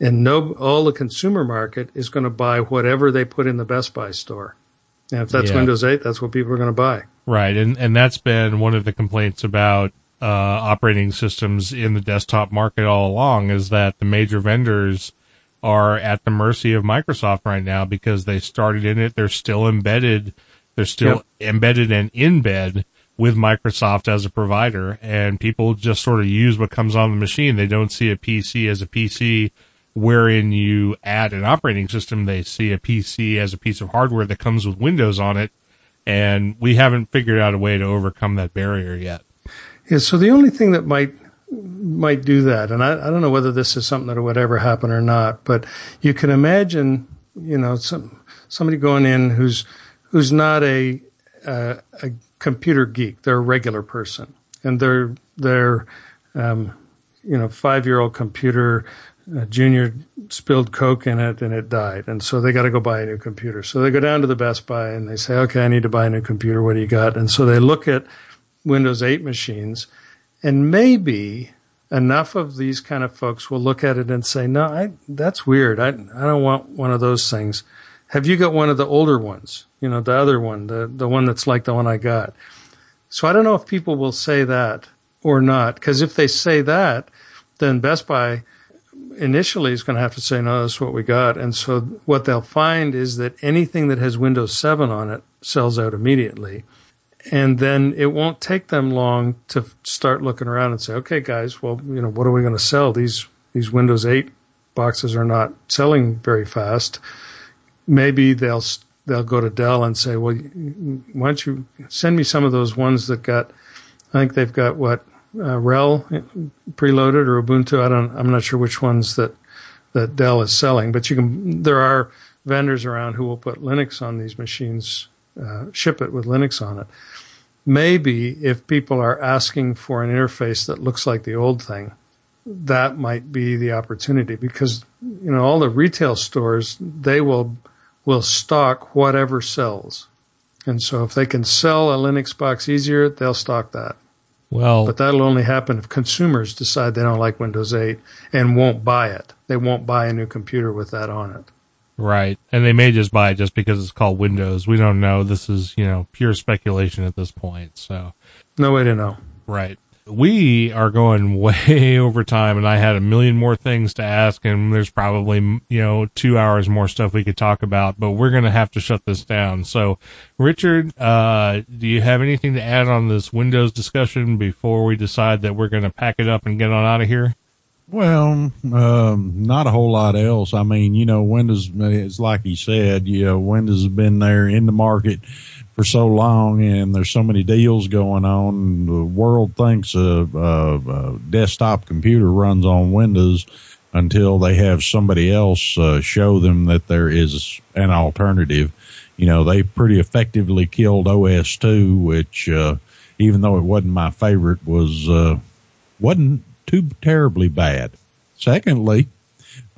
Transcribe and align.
And 0.00 0.22
no, 0.22 0.52
all 0.52 0.84
the 0.84 0.92
consumer 0.92 1.42
market 1.42 1.90
is 1.92 2.08
going 2.08 2.22
to 2.24 2.30
buy 2.30 2.60
whatever 2.60 3.10
they 3.10 3.24
put 3.24 3.48
in 3.48 3.56
the 3.56 3.64
Best 3.64 3.92
Buy 3.92 4.12
store. 4.12 4.54
And 5.10 5.22
if 5.22 5.30
that's 5.30 5.50
Yeah. 5.50 5.56
Windows 5.56 5.82
8, 5.82 6.02
that's 6.04 6.22
what 6.22 6.30
people 6.30 6.52
are 6.52 6.56
going 6.56 6.68
to 6.68 6.72
buy. 6.72 7.02
right, 7.26 7.56
and 7.56 7.76
and 7.76 7.94
that's 7.96 8.18
been 8.18 8.60
one 8.60 8.74
of 8.74 8.84
the 8.84 8.92
complaints 8.92 9.42
about 9.42 9.92
uh, 10.22 10.26
operating 10.26 11.12
systems 11.12 11.72
in 11.72 11.94
the 11.94 12.00
desktop 12.00 12.50
market 12.52 12.84
all 12.84 13.10
along 13.10 13.50
is 13.50 13.68
that 13.70 13.98
the 13.98 14.04
major 14.04 14.40
vendors 14.40 15.12
are 15.62 15.96
at 15.96 16.24
the 16.24 16.30
mercy 16.30 16.72
of 16.72 16.84
Microsoft 16.84 17.40
right 17.44 17.64
now 17.64 17.84
because 17.84 18.24
they 18.24 18.38
started 18.38 18.84
in 18.84 18.98
it. 18.98 19.16
They're 19.16 19.28
still 19.28 19.68
embedded. 19.68 20.32
They're 20.76 20.84
still 20.84 21.24
embedded 21.40 21.90
and 21.90 22.10
in 22.14 22.40
bed 22.40 22.84
with 23.18 23.36
Microsoft 23.36 24.06
as 24.06 24.24
a 24.24 24.30
provider 24.30 24.98
and 25.02 25.40
people 25.40 25.74
just 25.74 26.02
sort 26.02 26.20
of 26.20 26.26
use 26.26 26.56
what 26.56 26.70
comes 26.70 26.94
on 26.94 27.10
the 27.10 27.16
machine. 27.16 27.56
They 27.56 27.66
don't 27.66 27.90
see 27.90 28.10
a 28.10 28.16
PC 28.16 28.70
as 28.70 28.80
a 28.80 28.86
PC 28.86 29.50
wherein 29.92 30.52
you 30.52 30.94
add 31.02 31.32
an 31.32 31.44
operating 31.44 31.88
system. 31.88 32.24
They 32.24 32.44
see 32.44 32.72
a 32.72 32.78
PC 32.78 33.36
as 33.36 33.52
a 33.52 33.58
piece 33.58 33.80
of 33.80 33.90
hardware 33.90 34.24
that 34.24 34.38
comes 34.38 34.66
with 34.66 34.78
Windows 34.78 35.18
on 35.18 35.36
it. 35.36 35.50
And 36.06 36.56
we 36.60 36.76
haven't 36.76 37.06
figured 37.06 37.40
out 37.40 37.54
a 37.54 37.58
way 37.58 37.76
to 37.76 37.84
overcome 37.84 38.36
that 38.36 38.54
barrier 38.54 38.94
yet. 38.94 39.22
Yeah, 39.90 39.98
so 39.98 40.16
the 40.16 40.30
only 40.30 40.50
thing 40.50 40.70
that 40.72 40.86
might 40.86 41.12
might 41.50 42.22
do 42.24 42.42
that, 42.42 42.70
and 42.70 42.84
I, 42.84 42.92
I 42.92 43.10
don't 43.10 43.22
know 43.22 43.30
whether 43.30 43.50
this 43.50 43.74
is 43.74 43.86
something 43.86 44.14
that 44.14 44.20
would 44.20 44.36
ever 44.36 44.58
happen 44.58 44.90
or 44.90 45.00
not, 45.00 45.44
but 45.44 45.64
you 46.02 46.12
can 46.12 46.28
imagine, 46.28 47.08
you 47.34 47.56
know, 47.56 47.76
some 47.76 48.20
somebody 48.48 48.76
going 48.76 49.06
in 49.06 49.30
who's 49.30 49.64
who's 50.02 50.30
not 50.30 50.62
a 50.62 51.00
uh, 51.46 51.76
a 52.02 52.10
computer 52.38 52.86
geek, 52.86 53.22
they're 53.22 53.38
a 53.38 53.40
regular 53.40 53.82
person, 53.82 54.34
and 54.62 54.80
they're 54.80 55.14
they're 55.36 55.86
um, 56.34 56.76
you 57.22 57.38
know 57.38 57.48
five 57.48 57.86
year 57.86 58.00
old 58.00 58.14
computer. 58.14 58.84
Uh, 59.36 59.44
junior 59.44 59.94
spilled 60.30 60.72
coke 60.72 61.06
in 61.06 61.18
it 61.18 61.42
and 61.42 61.52
it 61.52 61.68
died, 61.68 62.04
and 62.06 62.22
so 62.22 62.40
they 62.40 62.50
got 62.50 62.62
to 62.62 62.70
go 62.70 62.80
buy 62.80 63.02
a 63.02 63.06
new 63.06 63.18
computer. 63.18 63.62
So 63.62 63.82
they 63.82 63.90
go 63.90 64.00
down 64.00 64.22
to 64.22 64.26
the 64.26 64.34
Best 64.34 64.66
Buy 64.66 64.88
and 64.88 65.06
they 65.06 65.16
say, 65.16 65.34
"Okay, 65.34 65.62
I 65.62 65.68
need 65.68 65.82
to 65.82 65.88
buy 65.90 66.06
a 66.06 66.10
new 66.10 66.22
computer. 66.22 66.62
What 66.62 66.74
do 66.74 66.80
you 66.80 66.86
got?" 66.86 67.14
And 67.14 67.30
so 67.30 67.44
they 67.44 67.58
look 67.58 67.86
at 67.86 68.06
Windows 68.64 69.02
8 69.02 69.22
machines, 69.22 69.86
and 70.42 70.70
maybe 70.70 71.50
enough 71.90 72.34
of 72.34 72.56
these 72.56 72.80
kind 72.80 73.04
of 73.04 73.14
folks 73.14 73.50
will 73.50 73.60
look 73.60 73.84
at 73.84 73.98
it 73.98 74.10
and 74.10 74.24
say, 74.24 74.46
"No, 74.46 74.64
I, 74.64 74.92
that's 75.06 75.46
weird. 75.46 75.78
I, 75.78 75.88
I 75.88 75.92
don't 76.22 76.42
want 76.42 76.70
one 76.70 76.90
of 76.90 77.00
those 77.00 77.30
things." 77.30 77.64
Have 78.12 78.26
you 78.26 78.38
got 78.38 78.54
one 78.54 78.70
of 78.70 78.78
the 78.78 78.86
older 78.86 79.18
ones? 79.18 79.66
You 79.80 79.88
know, 79.88 80.00
the 80.00 80.14
other 80.14 80.40
one, 80.40 80.66
the 80.66 80.90
the 80.92 81.08
one 81.08 81.24
that's 81.24 81.46
like 81.46 81.64
the 81.64 81.74
one 81.74 81.86
I 81.86 81.96
got. 81.96 82.34
So 83.08 83.26
I 83.28 83.32
don't 83.32 83.44
know 83.44 83.54
if 83.54 83.66
people 83.66 83.96
will 83.96 84.12
say 84.12 84.44
that 84.44 84.88
or 85.22 85.40
not, 85.40 85.76
because 85.76 86.02
if 86.02 86.14
they 86.14 86.26
say 86.26 86.60
that, 86.62 87.08
then 87.58 87.80
Best 87.80 88.06
Buy 88.06 88.42
initially 89.18 89.72
is 89.72 89.82
going 89.82 89.96
to 89.96 90.00
have 90.02 90.14
to 90.14 90.20
say, 90.20 90.40
no, 90.40 90.62
that's 90.62 90.80
what 90.80 90.92
we 90.92 91.02
got. 91.02 91.36
And 91.36 91.54
so 91.54 91.80
what 92.04 92.24
they'll 92.24 92.40
find 92.40 92.94
is 92.94 93.16
that 93.16 93.34
anything 93.42 93.88
that 93.88 93.98
has 93.98 94.16
Windows 94.16 94.56
7 94.56 94.90
on 94.90 95.10
it 95.10 95.22
sells 95.40 95.78
out 95.78 95.94
immediately. 95.94 96.64
And 97.32 97.58
then 97.58 97.94
it 97.96 98.06
won't 98.06 98.40
take 98.40 98.68
them 98.68 98.90
long 98.90 99.36
to 99.48 99.66
start 99.82 100.22
looking 100.22 100.48
around 100.48 100.72
and 100.72 100.80
say, 100.80 100.94
okay, 100.94 101.20
guys, 101.20 101.60
well, 101.60 101.80
you 101.84 102.00
know, 102.00 102.10
what 102.10 102.26
are 102.26 102.30
we 102.30 102.42
going 102.42 102.54
to 102.54 102.58
sell? 102.58 102.92
These, 102.92 103.26
these 103.52 103.72
Windows 103.72 104.06
8 104.06 104.30
boxes 104.74 105.16
are 105.16 105.24
not 105.24 105.52
selling 105.68 106.16
very 106.16 106.46
fast. 106.46 107.00
Maybe 107.86 108.34
they'll, 108.34 108.62
they'll 109.08 109.24
go 109.24 109.40
to 109.40 109.50
Dell 109.50 109.82
and 109.82 109.96
say, 109.96 110.16
well, 110.16 110.34
why 110.34 111.28
don't 111.28 111.46
you 111.46 111.66
send 111.88 112.16
me 112.16 112.22
some 112.22 112.44
of 112.44 112.52
those 112.52 112.76
ones 112.76 113.08
that 113.08 113.22
got, 113.22 113.50
I 114.10 114.18
think 114.18 114.34
they've 114.34 114.52
got 114.52 114.76
what, 114.76 115.04
uh, 115.34 115.60
RHEL 115.60 116.50
preloaded 116.72 117.26
or 117.26 117.42
Ubuntu. 117.42 117.84
I 117.84 117.88
don't. 117.88 118.16
I'm 118.16 118.30
not 118.30 118.42
sure 118.42 118.58
which 118.58 118.80
ones 118.80 119.16
that 119.16 119.34
that 119.92 120.16
Dell 120.16 120.40
is 120.40 120.52
selling, 120.52 120.90
but 120.90 121.10
you 121.10 121.16
can. 121.16 121.62
There 121.62 121.80
are 121.80 122.10
vendors 122.46 122.84
around 122.84 123.14
who 123.14 123.24
will 123.24 123.36
put 123.36 123.62
Linux 123.62 124.00
on 124.00 124.18
these 124.18 124.38
machines, 124.38 125.08
uh, 125.40 125.66
ship 125.72 126.00
it 126.00 126.12
with 126.12 126.24
Linux 126.24 126.66
on 126.66 126.78
it. 126.78 126.86
Maybe 127.66 128.30
if 128.42 128.66
people 128.66 129.00
are 129.00 129.20
asking 129.20 129.74
for 129.74 130.02
an 130.02 130.10
interface 130.10 130.66
that 130.66 130.82
looks 130.82 131.06
like 131.06 131.24
the 131.24 131.34
old 131.34 131.62
thing, 131.62 131.92
that 132.46 132.96
might 132.96 133.30
be 133.30 133.56
the 133.56 133.72
opportunity 133.72 134.34
because 134.34 134.84
you 135.02 135.30
know 135.30 135.44
all 135.44 135.58
the 135.58 135.68
retail 135.68 136.16
stores 136.16 136.78
they 136.80 137.20
will 137.20 137.56
will 138.08 138.22
stock 138.22 138.94
whatever 138.94 139.42
sells, 139.42 140.08
and 140.64 140.80
so 140.82 141.04
if 141.04 141.12
they 141.12 141.26
can 141.26 141.44
sell 141.44 141.92
a 141.92 141.96
Linux 141.96 142.36
box 142.36 142.66
easier, 142.66 143.06
they'll 143.10 143.34
stock 143.34 143.72
that. 143.72 143.96
Well, 144.50 144.86
But 144.86 144.96
that'll 144.96 145.20
only 145.20 145.42
happen 145.42 145.76
if 145.76 145.90
consumers 145.90 146.54
decide 146.54 146.94
they 146.94 147.02
don't 147.02 147.18
like 147.18 147.38
Windows 147.38 147.74
8 147.74 147.98
and 148.32 148.56
won't 148.56 148.82
buy 148.82 149.10
it. 149.10 149.34
They 149.46 149.58
won't 149.58 149.84
buy 149.84 150.06
a 150.06 150.14
new 150.14 150.24
computer 150.24 150.72
with 150.72 150.90
that 150.90 151.10
on 151.10 151.36
it. 151.36 151.44
right. 151.98 152.38
And 152.50 152.64
they 152.64 152.72
may 152.72 152.90
just 152.90 153.10
buy 153.12 153.28
it 153.32 153.34
just 153.34 153.54
because 153.54 153.78
it's 153.82 153.92
called 153.92 154.16
Windows. 154.18 154.66
We 154.66 154.78
don't 154.78 155.00
know. 155.00 155.22
This 155.22 155.50
is, 155.50 155.74
you 155.76 155.84
know, 155.84 156.06
pure 156.12 156.32
speculation 156.32 157.04
at 157.04 157.14
this 157.14 157.30
point. 157.30 157.76
So, 157.76 158.14
No 158.56 158.72
way 158.72 158.84
to 158.84 158.94
know. 158.94 159.18
right. 159.46 159.78
We 160.08 160.72
are 160.72 160.90
going 160.90 161.38
way 161.40 161.98
over 161.98 162.24
time 162.24 162.56
and 162.56 162.66
I 162.66 162.76
had 162.76 162.96
a 162.96 163.00
million 163.00 163.36
more 163.36 163.56
things 163.56 163.94
to 163.94 164.02
ask 164.02 164.44
and 164.44 164.72
there's 164.72 164.90
probably, 164.90 165.38
you 165.68 165.80
know, 165.80 166.06
two 166.14 166.38
hours 166.38 166.68
more 166.68 166.88
stuff 166.88 167.12
we 167.12 167.24
could 167.24 167.36
talk 167.36 167.62
about, 167.62 167.98
but 167.98 168.12
we're 168.12 168.30
going 168.30 168.44
to 168.44 168.50
have 168.50 168.70
to 168.72 168.80
shut 168.80 169.04
this 169.04 169.24
down. 169.24 169.64
So, 169.64 169.98
Richard, 170.38 170.98
uh, 170.98 171.62
do 171.76 171.86
you 171.86 172.00
have 172.00 172.22
anything 172.22 172.54
to 172.54 172.62
add 172.62 172.88
on 172.88 173.08
this 173.08 173.32
Windows 173.32 173.72
discussion 173.72 174.36
before 174.36 174.84
we 174.84 174.96
decide 174.96 175.42
that 175.42 175.56
we're 175.56 175.68
going 175.68 175.82
to 175.82 175.90
pack 175.90 176.16
it 176.18 176.28
up 176.28 176.46
and 176.46 176.58
get 176.58 176.70
on 176.70 176.84
out 176.84 177.00
of 177.00 177.08
here? 177.08 177.34
Well, 177.90 178.52
um, 178.70 179.32
not 179.36 179.66
a 179.66 179.70
whole 179.70 179.90
lot 179.90 180.14
else. 180.14 180.52
I 180.52 180.62
mean, 180.62 180.94
you 180.94 181.06
know, 181.06 181.22
Windows, 181.22 181.70
it's 181.74 182.20
like 182.20 182.42
he 182.44 182.54
said, 182.54 183.08
you 183.08 183.24
know, 183.24 183.38
Windows 183.38 183.82
has 183.82 183.88
been 183.88 184.18
there 184.18 184.46
in 184.46 184.66
the 184.66 184.72
market 184.72 185.20
for 185.78 185.84
so 185.84 186.08
long 186.08 186.60
and 186.60 186.92
there's 186.92 187.12
so 187.12 187.22
many 187.22 187.44
deals 187.44 187.86
going 187.86 188.24
on. 188.24 188.86
The 188.86 189.04
world 189.04 189.54
thinks 189.54 189.94
a, 189.94 190.28
a, 190.34 190.76
a 190.76 191.18
desktop 191.30 191.86
computer 191.86 192.32
runs 192.32 192.66
on 192.66 192.90
Windows 192.90 193.46
until 193.92 194.40
they 194.40 194.56
have 194.56 194.82
somebody 194.82 195.32
else 195.32 195.78
uh, 195.78 196.00
show 196.00 196.40
them 196.40 196.64
that 196.64 196.88
there 196.88 197.08
is 197.08 197.60
an 197.76 197.92
alternative. 197.92 198.72
You 199.16 199.26
know, 199.26 199.44
they 199.44 199.62
pretty 199.62 200.00
effectively 200.00 200.66
killed 200.66 201.06
OS 201.06 201.56
2, 201.56 201.96
which, 201.96 202.48
uh, 202.48 202.74
even 203.20 203.40
though 203.40 203.56
it 203.56 203.62
wasn't 203.62 203.92
my 203.92 204.10
favorite, 204.10 204.66
was, 204.66 205.08
uh, 205.08 205.38
wasn't 206.00 206.42
too 206.66 206.88
terribly 207.00 207.46
bad. 207.46 207.92
Secondly, 208.34 209.06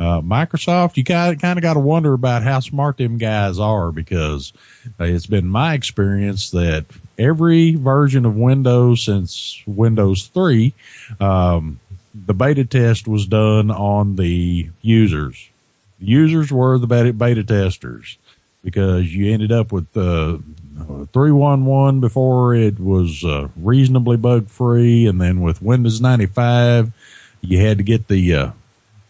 uh, 0.01 0.23
Microsoft, 0.23 0.97
you 0.97 1.05
kind 1.05 1.37
of 1.45 1.61
got 1.61 1.75
to 1.75 1.81
wonder 1.81 2.15
about 2.15 2.43
how 2.43 2.59
smart 2.59 2.97
them 2.97 3.19
guys 3.19 3.59
are 3.59 3.93
because 3.93 4.55
uh, 4.99 5.05
it's 5.05 5.27
been 5.27 5.47
my 5.47 5.75
experience 5.75 6.51
that 6.53 6.87
every 7.19 7.75
version 7.75 8.25
of 8.25 8.35
Windows 8.35 9.05
since 9.05 9.63
Windows 9.67 10.29
3, 10.29 10.73
um, 11.21 11.81
the 12.15 12.33
beta 12.33 12.65
test 12.65 13.07
was 13.07 13.27
done 13.27 13.71
on 13.71 14.17
the 14.17 14.71
users. 14.81 15.51
The 15.99 16.07
users 16.07 16.51
were 16.51 16.79
the 16.79 16.87
beta, 16.87 17.13
beta 17.13 17.45
testers 17.45 18.17
because 18.65 19.15
you 19.15 19.31
ended 19.31 19.53
up 19.53 19.71
with 19.71 19.95
uh, 19.95 20.39
311 21.13 22.01
before 22.01 22.55
it 22.55 22.81
was 22.81 23.23
uh, 23.23 23.49
reasonably 23.55 24.17
bug 24.17 24.49
free, 24.49 25.07
and 25.07 25.21
then 25.21 25.43
with 25.43 25.61
Windows 25.61 26.01
95, 26.01 26.91
you 27.43 27.59
had 27.59 27.79
to 27.79 27.85
get 27.85 28.09
the 28.09 28.35
uh, 28.35 28.51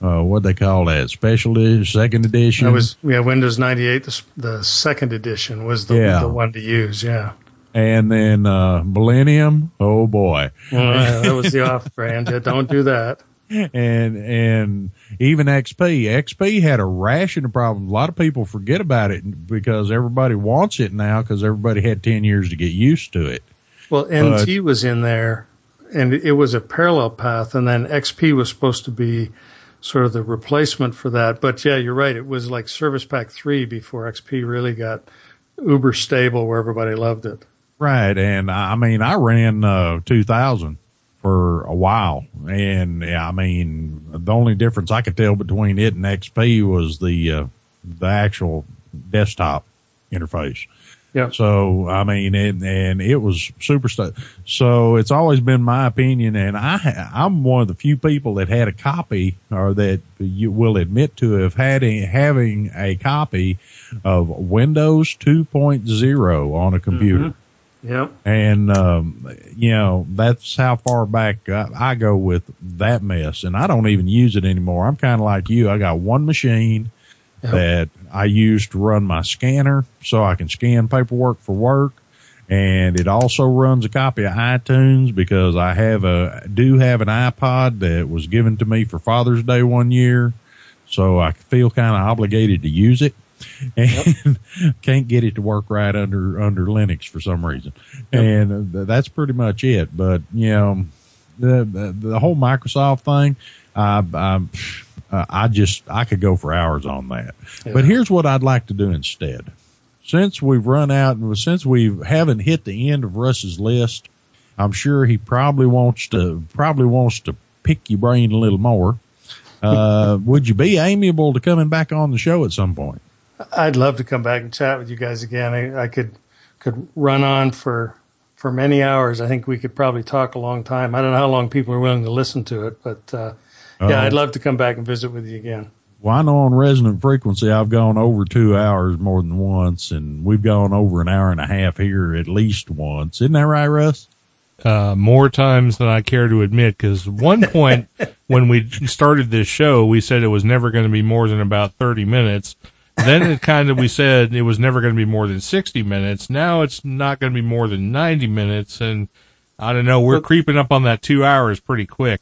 uh, 0.01 0.23
what 0.23 0.43
they 0.43 0.55
call 0.55 0.87
that 0.87 1.11
special 1.11 1.55
second 1.85 2.25
edition. 2.25 2.67
That 2.67 2.73
was 2.73 2.97
yeah 3.03 3.21
Windows 3.21 3.59
98. 3.59 4.05
The, 4.05 4.23
the 4.37 4.65
second 4.65 5.13
edition 5.13 5.65
was 5.65 5.87
the, 5.87 5.97
Yeah. 5.97 6.21
the 6.21 6.29
one 6.29 6.53
to 6.53 6.61
use. 6.61 7.03
Yeah, 7.03 7.33
and 7.75 8.11
then 8.11 8.47
uh, 8.47 8.83
Millennium. 8.85 9.73
Oh 9.79 10.07
boy, 10.07 10.51
well, 10.73 11.23
that 11.23 11.35
was 11.35 11.53
the 11.53 11.61
off 11.71 11.95
brand. 11.95 12.29
Yeah, 12.31 12.39
don't 12.39 12.69
do 12.69 12.83
that. 12.85 13.23
and 13.51 14.17
and 14.17 14.91
even 15.19 15.49
XP. 15.49 16.03
XP 16.05 16.63
had 16.63 16.79
a 16.79 16.85
ration 16.85 17.45
of 17.45 17.53
problems. 17.53 17.91
A 17.91 17.93
lot 17.93 18.09
of 18.09 18.15
people 18.15 18.45
forget 18.45 18.81
about 18.81 19.11
it 19.11 19.47
because 19.49 19.91
everybody 19.91 20.37
wants 20.37 20.79
it 20.79 20.93
now 20.93 21.21
because 21.21 21.43
everybody 21.43 21.81
had 21.81 22.01
10 22.01 22.23
years 22.23 22.49
to 22.51 22.57
get 22.57 22.71
used 22.71 23.13
to 23.15 23.27
it. 23.27 23.43
Well, 23.91 24.05
NT 24.07 24.63
was 24.63 24.85
in 24.85 25.01
there, 25.03 25.49
and 25.93 26.15
it 26.15 26.33
was 26.33 26.55
a 26.55 26.61
parallel 26.61 27.11
path, 27.11 27.57
and 27.57 27.67
then 27.67 27.87
XP 27.89 28.33
was 28.37 28.49
supposed 28.49 28.85
to 28.85 28.93
be 28.93 29.31
sort 29.81 30.05
of 30.05 30.13
the 30.13 30.23
replacement 30.23 30.95
for 30.95 31.11
that. 31.11 31.41
But 31.41 31.65
yeah, 31.65 31.77
you're 31.77 31.95
right. 31.95 32.17
It 32.17 32.27
was 32.27 32.51
like 32.51 32.69
Service 32.69 33.05
Pack 33.05 33.31
3 33.31 33.65
before 33.65 34.11
XP 34.11 34.47
really 34.47 34.75
got 34.75 35.03
uber 35.63 35.93
stable 35.93 36.47
where 36.47 36.59
everybody 36.59 36.95
loved 36.95 37.27
it. 37.27 37.45
Right. 37.79 38.17
And 38.17 38.51
I 38.51 38.75
mean, 38.77 39.03
I 39.03 39.15
ran, 39.15 39.65
uh, 39.65 40.01
2000 40.05 40.77
for 41.23 41.63
a 41.65 41.75
while. 41.75 42.27
And 42.49 43.03
yeah, 43.03 43.29
I 43.29 43.33
mean, 43.33 44.07
the 44.11 44.33
only 44.33 44.55
difference 44.55 44.91
I 44.91 45.03
could 45.03 45.17
tell 45.17 45.37
between 45.37 45.79
it 45.79 45.95
and 45.95 46.05
XP 46.05 46.63
was 46.63 46.99
the, 46.99 47.33
uh, 47.33 47.47
the 47.85 48.07
actual 48.07 48.65
desktop 49.11 49.65
interface. 50.13 50.67
Yeah. 51.13 51.31
So, 51.31 51.89
I 51.89 52.05
mean, 52.05 52.35
it, 52.35 52.63
and 52.63 53.03
it 53.03 53.17
was 53.17 53.51
super 53.61 53.89
stuff. 53.89 54.39
So 54.45 54.97
it's 54.97 55.11
always 55.11 55.41
been 55.41 55.63
my 55.63 55.87
opinion. 55.87 56.37
And 56.37 56.57
I, 56.57 57.11
I'm 57.13 57.43
one 57.43 57.63
of 57.63 57.69
the 57.69 57.75
few 57.75 57.97
people 57.97 58.35
that 58.35 58.49
had 58.49 58.69
a 58.69 58.73
copy 58.73 59.37
or 59.51 59.75
that 59.75 60.01
you 60.19 60.53
will 60.53 60.77
admit 60.77 61.17
to 61.17 61.33
have 61.33 61.55
had 61.55 61.83
a, 61.83 62.01
having 62.01 62.71
a 62.75 62.95
copy 62.95 63.59
of 64.05 64.29
Windows 64.29 65.17
2.0 65.17 66.55
on 66.55 66.75
a 66.75 66.81
computer. 66.81 67.35
Yep. 67.83 68.13
And, 68.25 68.71
um, 68.71 69.37
you 69.57 69.71
know, 69.71 70.07
that's 70.11 70.55
how 70.55 70.77
far 70.77 71.07
back 71.07 71.49
I, 71.49 71.69
I 71.75 71.95
go 71.95 72.17
with 72.17 72.45
that 72.61 73.03
mess. 73.03 73.43
And 73.43 73.57
I 73.57 73.67
don't 73.67 73.89
even 73.89 74.07
use 74.07 74.37
it 74.37 74.45
anymore. 74.45 74.87
I'm 74.87 74.97
kind 74.97 75.15
of 75.15 75.25
like 75.25 75.49
you. 75.49 75.71
I 75.71 75.79
got 75.79 75.99
one 75.99 76.27
machine 76.27 76.91
Yep. 77.43 77.53
that 77.53 77.89
I 78.13 78.27
use 78.27 78.67
to 78.69 78.79
run 78.79 79.05
my 79.05 79.23
scanner 79.23 79.87
so 80.05 80.23
I 80.23 80.35
can 80.35 80.49
scan 80.49 80.89
paperwork 80.89 81.39
for 81.41 81.55
work. 81.55 81.93
And 82.51 82.99
it 82.99 83.07
also 83.07 83.47
runs 83.47 83.85
a 83.85 83.89
copy 83.89 84.25
of 84.25 84.33
iTunes 84.33 85.15
because 85.15 85.55
I 85.55 85.73
have 85.75 86.05
a, 86.05 86.47
do 86.53 86.79
have 86.79 87.01
an 87.01 87.09
iPod 87.09 87.79
that 87.79 88.11
was 88.11 88.27
given 88.27 88.57
to 88.57 88.65
me 88.65 88.85
for 88.85 88.99
Father's 88.99 89.45
Day 89.45 89.63
one 89.63 89.91
year. 89.93 90.33
So 90.89 91.21
I 91.21 91.31
feel 91.31 91.71
kind 91.71 91.95
of 91.95 92.03
obligated 92.03 92.63
to 92.63 92.69
use 92.69 93.01
it 93.03 93.15
and 93.77 94.39
can't 94.83 95.07
get 95.07 95.23
it 95.23 95.37
to 95.37 95.43
work 95.43 95.67
right 95.69 95.95
under, 95.95 96.41
under 96.43 96.67
Linux 96.67 97.09
for 97.09 97.21
some 97.21 97.47
reason. 97.47 97.73
And 98.13 98.75
uh, 98.75 98.85
that's 98.85 99.07
pretty 99.09 99.33
much 99.33 99.63
it. 99.63 99.97
But, 99.97 100.23
you 100.35 100.51
know, 100.51 100.87
the, 101.39 101.65
the, 101.65 101.95
the 101.97 102.19
whole 102.19 102.35
Microsoft 102.35 103.03
thing, 103.03 103.37
I, 103.77 104.05
I, 104.13 104.41
uh, 105.11 105.27
I 105.29 105.49
just, 105.49 105.83
I 105.89 106.05
could 106.05 106.21
go 106.21 106.37
for 106.37 106.53
hours 106.53 106.87
on 106.87 107.09
that. 107.09 107.35
But 107.65 107.85
here's 107.85 108.11
what 108.11 108.27
I'd 108.27 108.43
like 108.43 108.67
to 108.67 108.75
do 108.75 108.91
instead. 108.91 109.53
Since 110.05 110.41
we've 110.41 110.67
run 110.67 110.91
out, 110.91 111.17
and 111.17 111.37
since 111.37 111.65
we 111.67 111.97
haven't 112.05 112.41
hit 112.41 112.65
the 112.65 112.91
end 112.91 113.05
of 113.05 113.17
Russ's 113.17 113.61
list, 113.61 114.09
I'm 114.59 114.73
sure 114.73 115.07
he 115.07 115.19
probably 115.19 115.67
wants 115.67 116.09
to, 116.09 116.43
probably 116.53 116.87
wants 116.87 117.21
to 117.21 117.37
pick 117.63 117.91
your 117.91 117.99
brain 117.99 118.33
a 118.33 118.37
little 118.37 118.59
more. 118.59 118.99
Uh, 119.63 120.19
would 120.25 120.49
you 120.49 120.55
be 120.55 120.79
amiable 120.79 121.33
to 121.33 121.41
coming 121.41 121.69
back 121.69 121.93
on 121.93 122.11
the 122.11 122.19
show 122.19 122.45
at 122.45 122.53
some 122.53 122.75
point? 122.75 123.01
I'd 123.53 123.77
love 123.77 123.97
to 123.97 124.05
come 124.05 124.23
back 124.23 124.43
and 124.43 124.53
chat 124.53 124.79
with 124.79 124.91
you 124.91 124.97
guys 124.97 125.23
again. 125.23 125.55
I, 125.55 125.85
I 125.85 125.89
could 125.89 126.17
could 126.59 126.89
run 126.95 127.25
on 127.25 127.53
for 127.53 127.97
for 128.37 128.53
many 128.53 128.83
hours. 128.83 129.21
I 129.21 129.29
think 129.29 129.47
we 129.47 129.59
could 129.59 129.75
probably 129.75 130.03
talk 130.03 130.35
a 130.35 130.39
long 130.39 130.65
time. 130.65 130.95
I 130.95 131.03
don't 131.03 131.13
know 131.13 131.19
how 131.19 131.29
long 131.29 131.49
people 131.49 131.75
are 131.75 131.81
willing 131.81 132.05
to 132.05 132.11
listen 132.11 132.45
to 132.45 132.67
it, 132.67 132.83
but 132.83 133.15
uh, 133.15 133.33
yeah, 133.81 134.03
I'd 134.03 134.13
love 134.13 134.33
to 134.33 134.39
come 134.39 134.57
back 134.57 134.77
and 134.77 134.87
visit 134.87 135.11
with 135.11 135.27
you 135.27 135.37
again. 135.37 135.71
Well, 136.01 136.17
I 136.17 136.23
know 136.23 136.39
on 136.39 136.55
resonant 136.55 137.01
frequency, 137.03 137.51
I've 137.51 137.69
gone 137.69 137.99
over 137.99 138.25
two 138.25 138.57
hours 138.57 138.99
more 138.99 139.21
than 139.21 139.39
once, 139.39 139.91
and 139.91 140.25
we've 140.25 140.43
gone 140.43 140.73
over 140.73 141.01
an 141.01 141.09
hour 141.09 141.31
and 141.31 141.41
a 141.41 141.47
half 141.47 141.77
here 141.77 142.15
at 142.15 142.27
least 142.27 142.71
once. 142.71 143.21
Isn't 143.21 143.33
that 143.33 143.47
right, 143.47 143.67
Russ? 143.67 144.09
uh, 144.65 144.95
more 144.97 145.29
times 145.29 145.79
than 145.79 145.89
I 145.89 146.03
care 146.03 146.29
to 146.29 146.43
admit. 146.43 146.77
Because 146.77 147.09
one 147.09 147.43
point 147.43 147.89
when 148.27 148.49
we 148.49 148.69
started 148.87 149.31
this 149.31 149.49
show, 149.49 149.85
we 149.87 150.01
said 150.01 150.23
it 150.23 150.29
was 150.29 150.45
never 150.45 150.71
going 150.71 150.85
to 150.85 150.91
be 150.91 151.03
more 151.03 151.29
than 151.29 151.41
about 151.41 151.75
thirty 151.75 152.05
minutes. 152.05 152.57
Then 152.97 153.23
it 153.23 153.41
kind 153.41 153.71
of 153.71 153.79
we 153.79 153.89
said 153.89 154.35
it 154.35 154.43
was 154.43 154.59
never 154.59 154.81
going 154.81 154.95
to 154.95 154.99
be 154.99 155.11
more 155.11 155.27
than 155.27 155.41
sixty 155.41 155.83
minutes. 155.83 156.29
Now 156.29 156.63
it's 156.63 156.85
not 156.85 157.19
going 157.19 157.33
to 157.33 157.43
be 157.43 157.47
more 157.47 157.69
than 157.69 157.93
ninety 157.93 158.27
minutes, 158.27 158.81
and 158.81 159.09
I 159.59 159.73
don't 159.73 159.87
know. 159.87 160.01
We're 160.01 160.21
creeping 160.21 160.59
up 160.59 160.73
on 160.73 160.83
that 160.85 161.03
two 161.03 161.25
hours 161.25 161.61
pretty 161.61 161.87
quick. 161.87 162.21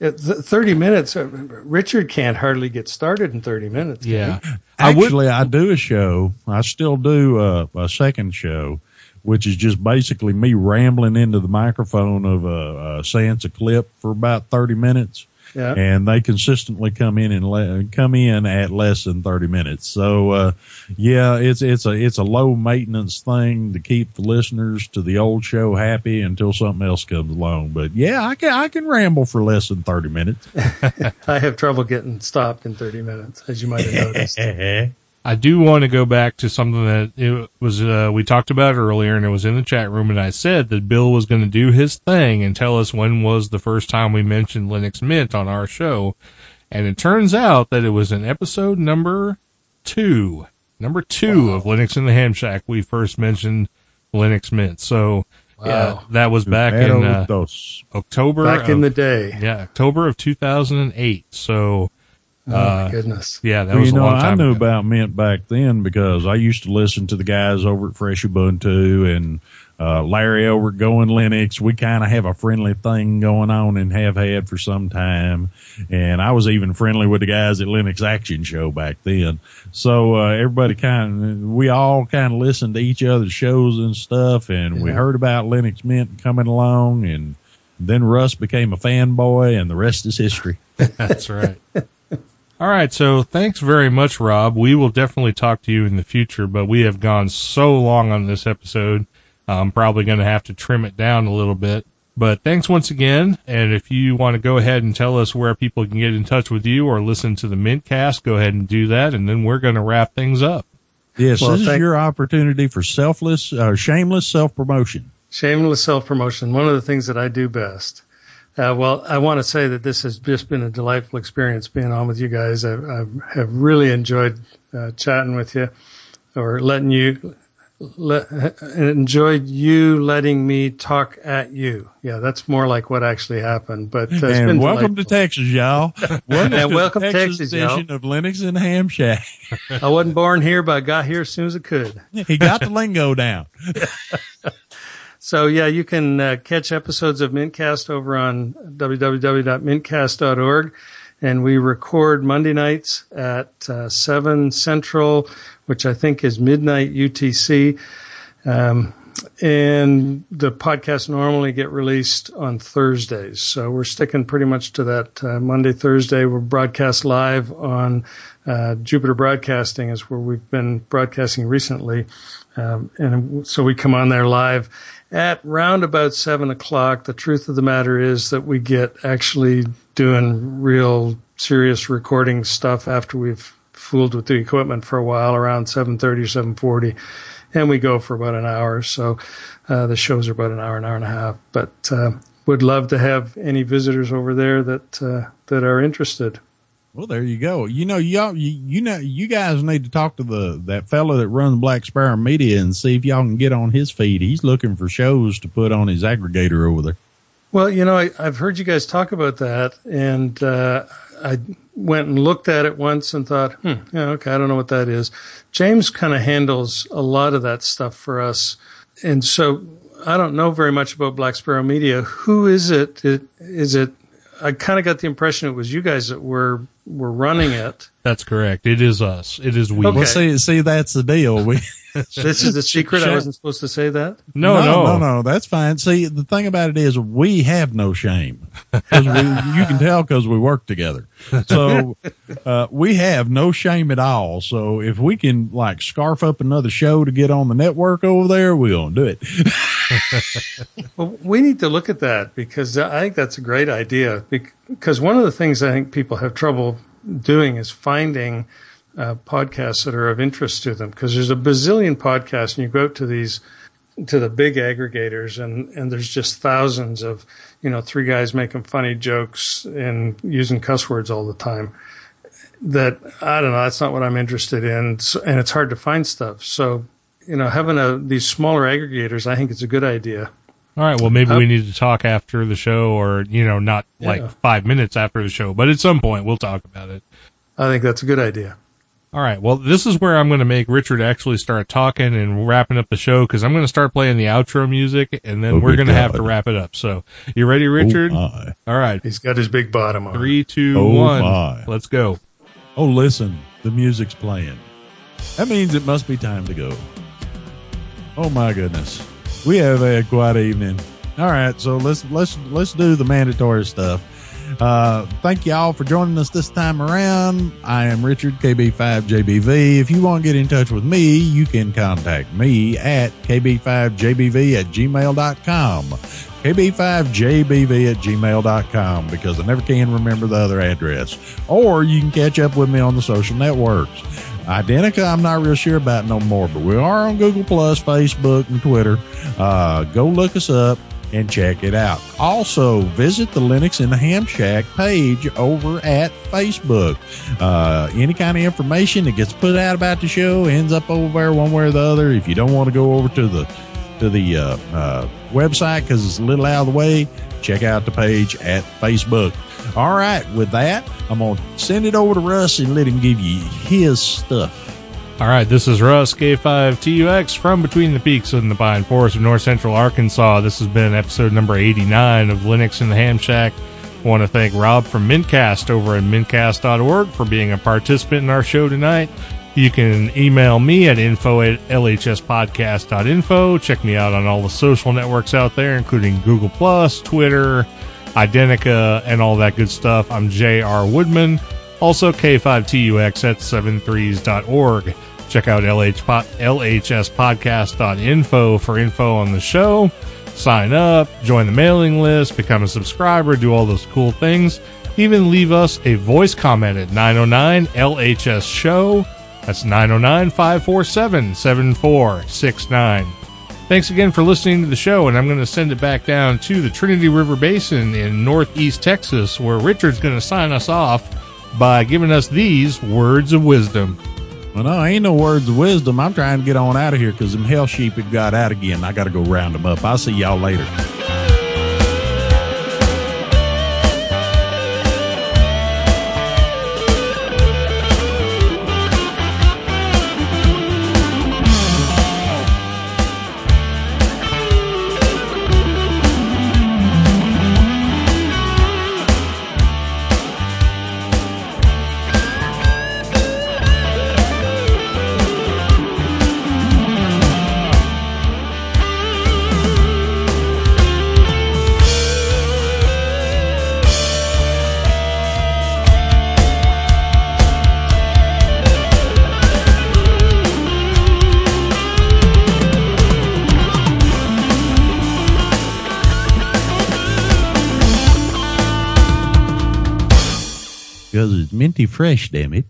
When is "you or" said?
106.66-107.00, 125.54-126.58